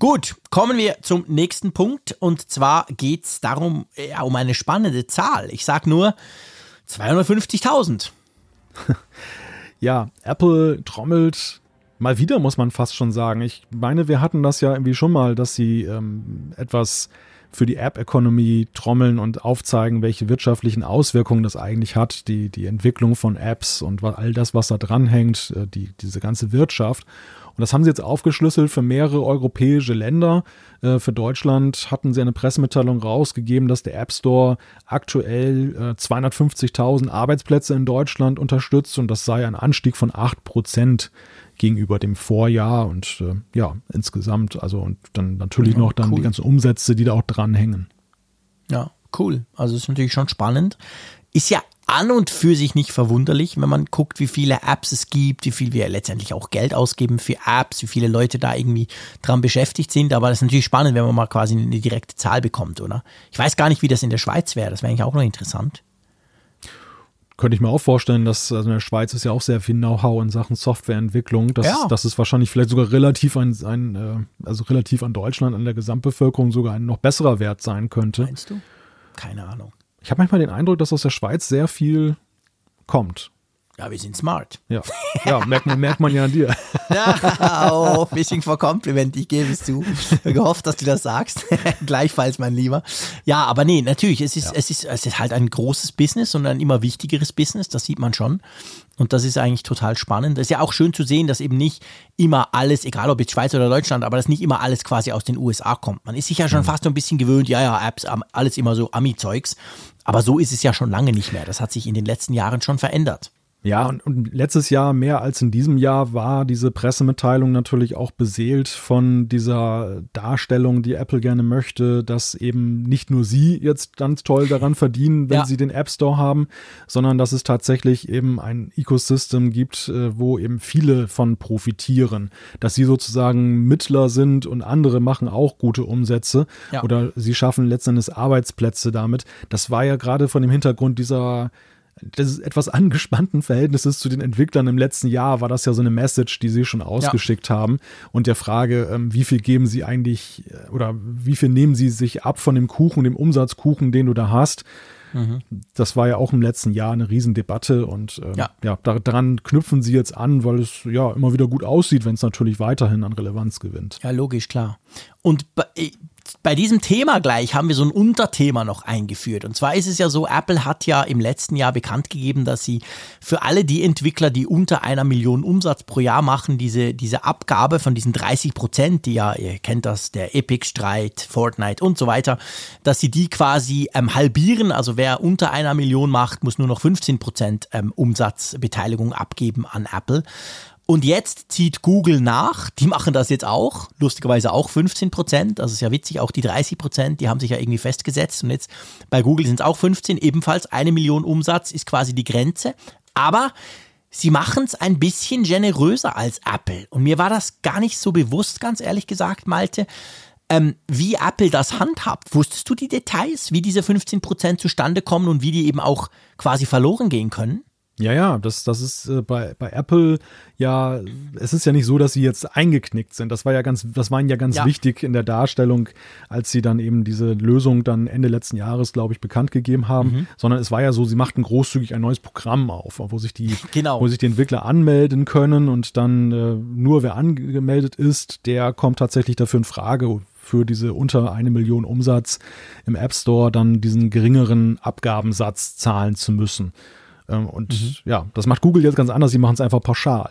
Gut, 0.00 0.34
kommen 0.50 0.76
wir 0.76 0.96
zum 1.02 1.24
nächsten 1.28 1.72
Punkt. 1.72 2.16
Und 2.18 2.50
zwar 2.50 2.86
geht 2.96 3.24
es 3.24 3.40
darum, 3.40 3.86
ja, 3.96 4.22
um 4.22 4.34
eine 4.34 4.54
spannende 4.54 5.06
Zahl. 5.06 5.48
Ich 5.50 5.64
sag 5.64 5.86
nur 5.86 6.14
250.000. 6.88 8.10
Ja, 9.80 10.08
Apple 10.22 10.82
trommelt 10.84 11.60
mal 11.98 12.16
wieder, 12.16 12.38
muss 12.38 12.56
man 12.56 12.70
fast 12.70 12.96
schon 12.96 13.12
sagen. 13.12 13.42
Ich 13.42 13.66
meine, 13.70 14.08
wir 14.08 14.22
hatten 14.22 14.42
das 14.42 14.62
ja 14.62 14.72
irgendwie 14.72 14.94
schon 14.94 15.12
mal, 15.12 15.34
dass 15.34 15.54
sie 15.54 15.82
ähm, 15.82 16.54
etwas 16.56 17.10
für 17.54 17.66
die 17.66 17.76
App-Economy 17.76 18.68
trommeln 18.74 19.18
und 19.18 19.44
aufzeigen, 19.44 20.02
welche 20.02 20.28
wirtschaftlichen 20.28 20.82
Auswirkungen 20.82 21.42
das 21.42 21.56
eigentlich 21.56 21.96
hat, 21.96 22.28
die, 22.28 22.48
die 22.48 22.66
Entwicklung 22.66 23.16
von 23.16 23.36
Apps 23.36 23.82
und 23.82 24.02
all 24.02 24.32
das, 24.32 24.54
was 24.54 24.68
da 24.68 24.78
dranhängt, 24.78 25.52
äh, 25.56 25.66
die, 25.66 25.90
diese 26.00 26.20
ganze 26.20 26.52
Wirtschaft. 26.52 27.06
Und 27.56 27.62
das 27.62 27.72
haben 27.72 27.84
sie 27.84 27.90
jetzt 27.90 28.02
aufgeschlüsselt 28.02 28.70
für 28.70 28.82
mehrere 28.82 29.24
europäische 29.24 29.94
Länder. 29.94 30.42
Äh, 30.82 30.98
Für 30.98 31.12
Deutschland 31.12 31.90
hatten 31.90 32.12
sie 32.12 32.20
eine 32.20 32.32
Pressemitteilung 32.32 33.00
rausgegeben, 33.00 33.68
dass 33.68 33.84
der 33.84 33.98
App 34.00 34.12
Store 34.12 34.58
aktuell 34.86 35.74
äh, 35.76 35.80
250.000 35.92 37.10
Arbeitsplätze 37.10 37.74
in 37.74 37.86
Deutschland 37.86 38.40
unterstützt 38.40 38.98
und 38.98 39.08
das 39.08 39.24
sei 39.24 39.46
ein 39.46 39.54
Anstieg 39.54 39.96
von 39.96 40.10
8 40.12 40.42
Prozent 40.42 41.12
gegenüber 41.56 41.98
dem 41.98 42.16
Vorjahr 42.16 42.86
und 42.86 43.20
äh, 43.20 43.34
ja, 43.54 43.76
insgesamt, 43.92 44.62
also 44.62 44.80
und 44.80 44.98
dann 45.12 45.36
natürlich 45.36 45.74
Ja, 45.74 45.78
noch 45.80 45.92
dann 45.92 46.10
cool. 46.10 46.16
die 46.16 46.22
ganzen 46.22 46.42
Umsätze, 46.42 46.96
die 46.96 47.04
da 47.04 47.12
auch 47.12 47.22
dranhängen. 47.22 47.88
Ja, 48.70 48.90
cool. 49.18 49.44
Also 49.54 49.76
ist 49.76 49.88
natürlich 49.88 50.12
schon 50.12 50.28
spannend. 50.28 50.78
Ist 51.32 51.50
ja 51.50 51.62
an 51.86 52.10
und 52.10 52.30
für 52.30 52.56
sich 52.56 52.74
nicht 52.74 52.92
verwunderlich, 52.92 53.60
wenn 53.60 53.68
man 53.68 53.84
guckt, 53.86 54.18
wie 54.18 54.26
viele 54.26 54.60
Apps 54.66 54.92
es 54.92 55.08
gibt, 55.08 55.44
wie 55.44 55.50
viel 55.50 55.72
wir 55.72 55.88
letztendlich 55.88 56.32
auch 56.32 56.50
Geld 56.50 56.72
ausgeben 56.74 57.18
für 57.18 57.36
Apps, 57.46 57.82
wie 57.82 57.86
viele 57.86 58.08
Leute 58.08 58.38
da 58.38 58.54
irgendwie 58.54 58.88
dran 59.20 59.42
beschäftigt 59.42 59.92
sind. 59.92 60.12
Aber 60.14 60.28
das 60.28 60.38
ist 60.38 60.42
natürlich 60.42 60.64
spannend, 60.64 60.94
wenn 60.94 61.04
man 61.04 61.14
mal 61.14 61.26
quasi 61.26 61.54
eine 61.56 61.80
direkte 61.80 62.16
Zahl 62.16 62.40
bekommt, 62.40 62.80
oder? 62.80 63.04
Ich 63.30 63.38
weiß 63.38 63.56
gar 63.56 63.68
nicht, 63.68 63.82
wie 63.82 63.88
das 63.88 64.02
in 64.02 64.10
der 64.10 64.18
Schweiz 64.18 64.56
wäre. 64.56 64.70
Das 64.70 64.82
wäre 64.82 64.90
eigentlich 64.90 65.02
auch 65.02 65.14
noch 65.14 65.22
interessant. 65.22 65.82
Könnte 67.36 67.56
ich 67.56 67.60
mir 67.60 67.68
auch 67.68 67.78
vorstellen, 67.78 68.24
dass 68.24 68.52
also 68.52 68.68
in 68.68 68.74
der 68.74 68.80
Schweiz 68.80 69.12
ist 69.12 69.24
ja 69.24 69.32
auch 69.32 69.40
sehr 69.40 69.60
viel 69.60 69.74
Know-how 69.74 70.22
in 70.22 70.30
Sachen 70.30 70.54
Softwareentwicklung. 70.54 71.52
Das, 71.52 71.66
Ja. 71.66 71.86
das 71.88 72.04
ist 72.04 72.16
wahrscheinlich 72.16 72.48
vielleicht 72.50 72.70
sogar 72.70 72.92
relativ 72.92 73.36
ein, 73.36 73.56
ein 73.64 73.94
äh, 73.96 74.46
also 74.46 74.62
relativ 74.64 75.02
an 75.02 75.12
Deutschland, 75.12 75.54
an 75.56 75.64
der 75.64 75.74
Gesamtbevölkerung 75.74 76.52
sogar 76.52 76.74
ein 76.74 76.86
noch 76.86 76.98
besserer 76.98 77.40
Wert 77.40 77.60
sein 77.60 77.90
könnte. 77.90 78.22
Meinst 78.22 78.50
du? 78.50 78.60
Keine 79.16 79.48
Ahnung. 79.48 79.72
Ich 80.00 80.10
habe 80.12 80.20
manchmal 80.20 80.40
den 80.40 80.50
Eindruck, 80.50 80.78
dass 80.78 80.92
aus 80.92 81.02
der 81.02 81.10
Schweiz 81.10 81.48
sehr 81.48 81.66
viel 81.66 82.16
kommt. 82.86 83.30
Ja, 83.76 83.90
wir 83.90 83.98
sind 83.98 84.16
smart. 84.16 84.60
Ja, 84.68 84.82
ja 85.24 85.44
merkt, 85.46 85.66
man, 85.66 85.80
merkt 85.80 85.98
man 85.98 86.12
ja 86.12 86.24
an 86.24 86.32
dir. 86.32 86.54
Ja, 86.90 87.72
oh, 87.72 88.04
Fishing 88.04 88.42
for 88.42 88.58
Compliment, 88.58 89.16
ich 89.16 89.26
gebe 89.26 89.50
es 89.50 89.64
zu. 89.64 89.84
Gehofft, 90.22 90.66
dass 90.66 90.76
du 90.76 90.84
das 90.84 91.02
sagst. 91.02 91.44
Gleichfalls, 91.86 92.38
mein 92.38 92.54
Lieber. 92.54 92.82
Ja, 93.24 93.44
aber 93.44 93.64
nee, 93.64 93.80
natürlich, 93.82 94.20
es 94.20 94.36
ist, 94.36 94.52
es, 94.54 94.70
ist, 94.70 94.84
es 94.84 95.06
ist 95.06 95.18
halt 95.18 95.32
ein 95.32 95.48
großes 95.48 95.92
Business 95.92 96.34
und 96.34 96.46
ein 96.46 96.60
immer 96.60 96.82
wichtigeres 96.82 97.32
Business, 97.32 97.68
das 97.68 97.84
sieht 97.86 97.98
man 97.98 98.12
schon. 98.12 98.42
Und 98.96 99.12
das 99.12 99.24
ist 99.24 99.38
eigentlich 99.38 99.64
total 99.64 99.96
spannend. 99.96 100.38
Es 100.38 100.42
ist 100.42 100.50
ja 100.50 100.60
auch 100.60 100.72
schön 100.72 100.92
zu 100.92 101.02
sehen, 101.04 101.26
dass 101.26 101.40
eben 101.40 101.56
nicht 101.56 101.84
immer 102.16 102.48
alles, 102.52 102.84
egal 102.84 103.10
ob 103.10 103.18
jetzt 103.18 103.32
Schweiz 103.32 103.54
oder 103.54 103.68
Deutschland, 103.68 104.04
aber 104.04 104.18
dass 104.18 104.28
nicht 104.28 104.42
immer 104.42 104.60
alles 104.60 104.84
quasi 104.84 105.10
aus 105.10 105.24
den 105.24 105.38
USA 105.38 105.74
kommt. 105.74 106.04
Man 106.04 106.14
ist 106.14 106.28
sich 106.28 106.38
ja 106.38 106.48
schon 106.48 106.64
fast 106.64 106.84
so 106.84 106.90
ein 106.90 106.94
bisschen 106.94 107.18
gewöhnt, 107.18 107.48
ja, 107.48 107.60
ja, 107.62 107.88
Apps, 107.88 108.06
alles 108.32 108.56
immer 108.56 108.76
so 108.76 108.90
Ami-Zeugs. 108.92 109.56
Aber 110.04 110.22
so 110.22 110.38
ist 110.38 110.52
es 110.52 110.62
ja 110.62 110.74
schon 110.74 110.90
lange 110.90 111.12
nicht 111.12 111.32
mehr. 111.32 111.46
Das 111.46 111.60
hat 111.60 111.72
sich 111.72 111.86
in 111.86 111.94
den 111.94 112.04
letzten 112.04 112.34
Jahren 112.34 112.60
schon 112.60 112.78
verändert. 112.78 113.32
Ja, 113.64 113.86
und, 113.86 114.04
und 114.06 114.32
letztes 114.34 114.68
Jahr 114.68 114.92
mehr 114.92 115.22
als 115.22 115.40
in 115.40 115.50
diesem 115.50 115.78
Jahr 115.78 116.12
war 116.12 116.44
diese 116.44 116.70
Pressemitteilung 116.70 117.50
natürlich 117.50 117.96
auch 117.96 118.10
beseelt 118.10 118.68
von 118.68 119.26
dieser 119.28 120.02
Darstellung, 120.12 120.82
die 120.82 120.92
Apple 120.94 121.20
gerne 121.20 121.42
möchte, 121.42 122.04
dass 122.04 122.34
eben 122.34 122.82
nicht 122.82 123.10
nur 123.10 123.24
sie 123.24 123.56
jetzt 123.58 123.96
ganz 123.96 124.22
toll 124.22 124.46
daran 124.48 124.74
verdienen, 124.74 125.30
wenn 125.30 125.38
Ja. 125.38 125.44
sie 125.46 125.56
den 125.56 125.70
App 125.70 125.88
Store 125.88 126.18
haben, 126.18 126.46
sondern 126.86 127.16
dass 127.16 127.32
es 127.32 127.42
tatsächlich 127.42 128.08
eben 128.10 128.38
ein 128.38 128.70
Ecosystem 128.76 129.50
gibt, 129.50 129.88
äh, 129.88 130.18
wo 130.18 130.38
eben 130.38 130.60
viele 130.60 131.08
von 131.08 131.38
profitieren, 131.38 132.30
dass 132.60 132.74
sie 132.74 132.84
sozusagen 132.84 133.64
Mittler 133.66 134.10
sind 134.10 134.44
und 134.44 134.60
andere 134.60 135.00
machen 135.00 135.26
auch 135.26 135.56
gute 135.56 135.84
Umsätze 135.84 136.46
Ja. 136.70 136.82
oder 136.82 137.12
sie 137.16 137.34
schaffen 137.34 137.64
letztendlich 137.66 138.14
Arbeitsplätze 138.14 138.92
damit. 138.92 139.24
Das 139.48 139.70
war 139.70 139.84
ja 139.84 139.96
gerade 139.96 140.28
von 140.28 140.42
dem 140.42 140.50
Hintergrund 140.50 140.98
dieser 140.98 141.50
des 142.00 142.38
etwas 142.40 142.68
angespannten 142.68 143.42
Verhältnisses 143.42 143.98
zu 143.98 144.08
den 144.08 144.20
Entwicklern 144.20 144.66
im 144.66 144.78
letzten 144.78 145.08
Jahr 145.08 145.40
war 145.40 145.48
das 145.48 145.64
ja 145.64 145.72
so 145.72 145.80
eine 145.80 145.90
Message, 145.90 146.38
die 146.40 146.48
sie 146.48 146.64
schon 146.64 146.82
ausgeschickt 146.82 147.50
haben. 147.50 147.78
Und 148.12 148.26
der 148.26 148.34
Frage, 148.34 148.88
ähm, 148.92 149.12
wie 149.14 149.24
viel 149.24 149.38
geben 149.40 149.66
sie 149.66 149.84
eigentlich 149.84 150.44
äh, 150.50 150.70
oder 150.70 150.94
wie 151.00 151.36
viel 151.36 151.48
nehmen 151.48 151.74
sie 151.74 151.90
sich 151.90 152.24
ab 152.24 152.38
von 152.38 152.54
dem 152.56 152.66
Kuchen, 152.66 153.04
dem 153.04 153.16
Umsatzkuchen, 153.16 153.92
den 153.92 154.06
du 154.06 154.14
da 154.14 154.28
hast. 154.30 154.64
Das 155.74 155.94
war 155.94 156.08
ja 156.08 156.16
auch 156.16 156.32
im 156.32 156.42
letzten 156.42 156.72
Jahr 156.72 156.92
eine 156.92 157.08
Riesendebatte 157.08 157.86
und 157.86 158.20
ähm, 158.24 158.32
Ja. 158.34 158.50
ja, 158.64 158.76
da, 158.82 158.98
daran 158.98 159.44
knüpfen 159.44 159.80
sie 159.80 159.92
jetzt 159.92 160.16
an, 160.16 160.42
weil 160.42 160.58
es 160.58 160.80
ja 160.82 161.12
immer 161.12 161.32
wieder 161.32 161.46
gut 161.46 161.62
aussieht, 161.62 162.04
wenn 162.04 162.14
es 162.16 162.22
natürlich 162.22 162.58
weiterhin 162.58 163.04
an 163.04 163.12
Relevanz 163.12 163.60
gewinnt. 163.60 164.00
Ja, 164.02 164.10
logisch, 164.10 164.48
klar. 164.48 164.80
Und 165.22 165.54
bei, 165.54 165.66
bei 166.44 166.54
diesem 166.54 166.82
Thema 166.82 167.20
gleich 167.20 167.54
haben 167.54 167.68
wir 167.68 167.74
so 167.74 167.84
ein 167.84 167.90
Unterthema 167.90 168.64
noch 168.64 168.82
eingeführt. 168.82 169.46
Und 169.46 169.56
zwar 169.56 169.76
ist 169.76 169.86
es 169.86 169.96
ja 169.96 170.10
so, 170.10 170.26
Apple 170.28 170.66
hat 170.66 170.84
ja 170.84 171.02
im 171.02 171.18
letzten 171.18 171.56
Jahr 171.56 171.72
bekannt 171.72 172.10
gegeben, 172.10 172.44
dass 172.44 172.62
sie 172.62 172.82
für 173.18 173.40
alle 173.40 173.64
die 173.64 173.82
Entwickler, 173.82 174.28
die 174.28 174.46
unter 174.46 174.82
einer 174.82 175.04
Million 175.04 175.42
Umsatz 175.42 175.84
pro 175.84 176.00
Jahr 176.00 176.20
machen, 176.20 176.58
diese, 176.58 176.92
diese 176.92 177.24
Abgabe 177.24 177.78
von 177.78 177.94
diesen 177.94 178.12
30 178.12 178.52
Prozent, 178.52 179.06
die 179.06 179.14
ja, 179.14 179.34
ihr 179.34 179.58
kennt 179.58 179.86
das, 179.86 180.12
der 180.12 180.34
Epic-Streit, 180.36 181.26
Fortnite 181.26 181.82
und 181.82 181.96
so 181.96 182.06
weiter, 182.06 182.36
dass 182.82 183.00
sie 183.00 183.10
die 183.10 183.30
quasi 183.30 183.88
ähm, 183.94 184.14
halbieren. 184.14 184.70
Also 184.70 184.98
wer 184.98 185.22
unter 185.22 185.50
einer 185.50 185.72
Million 185.72 186.10
macht, 186.10 186.44
muss 186.44 186.58
nur 186.58 186.68
noch 186.68 186.82
15 186.82 187.18
Prozent 187.18 187.68
ähm, 187.72 187.90
Umsatzbeteiligung 187.90 189.14
abgeben 189.14 189.64
an 189.64 189.88
Apple. 189.90 190.22
Und 190.86 191.04
jetzt 191.04 191.50
zieht 191.50 191.80
Google 191.80 192.20
nach. 192.20 192.68
Die 192.70 192.86
machen 192.86 193.14
das 193.14 193.30
jetzt 193.30 193.44
auch. 193.44 193.88
Lustigerweise 193.98 194.52
auch 194.52 194.68
15 194.68 195.10
Prozent. 195.10 195.60
Also 195.60 195.72
ist 195.72 195.80
ja 195.80 195.90
witzig, 195.90 196.20
auch 196.20 196.30
die 196.30 196.42
30 196.42 196.76
Prozent, 196.76 197.20
die 197.20 197.28
haben 197.28 197.40
sich 197.40 197.50
ja 197.50 197.58
irgendwie 197.58 197.78
festgesetzt. 197.78 198.44
Und 198.44 198.50
jetzt 198.50 198.68
bei 199.08 199.22
Google 199.22 199.46
sind 199.46 199.60
es 199.60 199.66
auch 199.66 199.78
15. 199.78 200.18
Ebenfalls 200.18 200.66
eine 200.66 200.92
Million 200.92 201.24
Umsatz 201.24 201.72
ist 201.72 201.86
quasi 201.86 202.14
die 202.14 202.24
Grenze. 202.24 202.74
Aber 203.14 203.52
sie 204.10 204.30
machen 204.30 204.64
es 204.64 204.74
ein 204.74 204.98
bisschen 204.98 205.44
generöser 205.44 206.16
als 206.16 206.40
Apple. 206.44 206.86
Und 206.90 207.02
mir 207.02 207.16
war 207.16 207.30
das 207.30 207.62
gar 207.62 207.80
nicht 207.80 207.98
so 207.98 208.12
bewusst, 208.12 208.60
ganz 208.60 208.80
ehrlich 208.80 209.06
gesagt, 209.06 209.46
Malte. 209.46 209.86
Ähm, 210.50 210.76
wie 210.86 211.14
Apple 211.14 211.48
das 211.48 211.78
handhabt. 211.78 212.34
Wusstest 212.34 212.68
du 212.68 212.74
die 212.74 212.88
Details, 212.88 213.52
wie 213.52 213.62
diese 213.62 213.82
15 213.82 214.20
Prozent 214.20 214.60
zustande 214.60 215.00
kommen 215.00 215.28
und 215.28 215.40
wie 215.40 215.52
die 215.52 215.66
eben 215.66 215.80
auch 215.80 216.10
quasi 216.36 216.66
verloren 216.66 217.08
gehen 217.08 217.30
können? 217.30 217.64
Ja, 217.98 218.12
ja, 218.12 218.38
das, 218.38 218.64
das 218.64 218.80
ist 218.80 219.08
äh, 219.08 219.22
bei, 219.22 219.54
bei 219.58 219.70
Apple 219.70 220.18
ja, 220.56 221.00
es 221.34 221.52
ist 221.52 221.64
ja 221.64 221.72
nicht 221.72 221.84
so, 221.84 221.98
dass 221.98 222.12
sie 222.12 222.22
jetzt 222.22 222.56
eingeknickt 222.56 223.12
sind. 223.12 223.32
Das 223.32 223.44
war 223.44 223.52
ja 223.52 223.62
ganz, 223.62 223.86
das 223.92 224.12
war 224.12 224.20
ihnen 224.20 224.28
ja 224.28 224.36
ganz 224.36 224.56
ja. 224.56 224.64
wichtig 224.64 225.02
in 225.02 225.12
der 225.12 225.24
Darstellung, 225.24 225.88
als 226.28 226.52
sie 226.52 226.62
dann 226.62 226.78
eben 226.78 227.02
diese 227.02 227.32
Lösung 227.32 227.82
dann 227.82 228.06
Ende 228.06 228.28
letzten 228.28 228.56
Jahres, 228.56 228.92
glaube 228.92 229.14
ich, 229.14 229.20
bekannt 229.20 229.50
gegeben 229.50 229.88
haben. 229.88 230.10
Mhm. 230.10 230.26
Sondern 230.36 230.60
es 230.60 230.70
war 230.70 230.80
ja 230.80 230.92
so, 230.92 231.04
sie 231.04 231.16
machten 231.16 231.42
großzügig 231.42 231.94
ein 231.94 232.00
neues 232.00 232.20
Programm 232.20 232.70
auf, 232.70 233.00
wo 233.00 233.18
sich 233.18 233.34
die, 233.34 233.56
genau. 233.72 234.00
wo 234.00 234.06
sich 234.06 234.18
die 234.18 234.26
Entwickler 234.26 234.64
anmelden 234.64 235.24
können 235.24 235.68
und 235.68 235.96
dann 235.96 236.30
äh, 236.30 236.54
nur 236.54 237.02
wer 237.02 237.16
angemeldet 237.16 237.96
ist, 237.96 238.46
der 238.46 238.72
kommt 238.72 239.00
tatsächlich 239.00 239.34
dafür 239.34 239.58
in 239.58 239.64
Frage 239.64 240.20
für 240.34 240.64
diese 240.64 240.92
unter 240.92 241.32
eine 241.32 241.50
Million 241.50 241.84
Umsatz 241.84 242.38
im 242.86 242.94
App 242.94 243.14
Store 243.14 243.50
dann 243.50 243.80
diesen 243.80 244.10
geringeren 244.10 244.78
Abgabensatz 244.78 245.76
zahlen 245.76 246.14
zu 246.14 246.30
müssen. 246.32 246.72
Ähm, 247.28 247.48
und 247.48 247.72
mhm. 247.72 247.94
ja, 248.04 248.26
das 248.34 248.46
macht 248.46 248.60
Google 248.60 248.84
jetzt 248.84 248.96
ganz 248.96 249.10
anders. 249.10 249.30
Sie 249.30 249.38
machen 249.38 249.54
es 249.54 249.60
einfach 249.60 249.80
pauschal. 249.80 250.30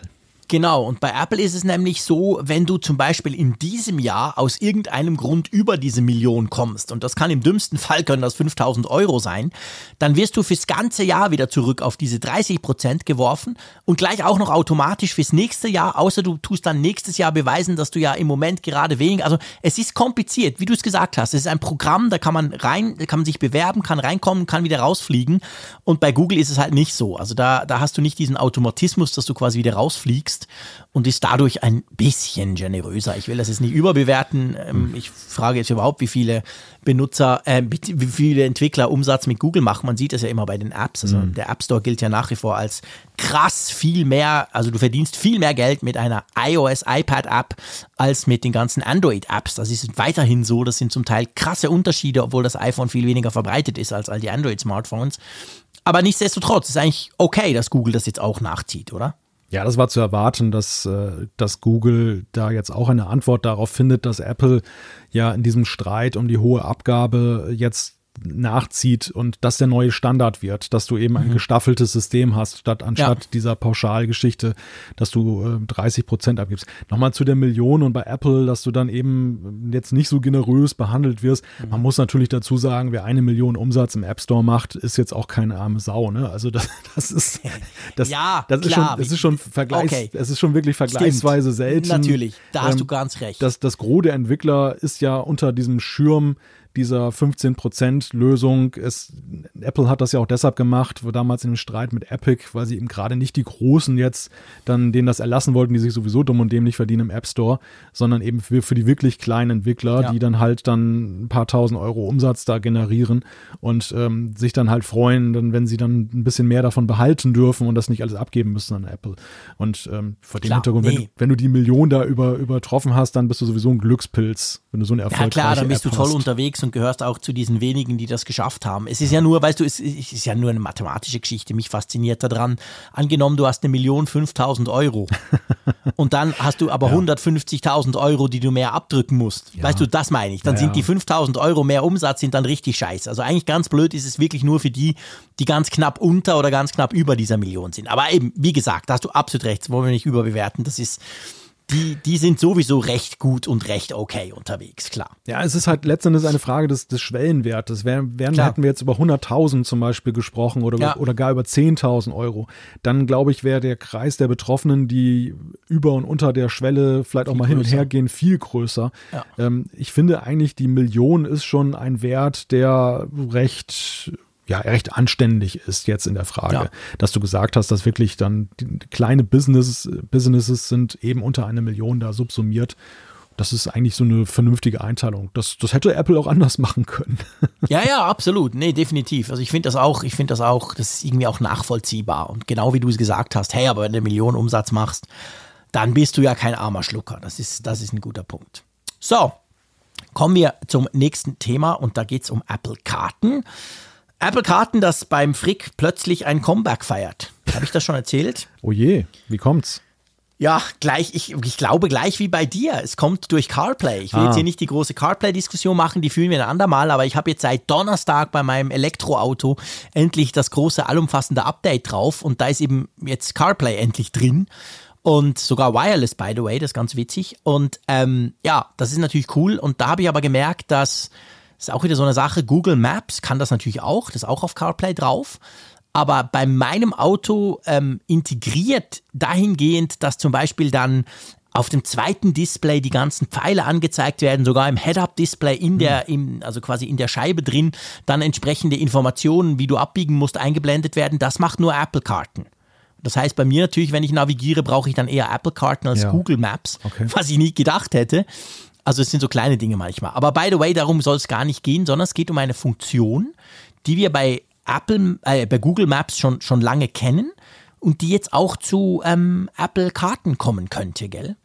Genau, 0.53 0.83
und 0.83 0.99
bei 0.99 1.09
Apple 1.09 1.41
ist 1.41 1.55
es 1.55 1.63
nämlich 1.63 2.03
so, 2.03 2.39
wenn 2.43 2.67
du 2.67 2.77
zum 2.77 2.95
Beispiel 2.95 3.33
in 3.33 3.57
diesem 3.57 3.97
Jahr 3.97 4.37
aus 4.37 4.61
irgendeinem 4.61 5.17
Grund 5.17 5.47
über 5.47 5.77
diese 5.77 6.01
Million 6.01 6.51
kommst, 6.51 6.91
und 6.91 7.03
das 7.03 7.15
kann 7.15 7.31
im 7.31 7.41
dümmsten 7.41 7.79
Fall 7.79 8.03
können 8.03 8.21
das 8.21 8.35
5000 8.35 8.85
Euro 8.85 9.17
sein, 9.17 9.51
dann 9.97 10.15
wirst 10.15 10.37
du 10.37 10.43
fürs 10.43 10.67
ganze 10.67 11.03
Jahr 11.03 11.31
wieder 11.31 11.49
zurück 11.49 11.81
auf 11.81 11.97
diese 11.97 12.19
30 12.19 12.61
Prozent 12.61 13.07
geworfen 13.07 13.57
und 13.85 13.97
gleich 13.97 14.23
auch 14.23 14.37
noch 14.37 14.51
automatisch 14.51 15.15
fürs 15.15 15.33
nächste 15.33 15.67
Jahr, 15.67 15.97
außer 15.97 16.21
du 16.21 16.37
tust 16.37 16.67
dann 16.67 16.81
nächstes 16.81 17.17
Jahr 17.17 17.31
beweisen, 17.31 17.75
dass 17.75 17.89
du 17.89 17.97
ja 17.97 18.13
im 18.13 18.27
Moment 18.27 18.61
gerade 18.61 18.99
weniger, 18.99 19.25
also 19.25 19.39
es 19.63 19.79
ist 19.79 19.95
kompliziert, 19.95 20.59
wie 20.59 20.65
du 20.65 20.73
es 20.73 20.83
gesagt 20.83 21.17
hast, 21.17 21.33
es 21.33 21.41
ist 21.41 21.47
ein 21.47 21.57
Programm, 21.57 22.11
da 22.11 22.19
kann 22.19 22.35
man 22.35 22.53
rein, 22.53 22.95
da 22.99 23.07
kann 23.07 23.21
man 23.21 23.25
sich 23.25 23.39
bewerben, 23.39 23.81
kann 23.81 23.97
reinkommen, 23.97 24.45
kann 24.45 24.63
wieder 24.63 24.81
rausfliegen. 24.81 25.41
Und 25.83 25.99
bei 25.99 26.11
Google 26.11 26.37
ist 26.37 26.51
es 26.51 26.59
halt 26.59 26.75
nicht 26.75 26.93
so, 26.93 27.17
also 27.17 27.33
da, 27.33 27.65
da 27.65 27.79
hast 27.79 27.97
du 27.97 28.03
nicht 28.03 28.19
diesen 28.19 28.37
Automatismus, 28.37 29.13
dass 29.13 29.25
du 29.25 29.33
quasi 29.33 29.57
wieder 29.57 29.73
rausfliegst, 29.73 30.42
wächst 30.43 30.47
und 30.91 31.07
ist 31.07 31.23
dadurch 31.23 31.63
ein 31.63 31.83
bisschen 31.91 32.55
generöser. 32.55 33.17
Ich 33.17 33.27
will 33.27 33.37
das 33.37 33.47
jetzt 33.47 33.61
nicht 33.61 33.73
überbewerten. 33.73 34.55
Ähm, 34.59 34.89
hm. 34.89 34.95
Ich 34.95 35.09
frage 35.09 35.57
jetzt 35.57 35.69
überhaupt, 35.69 36.01
wie 36.01 36.07
viele 36.07 36.43
Benutzer, 36.85 37.41
äh, 37.45 37.63
wie 37.67 38.05
viele 38.05 38.43
Entwickler 38.43 38.91
Umsatz 38.91 39.25
mit 39.25 39.39
Google 39.39 39.61
machen. 39.61 39.87
Man 39.87 39.97
sieht 39.97 40.13
das 40.13 40.21
ja 40.21 40.29
immer 40.29 40.45
bei 40.45 40.57
den 40.57 40.71
Apps. 40.71 41.03
Also 41.03 41.17
mhm. 41.17 41.33
der 41.33 41.49
App 41.49 41.63
Store 41.63 41.81
gilt 41.81 42.01
ja 42.01 42.09
nach 42.09 42.29
wie 42.29 42.35
vor 42.35 42.55
als 42.57 42.81
krass 43.17 43.71
viel 43.71 44.05
mehr, 44.05 44.47
also 44.51 44.69
du 44.69 44.79
verdienst 44.79 45.15
viel 45.15 45.39
mehr 45.39 45.53
Geld 45.53 45.83
mit 45.83 45.97
einer 45.97 46.25
iOS 46.37 46.83
iPad 46.87 47.25
App 47.27 47.55
als 47.97 48.27
mit 48.27 48.43
den 48.43 48.51
ganzen 48.51 48.83
Android 48.83 49.27
Apps. 49.29 49.55
Das 49.55 49.71
ist 49.71 49.97
weiterhin 49.97 50.43
so. 50.43 50.63
Das 50.63 50.77
sind 50.77 50.91
zum 50.91 51.05
Teil 51.05 51.27
krasse 51.33 51.69
Unterschiede, 51.69 52.23
obwohl 52.23 52.43
das 52.43 52.55
iPhone 52.55 52.89
viel 52.89 53.07
weniger 53.07 53.31
verbreitet 53.31 53.77
ist 53.77 53.93
als 53.93 54.09
all 54.09 54.19
die 54.19 54.29
Android 54.29 54.59
Smartphones. 54.59 55.17
Aber 55.85 56.01
nichtsdestotrotz 56.01 56.69
ist 56.69 56.77
eigentlich 56.77 57.11
okay, 57.17 57.53
dass 57.53 57.69
Google 57.69 57.93
das 57.93 58.05
jetzt 58.05 58.19
auch 58.19 58.41
nachzieht, 58.41 58.93
oder? 58.93 59.15
Ja, 59.53 59.63
das 59.63 59.77
war 59.77 59.87
zu 59.87 59.99
erwarten, 59.99 60.49
dass, 60.49 60.87
äh, 60.87 61.27
dass 61.37 61.61
Google 61.61 62.25
da 62.31 62.49
jetzt 62.49 62.71
auch 62.71 62.89
eine 62.89 63.05
Antwort 63.05 63.45
darauf 63.45 63.69
findet, 63.69 64.07
dass 64.07 64.19
Apple 64.19 64.63
ja 65.11 65.31
in 65.31 65.43
diesem 65.43 65.63
Streit 65.63 66.17
um 66.17 66.27
die 66.27 66.39
hohe 66.39 66.65
Abgabe 66.65 67.53
jetzt 67.55 67.99
nachzieht 68.21 69.09
und 69.11 69.37
das 69.41 69.57
der 69.57 69.67
neue 69.67 69.91
Standard 69.91 70.41
wird, 70.41 70.73
dass 70.73 70.85
du 70.85 70.97
eben 70.97 71.17
ein 71.17 71.29
mhm. 71.29 71.33
gestaffeltes 71.33 71.91
System 71.91 72.35
hast, 72.35 72.59
statt 72.59 72.83
anstatt 72.83 73.23
ja. 73.23 73.29
dieser 73.33 73.55
Pauschalgeschichte, 73.55 74.53
dass 74.95 75.11
du 75.11 75.59
äh, 75.61 75.65
30 75.65 76.05
Prozent 76.05 76.39
abgibst. 76.39 76.65
Nochmal 76.89 77.13
zu 77.13 77.23
der 77.23 77.35
Million 77.35 77.81
und 77.81 77.93
bei 77.93 78.03
Apple, 78.03 78.45
dass 78.45 78.61
du 78.61 78.71
dann 78.71 78.87
eben 78.87 79.71
jetzt 79.73 79.93
nicht 79.93 80.09
so 80.09 80.19
generös 80.19 80.75
behandelt 80.75 81.23
wirst. 81.23 81.43
Mhm. 81.63 81.69
Man 81.71 81.81
muss 81.81 81.97
natürlich 81.97 82.29
dazu 82.29 82.57
sagen, 82.57 82.91
wer 82.91 83.03
eine 83.03 83.21
Million 83.21 83.57
Umsatz 83.57 83.95
im 83.95 84.03
App 84.03 84.21
Store 84.21 84.43
macht, 84.43 84.75
ist 84.75 84.97
jetzt 84.97 85.13
auch 85.13 85.27
keine 85.27 85.57
arme 85.57 85.79
Sau. 85.79 86.11
Ne? 86.11 86.29
Also 86.29 86.51
das, 86.51 86.69
das 86.95 87.11
ist, 87.11 87.41
das, 87.95 88.09
ja, 88.09 88.45
das 88.47 88.61
ist 88.65 88.73
schon, 88.73 88.87
das 88.97 89.11
ist 89.11 89.19
schon 89.19 89.37
Vergleichs, 89.37 89.91
okay. 89.91 90.09
es 90.13 90.29
ist 90.29 90.39
schon 90.39 90.53
wirklich 90.53 90.77
vergleichsweise 90.77 91.51
Stimmt. 91.51 91.57
selten. 91.57 91.87
Natürlich, 91.89 92.35
da 92.51 92.63
hast 92.63 92.73
ähm, 92.73 92.79
du 92.79 92.85
ganz 92.85 93.21
recht. 93.21 93.41
Das, 93.41 93.59
das 93.59 93.77
Gros 93.77 94.03
der 94.03 94.13
Entwickler 94.13 94.75
ist 94.81 95.01
ja 95.01 95.17
unter 95.17 95.51
diesem 95.51 95.79
Schirm 95.79 96.35
dieser 96.75 97.09
15%-Lösung. 97.09 98.75
Apple 99.61 99.89
hat 99.89 100.01
das 100.01 100.11
ja 100.11 100.19
auch 100.19 100.25
deshalb 100.25 100.55
gemacht, 100.55 101.03
damals 101.11 101.43
in 101.43 101.51
dem 101.51 101.55
Streit 101.55 101.93
mit 101.93 102.11
Epic, 102.11 102.45
weil 102.53 102.65
sie 102.65 102.77
eben 102.77 102.87
gerade 102.87 103.15
nicht 103.15 103.35
die 103.35 103.43
Großen 103.43 103.97
jetzt 103.97 104.31
dann 104.65 104.91
denen 104.91 105.05
das 105.05 105.19
erlassen 105.19 105.53
wollten, 105.53 105.73
die 105.73 105.79
sich 105.79 105.93
sowieso 105.93 106.23
dumm 106.23 106.39
und 106.39 106.51
dämlich 106.51 106.75
verdienen 106.75 107.01
im 107.01 107.09
App 107.09 107.27
Store, 107.27 107.59
sondern 107.91 108.21
eben 108.21 108.39
für, 108.41 108.61
für 108.61 108.75
die 108.75 108.85
wirklich 108.85 109.19
kleinen 109.19 109.51
Entwickler, 109.51 110.01
ja. 110.01 110.11
die 110.11 110.19
dann 110.19 110.39
halt 110.39 110.67
dann 110.67 111.23
ein 111.23 111.29
paar 111.29 111.47
tausend 111.47 111.79
Euro 111.79 112.07
Umsatz 112.07 112.45
da 112.45 112.57
generieren 112.57 113.23
und 113.61 113.93
ähm, 113.95 114.33
sich 114.35 114.53
dann 114.53 114.69
halt 114.69 114.83
freuen, 114.83 115.33
dann, 115.33 115.53
wenn 115.53 115.67
sie 115.67 115.77
dann 115.77 116.09
ein 116.13 116.23
bisschen 116.23 116.47
mehr 116.47 116.61
davon 116.61 116.87
behalten 116.87 117.33
dürfen 117.33 117.67
und 117.67 117.75
das 117.75 117.89
nicht 117.89 118.01
alles 118.01 118.15
abgeben 118.15 118.51
müssen 118.51 118.75
an 118.75 118.85
Apple. 118.85 119.15
Und 119.57 119.89
ähm, 119.91 120.15
vor 120.21 120.39
dem 120.39 120.47
Klar, 120.47 120.57
Hintergrund, 120.57 120.85
nee. 120.85 120.91
wenn, 120.91 121.03
du, 121.03 121.09
wenn 121.17 121.29
du 121.29 121.35
die 121.35 121.47
Million 121.47 121.89
da 121.89 122.03
über, 122.03 122.35
übertroffen 122.35 122.95
hast, 122.95 123.15
dann 123.15 123.27
bist 123.27 123.41
du 123.41 123.45
sowieso 123.45 123.69
ein 123.69 123.77
Glückspilz, 123.77 124.63
wenn 124.71 124.79
du 124.79 124.85
so 124.85 124.93
eine 124.93 125.03
erfolgreiche 125.03 125.39
Ja 125.39 125.43
klar, 125.43 125.55
dann 125.55 125.67
bist 125.67 125.85
App 125.85 125.91
du 125.91 125.97
toll 125.97 126.07
hast. 126.07 126.15
unterwegs 126.15 126.62
und 126.63 126.71
gehörst 126.71 127.03
auch 127.03 127.17
zu 127.17 127.33
diesen 127.33 127.61
wenigen, 127.61 127.97
die 127.97 128.05
das 128.05 128.25
geschafft 128.25 128.65
haben. 128.65 128.87
Es 128.87 129.01
ist 129.01 129.11
ja 129.11 129.21
nur, 129.21 129.41
weißt 129.41 129.59
du, 129.59 129.65
es 129.65 129.79
ist 129.79 130.25
ja 130.25 130.35
nur 130.35 130.49
eine 130.49 130.59
mathematische 130.59 131.19
Geschichte. 131.19 131.53
Mich 131.53 131.69
fasziniert 131.69 132.23
daran. 132.23 132.57
Angenommen, 132.91 133.37
du 133.37 133.45
hast 133.45 133.63
eine 133.63 133.71
Million 133.71 134.07
5000 134.07 134.69
Euro 134.69 135.07
und 135.95 136.13
dann 136.13 136.33
hast 136.37 136.61
du 136.61 136.71
aber 136.71 136.89
ja. 136.89 136.97
150.000 136.97 137.97
Euro, 137.97 138.27
die 138.27 138.39
du 138.39 138.51
mehr 138.51 138.73
abdrücken 138.73 139.17
musst. 139.17 139.53
Ja. 139.55 139.63
Weißt 139.63 139.79
du, 139.79 139.87
das 139.87 140.11
meine 140.11 140.33
ich. 140.33 140.41
Dann 140.41 140.55
ja, 140.55 140.61
sind 140.61 140.75
die 140.75 140.83
5000 140.83 141.37
Euro 141.37 141.63
mehr 141.63 141.83
Umsatz 141.83 142.19
sind 142.19 142.33
dann 142.33 142.45
richtig 142.45 142.77
scheiße. 142.77 143.09
Also 143.09 143.21
eigentlich 143.21 143.45
ganz 143.45 143.69
blöd 143.69 143.93
ist 143.93 144.05
es 144.05 144.19
wirklich 144.19 144.43
nur 144.43 144.59
für 144.59 144.71
die, 144.71 144.95
die 145.39 145.45
ganz 145.45 145.69
knapp 145.69 145.99
unter 145.99 146.37
oder 146.39 146.51
ganz 146.51 146.71
knapp 146.71 146.93
über 146.93 147.15
dieser 147.15 147.37
Million 147.37 147.73
sind. 147.73 147.87
Aber 147.89 148.11
eben, 148.11 148.31
wie 148.35 148.53
gesagt, 148.53 148.89
da 148.89 148.93
hast 148.93 149.05
du 149.05 149.09
absolut 149.09 149.45
recht. 149.45 149.63
Das 149.63 149.69
wollen 149.69 149.85
wir 149.85 149.91
nicht 149.91 150.05
überbewerten. 150.05 150.63
Das 150.63 150.79
ist, 150.79 151.01
die, 151.73 151.95
die 151.95 152.17
sind 152.17 152.39
sowieso 152.39 152.79
recht 152.79 153.19
gut 153.19 153.47
und 153.47 153.67
recht 153.67 153.93
okay 153.93 154.31
unterwegs, 154.31 154.89
klar. 154.89 155.17
Ja, 155.27 155.43
es 155.43 155.55
ist 155.55 155.67
halt 155.67 155.85
letztendlich 155.85 156.27
eine 156.27 156.39
Frage 156.39 156.67
des, 156.67 156.87
des 156.87 157.01
Schwellenwertes. 157.01 157.83
Wären, 157.83 158.17
wären 158.19 158.39
hätten 158.39 158.63
wir 158.63 158.69
jetzt 158.69 158.81
über 158.81 158.93
100.000 158.93 159.63
zum 159.63 159.79
Beispiel 159.79 160.13
gesprochen 160.13 160.63
oder, 160.63 160.77
ja. 160.77 160.95
oder 160.97 161.13
gar 161.13 161.31
über 161.31 161.41
10.000 161.41 162.13
Euro, 162.13 162.47
dann 162.83 163.07
glaube 163.07 163.31
ich, 163.31 163.43
wäre 163.43 163.59
der 163.59 163.75
Kreis 163.75 164.17
der 164.17 164.27
Betroffenen, 164.27 164.87
die 164.87 165.33
über 165.67 165.93
und 165.93 166.05
unter 166.05 166.33
der 166.33 166.49
Schwelle 166.49 167.03
vielleicht 167.03 167.29
auch 167.29 167.35
mal 167.35 167.47
hin 167.47 167.57
und 167.57 167.71
her 167.71 167.85
gehen, 167.85 168.07
viel 168.07 168.37
größer. 168.37 168.91
Ja. 169.11 169.25
Ähm, 169.37 169.65
ich 169.73 169.91
finde 169.91 170.23
eigentlich, 170.23 170.55
die 170.55 170.67
Million 170.67 171.25
ist 171.25 171.43
schon 171.43 171.75
ein 171.75 172.01
Wert, 172.01 172.51
der 172.51 173.07
recht 173.29 174.11
ja 174.47 174.59
recht 174.59 174.93
anständig 174.93 175.55
ist 175.67 175.87
jetzt 175.87 176.07
in 176.07 176.15
der 176.15 176.25
Frage, 176.25 176.55
ja. 176.55 176.69
dass 176.97 177.11
du 177.11 177.19
gesagt 177.19 177.55
hast, 177.55 177.71
dass 177.71 177.85
wirklich 177.85 178.17
dann 178.17 178.49
kleine 178.91 179.23
Business, 179.23 179.89
Businesses 180.11 180.67
sind 180.67 180.95
eben 181.01 181.23
unter 181.23 181.45
eine 181.47 181.61
Million 181.61 181.99
da 181.99 182.13
subsumiert. 182.13 182.75
Das 183.35 183.51
ist 183.51 183.67
eigentlich 183.67 183.95
so 183.95 184.03
eine 184.03 184.27
vernünftige 184.27 184.81
Einteilung. 184.81 185.31
Das, 185.33 185.57
das 185.57 185.73
hätte 185.73 185.95
Apple 185.95 186.19
auch 186.19 186.27
anders 186.27 186.57
machen 186.57 186.85
können. 186.85 187.17
Ja, 187.69 187.81
ja, 187.81 188.05
absolut. 188.05 188.55
Nee, 188.55 188.73
definitiv. 188.73 189.29
Also 189.29 189.41
ich 189.41 189.49
finde 189.49 189.67
das 189.67 189.77
auch, 189.77 190.03
ich 190.03 190.15
finde 190.15 190.33
das 190.33 190.41
auch, 190.41 190.73
das 190.73 190.95
ist 190.95 191.05
irgendwie 191.05 191.27
auch 191.27 191.39
nachvollziehbar. 191.39 192.29
Und 192.29 192.45
genau 192.45 192.73
wie 192.73 192.81
du 192.81 192.89
es 192.89 192.97
gesagt 192.97 193.37
hast, 193.37 193.53
hey, 193.53 193.67
aber 193.67 193.83
wenn 193.83 193.93
du 193.93 193.97
eine 193.97 194.03
Million 194.03 194.35
Umsatz 194.35 194.73
machst, 194.73 195.07
dann 195.71 195.93
bist 195.93 196.17
du 196.17 196.21
ja 196.21 196.35
kein 196.35 196.55
armer 196.55 196.83
Schlucker. 196.83 197.19
Das 197.21 197.39
ist, 197.39 197.65
das 197.65 197.81
ist 197.81 197.93
ein 197.93 198.01
guter 198.01 198.23
Punkt. 198.23 198.63
So, 198.99 199.31
kommen 200.13 200.35
wir 200.35 200.55
zum 200.67 200.89
nächsten 200.91 201.39
Thema 201.39 201.71
und 201.71 201.97
da 201.97 202.03
geht 202.03 202.23
es 202.23 202.29
um 202.29 202.43
Apple 202.47 202.75
Karten. 202.83 203.43
Apple 204.23 204.41
Karten, 204.41 204.79
das 204.79 205.03
beim 205.03 205.33
Frick 205.33 205.71
plötzlich 205.75 206.25
ein 206.25 206.41
Comeback 206.41 206.85
feiert. 206.85 207.33
Habe 207.53 207.65
ich 207.65 207.71
das 207.71 207.83
schon 207.83 207.95
erzählt? 207.95 208.47
Oh 208.61 208.71
je, 208.71 209.03
wie 209.27 209.35
kommt's? 209.35 209.81
Ja, 210.37 210.61
gleich, 210.79 211.13
ich, 211.13 211.33
ich 211.33 211.57
glaube 211.57 211.89
gleich 211.89 212.19
wie 212.19 212.29
bei 212.29 212.45
dir. 212.45 212.79
Es 212.81 212.95
kommt 212.95 213.33
durch 213.33 213.49
CarPlay. 213.49 213.99
Ich 213.99 214.13
will 214.13 214.21
ah. 214.21 214.25
jetzt 214.27 214.35
hier 214.35 214.45
nicht 214.45 214.61
die 214.61 214.65
große 214.65 214.93
CarPlay-Diskussion 214.93 215.75
machen, 215.75 216.01
die 216.01 216.09
fühlen 216.09 216.29
wir 216.29 216.41
ein 216.41 216.49
andermal, 216.49 216.89
aber 216.91 217.05
ich 217.05 217.17
habe 217.17 217.31
jetzt 217.31 217.41
seit 217.41 217.69
Donnerstag 217.69 218.31
bei 218.31 218.43
meinem 218.43 218.71
Elektroauto 218.71 219.57
endlich 219.93 220.31
das 220.31 220.51
große 220.51 220.87
allumfassende 220.87 221.43
Update 221.43 221.91
drauf 221.91 222.21
und 222.21 222.39
da 222.39 222.47
ist 222.47 222.61
eben 222.61 222.87
jetzt 223.05 223.35
CarPlay 223.35 223.75
endlich 223.75 224.13
drin. 224.13 224.47
Und 225.01 225.37
sogar 225.37 225.73
wireless, 225.73 226.15
by 226.15 226.31
the 226.33 226.43
way, 226.43 226.59
das 226.59 226.69
ist 226.69 226.73
ganz 226.73 226.95
witzig. 226.95 227.35
Und 227.43 227.81
ähm, 227.89 228.35
ja, 228.45 228.69
das 228.77 228.93
ist 228.93 228.99
natürlich 228.99 229.35
cool. 229.35 229.57
Und 229.57 229.81
da 229.81 229.87
habe 229.87 230.01
ich 230.01 230.07
aber 230.07 230.21
gemerkt, 230.21 230.71
dass 230.71 231.09
ist 231.67 231.73
auch 231.73 231.83
wieder 231.83 231.95
so 231.95 232.03
eine 232.03 232.13
Sache. 232.13 232.43
Google 232.43 232.75
Maps 232.75 233.21
kann 233.21 233.39
das 233.39 233.51
natürlich 233.51 233.81
auch, 233.81 234.07
das 234.07 234.17
ist 234.17 234.25
auch 234.25 234.43
auf 234.43 234.55
CarPlay 234.55 234.93
drauf. 234.93 235.39
Aber 235.93 236.23
bei 236.23 236.45
meinem 236.45 236.93
Auto 236.93 237.61
ähm, 237.65 238.01
integriert 238.07 239.03
dahingehend, 239.13 240.01
dass 240.01 240.17
zum 240.17 240.31
Beispiel 240.31 240.71
dann 240.71 241.05
auf 241.53 241.69
dem 241.69 241.83
zweiten 241.83 242.33
Display 242.33 242.81
die 242.81 242.89
ganzen 242.89 243.27
Pfeile 243.27 243.65
angezeigt 243.65 244.23
werden, 244.23 244.43
sogar 244.43 244.67
im 244.67 244.75
Head-Up-Display 244.75 245.55
in 245.55 245.77
der, 245.77 246.07
hm. 246.07 246.13
im, 246.13 246.43
also 246.43 246.61
quasi 246.61 246.85
in 246.85 246.97
der 246.97 247.07
Scheibe 247.07 247.43
drin, 247.43 247.73
dann 248.07 248.23
entsprechende 248.23 248.75
Informationen, 248.75 249.59
wie 249.59 249.67
du 249.67 249.77
abbiegen 249.77 250.15
musst, 250.15 250.37
eingeblendet 250.37 250.95
werden. 250.95 251.19
Das 251.19 251.37
macht 251.37 251.59
nur 251.59 251.75
Apple-Karten. 251.75 252.47
Das 253.03 253.17
heißt, 253.17 253.35
bei 253.35 253.45
mir 253.45 253.63
natürlich, 253.63 253.91
wenn 253.91 254.03
ich 254.03 254.13
navigiere, 254.13 254.63
brauche 254.63 254.89
ich 254.89 254.95
dann 254.95 255.07
eher 255.07 255.31
Apple-Karten 255.31 255.87
als 255.87 256.03
ja. 256.03 256.11
Google 256.11 256.37
Maps, 256.37 256.79
okay. 256.83 257.05
was 257.13 257.29
ich 257.29 257.37
nie 257.37 257.53
gedacht 257.53 257.93
hätte. 257.93 258.25
Also 258.85 259.01
es 259.01 259.11
sind 259.11 259.21
so 259.21 259.27
kleine 259.27 259.57
Dinge 259.57 259.77
manchmal. 259.77 260.11
Aber 260.13 260.31
by 260.31 260.47
the 260.51 260.59
way, 260.59 260.73
darum 260.73 261.01
soll 261.01 261.15
es 261.15 261.27
gar 261.27 261.45
nicht 261.45 261.63
gehen, 261.63 261.85
sondern 261.85 262.03
es 262.03 262.13
geht 262.13 262.29
um 262.29 262.37
eine 262.37 262.53
Funktion, 262.53 263.33
die 263.85 263.97
wir 263.97 264.11
bei 264.11 264.43
Apple, 264.65 265.19
äh, 265.23 265.45
bei 265.45 265.57
Google 265.57 265.87
Maps 265.87 266.17
schon, 266.17 266.41
schon 266.41 266.61
lange 266.61 266.87
kennen 266.87 267.31
und 267.79 268.01
die 268.01 268.09
jetzt 268.09 268.33
auch 268.33 268.57
zu 268.57 269.01
ähm, 269.05 269.49
Apple 269.57 269.91
Karten 269.91 270.37
kommen 270.37 270.69
könnte, 270.69 271.09
gell? 271.09 271.35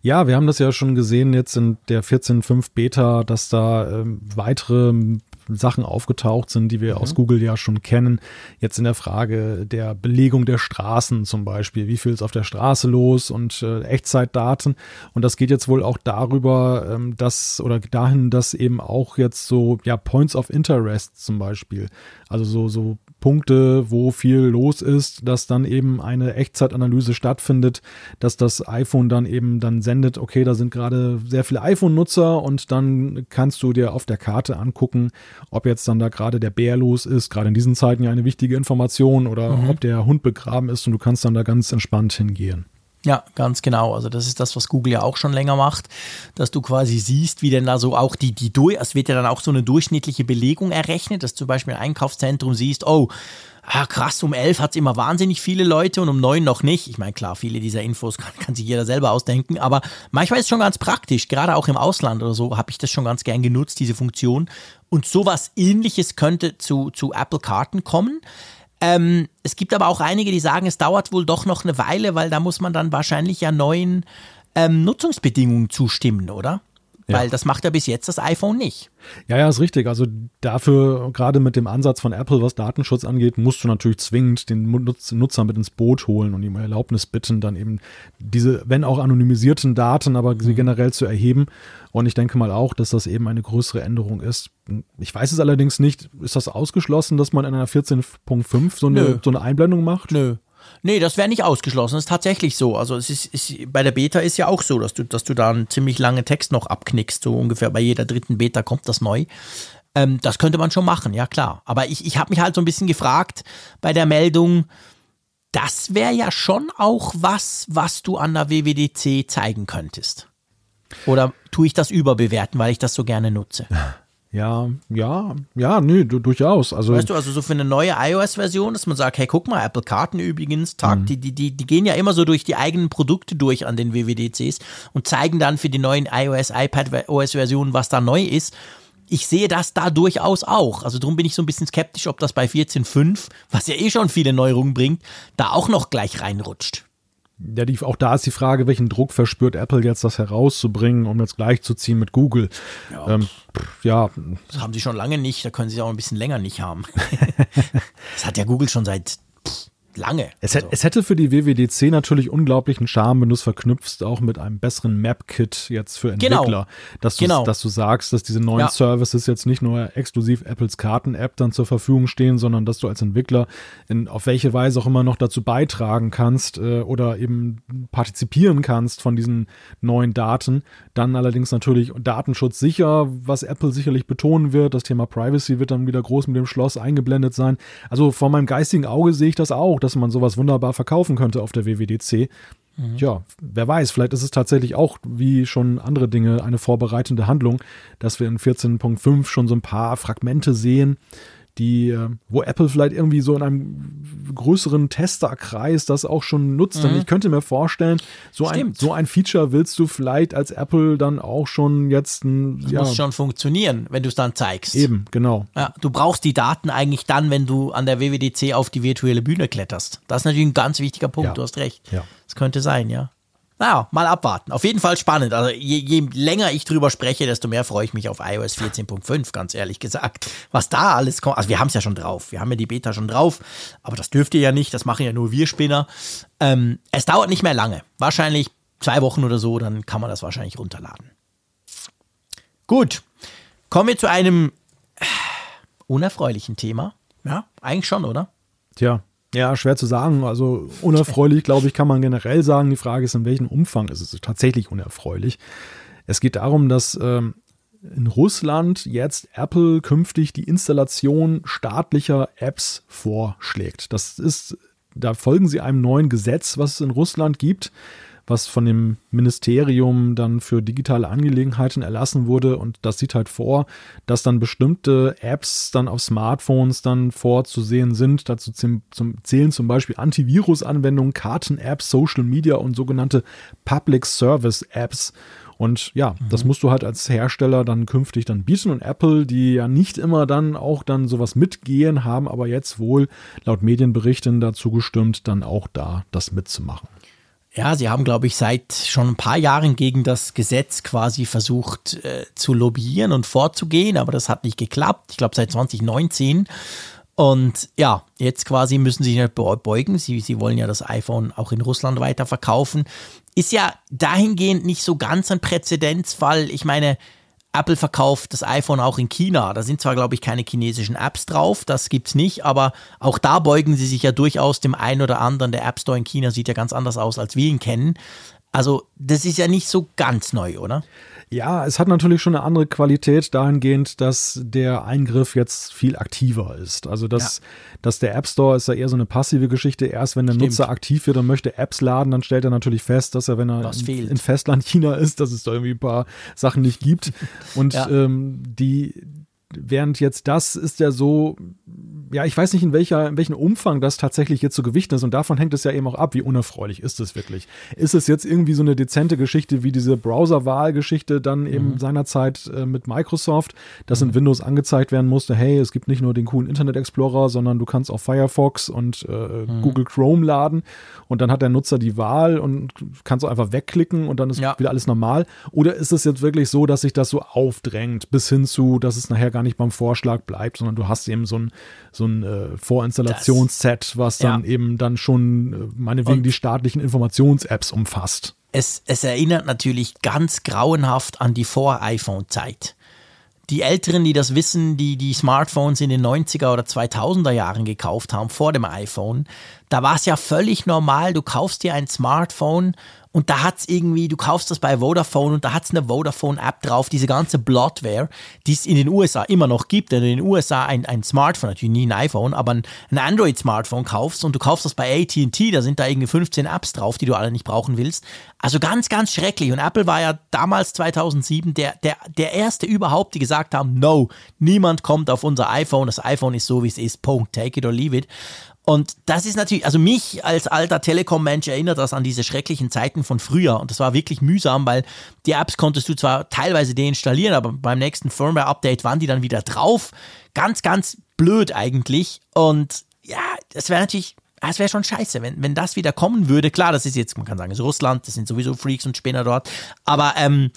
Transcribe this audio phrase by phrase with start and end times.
[0.00, 4.20] Ja, wir haben das ja schon gesehen jetzt in der 14.5 Beta, dass da ähm,
[4.34, 4.94] weitere
[5.56, 7.02] Sachen aufgetaucht sind, die wir mhm.
[7.02, 8.20] aus Google ja schon kennen.
[8.60, 11.86] Jetzt in der Frage der Belegung der Straßen zum Beispiel.
[11.86, 14.76] Wie viel ist auf der Straße los und äh, Echtzeitdaten.
[15.14, 19.46] Und das geht jetzt wohl auch darüber, ähm, dass oder dahin, dass eben auch jetzt
[19.46, 21.88] so, ja, Points of Interest zum Beispiel.
[22.28, 27.82] Also so, so Punkte, wo viel los ist, dass dann eben eine Echtzeitanalyse stattfindet,
[28.20, 32.70] dass das iPhone dann eben dann sendet, okay, da sind gerade sehr viele iPhone-Nutzer und
[32.70, 35.10] dann kannst du dir auf der Karte angucken,
[35.50, 38.24] ob jetzt dann da gerade der Bär los ist, gerade in diesen Zeiten ja eine
[38.24, 39.70] wichtige Information oder mhm.
[39.70, 42.66] ob der Hund begraben ist und du kannst dann da ganz entspannt hingehen.
[43.04, 43.94] Ja, ganz genau.
[43.94, 45.88] Also das ist das, was Google ja auch schon länger macht,
[46.34, 49.14] dass du quasi siehst, wie denn da so auch die, die durch, es wird ja
[49.14, 53.08] dann auch so eine durchschnittliche Belegung errechnet, dass zum Beispiel ein Einkaufszentrum siehst, oh,
[53.62, 56.88] ah, krass, um elf hat es immer wahnsinnig viele Leute und um neun noch nicht.
[56.88, 59.80] Ich meine, klar, viele dieser Infos kann, kann sich jeder selber ausdenken, aber
[60.10, 62.90] manchmal ist es schon ganz praktisch, gerade auch im Ausland oder so, habe ich das
[62.90, 64.50] schon ganz gern genutzt, diese Funktion.
[64.88, 68.20] Und sowas ähnliches könnte zu, zu Apple Karten kommen.
[68.80, 72.14] Ähm, es gibt aber auch einige, die sagen, es dauert wohl doch noch eine Weile,
[72.14, 74.04] weil da muss man dann wahrscheinlich ja neuen
[74.54, 76.60] ähm, Nutzungsbedingungen zustimmen, oder?
[77.10, 77.18] Ja.
[77.18, 78.90] Weil das macht ja bis jetzt das iPhone nicht.
[79.28, 79.86] Ja, ja, ist richtig.
[79.86, 80.04] Also
[80.42, 84.70] dafür, gerade mit dem Ansatz von Apple, was Datenschutz angeht, musst du natürlich zwingend den
[84.70, 87.80] Nutzer mit ins Boot holen und ihm Erlaubnis bitten, dann eben
[88.18, 90.56] diese, wenn auch anonymisierten Daten, aber sie mhm.
[90.56, 91.46] generell zu erheben.
[91.92, 94.50] Und ich denke mal auch, dass das eben eine größere Änderung ist.
[94.98, 96.10] Ich weiß es allerdings nicht.
[96.20, 100.12] Ist das ausgeschlossen, dass man in einer 14.5 so eine, so eine Einblendung macht?
[100.12, 100.36] Nö.
[100.82, 101.96] Nee, das wäre nicht ausgeschlossen.
[101.96, 102.76] Das ist tatsächlich so.
[102.76, 105.34] Also es ist, ist, bei der Beta ist ja auch so, dass du, dass du
[105.34, 107.22] da einen ziemlich langen Text noch abknickst.
[107.22, 109.26] So ungefähr bei jeder dritten Beta kommt das neu.
[109.94, 111.62] Ähm, das könnte man schon machen, ja klar.
[111.64, 113.42] Aber ich, ich habe mich halt so ein bisschen gefragt
[113.80, 114.66] bei der Meldung,
[115.52, 120.28] das wäre ja schon auch was, was du an der WWDC zeigen könntest.
[121.06, 123.66] Oder tue ich das überbewerten, weil ich das so gerne nutze?
[124.30, 126.74] Ja, ja, ja, nö, du, durchaus.
[126.74, 129.64] Also, weißt du, also so für eine neue iOS-Version, dass man sagt, hey, guck mal,
[129.64, 131.06] Apple Karten übrigens, Tag, mhm.
[131.06, 133.94] die, die, die, die gehen ja immer so durch die eigenen Produkte durch an den
[133.94, 134.58] WWDCs
[134.92, 138.54] und zeigen dann für die neuen iOS, iPad OS-Versionen, was da neu ist.
[139.08, 140.82] Ich sehe das da durchaus auch.
[140.82, 143.90] Also darum bin ich so ein bisschen skeptisch, ob das bei 14.5, was ja eh
[143.90, 145.00] schon viele Neuerungen bringt,
[145.38, 146.84] da auch noch gleich reinrutscht.
[147.38, 151.20] Ja, die, auch da ist die Frage, welchen Druck verspürt Apple jetzt, das herauszubringen, um
[151.20, 152.48] jetzt gleichzuziehen mit Google.
[152.90, 153.28] Ja, ähm,
[153.82, 154.10] ja.
[154.48, 156.82] Das haben sie schon lange nicht, da können sie auch ein bisschen länger nicht haben.
[158.14, 159.18] das hat ja Google schon seit
[159.96, 160.30] lange.
[160.40, 160.68] Es, also.
[160.70, 164.58] es, hätte für die WWDC natürlich unglaublichen Charme, wenn du es verknüpfst auch mit einem
[164.58, 166.44] besseren Map-Kit jetzt für Entwickler.
[166.44, 166.66] Genau.
[167.00, 167.44] Dass, du, genau.
[167.44, 168.70] dass du sagst, dass diese neuen ja.
[168.70, 173.02] Services jetzt nicht nur exklusiv Apples Karten-App dann zur Verfügung stehen, sondern dass du als
[173.02, 173.46] Entwickler
[173.88, 179.02] in, auf welche Weise auch immer noch dazu beitragen kannst äh, oder eben partizipieren kannst
[179.02, 179.48] von diesen
[179.80, 180.62] neuen Daten.
[180.98, 184.74] Dann allerdings natürlich Datenschutz sicher, was Apple sicherlich betonen wird.
[184.74, 187.56] Das Thema Privacy wird dann wieder groß mit dem Schloss eingeblendet sein.
[187.88, 191.40] Also vor meinem geistigen Auge sehe ich das auch, dass man sowas wunderbar verkaufen könnte
[191.40, 192.28] auf der WWDC.
[192.76, 192.96] Mhm.
[192.96, 197.62] Ja, wer weiß, vielleicht ist es tatsächlich auch wie schon andere Dinge eine vorbereitende Handlung,
[198.00, 200.96] dass wir in 14.5 schon so ein paar Fragmente sehen,
[201.58, 204.04] die, äh, wo Apple vielleicht irgendwie so in einem
[204.34, 206.82] größeren Testerkreis das auch schon nutzt.
[206.82, 206.90] Mhm.
[206.90, 210.98] Und ich könnte mir vorstellen, so ein, so ein Feature willst du vielleicht als Apple
[210.98, 212.60] dann auch schon jetzt ein.
[212.62, 214.74] Das ja, muss schon funktionieren, wenn du es dann zeigst.
[214.74, 215.46] Eben, genau.
[215.56, 219.22] Ja, du brauchst die Daten eigentlich dann, wenn du an der WWDC auf die virtuelle
[219.22, 220.00] Bühne kletterst.
[220.06, 221.34] Das ist natürlich ein ganz wichtiger Punkt, ja.
[221.34, 221.90] du hast recht.
[221.90, 222.04] Ja.
[222.26, 223.10] Das könnte sein, ja.
[223.58, 224.52] Naja, mal abwarten.
[224.52, 225.32] Auf jeden Fall spannend.
[225.32, 229.32] Also je, je länger ich drüber spreche, desto mehr freue ich mich auf iOS 14.5,
[229.32, 230.30] ganz ehrlich gesagt.
[230.52, 231.38] Was da alles kommt.
[231.38, 232.30] Also wir haben es ja schon drauf.
[232.30, 233.40] Wir haben ja die Beta schon drauf.
[233.82, 234.72] Aber das dürft ihr ja nicht.
[234.72, 235.88] Das machen ja nur wir Spinner.
[236.38, 237.82] Ähm, es dauert nicht mehr lange.
[237.98, 238.48] Wahrscheinlich
[238.78, 239.58] zwei Wochen oder so.
[239.58, 241.10] Dann kann man das wahrscheinlich runterladen.
[242.68, 243.02] Gut.
[243.70, 244.52] Kommen wir zu einem
[244.96, 245.04] äh,
[245.88, 246.94] unerfreulichen Thema.
[247.24, 248.28] Ja, eigentlich schon, oder?
[248.76, 249.02] Tja,
[249.34, 250.24] ja, schwer zu sagen.
[250.24, 252.70] Also unerfreulich, glaube ich, kann man generell sagen.
[252.70, 255.38] Die Frage ist, in welchem Umfang ist es tatsächlich unerfreulich.
[256.06, 257.34] Es geht darum, dass ähm,
[257.82, 263.92] in Russland jetzt Apple künftig die Installation staatlicher Apps vorschlägt.
[263.92, 264.56] Das ist,
[264.94, 267.70] da folgen sie einem neuen Gesetz, was es in Russland gibt
[268.28, 272.58] was von dem Ministerium dann für digitale Angelegenheiten erlassen wurde.
[272.58, 273.66] Und das sieht halt vor,
[274.06, 278.28] dass dann bestimmte Apps dann auf Smartphones dann vorzusehen sind.
[278.28, 283.24] Dazu zählen zum Beispiel Antivirus-Anwendungen, Karten-Apps, Social Media und sogenannte
[283.64, 285.12] Public Service Apps.
[285.58, 286.28] Und ja, mhm.
[286.30, 288.70] das musst du halt als Hersteller dann künftig dann bieten.
[288.70, 293.08] Und Apple, die ja nicht immer dann auch dann sowas mitgehen, haben aber jetzt wohl
[293.44, 296.88] laut Medienberichten dazu gestimmt, dann auch da das mitzumachen.
[297.54, 301.94] Ja, sie haben, glaube ich, seit schon ein paar Jahren gegen das Gesetz quasi versucht
[302.04, 305.10] äh, zu lobbyieren und vorzugehen, aber das hat nicht geklappt.
[305.12, 306.46] Ich glaube, seit 2019.
[307.14, 309.98] Und ja, jetzt quasi müssen sie sich nicht beugen.
[309.98, 312.84] Sie, sie wollen ja das iPhone auch in Russland weiterverkaufen.
[313.34, 316.48] Ist ja dahingehend nicht so ganz ein Präzedenzfall.
[316.50, 316.96] Ich meine,
[317.52, 319.52] Apple verkauft das iPhone auch in China.
[319.54, 323.18] Da sind zwar, glaube ich, keine chinesischen Apps drauf, das gibt es nicht, aber auch
[323.18, 325.52] da beugen sie sich ja durchaus dem einen oder anderen.
[325.52, 327.94] Der App Store in China sieht ja ganz anders aus, als wir ihn kennen.
[328.52, 330.82] Also, das ist ja nicht so ganz neu, oder?
[331.30, 336.56] Ja, es hat natürlich schon eine andere Qualität dahingehend, dass der Eingriff jetzt viel aktiver
[336.56, 336.86] ist.
[336.86, 337.44] Also dass, ja.
[337.82, 339.86] dass der App Store ist ja eher so eine passive Geschichte.
[339.86, 340.50] Erst wenn der Stimmt.
[340.50, 343.50] Nutzer aktiv wird und möchte Apps laden, dann stellt er natürlich fest, dass er, wenn
[343.50, 347.12] er in, in, Festland China ist, dass es da irgendwie ein paar Sachen nicht gibt.
[347.54, 347.88] Und ja.
[347.90, 348.94] ähm, die,
[349.56, 351.36] während jetzt das ist ja so,
[352.12, 355.04] ja, ich weiß nicht, in, welcher, in welchem Umfang das tatsächlich jetzt so gewichten ist.
[355.04, 357.48] Und davon hängt es ja eben auch ab, wie unerfreulich ist es wirklich.
[357.76, 361.78] Ist es jetzt irgendwie so eine dezente Geschichte wie diese Browser-Wahl-Geschichte dann eben mhm.
[361.78, 363.54] seinerzeit äh, mit Microsoft,
[363.86, 364.08] dass mhm.
[364.08, 367.58] in Windows angezeigt werden musste, hey, es gibt nicht nur den coolen Internet Explorer, sondern
[367.58, 369.62] du kannst auch Firefox und äh, mhm.
[369.62, 370.62] Google Chrome laden.
[371.08, 372.72] Und dann hat der Nutzer die Wahl und
[373.04, 374.58] kannst auch einfach wegklicken und dann ist ja.
[374.58, 375.26] wieder alles normal.
[375.52, 378.96] Oder ist es jetzt wirklich so, dass sich das so aufdrängt, bis hin zu, dass
[378.96, 381.52] es nachher gar nicht beim Vorschlag bleibt, sondern du hast eben so ein
[381.92, 384.50] so ein äh, Vorinstallationsset, was dann ja.
[384.50, 388.34] eben dann schon äh, meinetwegen Und die staatlichen Informations-Apps umfasst.
[388.50, 392.74] Es, es erinnert natürlich ganz grauenhaft an die Vor-iPhone-Zeit.
[393.50, 398.12] Die Älteren, die das wissen, die die Smartphones in den 90er oder 2000er Jahren gekauft
[398.12, 399.26] haben, vor dem iPhone,
[399.68, 402.74] da war es ja völlig normal, du kaufst dir ein Smartphone
[403.12, 405.84] und da hat es irgendwie, du kaufst das bei Vodafone und da hat es eine
[405.84, 408.08] Vodafone-App drauf, diese ganze Bloodware,
[408.46, 409.92] die es in den USA immer noch gibt.
[409.92, 412.98] Wenn du in den USA ein, ein Smartphone, natürlich nie ein iPhone, aber ein, ein
[412.98, 416.98] Android-Smartphone kaufst und du kaufst das bei AT&T, da sind da irgendwie 15 Apps drauf,
[416.98, 418.04] die du alle nicht brauchen willst.
[418.38, 419.52] Also ganz, ganz schrecklich.
[419.52, 424.08] Und Apple war ja damals 2007 der, der, der erste überhaupt, die gesagt haben, no,
[424.38, 427.66] niemand kommt auf unser iPhone, das iPhone ist so, wie es ist, Punkt, take it
[427.66, 428.06] or leave it.
[428.68, 433.02] Und das ist natürlich, also mich als alter Telekom-Mensch erinnert das an diese schrecklichen Zeiten
[433.02, 433.58] von früher.
[433.60, 434.84] Und das war wirklich mühsam, weil
[435.24, 439.40] die Apps konntest du zwar teilweise deinstallieren, aber beim nächsten Firmware-Update waren die dann wieder
[439.40, 439.92] drauf.
[440.34, 442.20] Ganz, ganz blöd eigentlich.
[442.34, 443.16] Und ja,
[443.54, 444.16] das wäre natürlich
[444.46, 446.50] es wäre schon scheiße, wenn, wenn das wieder kommen würde.
[446.50, 448.98] Klar, das ist jetzt, man kann sagen, es ist Russland, das sind sowieso Freaks und
[448.98, 449.48] Spinner dort.
[449.86, 450.50] Aber ähm,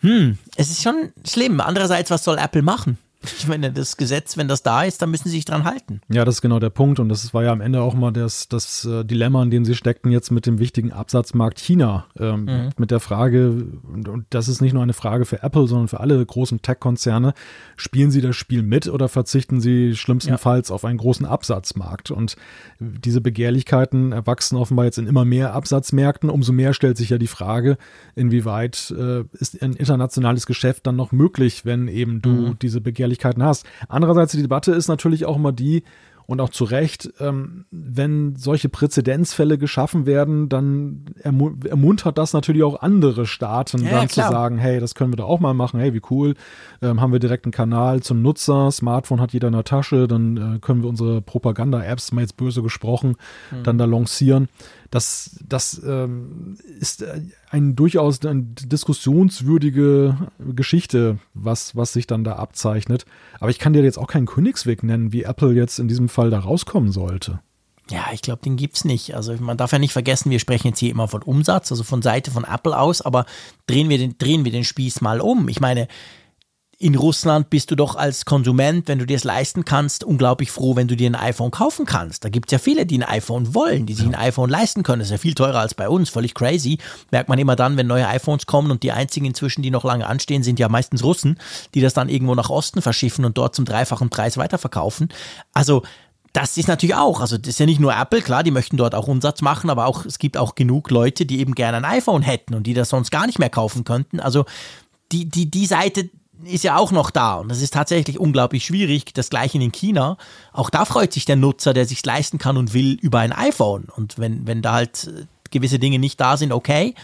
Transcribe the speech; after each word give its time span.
hm, 0.00 0.36
es 0.56 0.70
ist 0.70 0.82
schon 0.82 1.10
schlimm. 1.26 1.62
Andererseits, 1.62 2.10
was 2.10 2.22
soll 2.22 2.36
Apple 2.36 2.60
machen? 2.60 2.98
Ich 3.22 3.48
meine, 3.48 3.72
das 3.72 3.96
Gesetz, 3.96 4.36
wenn 4.36 4.46
das 4.46 4.62
da 4.62 4.84
ist, 4.84 5.02
dann 5.02 5.10
müssen 5.10 5.28
sie 5.28 5.36
sich 5.36 5.44
dran 5.44 5.64
halten. 5.64 6.00
Ja, 6.08 6.24
das 6.24 6.36
ist 6.36 6.42
genau 6.42 6.58
der 6.58 6.70
Punkt. 6.70 7.00
Und 7.00 7.08
das 7.08 7.32
war 7.34 7.42
ja 7.42 7.52
am 7.52 7.60
Ende 7.60 7.80
auch 7.82 7.94
mal 7.94 8.12
das, 8.12 8.48
das 8.48 8.84
äh, 8.84 9.04
Dilemma, 9.04 9.42
in 9.42 9.50
dem 9.50 9.64
sie 9.64 9.74
steckten 9.74 10.12
jetzt 10.12 10.30
mit 10.30 10.46
dem 10.46 10.58
wichtigen 10.58 10.92
Absatzmarkt 10.92 11.58
China. 11.58 12.06
Ähm, 12.18 12.44
mhm. 12.44 12.68
Mit 12.76 12.90
der 12.90 13.00
Frage, 13.00 13.66
und 13.82 14.26
das 14.30 14.48
ist 14.48 14.60
nicht 14.60 14.74
nur 14.74 14.82
eine 14.82 14.92
Frage 14.92 15.24
für 15.24 15.42
Apple, 15.42 15.66
sondern 15.66 15.88
für 15.88 16.00
alle 16.00 16.24
großen 16.24 16.62
Tech-Konzerne, 16.62 17.34
spielen 17.76 18.10
sie 18.10 18.20
das 18.20 18.36
Spiel 18.36 18.62
mit 18.62 18.86
oder 18.86 19.08
verzichten 19.08 19.60
sie 19.60 19.96
schlimmstenfalls 19.96 20.68
ja. 20.68 20.74
auf 20.74 20.84
einen 20.84 20.98
großen 20.98 21.26
Absatzmarkt? 21.26 22.10
Und 22.10 22.36
diese 22.78 23.20
Begehrlichkeiten 23.20 24.12
erwachsen 24.12 24.56
offenbar 24.56 24.84
jetzt 24.84 24.98
in 24.98 25.06
immer 25.06 25.24
mehr 25.24 25.54
Absatzmärkten. 25.54 26.30
Umso 26.30 26.52
mehr 26.52 26.74
stellt 26.74 26.96
sich 26.96 27.10
ja 27.10 27.18
die 27.18 27.26
Frage, 27.26 27.78
inwieweit 28.14 28.94
äh, 28.96 29.24
ist 29.32 29.60
ein 29.62 29.72
internationales 29.72 30.46
Geschäft 30.46 30.86
dann 30.86 30.96
noch 30.96 31.12
möglich, 31.12 31.64
wenn 31.64 31.88
eben 31.88 32.22
du 32.22 32.30
mhm. 32.30 32.58
diese 32.60 32.80
Begehrlichkeiten 32.80 33.05
Möglichkeiten 33.16 33.42
hast. 33.42 33.66
Andererseits 33.88 34.32
die 34.32 34.42
Debatte 34.42 34.72
ist 34.72 34.88
natürlich 34.88 35.24
auch 35.24 35.36
immer 35.36 35.52
die, 35.52 35.82
und 36.28 36.40
auch 36.40 36.48
zu 36.48 36.64
Recht, 36.64 37.08
ähm, 37.20 37.66
wenn 37.70 38.34
solche 38.34 38.68
Präzedenzfälle 38.68 39.58
geschaffen 39.58 40.06
werden, 40.06 40.48
dann 40.48 41.04
ermu 41.22 41.52
ermuntert 41.64 42.18
das 42.18 42.32
natürlich 42.32 42.64
auch 42.64 42.82
andere 42.82 43.26
Staaten 43.26 43.84
ja, 43.84 43.90
dann 43.90 44.02
ja, 44.02 44.08
zu 44.08 44.20
sagen, 44.22 44.58
hey, 44.58 44.80
das 44.80 44.96
können 44.96 45.12
wir 45.12 45.16
da 45.16 45.22
auch 45.22 45.38
mal 45.38 45.54
machen, 45.54 45.78
hey, 45.78 45.94
wie 45.94 46.02
cool, 46.10 46.34
ähm, 46.82 47.00
haben 47.00 47.12
wir 47.12 47.20
direkt 47.20 47.44
einen 47.44 47.52
Kanal 47.52 48.02
zum 48.02 48.22
Nutzer, 48.22 48.72
Smartphone 48.72 49.20
hat 49.20 49.34
jeder 49.34 49.46
in 49.46 49.54
der 49.54 49.62
Tasche, 49.62 50.08
dann 50.08 50.56
äh, 50.56 50.58
können 50.58 50.82
wir 50.82 50.88
unsere 50.88 51.22
Propaganda-Apps, 51.22 52.10
mal 52.10 52.22
jetzt 52.22 52.36
böse 52.36 52.60
gesprochen, 52.60 53.14
mhm. 53.52 53.62
dann 53.62 53.78
da 53.78 53.84
lancieren. 53.84 54.48
Das, 54.96 55.38
das 55.46 55.82
ähm, 55.86 56.56
ist 56.80 57.04
ein 57.50 57.76
durchaus 57.76 58.24
eine 58.24 58.44
diskussionswürdige 58.44 60.16
Geschichte, 60.38 61.18
was, 61.34 61.76
was 61.76 61.92
sich 61.92 62.06
dann 62.06 62.24
da 62.24 62.36
abzeichnet. 62.36 63.04
Aber 63.38 63.50
ich 63.50 63.58
kann 63.58 63.74
dir 63.74 63.82
jetzt 63.82 63.98
auch 63.98 64.06
keinen 64.06 64.24
Königsweg 64.24 64.82
nennen, 64.82 65.12
wie 65.12 65.24
Apple 65.24 65.52
jetzt 65.52 65.78
in 65.80 65.86
diesem 65.86 66.08
Fall 66.08 66.30
da 66.30 66.38
rauskommen 66.38 66.92
sollte. 66.92 67.40
Ja, 67.90 68.06
ich 68.14 68.22
glaube, 68.22 68.40
den 68.42 68.56
gibt 68.56 68.76
es 68.76 68.86
nicht. 68.86 69.14
Also 69.14 69.36
man 69.38 69.58
darf 69.58 69.72
ja 69.72 69.78
nicht 69.78 69.92
vergessen, 69.92 70.30
wir 70.30 70.38
sprechen 70.38 70.68
jetzt 70.68 70.78
hier 70.78 70.92
immer 70.92 71.08
von 71.08 71.20
Umsatz, 71.20 71.70
also 71.70 71.84
von 71.84 72.00
Seite 72.00 72.30
von 72.30 72.44
Apple 72.44 72.74
aus, 72.74 73.02
aber 73.02 73.26
drehen 73.66 73.90
wir 73.90 73.98
den, 73.98 74.16
drehen 74.16 74.46
wir 74.46 74.52
den 74.52 74.64
Spieß 74.64 75.02
mal 75.02 75.20
um. 75.20 75.50
Ich 75.50 75.60
meine, 75.60 75.88
in 76.78 76.94
Russland 76.94 77.48
bist 77.48 77.70
du 77.70 77.74
doch 77.74 77.96
als 77.96 78.26
Konsument, 78.26 78.86
wenn 78.86 78.98
du 78.98 79.06
dir 79.06 79.16
es 79.16 79.24
leisten 79.24 79.64
kannst, 79.64 80.04
unglaublich 80.04 80.50
froh, 80.50 80.76
wenn 80.76 80.88
du 80.88 80.96
dir 80.96 81.08
ein 81.08 81.14
iPhone 81.14 81.50
kaufen 81.50 81.86
kannst. 81.86 82.22
Da 82.24 82.28
gibt 82.28 82.48
es 82.48 82.52
ja 82.52 82.58
viele, 82.58 82.84
die 82.84 82.98
ein 82.98 83.02
iPhone 83.02 83.54
wollen, 83.54 83.86
die 83.86 83.94
sich 83.94 84.04
ein 84.04 84.14
iPhone 84.14 84.50
leisten 84.50 84.82
können. 84.82 84.98
Das 84.98 85.08
ist 85.08 85.12
ja 85.12 85.18
viel 85.18 85.34
teurer 85.34 85.60
als 85.60 85.72
bei 85.72 85.88
uns, 85.88 86.10
völlig 86.10 86.34
crazy. 86.34 86.78
Merkt 87.10 87.30
man 87.30 87.38
immer 87.38 87.56
dann, 87.56 87.78
wenn 87.78 87.86
neue 87.86 88.06
iPhones 88.06 88.44
kommen 88.44 88.70
und 88.70 88.82
die 88.82 88.92
einzigen 88.92 89.24
inzwischen, 89.24 89.62
die 89.62 89.70
noch 89.70 89.84
lange 89.84 90.06
anstehen, 90.06 90.42
sind 90.42 90.58
ja 90.58 90.68
meistens 90.68 91.02
Russen, 91.02 91.38
die 91.74 91.80
das 91.80 91.94
dann 91.94 92.10
irgendwo 92.10 92.34
nach 92.34 92.50
Osten 92.50 92.82
verschiffen 92.82 93.24
und 93.24 93.38
dort 93.38 93.54
zum 93.54 93.64
dreifachen 93.64 94.10
Preis 94.10 94.36
weiterverkaufen. 94.36 95.08
Also 95.54 95.82
das 96.34 96.58
ist 96.58 96.68
natürlich 96.68 96.94
auch, 96.94 97.22
also 97.22 97.38
das 97.38 97.48
ist 97.48 97.58
ja 97.58 97.64
nicht 97.64 97.80
nur 97.80 97.96
Apple, 97.96 98.20
klar, 98.20 98.42
die 98.42 98.50
möchten 98.50 98.76
dort 98.76 98.94
auch 98.94 99.08
Umsatz 99.08 99.40
machen, 99.40 99.70
aber 99.70 99.86
auch 99.86 100.04
es 100.04 100.18
gibt 100.18 100.36
auch 100.36 100.54
genug 100.54 100.90
Leute, 100.90 101.24
die 101.24 101.40
eben 101.40 101.54
gerne 101.54 101.78
ein 101.78 101.86
iPhone 101.86 102.20
hätten 102.20 102.54
und 102.54 102.66
die 102.66 102.74
das 102.74 102.90
sonst 102.90 103.10
gar 103.10 103.26
nicht 103.26 103.38
mehr 103.38 103.48
kaufen 103.48 103.84
könnten. 103.84 104.20
Also 104.20 104.44
die, 105.12 105.24
die, 105.24 105.50
die 105.50 105.64
Seite 105.64 106.10
ist 106.46 106.64
ja 106.64 106.76
auch 106.76 106.92
noch 106.92 107.10
da 107.10 107.34
und 107.36 107.48
das 107.48 107.62
ist 107.62 107.74
tatsächlich 107.74 108.18
unglaublich 108.18 108.64
schwierig. 108.64 109.12
Das 109.14 109.30
gleiche 109.30 109.58
in 109.58 109.72
China. 109.72 110.16
Auch 110.52 110.70
da 110.70 110.84
freut 110.84 111.12
sich 111.12 111.24
der 111.24 111.36
Nutzer, 111.36 111.74
der 111.74 111.86
sich 111.86 112.04
leisten 112.04 112.38
kann 112.38 112.56
und 112.56 112.74
will, 112.74 112.98
über 113.00 113.20
ein 113.20 113.32
iPhone. 113.32 113.84
Und 113.94 114.18
wenn, 114.18 114.46
wenn 114.46 114.62
da 114.62 114.72
halt 114.72 115.06
äh, 115.06 115.24
gewisse 115.50 115.78
Dinge 115.78 115.98
nicht 115.98 116.20
da 116.20 116.36
sind, 116.36 116.52
okay. 116.52 116.94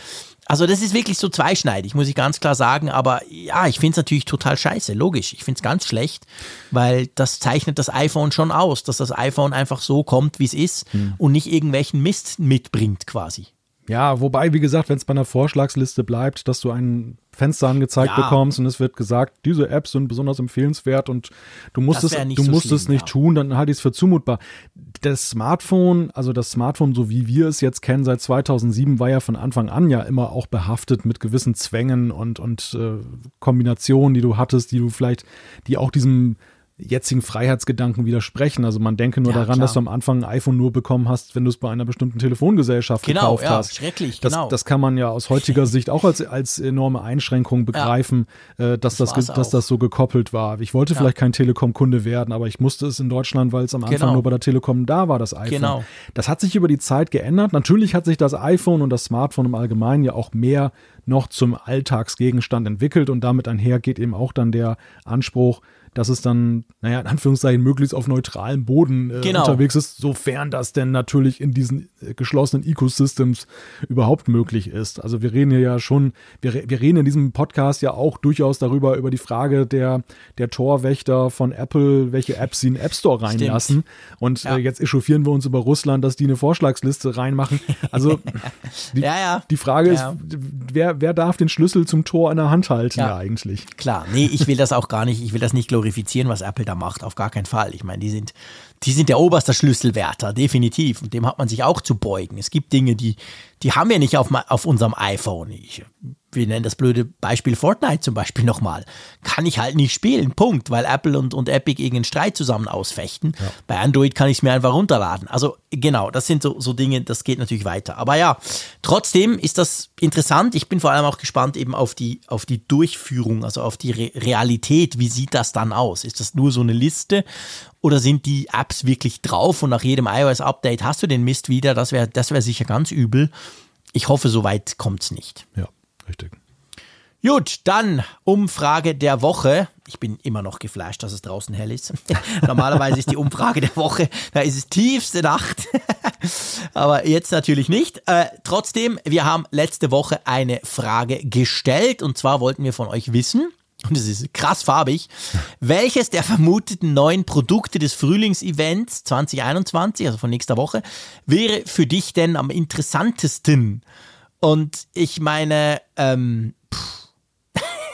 Also 0.47 0.67
das 0.67 0.83
ist 0.83 0.93
wirklich 0.93 1.19
so 1.19 1.29
zweischneidig, 1.29 1.95
muss 1.95 2.09
ich 2.09 2.15
ganz 2.15 2.41
klar 2.41 2.55
sagen. 2.55 2.91
Aber 2.91 3.21
ja, 3.31 3.67
ich 3.69 3.79
finde 3.79 3.93
es 3.93 3.97
natürlich 3.97 4.25
total 4.25 4.57
scheiße, 4.57 4.93
logisch. 4.93 5.33
Ich 5.33 5.45
finde 5.45 5.59
es 5.59 5.63
ganz 5.63 5.87
schlecht, 5.87 6.27
weil 6.71 7.07
das 7.15 7.39
zeichnet 7.39 7.79
das 7.79 7.89
iPhone 7.89 8.33
schon 8.33 8.51
aus, 8.51 8.83
dass 8.83 8.97
das 8.97 9.17
iPhone 9.17 9.53
einfach 9.53 9.81
so 9.81 10.03
kommt, 10.03 10.39
wie 10.39 10.45
es 10.45 10.55
ist 10.55 10.93
hm. 10.93 11.15
und 11.19 11.33
nicht 11.33 11.53
irgendwelchen 11.53 12.03
Mist 12.03 12.39
mitbringt 12.39 13.07
quasi. 13.07 13.47
Ja, 13.89 14.21
wobei, 14.21 14.53
wie 14.53 14.61
gesagt, 14.61 14.89
wenn 14.89 14.97
es 14.97 15.05
bei 15.05 15.13
einer 15.13 15.25
Vorschlagsliste 15.25 16.05
bleibt, 16.05 16.49
dass 16.49 16.61
du 16.61 16.71
ein 16.71 17.19
Fenster 17.35 17.69
angezeigt 17.69 18.13
Ja. 18.17 18.23
bekommst 18.23 18.59
und 18.59 18.67
es 18.67 18.79
wird 18.79 18.95
gesagt, 18.97 19.39
diese 19.47 19.69
Apps 19.71 19.93
sind 19.93 20.09
besonders 20.09 20.39
empfehlenswert 20.39 21.09
und 21.09 21.31
du 21.73 21.81
musst, 21.81 22.05
es, 22.05 22.13
du 22.13 22.43
so 22.43 22.51
musst 22.51 22.71
es 22.71 22.83
schlimm, 22.83 22.95
nicht 22.95 23.09
ja. 23.09 23.13
tun, 23.13 23.35
dann 23.35 23.57
halte 23.57 23.73
ich 23.73 23.79
es 23.79 23.81
für 23.81 23.93
zumutbar. 23.93 24.39
Das 25.01 25.31
Smartphone, 25.31 26.11
also 26.13 26.33
das 26.33 26.51
Smartphone, 26.51 26.95
so 26.95 27.09
wie 27.09 27.27
wir 27.27 27.49
es 27.49 27.61
jetzt 27.63 27.81
kennen, 27.81 28.05
seit 28.05 28.21
2007, 28.21 28.99
war 28.99 29.09
ja 29.09 29.21
von 29.21 29.37
Anfang 29.37 29.71
an 29.71 29.89
ja 29.89 30.01
immer 30.01 30.33
auch 30.33 30.47
behaftet 30.47 31.07
mit 31.07 31.21
gewissen 31.21 31.55
Zwängen 31.55 32.11
und, 32.11 32.39
und 32.39 32.77
äh, 32.79 33.03
Kombinationen, 33.41 34.13
die 34.13 34.21
du 34.21 34.37
hattest, 34.37 34.73
die 34.73 34.79
du 34.79 34.91
vielleicht, 34.91 35.25
die 35.67 35.79
auch 35.79 35.91
diesem 35.91 36.37
jetzigen 36.87 37.23
Freiheitsgedanken 37.23 38.05
widersprechen. 38.07 38.65
Also 38.65 38.79
man 38.81 38.97
denke 38.97 39.21
nur 39.21 39.33
Ja, 39.33 39.39
daran, 39.41 39.55
klar. 39.57 39.65
dass 39.65 39.73
du 39.75 39.79
am 39.81 39.89
Anfang 39.89 40.19
ein 40.25 40.31
iPhone 40.31 40.57
nur 40.57 40.73
bekommen 40.73 41.09
hast, 41.09 41.35
wenn 41.37 41.45
du 41.45 41.51
es 41.51 41.57
bei 41.57 41.71
einer 41.71 41.85
bestimmten 41.85 42.19
Telefongesellschaft 42.19 43.05
Genau, 43.05 43.21
gekauft 43.21 43.45
ja, 43.45 43.51
hast. 43.51 43.75
schrecklich, 43.77 44.21
das, 44.21 44.33
genau. 44.33 44.49
Das 44.49 44.65
kann 44.65 44.81
man 44.81 44.97
ja 44.99 45.09
aus 45.09 45.31
heutiger 45.31 45.67
Sicht 45.67 45.91
auch 45.91 46.05
als, 46.05 46.21
als 46.25 46.59
enorme 46.59 47.03
Einschränkung 47.03 47.65
begreifen, 47.65 48.27
äh, 48.59 48.79
dass, 48.79 48.97
das, 48.97 49.15
ge- 49.15 49.25
dass 49.35 49.51
das 49.51 49.67
so 49.67 49.79
gekoppelt 49.79 50.33
war. 50.33 50.61
Ich 50.61 50.75
wollte 50.75 50.95
vielleicht 50.95 51.17
kein 51.17 51.33
Telekom-Kunde 51.33 52.05
werden, 52.05 52.33
aber 52.33 52.47
ich 52.47 52.61
musste 52.61 52.87
es 52.87 53.01
in 53.01 53.09
Deutschland, 53.09 53.53
weil 53.53 53.65
es 53.65 53.75
am 53.75 53.85
Anfang 53.85 53.99
Genau. 53.99 54.13
nur 54.15 54.23
bei 54.23 54.31
der 54.31 54.41
Telekom 54.41 54.87
da 54.87 55.09
war, 55.09 55.19
das 55.19 55.35
iPhone. 55.35 55.51
Genau. 55.51 55.85
Das 56.15 56.29
hat 56.29 56.41
sich 56.41 56.57
über 56.57 56.69
die 56.69 56.79
Zeit 56.79 57.11
geändert. 57.11 57.53
Natürlich 57.53 57.95
hat 57.95 58.05
sich 58.05 58.17
das 58.17 58.35
iPhone 58.35 58.83
und 58.83 58.91
das 58.91 59.05
Smartphone 59.05 59.47
im 59.47 59.55
Allgemeinen 59.55 60.05
ja 60.05 60.13
auch 60.15 60.33
mehr 60.33 60.73
noch 61.07 61.27
zum 61.29 61.57
Alltagsgegenstand 61.93 62.67
entwickelt 62.67 63.11
und 63.11 63.23
damit 63.23 63.49
einher 63.49 63.81
geht 63.81 63.99
eben 63.99 64.15
auch 64.15 64.33
dann 64.33 64.53
der 64.53 64.77
Anspruch, 65.05 65.61
dass 65.95 66.09
es 66.09 66.23
dann, 66.23 66.65
naja, 66.81 67.01
in 67.01 67.07
Anführungszeichen 67.07 67.63
möglichst 67.63 67.95
auf 67.95 68.09
neutralem 68.09 68.65
Boden 68.65 69.11
äh, 69.11 69.21
Genau. 69.21 69.41
unterwegs 69.41 69.75
ist, 69.75 69.99
sofern 69.99 70.51
das 70.51 70.73
denn 70.73 70.91
natürlich 70.91 71.41
in 71.41 71.53
diesen 71.53 71.89
äh, 72.01 72.15
geschlossenen 72.15 72.67
Ecosystems 72.67 73.47
überhaupt 73.89 74.27
möglich 74.29 74.69
ist. 74.69 75.03
Also 75.03 75.21
wir 75.21 75.33
reden 75.33 75.51
hier 75.51 75.61
ja 75.61 75.79
schon, 75.79 76.13
wir, 76.41 76.55
wir 76.69 76.81
reden 76.81 76.99
in 76.99 77.05
diesem 77.05 77.33
Podcast 77.33 77.83
ja 77.83 77.93
auch 77.93 78.17
durchaus 78.19 78.59
darüber, 78.59 78.97
über 78.97 79.11
die 79.11 79.19
Frage 79.19 79.67
der, 79.67 80.03
der 80.39 80.49
Torwächter 80.49 81.29
von 81.31 81.53
Apple, 81.53 82.13
welche 82.13 82.37
Apps 82.37 82.61
sie 82.61 82.69
in 82.69 82.75
den 82.75 82.83
App 82.83 82.95
Store 82.95 83.21
reinlassen. 83.21 83.85
Und 84.19 84.45
Ja. 84.45 84.57
äh, 84.57 84.61
jetzt 84.61 84.81
echauffieren 84.81 85.27
wir 85.27 85.33
uns 85.33 85.45
über 85.45 85.59
Russland, 85.59 86.03
dass 86.05 86.17
die 86.17 86.25
eine 86.25 86.37
Vorschlagsliste 86.37 87.17
reinmachen. 87.19 87.61
Also 87.91 88.19
die, 88.95 89.01
Ja, 89.01 89.19
ja. 89.19 89.43
die 89.51 89.57
Frage 89.59 89.91
ist, 89.91 90.05
wer, 90.73 91.01
wer 91.03 91.13
darf 91.13 91.37
den 91.37 91.49
Schlüssel 91.51 91.87
zum 91.87 92.05
Tor 92.05 92.31
in 92.31 92.39
der 92.39 92.49
Hand 92.51 92.71
halten 92.71 93.01
eigentlich? 93.01 93.67
Klar, 93.77 94.07
nee, 94.13 94.27
ich 94.33 94.47
will 94.47 94.57
das 94.57 94.73
auch 94.73 94.89
gar 94.89 95.05
nicht, 95.05 95.23
ich 95.23 95.33
will 95.35 95.41
das 95.41 95.53
nicht 95.53 95.69
glorifizieren, 95.69 95.82
was 96.29 96.41
Apple 96.41 96.65
da 96.65 96.75
macht, 96.75 97.05
auf 97.05 97.15
gar 97.15 97.31
keinen 97.31 97.47
Fall. 97.47 97.75
Ich 97.75 97.85
meine, 97.85 97.99
die 97.99 98.11
sind, 98.11 98.33
die 98.85 98.93
sind 98.93 99.09
der 99.09 99.19
oberste 99.19 99.55
Schlüsselwärter, 99.55 100.33
definitiv. 100.33 101.03
Und 101.03 101.13
dem 101.13 101.27
hat 101.27 101.39
man 101.39 101.49
sich 101.49 101.63
auch 101.65 101.81
zu 101.81 101.97
beugen. 101.97 102.39
Es 102.39 102.51
gibt 102.51 102.73
Dinge, 102.73 102.97
die, 102.97 103.17
die 103.63 103.73
haben 103.73 103.91
wir 103.91 103.99
nicht 103.99 104.17
auf, 104.17 104.29
auf 104.49 104.65
unserem 104.65 104.95
iPhone. 104.97 105.51
Ich, 105.51 105.85
wir 106.35 106.47
nennen 106.47 106.63
das 106.63 106.77
blöde 106.77 107.05
Beispiel 107.05 107.57
Fortnite 107.57 108.01
zum 108.01 108.15
Beispiel 108.15 108.45
nochmal. 108.53 108.85
Kann 109.23 109.47
ich 109.47 109.59
halt 109.59 109.75
nicht 109.75 109.93
spielen, 109.93 110.33
Punkt, 110.33 110.71
weil 110.71 110.85
Apple 110.85 111.19
und, 111.19 111.35
und 111.35 111.49
Epic 111.49 111.81
irgendeinen 111.81 112.05
Streit 112.05 112.37
zusammen 112.37 112.69
ausfechten. 112.69 113.35
Bei 113.67 113.79
Android 113.79 114.15
kann 114.15 114.29
ich 114.29 114.39
es 114.39 114.43
mir 114.43 114.53
einfach 114.53 114.73
runterladen. 114.73 115.29
Also 115.29 115.57
genau, 115.71 116.11
das 116.11 116.27
sind 116.27 116.43
so, 116.43 116.61
so 116.61 116.73
Dinge, 116.73 117.03
das 117.03 117.25
geht 117.25 117.39
natürlich 117.39 117.65
weiter. 117.65 117.97
Aber 117.99 118.17
ja, 118.17 118.39
trotzdem 118.83 119.39
ist 119.39 119.59
das 119.59 119.91
interessant. 120.01 120.55
Ich 120.55 120.69
bin 120.69 120.81
vor 120.81 120.91
allem 120.93 121.05
auch 121.05 121.19
gespannt 121.19 121.57
eben 121.57 121.75
auf 121.75 121.95
die, 121.95 122.21
auf 122.27 122.47
die 122.47 122.67
Durchführung, 122.67 123.45
also 123.45 123.63
auf 123.63 123.77
die 123.77 123.91
Re 123.91 124.13
Realität. 124.15 124.99
Wie 124.99 125.09
sieht 125.09 125.35
das 125.35 125.53
dann 125.53 125.73
aus? 125.73 126.05
Ist 126.05 126.21
das 126.21 126.35
nur 126.35 126.53
so 126.53 126.61
eine 126.61 126.73
Liste 126.73 127.25
oder 127.81 127.99
sind 127.99 128.27
die 128.27 128.49
Apps 128.53 128.85
wirklich 128.85 129.23
drauf 129.23 129.63
und 129.63 129.71
nach 129.71 129.83
jedem 129.83 130.07
iOS-Update 130.07 130.83
hast 130.83 131.03
du 131.03 131.07
den 131.07 131.25
Mist 131.25 131.49
wieder? 131.49 131.75
Das 131.75 131.93
wäre 131.93 132.09
das 132.09 132.31
wär 132.31 132.43
sicher 132.43 132.65
ganz 132.65 132.91
übel. 132.91 133.31
Ich 133.93 134.09
hoffe, 134.09 134.29
so 134.29 134.45
weit 134.45 134.79
kommt's 134.79 135.11
nicht. 135.11 135.47
Ja, 135.57 135.69
richtig. 136.13 136.33
Gut, 137.25 137.61
dann 137.65 138.03
Umfrage 138.25 138.97
der 138.97 139.23
Woche. 139.23 139.69
Ich 139.87 140.01
bin 140.01 140.19
immer 140.25 140.43
noch 140.43 140.59
geflasht, 140.59 141.05
dass 141.05 141.13
es 141.13 141.23
draußen 141.23 141.55
hell 141.55 141.71
ist. 141.71 141.93
Normalerweise 142.47 142.99
ist 142.99 143.11
die 143.11 143.17
Umfrage 143.17 143.61
der 143.61 143.75
Woche, 143.77 144.11
da 144.33 144.41
ist 144.41 144.57
es 144.57 144.67
tiefste 144.67 145.23
Nacht. 145.23 145.69
Aber 146.75 147.07
jetzt 147.07 147.31
natürlich 147.31 147.69
nicht. 147.69 148.03
Äh, 148.07 148.27
trotzdem, 148.43 148.99
wir 149.05 149.25
haben 149.25 149.45
letzte 149.53 149.93
Woche 149.93 150.27
eine 150.27 150.61
Frage 150.65 151.21
gestellt 151.23 152.03
und 152.03 152.19
zwar 152.19 152.41
wollten 152.41 152.65
wir 152.65 152.73
von 152.73 152.89
euch 152.89 153.13
wissen, 153.13 153.53
und 153.89 153.97
es 153.97 154.07
ist 154.07 154.35
krass 154.35 154.65
farbig, 154.65 155.09
welches 155.61 156.11
der 156.11 156.25
vermuteten 156.25 156.93
neuen 156.93 157.25
Produkte 157.25 157.79
des 157.79 157.95
Frühlingsevents 157.95 159.05
2021, 159.05 160.07
also 160.07 160.19
von 160.19 160.31
nächster 160.31 160.57
Woche, 160.57 160.83
wäre 161.27 161.63
für 161.67 161.87
dich 161.87 162.13
denn 162.13 162.37
am 162.37 162.51
interessantesten? 162.51 163.83
Und 164.45 164.89
ich 164.93 165.21
meine, 165.21 165.81
ähm, 165.97 166.55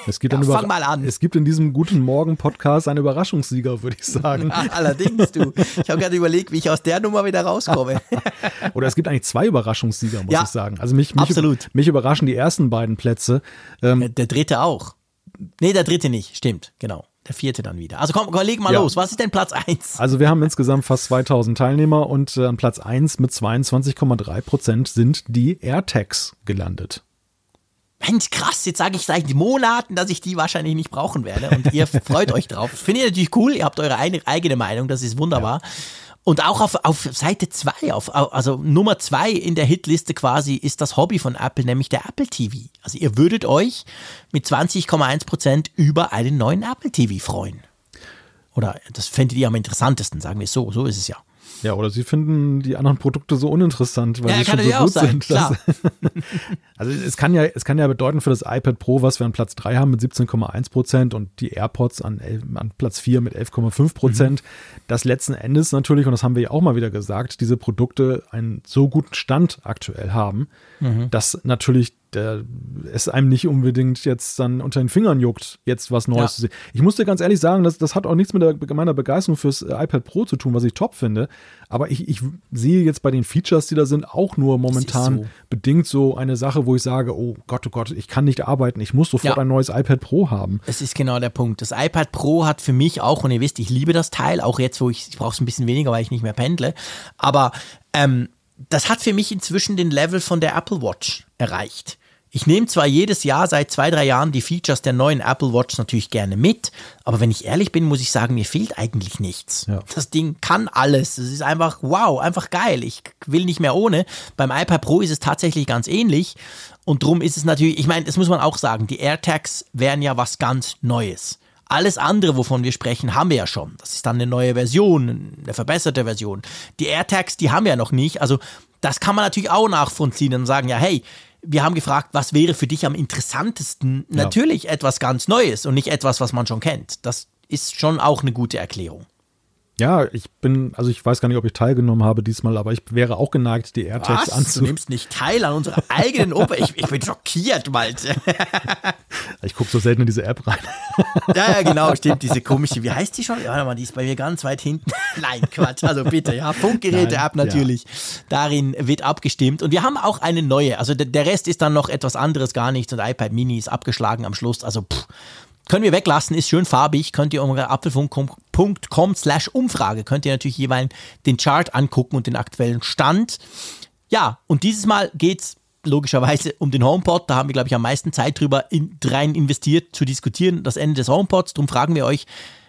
Es 0.07 0.19
gibt 0.19 0.33
Ja, 0.33 0.43
fang 0.43 0.67
mal 0.67 0.83
an. 0.83 1.05
Es 1.05 1.21
gibt 1.21 1.37
in 1.37 1.45
diesem 1.45 1.75
Guten 1.75 2.01
Morgen 2.01 2.39
Podcast 2.39 2.89
einen 2.89 3.01
Überraschungssieger, 3.01 3.83
würde 3.83 3.99
ich 4.01 4.07
sagen. 4.07 4.51
Allerdings, 4.71 5.31
du. 5.33 5.53
Ich 5.77 5.91
habe 5.91 6.01
gerade 6.01 6.17
überlegt, 6.17 6.51
wie 6.51 6.57
ich 6.57 6.71
aus 6.71 6.83
der 6.83 7.01
Nummer 7.01 7.27
wieder 7.27 7.43
rauskomme. 7.43 8.01
Oder 8.75 8.87
es 8.87 8.95
gibt 8.95 9.09
eigentlich 9.09 9.25
zwei 9.25 9.45
Überraschungssieger, 9.47 10.23
muss 10.23 10.33
Ja, 10.33 10.45
ich 10.45 10.49
sagen. 10.49 10.81
Also 10.81 10.95
mich, 10.95 11.15
mich, 11.15 11.21
absolut. 11.21 11.69
mich 11.75 11.87
überraschen 11.87 12.25
die 12.25 12.35
ersten 12.35 12.71
beiden 12.71 12.97
Plätze. 12.97 13.43
Ähm, 13.83 14.15
Der 14.15 14.27
dritte 14.27 14.63
auch. 14.63 14.95
Nee, 15.61 15.75
der 15.75 15.85
dritte 15.85 16.09
nicht. 16.09 16.35
Stimmt, 16.35 16.73
genau. 16.79 17.05
Der 17.29 17.35
vierte 17.35 17.63
dann 17.63 17.77
wieder. 17.77 18.01
Also 18.01 18.13
komm, 18.15 18.35
leg 18.43 18.59
mal 18.59 18.73
Ja. 18.73 18.81
los. 18.81 18.97
Was 18.97 19.11
ist 19.11 19.21
denn 19.21 19.31
Platz 19.31 19.53
eins? 19.53 19.99
also 20.01 20.19
wir 20.19 20.29
haben 20.31 20.43
insgesamt 20.43 20.85
fast 20.85 21.05
2000 21.05 21.57
Teilnehmer 21.59 22.09
und 22.09 22.37
äh, 22.39 22.47
an 22.47 22.57
Platz 22.57 22.79
1 22.79 23.19
mit 23.21 23.31
22,3 23.31 24.41
Prozent 24.41 24.89
sind 24.89 25.25
die 25.29 25.59
AirTags 25.61 26.35
gelandet. 26.47 27.03
Mensch, 28.07 28.31
krass, 28.31 28.65
jetzt 28.65 28.79
sage 28.79 28.97
ich 28.97 29.03
seit 29.05 29.35
Monaten, 29.35 29.95
dass 29.97 30.09
ich 30.09 30.21
die 30.21 30.37
wahrscheinlich 30.37 30.75
nicht 30.77 30.91
brauchen 30.91 31.25
werde 31.25 31.51
und 31.51 31.73
ihr 31.75 31.87
freut 32.05 32.33
euch 32.33 32.47
drauf. 32.49 32.71
Finde 32.71 33.01
ich 33.01 33.07
natürlich 33.09 33.35
cool, 33.37 33.55
ihr 33.55 33.65
habt 33.65 33.81
eure 33.81 33.99
eigene 33.99 34.57
Meinung, 34.57 34.89
das 34.89 35.03
ist 35.03 35.19
wunderbar. 35.19 35.61
Und 36.29 36.45
auch 36.45 36.61
auf, 36.61 36.75
auf 36.85 37.09
Seite 37.11 37.49
2, 37.49 37.95
auf, 37.95 38.11
au- 38.15 38.27
also 38.27 38.57
Nummer 38.59 38.99
2 38.99 39.31
in 39.31 39.55
der 39.55 39.65
Hitliste 39.65 40.13
quasi 40.13 40.57
ist 40.57 40.83
das 40.83 40.99
Hobby 40.99 41.19
von 41.19 41.35
Apple, 41.37 41.65
nämlich 41.65 41.89
der 41.89 42.05
Apple 42.07 42.27
TV. 42.27 42.69
Also 42.83 42.99
ihr 42.99 43.17
würdet 43.17 43.47
euch 43.47 43.87
mit 44.31 44.45
20,1 44.47 45.25
Prozent 45.25 45.71
über 45.75 46.13
einen 46.13 46.37
neuen 46.37 46.63
Apple 46.65 46.91
TV 46.93 47.25
freuen. 47.25 47.63
Oder 48.55 48.79
das 48.93 49.09
fändet 49.09 49.39
ihr 49.39 49.47
am 49.47 49.55
interessantesten, 49.55 50.21
sagen 50.21 50.39
wir 50.39 50.45
es 50.45 50.53
so, 50.53 50.71
so 50.71 50.85
ist 50.85 50.99
es 50.99 51.09
ja. 51.09 51.17
Ja, 51.63 51.75
oder 51.75 51.91
sie 51.91 52.05
finden 52.05 52.61
die 52.61 52.77
anderen 52.77 52.99
Produkte 52.99 53.37
so 53.37 53.49
uninteressant, 53.49 54.23
weil 54.23 54.31
Ja, 54.31 54.37
sie 54.39 54.45
schon 54.45 54.61
so 54.61 54.71
gut 54.79 54.91
sein, 54.93 55.07
sind. 55.09 55.21
klar. 55.25 55.57
also 56.77 56.93
es 56.93 57.17
kann 57.17 57.35
ja, 57.35 57.45
es 57.45 57.65
kann 57.65 57.79
ja 57.79 57.87
bedeuten 57.87 58.21
für 58.21 58.31
das 58.31 58.43
iPad 58.47 58.79
Pro, 58.79 59.03
was 59.03 59.21
wir 59.21 59.27
an 59.27 59.33
Platz 59.33 59.55
3 59.55 59.77
haben 59.77 59.91
mit 59.91 60.01
17,1 60.01 60.71
Prozent 60.71 61.15
und 61.15 61.29
die 61.41 61.51
AirPods 61.51 62.03
an, 62.03 62.19
11, 62.21 62.43
an 62.55 62.73
Platz 62.79 63.01
4 63.01 63.21
mit 63.21 63.35
11,5 63.37 63.95
Prozent, 63.95 64.43
Mhm. 64.43 64.81
dass 64.87 65.05
letzten 65.05 65.35
Endes 65.35 65.73
natürlich, 65.73 66.07
und 66.07 66.13
das 66.13 66.23
haben 66.23 66.35
wir 66.35 66.43
ja 66.43 66.51
auch 66.51 66.61
mal 66.63 66.77
wieder 66.77 66.91
gesagt, 66.91 67.41
diese 67.41 67.57
Produkte 67.57 68.23
einen 68.31 68.63
so 68.67 68.89
guten 68.89 69.15
Stand 69.15 69.59
aktuell 69.65 70.11
haben, 70.13 70.49
Mhm. 70.81 71.11
dass 71.11 71.41
natürlich 71.45 71.95
der, 72.15 72.43
es 72.93 73.09
einem 73.09 73.29
nicht 73.29 73.47
unbedingt 73.47 74.05
jetzt 74.05 74.39
dann 74.39 74.61
unter 74.61 74.81
den 74.81 74.89
Fingern 74.89 75.21
juckt, 75.21 75.59
jetzt 75.67 75.91
was 75.91 76.09
Neues 76.09 76.21
Ja. 76.23 76.29
zu 76.29 76.41
sehen. 76.43 76.51
Ich 76.73 76.81
muss 76.83 76.97
dir 76.97 77.05
ganz 77.05 77.21
ehrlich 77.21 77.39
sagen, 77.41 77.65
das, 77.65 77.77
das 77.79 77.95
hat 77.95 78.07
auch 78.07 78.15
nichts 78.15 78.33
mit 78.33 78.43
der, 78.43 78.57
meiner 78.75 78.95
Begeisterung 78.95 79.37
fürs 79.37 79.63
äh, 79.63 79.75
iPad 79.83 80.05
Pro 80.05 80.25
zu 80.25 80.37
tun, 80.37 80.55
was 80.55 80.65
ich 80.65 80.73
top 80.75 80.95
finde. 80.95 81.29
Aber 81.69 81.91
ich, 81.91 82.09
ich 82.09 82.23
sehe 82.51 82.83
jetzt 82.83 83.03
bei 83.03 83.11
den 83.11 83.25
Features, 83.25 83.67
die 83.67 83.75
da 83.75 83.85
sind, 83.85 84.09
auch 84.09 84.37
nur 84.37 84.59
momentan 84.59 85.19
so. 85.19 85.27
bedingt 85.51 85.87
so 85.87 86.17
eine 86.17 86.37
Sache, 86.37 86.65
wo 86.67 86.77
ich 86.77 86.83
sage, 86.83 87.15
oh 87.17 87.37
Gott, 87.47 87.67
oh 87.67 87.71
Gott, 87.71 87.91
ich 87.91 88.09
kann 88.09 88.25
nicht 88.25 88.47
arbeiten, 88.49 88.81
ich 88.81 88.95
muss 88.95 89.11
sofort 89.11 89.37
Ja. 89.37 89.43
ein 89.43 89.49
neues 89.49 89.69
iPad 89.69 90.01
Pro 90.01 90.31
haben. 90.31 90.61
Es 90.67 90.81
ist 90.81 90.95
genau 90.95 91.21
der 91.21 91.31
Punkt. 91.31 91.61
Das 91.61 91.73
iPad 91.73 92.11
Pro 92.13 92.47
hat 92.47 92.61
für 92.63 92.73
mich 92.73 93.01
auch, 93.03 93.25
und 93.25 93.31
ihr 93.31 93.41
wisst, 93.41 93.59
ich 93.59 93.69
liebe 93.69 93.93
das 93.93 94.11
Teil, 94.11 94.41
auch 94.41 94.59
jetzt, 94.59 94.81
wo 94.81 94.89
ich, 94.89 95.09
ich 95.11 95.19
brauche 95.19 95.35
es 95.35 95.41
ein 95.41 95.45
bisschen 95.45 95.67
weniger, 95.67 95.91
weil 95.91 96.03
ich 96.03 96.11
nicht 96.11 96.23
mehr 96.23 96.33
pendle, 96.33 96.73
aber 97.19 97.53
ähm, 97.93 98.29
das 98.71 98.89
hat 98.89 99.01
für 99.01 99.13
mich 99.13 99.31
inzwischen 99.31 99.77
den 99.77 99.91
Level 99.91 100.21
von 100.21 100.41
der 100.41 100.57
Apple 100.57 100.83
Watch 100.83 101.27
erreicht. 101.39 101.98
Ich 102.31 102.47
nehme 102.47 102.67
zwar 102.67 102.87
jedes 102.87 103.25
Jahr 103.25 103.47
seit 103.47 103.71
zwei, 103.71 103.91
drei 103.91 104.05
Jahren 104.05 104.33
die 104.33 104.43
Features 104.43 104.83
der 104.83 104.93
neuen 104.93 105.21
Apple 105.21 105.53
Watch 105.53 105.79
natürlich 105.79 106.11
gerne 106.11 106.37
mit, 106.37 106.73
aber 107.05 107.21
wenn 107.21 107.31
ich 107.31 107.47
ehrlich 107.47 107.73
bin, 107.73 107.85
muss 107.85 108.01
ich 108.01 108.11
sagen, 108.11 108.35
mir 108.35 108.45
fehlt 108.45 108.79
eigentlich 108.79 109.19
nichts. 109.19 109.67
Ja. 109.67 109.81
Das 109.95 110.11
Ding 110.11 110.37
kann 110.41 110.69
alles. 110.69 111.19
Es 111.19 111.33
ist 111.33 111.43
einfach 111.43 111.79
wow, 111.81 112.21
einfach 112.21 112.51
geil. 112.51 112.85
Ich 112.85 113.03
will 113.27 113.45
nicht 113.45 113.61
mehr 113.61 113.75
ohne. 113.75 114.05
Beim 114.37 114.51
iPad 114.51 114.83
Pro 114.83 115.01
ist 115.01 115.11
es 115.11 115.21
tatsächlich 115.21 115.67
ganz 115.67 115.87
ähnlich. 115.89 116.37
Und 116.85 117.03
drum 117.03 117.23
ist 117.23 117.37
es 117.37 117.45
natürlich, 117.45 117.79
ich 117.79 117.87
meine, 117.87 118.05
das 118.05 118.17
muss 118.17 118.29
man 118.29 118.41
auch 118.41 118.59
sagen, 118.59 118.87
die 118.87 118.99
AirTags 118.99 119.65
wären 119.73 120.03
ja 120.03 120.17
was 120.17 120.39
ganz 120.39 120.77
Neues. 120.81 121.39
Alles 121.67 121.99
andere, 121.99 122.37
wovon 122.37 122.65
wir 122.65 122.73
sprechen, 122.73 123.15
haben 123.15 123.29
wir 123.29 123.37
ja 123.37 123.47
schon. 123.47 123.75
Das 123.79 123.93
ist 123.93 124.07
dann 124.07 124.17
eine 124.17 124.27
neue 124.27 124.55
Version, 124.55 125.37
eine 125.43 125.53
verbesserte 125.53 126.05
Version. 126.05 126.41
Die 126.81 126.87
AirTags, 126.87 127.37
die 127.37 127.51
haben 127.51 127.65
wir 127.65 127.71
ja 127.71 127.77
noch 127.77 127.93
nicht. 127.93 128.23
Also 128.23 128.39
das 128.81 129.01
kann 129.01 129.15
man 129.15 129.25
natürlich 129.25 129.51
auch 129.51 129.69
nachvollziehen 129.69 130.33
und 130.35 130.47
sagen, 130.47 130.69
ja, 130.69 130.77
hey, 130.77 131.03
wir 131.43 131.65
haben 131.65 131.75
gefragt, 131.75 132.11
was 132.13 132.33
wäre 132.33 132.55
für 132.55 132.67
dich 132.67 132.85
am 132.85 132.95
interessantesten? 132.95 134.07
Natürlich 134.09 134.69
etwas 134.69 135.01
ganz 135.01 135.29
Neues 135.29 135.67
und 135.67 135.75
nicht 135.75 135.89
etwas, 135.89 136.21
was 136.21 136.33
man 136.33 136.47
schon 136.47 136.61
kennt. 136.61 137.05
Das 137.07 137.29
ist 137.49 137.79
schon 137.79 138.01
auch 138.01 138.23
eine 138.23 138.33
gute 138.33 138.59
Erklärung. 138.59 139.07
Ja, 139.81 140.07
ich 140.13 140.29
bin, 140.41 140.73
also 140.75 140.91
ich 140.91 141.05
weiß 141.05 141.21
gar 141.21 141.29
nicht, 141.29 141.39
ob 141.39 141.45
ich 141.45 141.53
teilgenommen 141.53 142.03
habe 142.03 142.25
diesmal, 142.25 142.57
aber 142.57 142.73
ich 142.73 142.83
wäre 142.91 143.17
auch 143.17 143.31
geneigt, 143.31 143.77
die 143.77 143.85
AirTags 143.85 144.29
anzunehmen. 144.31 144.55
Du 144.55 144.67
nimmst 144.73 144.91
nicht 144.91 145.11
teil 145.11 145.45
an 145.45 145.53
unserer 145.53 145.85
eigenen 145.89 146.33
Oper. 146.33 146.59
Ich, 146.59 146.77
ich 146.77 146.87
bin 146.89 147.01
schockiert, 147.01 147.71
Malte. 147.71 148.17
ich 149.43 149.55
gucke 149.55 149.71
so 149.71 149.79
selten 149.79 150.03
in 150.03 150.07
diese 150.07 150.25
App 150.25 150.45
rein. 150.49 150.59
ja, 151.35 151.53
ja, 151.53 151.63
genau, 151.63 151.95
stimmt, 151.95 152.25
diese 152.25 152.41
komische, 152.41 152.83
wie 152.83 152.91
heißt 152.91 153.17
die 153.17 153.23
schon? 153.23 153.39
Warte 153.45 153.65
mal, 153.65 153.77
die 153.77 153.85
ist 153.85 153.95
bei 153.95 154.03
mir 154.03 154.17
ganz 154.17 154.43
weit 154.43 154.61
hinten. 154.61 154.91
Nein, 155.21 155.43
Quatsch, 155.49 155.85
also 155.85 156.03
bitte, 156.03 156.35
ja, 156.35 156.53
Funkgeräte-App 156.53 157.37
natürlich. 157.37 157.85
Ja. 157.85 157.91
Darin 158.31 158.75
wird 158.81 159.03
abgestimmt 159.03 159.63
und 159.63 159.71
wir 159.71 159.85
haben 159.85 159.97
auch 159.97 160.21
eine 160.21 160.43
neue, 160.43 160.79
also 160.81 160.95
der, 160.95 161.07
der 161.07 161.25
Rest 161.27 161.47
ist 161.47 161.63
dann 161.63 161.73
noch 161.73 161.89
etwas 161.89 162.17
anderes, 162.17 162.53
gar 162.53 162.73
nichts 162.73 162.93
und 162.93 162.99
iPad 162.99 163.33
Mini 163.33 163.59
ist 163.59 163.69
abgeschlagen 163.69 164.25
am 164.25 164.35
Schluss, 164.35 164.65
also 164.65 164.83
pff, 164.83 165.07
können 165.69 165.85
wir 165.85 165.93
weglassen, 165.93 166.37
ist 166.37 166.49
schön 166.49 166.65
farbig, 166.65 167.13
könnt 167.13 167.35
ihr 167.35 167.43
unter 167.43 167.71
apfelfunk.com 167.71 169.15
slash 169.15 169.49
Umfrage, 169.49 170.05
könnt 170.05 170.27
ihr 170.27 170.33
natürlich 170.33 170.59
jeweils 170.59 170.91
den 171.27 171.37
Chart 171.37 171.75
angucken 171.75 172.17
und 172.17 172.27
den 172.27 172.37
aktuellen 172.37 172.83
Stand. 172.83 173.39
Ja, 174.09 174.39
und 174.47 174.63
dieses 174.63 174.87
Mal 174.87 175.11
geht's 175.15 175.57
logischerweise 175.85 176.55
um 176.59 176.71
den 176.71 176.85
HomePod. 176.85 177.29
Da 177.29 177.37
haben 177.37 177.49
wir, 177.49 177.53
glaube 177.53 177.69
ich, 177.69 177.75
am 177.75 177.83
meisten 177.83 178.13
Zeit 178.13 178.41
drüber 178.41 178.71
in, 178.73 178.97
rein 179.05 179.35
investiert 179.35 179.95
zu 179.95 180.05
diskutieren, 180.05 180.63
das 180.63 180.77
Ende 180.77 180.97
des 180.97 181.09
HomePods. 181.09 181.55
Darum 181.55 181.69
fragen 181.69 181.95
wir 181.95 182.05
euch, 182.05 182.27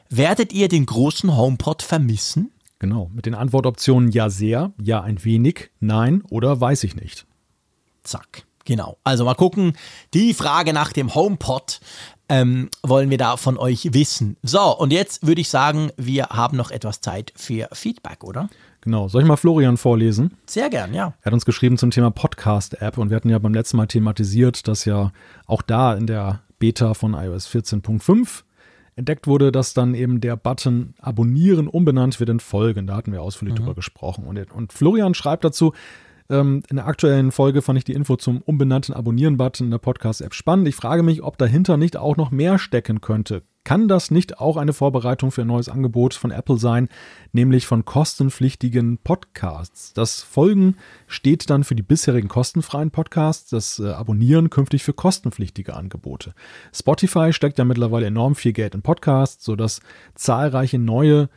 werdet 0.09 0.53
ihr 0.53 0.67
den 0.67 0.85
großen 0.85 1.35
HomePod 1.35 1.81
vermissen? 1.81 2.51
Genau, 2.79 3.09
mit 3.13 3.25
den 3.25 3.35
Antwortoptionen 3.35 4.11
ja 4.11 4.29
sehr, 4.29 4.71
ja 4.81 5.01
ein 5.01 5.23
wenig, 5.23 5.69
nein 5.79 6.23
oder 6.29 6.61
weiß 6.61 6.85
ich 6.85 6.95
nicht. 6.95 7.25
Zack. 8.03 8.45
Genau. 8.65 8.97
Also 9.03 9.25
mal 9.25 9.35
gucken. 9.35 9.73
Die 10.13 10.33
Frage 10.33 10.73
nach 10.73 10.93
dem 10.93 11.13
HomePod 11.13 11.79
ähm, 12.29 12.69
wollen 12.83 13.09
wir 13.09 13.17
da 13.17 13.37
von 13.37 13.57
euch 13.57 13.93
wissen. 13.93 14.37
So, 14.43 14.77
und 14.77 14.93
jetzt 14.93 15.25
würde 15.25 15.41
ich 15.41 15.49
sagen, 15.49 15.91
wir 15.97 16.27
haben 16.27 16.55
noch 16.55 16.71
etwas 16.71 17.01
Zeit 17.01 17.33
für 17.35 17.67
Feedback, 17.73 18.23
oder? 18.23 18.49
Genau. 18.81 19.07
Soll 19.07 19.23
ich 19.23 19.27
mal 19.27 19.35
Florian 19.35 19.77
vorlesen? 19.77 20.37
Sehr 20.45 20.69
gern, 20.69 20.93
ja. 20.93 21.13
Er 21.21 21.25
hat 21.25 21.33
uns 21.33 21.45
geschrieben 21.45 21.77
zum 21.77 21.91
Thema 21.91 22.11
Podcast-App 22.11 22.97
und 22.97 23.09
wir 23.09 23.17
hatten 23.17 23.29
ja 23.29 23.39
beim 23.39 23.53
letzten 23.53 23.77
Mal 23.77 23.87
thematisiert, 23.87 24.67
dass 24.67 24.85
ja 24.85 25.11
auch 25.47 25.61
da 25.61 25.95
in 25.95 26.07
der 26.07 26.41
Beta 26.59 26.93
von 26.93 27.13
iOS 27.13 27.49
14.5 27.49 28.43
entdeckt 28.95 29.27
wurde, 29.27 29.51
dass 29.51 29.73
dann 29.73 29.95
eben 29.95 30.21
der 30.21 30.35
Button 30.35 30.93
Abonnieren 30.99 31.67
umbenannt 31.67 32.19
wird 32.19 32.29
in 32.29 32.39
Folgen. 32.39 32.85
Da 32.87 32.95
hatten 32.95 33.11
wir 33.11 33.21
ausführlich 33.21 33.55
mhm. 33.55 33.63
drüber 33.63 33.75
gesprochen. 33.75 34.25
Und, 34.25 34.51
und 34.51 34.71
Florian 34.71 35.13
schreibt 35.13 35.43
dazu, 35.43 35.73
ähm, 36.29 36.63
in 36.69 36.77
der 36.77 36.87
aktuellen 36.87 37.31
Folge 37.31 37.61
fand 37.61 37.77
ich 37.77 37.83
die 37.83 37.93
Info 37.93 38.15
zum 38.15 38.41
unbenannten 38.41 38.93
Abonnieren-Button 38.93 39.67
in 39.67 39.71
der 39.71 39.77
Podcast-App 39.79 40.33
spannend. 40.33 40.67
Ich 40.67 40.75
frage 40.75 41.03
mich, 41.03 41.23
ob 41.23 41.37
dahinter 41.37 41.77
nicht 41.77 41.97
auch 41.97 42.17
noch 42.17 42.31
mehr 42.31 42.59
stecken 42.59 43.01
könnte. 43.01 43.43
Kann 43.65 43.87
das 43.87 44.09
nicht 44.09 44.39
auch 44.39 44.57
eine 44.57 44.73
Vorbereitung 44.73 45.31
für 45.31 45.41
ein 45.41 45.47
neues 45.47 45.69
Angebot 45.69 46.13
von 46.13 46.31
Apple 46.31 46.57
sein, 46.57 46.89
nämlich 47.33 47.67
von 47.67 47.85
kostenpflichtigen 47.85 48.97
Podcasts? 48.97 49.93
Das 49.93 50.21
Folgen 50.21 50.77
steht 51.07 51.49
dann 51.49 51.63
für 51.63 51.75
die 51.75 51.83
bisherigen 51.83 52.29
kostenfreien 52.29 52.89
Podcasts, 52.89 53.49
das 53.49 53.79
äh, 53.79 53.89
Abonnieren 53.89 54.49
künftig 54.49 54.83
für 54.83 54.93
kostenpflichtige 54.93 55.75
Angebote. 55.75 56.33
Spotify 56.73 57.33
steckt 57.33 57.59
ja 57.59 57.65
mittlerweile 57.65 58.07
enorm 58.07 58.35
viel 58.35 58.53
Geld 58.53 58.73
in 58.75 58.81
Podcasts, 58.81 59.43
sodass 59.43 59.81
zahlreiche 60.15 60.79
neue 60.79 61.29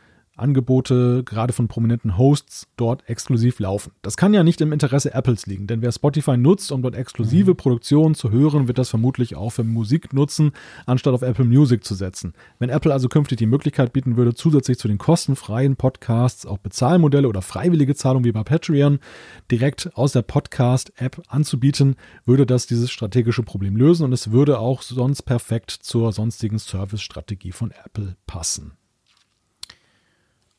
Angebote, 0.43 1.23
gerade 1.23 1.53
von 1.53 1.67
prominenten 1.67 2.17
Hosts, 2.17 2.67
dort 2.75 3.07
exklusiv 3.09 3.59
laufen. 3.59 3.93
Das 4.01 4.17
kann 4.17 4.33
ja 4.33 4.43
nicht 4.43 4.61
im 4.61 4.73
Interesse 4.73 5.13
Apples 5.13 5.45
liegen, 5.45 5.67
denn 5.67 5.81
wer 5.81 5.91
Spotify 5.91 6.37
nutzt, 6.37 6.71
um 6.71 6.81
dort 6.81 6.95
exklusive 6.95 7.51
mhm. 7.51 7.57
Produktionen 7.57 8.13
zu 8.13 8.29
hören, 8.29 8.67
wird 8.67 8.77
das 8.77 8.89
vermutlich 8.89 9.35
auch 9.35 9.51
für 9.51 9.63
Musik 9.63 10.13
nutzen, 10.13 10.51
anstatt 10.85 11.13
auf 11.13 11.21
Apple 11.21 11.45
Music 11.45 11.83
zu 11.83 11.95
setzen. 11.95 12.33
Wenn 12.59 12.69
Apple 12.69 12.93
also 12.93 13.07
künftig 13.07 13.37
die 13.37 13.45
Möglichkeit 13.45 13.93
bieten 13.93 14.17
würde, 14.17 14.35
zusätzlich 14.35 14.77
zu 14.77 14.87
den 14.87 14.97
kostenfreien 14.97 15.77
Podcasts 15.77 16.45
auch 16.45 16.57
Bezahlmodelle 16.57 17.27
oder 17.29 17.41
freiwillige 17.41 17.95
Zahlungen 17.95 18.25
wie 18.25 18.31
bei 18.33 18.43
Patreon 18.43 18.99
direkt 19.49 19.89
aus 19.95 20.11
der 20.11 20.23
Podcast-App 20.23 21.23
anzubieten, 21.27 21.95
würde 22.25 22.45
das 22.45 22.67
dieses 22.67 22.91
strategische 22.91 23.43
Problem 23.43 23.77
lösen 23.77 24.03
und 24.03 24.13
es 24.13 24.31
würde 24.31 24.59
auch 24.59 24.81
sonst 24.81 25.21
perfekt 25.21 25.71
zur 25.71 26.11
sonstigen 26.11 26.59
Service-Strategie 26.59 27.53
von 27.53 27.71
Apple 27.85 28.17
passen. 28.27 28.73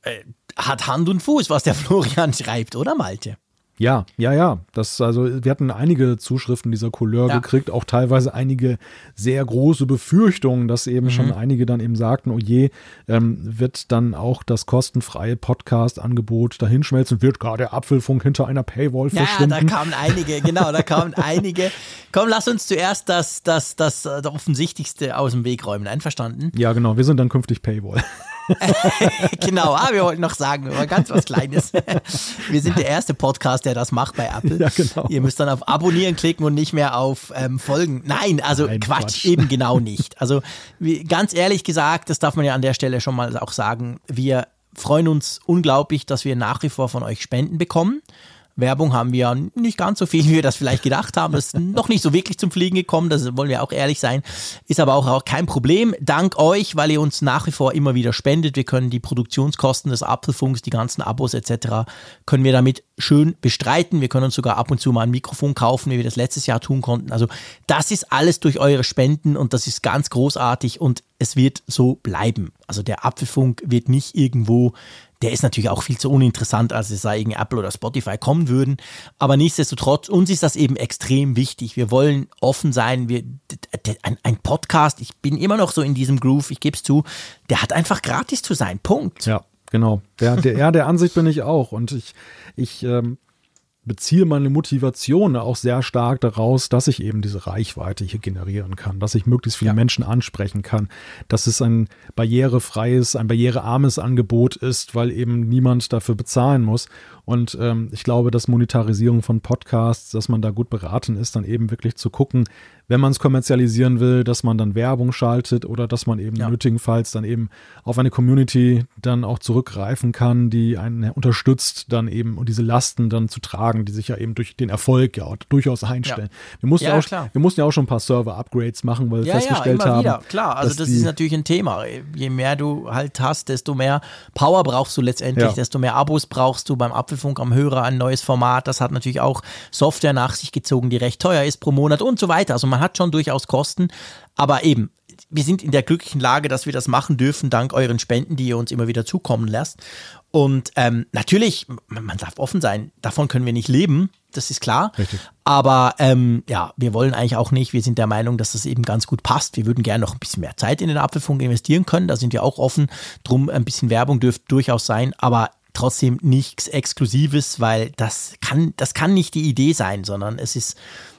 Äh, 0.05 0.25
hat 0.57 0.87
Hand 0.87 1.09
und 1.09 1.21
Fuß, 1.21 1.51
was 1.51 1.65
der 1.65 1.75
Florian 1.75 2.33
schreibt, 2.33 2.77
oder 2.77 2.95
Malte? 2.95 3.37
Ja, 3.77 4.07
ja, 4.17 4.33
ja. 4.33 4.59
Das, 4.73 5.01
also, 5.01 5.45
wir 5.45 5.51
hatten 5.51 5.71
einige 5.71 6.17
Zuschriften 6.17 6.71
dieser 6.71 6.91
Couleur 6.91 7.29
ja. 7.29 7.39
gekriegt, 7.39 7.71
auch 7.71 7.85
teilweise 7.85 8.33
einige 8.33 8.79
sehr 9.17 9.45
große 9.45 9.87
Befürchtungen, 9.87 10.69
dass 10.69 10.87
eben 10.87 11.07
mhm. 11.07 11.11
schon 11.11 11.33
einige 11.33 11.67
dann 11.67 11.81
eben 11.81 11.97
sagten, 11.97 12.31
oh 12.31 12.39
je, 12.39 12.71
ähm, 13.09 13.39
wird 13.43 13.91
dann 13.91 14.15
auch 14.15 14.45
das 14.45 14.67
kostenfreie 14.67 15.35
Podcast-Angebot 15.35 16.63
dahinschmelzen, 16.63 17.21
wird 17.21 17.41
gar 17.41 17.57
der 17.57 17.75
Apfelfunk 17.75 18.23
hinter 18.23 18.47
einer 18.47 18.63
Paywall 18.63 19.09
ja, 19.09 19.25
verschwinden. 19.25 19.55
Ja, 19.55 19.61
da 19.61 19.67
kamen 19.67 19.93
einige, 19.93 20.41
genau, 20.41 20.71
da 20.71 20.83
kamen 20.83 21.15
einige. 21.17 21.73
Komm, 22.13 22.29
lass 22.29 22.47
uns 22.47 22.69
zuerst 22.69 23.09
das, 23.09 23.43
das, 23.43 23.75
das, 23.75 24.03
das 24.03 24.27
Offensichtlichste 24.27 25.19
aus 25.19 25.33
dem 25.33 25.45
Weg 25.45 25.67
räumen. 25.67 25.89
Einverstanden? 25.89 26.53
Ja, 26.57 26.73
genau. 26.75 26.97
Wir 26.97 27.05
sind 27.05 27.19
dann 27.19 27.29
künftig 27.29 27.61
Paywall. 27.61 28.05
genau, 29.41 29.75
ah, 29.75 29.89
wir 29.93 30.03
wollten 30.05 30.21
noch 30.21 30.35
sagen, 30.35 30.69
aber 30.69 30.87
ganz 30.87 31.11
was 31.11 31.25
Kleines. 31.25 31.73
wir 32.51 32.61
sind 32.61 32.79
der 32.79 32.87
erste 32.87 33.15
Podcast, 33.15 33.65
der 33.65 33.75
das 33.75 33.93
macht 33.93 34.17
bei 34.17 34.27
Apple. 34.27 34.59
Ja, 34.59 34.69
genau. 34.69 35.07
Ihr 35.09 35.21
müsst 35.21 35.41
dann 35.41 35.49
auf 35.49 35.67
Abonnieren 35.69 36.17
klicken 36.17 36.45
und 36.45 36.55
nicht 36.55 36.73
mehr 36.73 36.97
auf 36.99 37.33
ähm, 37.35 37.59
Folgen. 37.59 38.03
Nein, 38.05 38.41
also 38.43 38.67
Nein, 38.67 38.81
Quatsch, 38.81 39.01
Quatsch, 39.01 39.25
eben 39.25 39.49
genau 39.49 39.81
nicht. 39.81 40.21
Also 40.21 40.43
wie, 40.79 41.05
ganz 41.05 41.35
ehrlich 41.35 41.65
gesagt, 41.65 42.11
das 42.11 42.19
darf 42.19 42.37
man 42.37 42.45
ja 42.45 42.55
an 42.55 42.63
der 42.63 42.75
Stelle 42.75 43.01
schon 43.01 43.15
mal 43.15 43.37
auch 43.39 43.53
sagen, 43.53 44.01
wir 44.07 44.47
freuen 44.75 45.09
uns 45.09 45.41
unglaublich, 45.47 46.07
dass 46.07 46.25
wir 46.25 46.37
nach 46.37 46.63
wie 46.63 46.69
vor 46.69 46.89
von 46.89 47.03
euch 47.03 47.23
Spenden 47.23 47.59
bekommen. 47.59 48.03
Werbung 48.57 48.93
haben 48.93 49.13
wir 49.13 49.35
nicht 49.55 49.77
ganz 49.77 49.99
so 49.99 50.07
viel, 50.07 50.25
wie 50.25 50.35
wir 50.35 50.43
das 50.43 50.57
vielleicht 50.57 50.83
gedacht 50.83 51.17
haben. 51.17 51.33
Das 51.33 51.47
ist 51.47 51.59
noch 51.59 51.89
nicht 51.89 52.03
so 52.03 52.13
wirklich 52.13 52.39
zum 52.39 52.51
Fliegen 52.51 52.77
gekommen, 52.77 53.11
das 53.11 53.37
wollen 53.37 53.49
wir 53.49 53.63
auch 53.63 53.73
ehrlich 53.73 54.01
sein. 54.01 54.23
Ist 54.69 54.81
aber 54.81 54.95
auch, 54.95 55.07
auch 55.07 55.25
kein 55.25 55.47
Problem. 55.47 55.95
Dank 56.01 56.39
euch, 56.39 56.77
weil 56.77 56.91
ihr 56.91 57.01
uns 57.01 57.23
nach 57.23 57.47
wie 57.47 57.53
vor 57.53 57.75
immer 57.75 57.95
wieder 57.95 58.13
spendet. 58.13 58.57
Wir 58.57 58.65
können 58.65 58.91
die 58.91 59.01
Produktionskosten 59.01 59.91
des 59.91 60.03
Apfelfunks, 60.03 60.63
die 60.63 60.71
ganzen 60.71 61.03
Abos 61.03 61.35
etc., 61.35 61.87
können 62.27 62.45
wir 62.45 62.53
damit 62.53 62.85
schön 62.99 63.35
bestreiten. 63.41 64.01
Wir 64.01 64.09
können 64.09 64.27
uns 64.27 64.35
sogar 64.35 64.57
ab 64.57 64.71
und 64.71 64.81
zu 64.81 64.93
mal 64.93 65.03
ein 65.03 65.11
Mikrofon 65.11 65.55
kaufen, 65.55 65.91
wie 65.91 65.97
wir 65.97 66.05
das 66.05 66.17
letztes 66.17 66.47
Jahr 66.47 66.61
tun 66.61 66.81
konnten. 66.81 67.13
Also 67.13 67.27
das 67.67 67.91
ist 67.91 68.13
alles 68.13 68.41
durch 68.41 68.59
eure 68.59 68.85
Spenden 68.85 69.37
und 69.37 69.53
das 69.53 69.67
ist 69.67 69.83
ganz 69.83 70.11
großartig 70.11 70.81
und 70.81 71.03
es 71.19 71.37
wird 71.37 71.63
so 71.67 71.97
bleiben. 71.97 72.53
Also 72.67 72.83
der 72.83 73.05
Apfelfunk 73.05 73.63
wird 73.67 73.89
nicht 73.89 74.15
irgendwo 74.15 74.75
der 75.25 75.33
ist 75.33 75.43
natürlich 75.43 75.71
auch 75.71 75.83
viel 75.83 75.97
zu 75.97 76.11
uninteressant, 76.11 76.75
als 76.75 76.91
es 76.91 77.01
sei 77.01 77.21
irgendwie 77.21 77.39
Apple 77.39 77.59
oder 77.59 77.71
Spotify 77.71 78.19
kommen 78.19 78.49
würden. 78.49 78.77
Aber 79.19 79.39
nichtsdestotrotz, 79.39 80.11
uns 80.11 80.29
ist 80.29 80.43
das 80.43 80.55
eben 80.55 80.77
extrem 80.77 81.35
wichtig. 81.35 81.77
Wir 81.77 81.91
wollen 81.91 82.29
offen 82.43 82.75
sein. 82.75 83.09
Wir, 83.09 83.23
ein, 84.03 84.19
ein 84.23 84.37
Podcast, 84.37 85.01
ich 85.01 85.17
bin 85.17 85.39
immer 85.39 85.57
noch 85.57 85.73
so 85.73 85.81
in 85.81 85.95
diesem 85.95 86.21
Groove, 86.21 86.51
ich 86.51 86.61
gebe 86.61 86.77
es 86.77 86.83
zu, 86.83 87.05
der 87.49 87.63
hat 87.63 87.73
einfach 87.73 88.03
gratis 88.03 88.43
zu 88.43 88.53
sein. 88.53 88.79
Punkt. 88.81 89.25
Ja, 89.25 89.47
genau. 89.71 90.03
Der, 90.21 90.37
der, 90.37 90.59
ja, 90.59 90.71
der 90.71 90.87
Ansicht 90.87 91.15
bin 91.15 91.27
ich 91.27 91.41
auch. 91.41 91.73
Und 91.73 91.93
ich, 91.93 92.15
ich 92.55 92.83
ähm, 92.83 93.17
beziehe 93.85 94.25
meine 94.25 94.51
Motivation 94.51 95.37
auch 95.37 95.57
sehr 95.57 95.83
stark 95.83 96.21
daraus, 96.21 96.69
dass 96.69 96.89
ich 96.89 97.03
eben 97.03 97.23
diese 97.23 97.47
Reichweite 97.47 98.05
hier 98.05 98.21
generieren 98.21 98.77
kann, 98.77 98.99
dass 99.01 99.15
ich 99.15 99.27
möglichst 99.27 99.59
viele 99.59 99.71
ja. 99.71 99.75
Menschen 99.75 100.05
ansprechen 100.05 100.63
kann, 100.63 100.89
dass 101.29 101.47
es 101.47 101.61
ein 101.61 101.89
barrierefreies, 102.17 103.17
ein 103.17 103.29
barrierearmes 103.29 103.99
Angebot 103.99 104.57
ist, 104.57 104.95
weil 104.95 105.11
eben 105.11 105.49
niemand 105.49 105.93
dafür 105.93 106.15
bezahlen 106.15 106.63
muss. 106.63 106.89
Und 107.25 107.57
ähm, 107.61 107.89
ich 107.93 108.05
glaube, 108.05 108.31
dass 108.31 108.49
Monetarisierung 108.49 109.23
von 109.23 109.41
Podcasts, 109.41 110.11
dass 110.11 110.29
man 110.29 110.43
da 110.43 110.51
gut 110.51 110.69
beraten 110.69 111.17
ist, 111.17 111.37
dann 111.37 111.45
eben 111.45 111.71
wirklich 111.71 111.97
zu 111.97 112.11
gucken, 112.11 112.45
wenn 112.87 113.01
man 113.01 113.13
es 113.13 113.19
kommerzialisieren 113.19 113.99
will, 113.99 114.25
dass 114.25 114.43
man 114.43 114.59
dann 114.59 114.75
Werbung 114.75 115.13
schaltet 115.13 115.65
oder 115.65 115.89
dass 115.89 116.07
man 116.07 116.19
eben 116.19 116.37
ja. 116.37 116.51
nötigenfalls 116.51 117.13
dann 117.13 117.25
eben 117.25 117.49
auf 117.83 117.99
eine 117.99 118.11
Community 118.11 118.85
dann 119.01 119.25
auch 119.25 119.39
zurückgreifen 119.39 120.13
kann, 120.13 120.51
die 120.51 120.77
einen 120.77 121.11
unterstützt, 121.11 121.87
dann 121.93 122.09
eben 122.09 122.37
und 122.37 122.49
diese 122.49 122.63
Lasten 122.63 123.09
dann 123.09 123.29
zu 123.29 123.41
tragen, 123.41 123.87
die 123.87 123.93
sich 123.93 124.09
ja 124.09 124.17
eben 124.19 124.35
durch 124.35 124.57
den 124.57 124.69
Erfolg 124.69 125.17
ja 125.17 125.33
durchaus 125.49 125.83
einstellen. 125.83 126.29
Ja. 126.31 126.63
Wir, 126.63 126.69
mussten 126.69 126.87
ja, 126.87 126.99
auch, 126.99 127.33
wir 127.33 127.41
mussten 127.41 127.61
ja 127.61 127.67
auch 127.67 127.73
schon 127.73 127.85
ein 127.85 127.89
paar 127.89 128.01
Server-Upgrades 128.01 128.85
machen, 128.85 129.11
weil 129.11 129.25
wir 129.25 129.33
festgestellt 129.33 129.79
ja, 129.79 129.85
immer 129.85 129.95
haben. 129.95 130.01
Wieder. 130.01 130.23
Klar, 130.29 130.57
also 130.57 130.75
das 130.77 130.89
ist 130.89 131.05
natürlich 131.05 131.35
ein 131.35 131.45
Thema. 131.45 131.85
Je 132.15 132.29
mehr 132.29 132.55
du 132.57 132.91
halt 132.91 133.19
hast, 133.19 133.49
desto 133.49 133.75
mehr 133.75 134.03
Power 134.35 134.63
brauchst 134.63 134.97
du 134.97 135.01
letztendlich, 135.01 135.53
desto 135.53 135.79
mehr 135.79 135.95
Abos 135.95 136.27
brauchst 136.27 136.69
du 136.69 136.77
beim 136.77 136.93
Apfelfunk 137.15 137.39
am 137.39 137.55
Hörer, 137.55 137.83
ein 137.83 137.97
neues 137.97 138.23
Format. 138.23 138.67
Das 138.67 138.81
hat 138.81 138.91
natürlich 138.91 139.21
auch 139.21 139.43
Software 139.71 140.13
nach 140.13 140.35
sich 140.35 140.51
gezogen, 140.51 140.91
die 140.91 140.97
recht 140.97 141.21
teuer 141.21 141.45
ist 141.45 141.59
pro 141.59 141.71
Monat 141.71 142.03
und 142.03 142.19
so 142.19 142.29
weiter. 142.29 142.55
Also 142.55 142.67
man 142.67 142.81
hat 142.81 142.99
schon 142.99 143.13
durchaus 143.13 143.47
Kosten, 143.47 143.89
aber 144.35 144.65
eben, 144.65 144.91
wir 145.31 145.45
sind 145.45 145.63
in 145.63 145.71
der 145.71 145.83
glücklichen 145.83 146.21
Lage, 146.21 146.49
dass 146.49 146.67
wir 146.67 146.73
das 146.73 146.89
machen 146.89 147.17
dürfen, 147.17 147.51
dank 147.51 147.73
euren 147.73 148.01
Spenden, 148.01 148.35
die 148.35 148.49
ihr 148.49 148.59
uns 148.59 148.73
immer 148.73 148.89
wieder 148.89 149.07
zukommen 149.07 149.47
lasst. 149.47 149.79
Und 150.33 150.73
ähm, 150.75 151.07
natürlich, 151.13 151.69
man 151.87 152.17
darf 152.19 152.39
offen 152.39 152.61
sein, 152.61 152.91
davon 153.01 153.29
können 153.29 153.47
wir 153.47 153.53
nicht 153.53 153.69
leben. 153.69 154.11
das 154.33 154.51
ist 154.51 154.61
klar. 154.61 154.91
Richtig. 154.99 155.21
Aber 155.45 155.95
ähm, 156.01 156.43
ja, 156.49 156.73
wir 156.77 156.93
wollen 156.93 157.15
eigentlich 157.15 157.37
auch 157.37 157.53
nicht. 157.53 157.73
Wir 157.73 157.83
sind 157.83 157.99
der 157.99 158.09
Meinung, 158.09 158.39
dass 158.39 158.53
das 158.53 158.67
eben 158.67 158.83
ganz 158.83 159.07
gut 159.07 159.23
passt. 159.23 159.57
Wir 159.57 159.67
würden 159.67 159.85
gerne 159.85 160.01
noch 160.01 160.15
ein 160.15 160.19
bisschen 160.19 160.41
mehr 160.41 160.57
Zeit 160.57 160.83
in 160.83 160.89
den 160.89 160.99
Apfelfunk 160.99 161.41
investieren 161.43 161.87
können. 161.87 162.09
Da 162.09 162.17
sind 162.17 162.33
wir 162.33 162.43
auch 162.43 162.59
offen. 162.59 162.89
Drum 163.23 163.49
ein 163.49 163.65
bisschen 163.65 163.91
Werbung 163.91 164.19
dürfte 164.19 164.47
durchaus 164.49 164.87
sein. 164.87 165.15
Aber 165.19 165.51
trotzdem 165.75 166.19
nichts 166.23 166.69
Exklusives, 166.69 167.61
weil 167.61 167.93
das 167.97 168.35
kann, 168.41 168.73
das 168.77 168.95
kann 168.95 169.13
nicht 169.13 169.35
die 169.35 169.49
Idee 169.49 169.73
sein, 169.73 170.05
sondern 170.05 170.39
es 170.39 170.57
ist, 170.57 170.79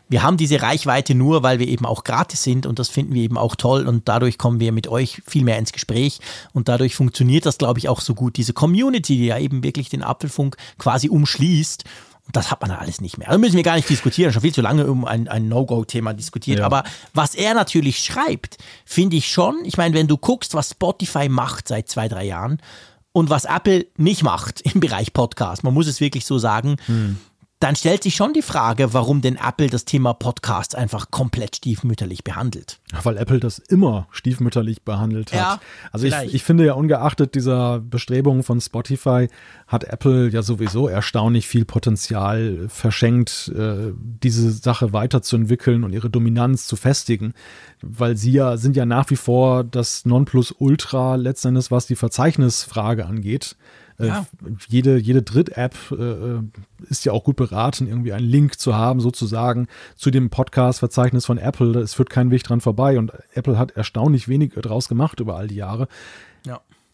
wir 0.09 0.23
haben 0.23 0.37
diese 0.37 0.61
Reichweite 0.61 1.13
nur, 1.13 1.43
weil 1.43 1.59
wir 1.59 1.67
eben 1.67 1.85
auch 1.85 2.03
gratis 2.03 2.43
sind 2.43 2.65
und 2.65 2.79
das 2.79 2.89
finden 2.89 3.13
wir 3.13 3.23
eben 3.23 3.37
auch 3.37 3.55
toll 3.55 3.87
und 3.87 4.07
dadurch 4.07 4.37
kommen 4.37 4.59
wir 4.59 4.71
mit 4.71 4.87
euch 4.87 5.21
viel 5.27 5.43
mehr 5.43 5.59
ins 5.59 5.73
Gespräch 5.73 6.19
und 6.53 6.67
dadurch 6.67 6.95
funktioniert 6.95 7.45
das, 7.45 7.57
glaube 7.57 7.79
ich, 7.79 7.89
auch 7.89 8.01
so 8.01 8.15
gut. 8.15 8.37
Diese 8.37 8.53
Community, 8.53 9.17
die 9.17 9.25
ja 9.27 9.37
eben 9.37 9.63
wirklich 9.63 9.89
den 9.89 10.03
Apfelfunk 10.03 10.57
quasi 10.77 11.09
umschließt 11.09 11.83
und 12.27 12.35
das 12.35 12.49
hat 12.49 12.61
man 12.61 12.71
da 12.71 12.77
alles 12.77 13.01
nicht 13.01 13.17
mehr. 13.17 13.29
Da 13.29 13.37
müssen 13.37 13.55
wir 13.55 13.63
gar 13.63 13.75
nicht 13.75 13.89
diskutieren, 13.89 14.33
schon 14.33 14.41
viel 14.41 14.53
zu 14.53 14.61
lange 14.61 14.87
um 14.87 15.05
ein, 15.05 15.27
ein 15.27 15.47
No-Go-Thema 15.47 16.13
diskutiert. 16.13 16.59
Ja. 16.59 16.65
Aber 16.65 16.83
was 17.13 17.35
er 17.35 17.53
natürlich 17.53 17.99
schreibt, 17.99 18.57
finde 18.83 19.17
ich 19.17 19.31
schon. 19.31 19.63
Ich 19.63 19.77
meine, 19.77 19.93
wenn 19.93 20.07
du 20.07 20.17
guckst, 20.17 20.55
was 20.55 20.71
Spotify 20.71 21.29
macht 21.29 21.67
seit 21.67 21.87
zwei, 21.87 22.07
drei 22.07 22.25
Jahren 22.25 22.59
und 23.15 23.29
was 23.29 23.45
Apple 23.45 23.87
nicht 23.95 24.23
macht 24.23 24.59
im 24.59 24.81
Bereich 24.81 25.13
Podcast, 25.13 25.63
man 25.63 25.73
muss 25.73 25.87
es 25.87 26.01
wirklich 26.01 26.25
so 26.25 26.37
sagen, 26.37 26.75
dann 27.59 27.77
stellt 27.77 28.03
sich 28.03 28.15
schon 28.15 28.33
die 28.33 28.41
Frage, 28.41 28.93
warum 28.93 29.21
denn 29.21 29.37
Apple 29.37 29.69
das 29.69 29.85
Thema 29.85 30.13
Podcast 30.13 30.75
einfach 30.75 31.09
komplett 31.09 31.55
stiefmütterlich 31.55 32.25
behandelt. 32.25 32.79
Weil 33.03 33.15
Apple 33.15 33.39
das 33.39 33.59
immer 33.59 34.07
stiefmütterlich 34.11 34.83
behandelt 34.83 35.31
hat. 35.31 35.39
Ja, 35.39 35.59
also 35.93 36.05
ich, 36.05 36.33
ich 36.33 36.43
finde 36.43 36.65
ja 36.65 36.73
ungeachtet 36.73 37.33
dieser 37.33 37.79
Bestrebungen 37.79 38.43
von 38.43 38.59
Spotify 38.59 39.29
hat 39.67 39.85
Apple 39.85 40.29
ja 40.29 40.41
sowieso 40.41 40.89
erstaunlich 40.89 41.47
viel 41.47 41.63
Potenzial 41.63 42.67
verschenkt, 42.67 43.51
äh, 43.55 43.93
diese 43.95 44.51
Sache 44.51 44.91
weiterzuentwickeln 44.91 45.85
und 45.85 45.93
ihre 45.93 46.09
Dominanz 46.09 46.67
zu 46.67 46.75
festigen. 46.75 47.33
Weil 47.81 48.17
sie 48.17 48.33
ja 48.33 48.57
sind 48.57 48.75
ja 48.75 48.85
nach 48.85 49.09
wie 49.09 49.15
vor 49.15 49.63
das 49.63 50.05
Nonplusultra 50.05 51.15
letztendlich, 51.15 51.71
was 51.71 51.87
die 51.87 51.95
Verzeichnisfrage 51.95 53.05
angeht. 53.05 53.55
Äh, 53.99 54.07
Ja. 54.07 54.25
Jede, 54.69 54.97
jede 54.97 55.21
Dritt-App 55.21 55.75
äh, 55.91 56.39
ist 56.89 57.05
ja 57.05 57.11
auch 57.11 57.23
gut 57.23 57.35
beraten, 57.35 57.87
irgendwie 57.87 58.13
einen 58.13 58.27
Link 58.27 58.59
zu 58.59 58.75
haben, 58.75 58.99
sozusagen, 58.99 59.67
zu 59.95 60.11
dem 60.11 60.29
Podcast-Verzeichnis 60.29 61.25
von 61.25 61.37
Apple. 61.37 61.79
Es 61.79 61.93
führt 61.93 62.09
kein 62.09 62.31
Weg 62.31 62.43
dran 62.43 62.61
vorbei 62.61 62.97
und 62.97 63.11
Apple 63.33 63.57
hat 63.57 63.71
erstaunlich 63.71 64.27
wenig 64.27 64.53
draus 64.53 64.87
gemacht 64.89 65.19
über 65.19 65.35
all 65.37 65.47
die 65.47 65.55
Jahre. 65.55 65.87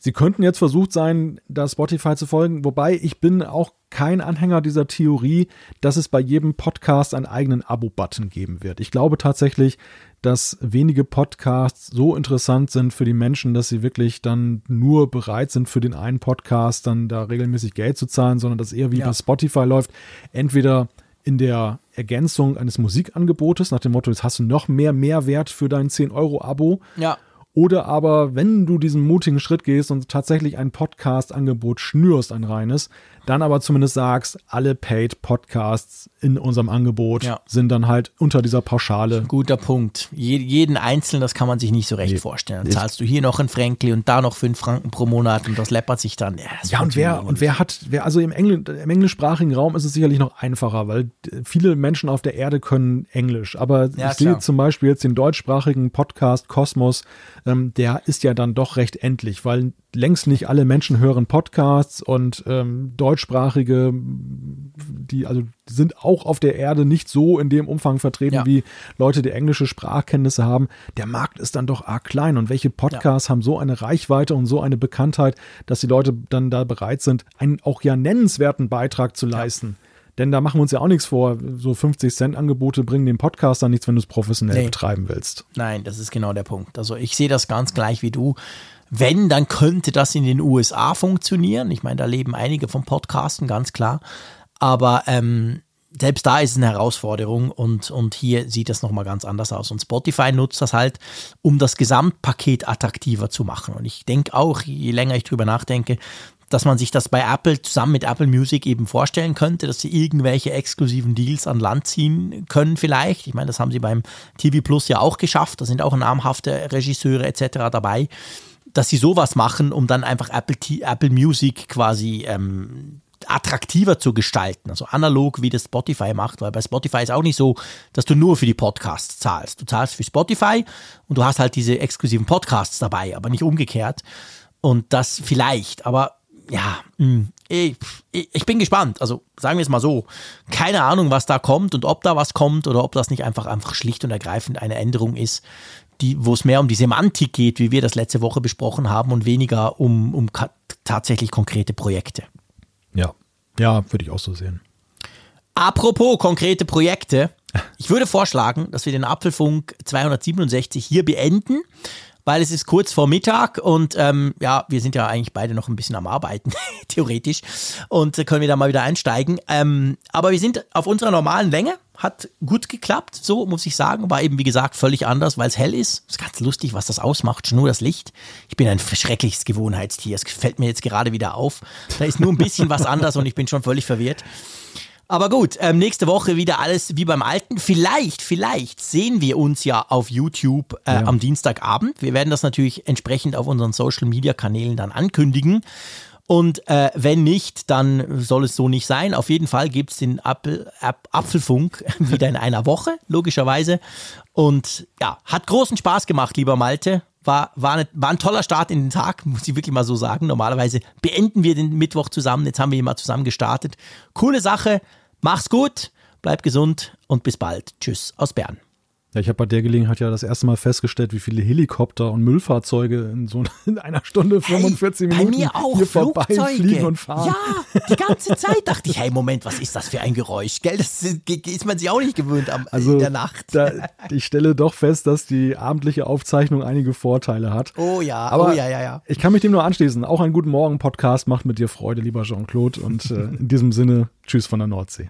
Sie 0.03 0.14
könnten 0.14 0.41
jetzt 0.41 0.57
versucht 0.57 0.91
sein, 0.91 1.40
da 1.48 1.68
Spotify 1.68 2.15
zu 2.15 2.26
folgen, 2.26 2.65
wobei 2.65 2.95
ich 2.95 3.19
bin 3.22 3.44
auch 3.44 3.73
kein 3.91 4.19
Anhänger 4.19 4.60
dieser 4.60 4.88
Theorie, 4.88 5.48
dass 5.80 5.95
es 5.95 6.07
bei 6.10 6.19
jedem 6.19 6.56
Podcast 6.56 7.14
einen 7.14 7.28
eigenen 7.28 7.61
Abo-Button 7.61 8.30
geben 8.30 8.64
wird. 8.64 8.80
Ich 8.80 8.90
glaube 8.90 9.19
tatsächlich, 9.19 9.78
dass 10.23 10.57
wenige 10.60 11.03
Podcasts 11.03 11.86
so 11.86 12.15
interessant 12.15 12.72
sind 12.72 12.94
für 12.95 13.06
die 13.06 13.14
Menschen, 13.14 13.53
dass 13.53 13.69
sie 13.69 13.84
wirklich 13.84 14.23
dann 14.23 14.64
nur 14.68 15.11
bereit 15.11 15.52
sind, 15.52 15.69
für 15.69 15.82
den 15.82 15.94
einen 15.94 16.18
Podcast 16.18 16.88
dann 16.88 17.07
da 17.07 17.22
regelmäßig 17.26 17.76
Geld 17.76 17.95
zu 17.95 18.07
zahlen, 18.07 18.40
sondern 18.40 18.57
dass 18.57 18.73
eher 18.73 18.91
wie 18.91 18.99
Ja. 18.99 19.06
bei 19.06 19.14
Spotify 19.14 19.65
läuft, 19.65 19.91
entweder 20.32 20.90
in 21.23 21.38
der 21.38 21.78
Ergänzung 21.94 22.57
eines 22.57 22.80
Musikangebotes, 22.80 23.69
nach 23.69 23.78
dem 23.80 23.91
Motto, 23.91 24.10
jetzt 24.10 24.23
hast 24.23 24.40
du 24.40 24.44
noch 24.44 24.68
mehr 24.68 24.94
Mehrwert 24.94 25.52
für 25.52 25.69
dein 25.69 25.90
10-Euro-Abo, 25.90 26.80
Ja. 26.95 27.19
Oder 27.53 27.86
aber, 27.86 28.34
wenn 28.34 28.65
du 28.65 28.78
diesen 28.78 29.02
mutigen 29.02 29.40
Schritt 29.40 29.64
gehst 29.64 29.91
und 29.91 30.07
tatsächlich 30.07 30.57
ein 30.57 30.72
Podcast-Angebot 30.72 31.82
schnürst, 31.82 32.32
ein 32.32 32.45
reines, 32.45 32.90
dann 33.26 33.41
aber 33.41 33.61
zumindest 33.61 33.93
sagst, 33.93 34.38
alle 34.48 34.76
Paid-Podcasts 34.76 36.10
in 36.22 36.38
unserem 36.38 36.69
Angebot 36.69 37.23
Ja. 37.23 37.39
sind 37.45 37.69
dann 37.69 37.88
halt 37.88 38.11
unter 38.19 38.41
dieser 38.41 38.61
Pauschale. 38.61 39.23
Guter 39.27 39.57
Punkt. 39.57 40.10
Je, 40.11 40.38
jeden 40.38 40.77
Einzelnen, 40.77 41.22
das 41.22 41.34
kann 41.34 41.48
man 41.48 41.60
sich 41.60 41.72
nicht 41.72 41.88
so 41.88 41.95
recht 41.95 42.14
Nee. 42.14 42.19
vorstellen. 42.19 42.64
Dann 42.64 42.72
zahlst 42.72 42.99
du 42.99 43.06
hier 43.06 43.22
noch 43.22 43.39
ein 43.39 43.48
Fränkli 43.49 43.93
und 43.93 44.07
da 44.10 44.22
noch 44.22 44.35
fünf 44.35 44.60
Franken 44.60 44.91
pro 44.91 45.06
Monat 45.06 45.48
und 45.48 45.57
das 45.57 45.69
läppert 45.69 45.99
sich 45.99 46.15
dann. 46.15 46.38
Ja, 46.38 46.45
Ja, 46.64 46.81
und 46.81 46.95
wer, 46.95 47.23
und 47.23 47.41
wer 47.41 47.60
hat, 47.60 47.80
wer, 47.89 48.06
also 48.06 48.19
im, 48.19 48.31
Engl 48.31 48.64
im 48.68 48.89
englischsprachigen 48.89 49.53
Raum 49.53 49.76
ist 49.76 49.85
es 49.85 49.93
sicherlich 49.93 50.19
noch 50.19 50.38
einfacher, 50.38 50.88
weil 50.88 51.11
viele 51.43 51.76
Menschen 51.76 52.10
auf 52.10 52.22
der 52.22 52.35
Erde 52.35 52.60
können 52.60 53.06
Englisch. 53.11 53.56
Aber 53.57 53.89
Ja, 53.95 54.11
ich 54.11 54.18
sehe 54.18 54.39
zum 54.39 54.57
Beispiel 54.57 54.89
jetzt 54.89 55.03
den 55.03 55.15
deutschsprachigen 55.15 55.91
Podcast 55.91 56.48
Kosmos, 56.48 57.03
ähm, 57.45 57.73
der 57.76 58.02
ist 58.06 58.23
ja 58.23 58.34
dann 58.34 58.53
doch 58.53 58.77
recht 58.77 58.98
endlich, 58.98 59.45
weil 59.45 59.73
längst 59.94 60.26
nicht 60.28 60.48
alle 60.48 60.64
Menschen 60.66 61.00
hören 61.00 61.26
Podcasts 61.26 62.02
und 62.02 62.44
ähm, 62.48 62.94
deutschsprachige, 62.96 63.92
die 63.94 65.26
also 65.28 65.44
sind 65.70 65.98
auch 65.98 66.26
auf 66.26 66.40
der 66.40 66.56
Erde 66.56 66.86
nicht 66.86 67.08
so 67.10 67.40
in 67.40 67.50
dem 67.50 67.68
Umfang 67.68 68.00
vertreten 68.00 68.36
Ja. 68.36 68.46
wie 68.46 68.64
Leute, 68.98 69.22
die 69.22 69.32
englische 69.32 69.68
Sprachkenntnisse 69.68 70.46
haben. 70.46 70.70
Der 70.98 71.06
Markt 71.08 71.40
ist 71.40 71.56
dann 71.56 71.68
doch 71.68 71.86
arg 71.86 72.06
klein 72.06 72.38
und 72.38 72.50
welche 72.50 72.70
Podcasts 72.70 73.30
haben 73.30 73.42
so 73.42 73.60
eine 73.60 73.82
Reichweite 73.82 74.34
und 74.36 74.46
so 74.46 74.62
eine 74.62 74.78
Bekanntheit, 74.78 75.36
dass 75.66 75.82
die 75.82 75.88
Leute 75.88 76.14
dann 76.30 76.50
da 76.50 76.64
bereit 76.64 77.02
sind, 77.02 77.26
einen 77.38 77.60
auch 77.64 77.82
ja 77.84 77.96
nennenswerten 77.96 78.70
Beitrag 78.70 79.18
zu 79.18 79.26
leisten. 79.26 79.76
Denn 80.18 80.30
da 80.32 80.42
machen 80.42 80.58
wir 80.58 80.64
uns 80.64 80.72
ja 80.72 80.80
auch 80.80 80.88
nichts 80.88 81.06
vor. 81.06 81.38
So 81.58 81.74
50 81.74 82.14
Cent 82.14 82.36
Angebote 82.36 82.84
bringen 82.84 83.06
dem 83.06 83.18
Podcast 83.18 83.64
dann 83.64 83.72
nichts, 83.72 83.88
wenn 83.88 83.96
du 83.96 84.00
es 84.00 84.06
professionell 84.06 84.58
Nee. 84.58 84.66
betreiben 84.66 85.08
willst. 85.08 85.46
Nein, 85.56 85.84
das 85.84 86.00
ist 86.00 86.12
genau 86.12 86.34
der 86.34 86.44
Punkt. 86.44 86.78
Also 86.78 86.96
ich 86.98 87.16
sehe 87.16 87.30
das 87.30 87.48
ganz 87.48 87.74
gleich 87.74 88.02
wie 88.02 88.12
du. 88.12 88.36
Wenn, 88.94 89.30
dann 89.30 89.48
könnte 89.48 89.94
das 89.94 90.14
in 90.16 90.26
den 90.26 90.42
USA 90.42 90.94
funktionieren. 90.94 91.72
Ich 91.72 91.82
meine, 91.82 91.96
da 91.96 92.06
leben 92.06 92.36
einige 92.36 92.68
vom 92.68 92.84
Podcasten, 92.84 93.48
ganz 93.48 93.72
klar. 93.72 94.02
Aber 94.60 95.04
ähm, 95.08 95.62
selbst 95.98 96.26
da 96.26 96.40
ist 96.40 96.52
es 96.52 96.58
eine 96.58 96.68
Herausforderung 96.68 97.52
und, 97.52 97.90
und 97.90 98.14
hier 98.14 98.50
sieht 98.50 98.68
das 98.68 98.82
nochmal 98.82 99.06
ganz 99.06 99.24
anders 99.24 99.54
aus. 99.54 99.72
Und 99.72 99.82
Spotify 99.82 100.34
nutzt 100.34 100.62
das 100.62 100.74
halt, 100.74 101.00
um 101.42 101.58
das 101.58 101.78
Gesamtpaket 101.78 102.68
attraktiver 102.68 103.30
zu 103.30 103.46
machen. 103.46 103.74
Und 103.76 103.86
ich 103.86 104.04
denke 104.04 104.34
auch, 104.34 104.62
je 104.62 104.92
länger 104.92 105.16
ich 105.16 105.24
drüber 105.24 105.46
nachdenke, 105.46 105.98
dass 106.50 106.66
man 106.66 106.78
sich 106.78 106.92
das 106.92 107.08
bei 107.08 107.22
Apple 107.22 107.62
zusammen 107.62 107.94
mit 107.94 108.04
Apple 108.04 108.28
Music 108.28 108.66
eben 108.66 108.88
vorstellen 108.88 109.36
könnte, 109.36 109.68
dass 109.68 109.80
sie 109.80 109.90
irgendwelche 109.90 110.52
exklusiven 110.52 111.16
Deals 111.16 111.48
an 111.48 111.62
Land 111.62 111.88
ziehen 111.88 112.46
können 112.50 112.76
vielleicht. 112.76 113.28
Ich 113.28 113.34
meine, 113.34 113.48
das 113.48 113.62
haben 113.62 113.72
sie 113.72 113.80
beim 113.80 114.04
TV 114.38 114.62
Plus 114.62 114.90
ja 114.90 115.00
auch 115.00 115.18
geschafft. 115.18 115.62
Da 115.62 115.66
sind 115.66 115.82
auch 115.82 115.96
namhafte 115.96 116.72
Regisseure 116.74 117.26
etc. 117.26 117.70
dabei, 117.72 118.10
dass 118.73 118.89
sie 118.89 118.98
sowas 118.98 119.35
machen, 119.35 119.72
um 119.72 119.88
dann 119.88 120.03
einfach 120.03 120.30
Apple, 120.30 120.56
Apple 120.81 121.10
Music 121.10 121.68
quasi 121.68 122.26
ähm, 122.27 123.02
attraktiver 123.27 123.99
zu 123.99 124.14
gestalten, 124.14 124.69
also 124.69 124.85
analog 124.85 125.41
wie 125.41 125.49
das 125.49 125.65
Spotify 125.65 126.14
macht, 126.14 126.41
weil 126.41 126.52
bei 126.52 126.61
Spotify 126.61 127.03
ist 127.03 127.11
auch 127.11 127.23
nicht 127.23 127.35
so, 127.35 127.56
dass 127.93 128.06
du 128.06 128.15
nur 128.15 128.38
für 128.38 128.45
die 128.45 128.53
Podcasts 128.53 129.19
zahlst. 129.19 129.61
Du 129.61 129.65
zahlst 129.65 129.95
für 129.95 130.03
Spotify 130.03 130.65
und 131.07 131.18
du 131.18 131.23
hast 131.23 131.39
halt 131.39 131.56
diese 131.56 131.80
exklusiven 131.80 132.26
Podcasts 132.26 132.80
dabei, 132.80 133.15
aber 133.15 133.30
nicht 133.30 133.43
umgekehrt. 133.43 134.02
Und 134.61 134.93
das 134.93 135.22
vielleicht, 135.23 135.85
aber 135.85 136.18
ja, 136.49 136.80
ich, 137.48 137.77
ich 138.11 138.30
ich 138.34 138.45
bin 138.45 138.60
gespannt. 138.60 139.02
Also 139.02 139.23
sagen 139.39 139.57
wir 139.57 139.64
es 139.64 139.69
mal 139.69 139.80
so, 139.80 140.06
keine 140.52 140.84
Ahnung, 140.84 141.10
was 141.10 141.26
da 141.26 141.39
kommt 141.39 141.73
und 141.76 141.85
ob 141.85 142.03
da 142.03 142.15
was 142.15 142.34
kommt 142.34 142.68
oder 142.68 142.84
ob 142.84 142.91
das 142.91 143.10
nicht 143.10 143.23
einfach 143.23 143.45
einfach 143.45 143.73
schlicht 143.73 144.03
und 144.03 144.11
ergreifend 144.11 144.61
eine 144.61 144.76
Änderung 144.76 145.15
ist, 145.15 145.43
die, 146.02 146.15
wo 146.19 146.34
es 146.34 146.45
mehr 146.45 146.60
um 146.60 146.68
die 146.68 146.76
Semantik 146.76 147.34
geht, 147.34 147.60
wie 147.60 147.72
wir 147.72 147.82
das 147.82 147.95
letzte 147.95 148.22
Woche 148.22 148.41
besprochen 148.41 148.90
haben 148.90 149.11
und 149.11 149.26
weniger 149.26 149.80
um, 149.80 150.14
um 150.14 150.28
tatsächlich 150.84 151.32
konkrete 151.32 151.73
Projekte. 151.73 152.23
Ja. 152.94 153.14
Ja, 153.60 153.84
würde 153.91 154.06
ich 154.06 154.11
auch 154.11 154.19
so 154.19 154.34
sehen. 154.34 154.61
Apropos 155.53 156.18
konkrete 156.18 156.65
Projekte, 156.65 157.32
ich 157.78 157.90
würde 157.90 158.07
vorschlagen, 158.07 158.69
dass 158.72 158.86
wir 158.86 158.94
den 158.94 159.03
Apfelfunk 159.03 159.76
267 159.84 160.86
hier 160.86 161.03
beenden, 161.03 161.61
weil 162.23 162.41
es 162.41 162.52
ist 162.52 162.65
kurz 162.65 162.94
vor 162.94 163.07
Mittag 163.07 163.57
und 163.57 163.95
ähm, 163.98 164.34
ja, 164.40 164.65
wir 164.69 164.80
sind 164.80 164.95
ja 164.95 165.07
eigentlich 165.07 165.34
beide 165.34 165.53
noch 165.53 165.68
ein 165.68 165.76
bisschen 165.76 165.95
am 165.95 166.07
Arbeiten, 166.07 166.52
theoretisch, 166.88 167.41
und 167.90 168.18
äh, 168.18 168.23
können 168.23 168.41
wir 168.41 168.48
da 168.48 168.56
mal 168.56 168.69
wieder 168.69 168.84
einsteigen. 168.84 169.40
Ähm, 169.48 169.98
aber 170.11 170.32
wir 170.32 170.40
sind 170.40 170.65
auf 170.73 170.88
unserer 170.88 171.11
normalen 171.11 171.52
Länge, 171.52 171.78
hat 172.02 172.30
gut 172.45 172.68
geklappt, 172.68 173.15
so 173.15 173.45
muss 173.45 173.65
ich 173.65 173.76
sagen, 173.76 174.10
war 174.10 174.22
eben 174.23 174.40
wie 174.40 174.44
gesagt 174.44 174.76
völlig 174.76 175.06
anders, 175.06 175.38
weil 175.38 175.48
es 175.48 175.57
hell 175.57 175.73
ist. 175.76 176.03
Ist 176.10 176.18
ganz 176.18 176.40
lustig, 176.40 176.73
was 176.73 176.88
das 176.88 176.98
ausmacht, 176.99 177.52
nur 177.52 177.68
das 177.68 177.80
Licht. 177.82 178.11
Ich 178.49 178.57
bin 178.57 178.68
ein 178.68 178.80
schreckliches 178.80 179.45
Gewohnheitstier, 179.45 180.15
es 180.15 180.23
fällt 180.23 180.57
mir 180.60 180.65
jetzt 180.68 180.82
gerade 180.82 181.11
wieder 181.11 181.36
auf. 181.36 181.61
Da 181.99 182.06
ist 182.06 182.19
nur 182.19 182.32
ein 182.32 182.38
bisschen 182.38 182.69
was 182.69 182.86
anders 182.86 183.15
und 183.18 183.26
ich 183.26 183.36
bin 183.36 183.48
schon 183.48 183.61
völlig 183.61 183.86
verwirrt. 183.86 184.23
Aber 185.07 185.28
gut, 185.28 185.57
ähm, 185.60 185.78
nächste 185.78 186.07
Woche 186.07 186.38
wieder 186.38 186.60
alles 186.60 186.95
wie 186.95 187.03
beim 187.03 187.22
Alten. 187.22 187.57
Vielleicht, 187.60 188.22
vielleicht 188.22 188.80
sehen 188.80 189.19
wir 189.19 189.38
uns 189.38 189.65
ja 189.65 189.86
auf 189.90 190.10
YouTube 190.10 190.80
äh, 190.86 190.94
Ja. 190.94 191.03
am 191.06 191.19
Dienstagabend. 191.19 192.02
Wir 192.02 192.14
werden 192.14 192.30
das 192.30 192.44
natürlich 192.44 192.88
entsprechend 192.88 193.36
auf 193.36 193.45
unseren 193.45 193.73
Social 193.73 194.07
Media 194.07 194.34
Kanälen 194.34 194.78
dann 194.78 194.94
ankündigen. 194.94 195.65
Und 196.32 196.66
äh, 196.70 196.91
wenn 196.95 197.26
nicht, 197.26 197.70
dann 197.70 198.22
soll 198.22 198.45
es 198.45 198.56
so 198.56 198.70
nicht 198.70 198.86
sein. 198.86 199.14
Auf 199.14 199.30
jeden 199.30 199.48
Fall 199.48 199.68
gibt 199.68 199.91
es 199.91 199.98
den 199.98 200.22
Apfel, 200.22 200.72
Ap 200.80 201.10
Apfelfunk 201.12 201.84
wieder 201.99 202.30
in 202.30 202.38
einer 202.38 202.66
Woche, 202.66 202.98
logischerweise. 203.10 203.82
Und 204.32 204.88
ja, 205.02 205.18
hat 205.26 205.45
großen 205.45 205.76
Spaß 205.76 206.06
gemacht, 206.06 206.38
lieber 206.38 206.56
Malte. 206.56 207.02
War, 207.22 207.52
war, 207.58 207.74
eine, 207.74 207.88
war 207.91 208.12
ein 208.12 208.18
toller 208.18 208.44
Start 208.44 208.72
in 208.72 208.84
den 208.84 208.90
Tag, 208.91 209.26
muss 209.26 209.45
ich 209.45 209.58
wirklich 209.58 209.74
mal 209.74 209.84
so 209.84 209.98
sagen. 209.98 210.26
Normalerweise 210.28 210.80
beenden 211.02 211.44
wir 211.44 211.53
den 211.53 211.74
Mittwoch 211.74 212.08
zusammen. 212.08 212.45
Jetzt 212.45 212.62
haben 212.62 212.72
wir 212.72 212.80
ihn 212.80 212.86
mal 212.86 212.95
zusammen 212.95 213.26
gestartet. 213.26 213.76
Coole 214.14 214.40
Sache. 214.40 214.80
Mach's 215.20 215.49
gut. 215.49 215.91
bleib 216.22 216.44
gesund 216.44 216.95
und 217.08 217.24
bis 217.24 217.36
bald. 217.36 217.78
Tschüss 217.82 218.14
aus 218.16 218.32
Bern. 218.32 218.58
Ja, 219.14 219.20
ich 219.20 219.28
habe 219.28 219.36
bei 219.36 219.46
der 219.46 219.62
Gelegenheit 219.62 220.00
ja 220.00 220.10
das 220.10 220.24
erste 220.24 220.46
Mal 220.46 220.56
festgestellt, 220.56 221.12
wie 221.12 221.20
viele 221.20 221.42
Helikopter 221.42 222.14
und 222.14 222.24
Müllfahrzeuge 222.24 223.10
in 223.12 223.28
so 223.28 223.44
in 223.66 223.78
einer 223.78 224.00
Stunde 224.06 224.40
45 224.40 225.10
hey, 225.10 225.26
Minuten 225.26 225.32
bei 225.32 225.38
mir 225.38 225.56
auch 225.56 225.78
hier 225.78 225.86
Flugzeuge. 225.86 226.36
vorbeifliegen 226.36 226.86
und 226.86 226.96
fahren. 226.96 227.28
Ja, 227.28 227.82
die 227.90 227.96
ganze 227.98 228.38
Zeit 228.38 228.66
dachte 228.66 228.90
ich, 228.90 228.98
hey, 228.98 229.12
Moment, 229.12 229.44
was 229.44 229.60
ist 229.60 229.76
das 229.76 229.90
für 229.90 230.00
ein 230.00 230.14
Geräusch? 230.14 230.62
Gell, 230.62 230.78
das 230.78 231.04
ist 231.04 231.66
man 231.66 231.78
sich 231.78 231.90
auch 231.90 232.00
nicht 232.00 232.16
gewöhnt 232.16 232.50
am, 232.50 232.70
also, 232.72 232.94
in 232.94 233.00
der 233.00 233.10
Nacht. 233.10 233.54
Da, 233.54 233.72
ich 234.10 234.24
stelle 234.24 234.56
doch 234.56 234.74
fest, 234.74 235.08
dass 235.08 235.26
die 235.26 235.58
abendliche 235.58 236.08
Aufzeichnung 236.08 236.64
einige 236.64 236.94
Vorteile 236.94 237.54
hat. 237.54 237.74
Oh 237.76 238.00
ja, 238.00 238.30
Aber 238.30 238.50
oh 238.50 238.52
ja, 238.52 238.70
ja, 238.70 238.82
ja. 238.82 239.02
Ich 239.08 239.20
kann 239.20 239.34
mich 239.34 239.42
dem 239.42 239.52
nur 239.52 239.66
anschließen. 239.66 240.06
Auch 240.06 240.22
ein 240.22 240.32
Guten 240.32 240.50
Morgen 240.50 240.80
Podcast 240.80 241.28
macht 241.28 241.46
mit 241.46 241.60
dir 241.60 241.68
Freude, 241.68 242.02
lieber 242.02 242.24
Jean-Claude. 242.24 242.80
Und 242.80 243.12
äh, 243.12 243.24
in 243.24 243.50
diesem 243.50 243.74
Sinne, 243.74 244.10
tschüss 244.26 244.48
von 244.48 244.60
der 244.60 244.70
Nordsee. 244.70 245.10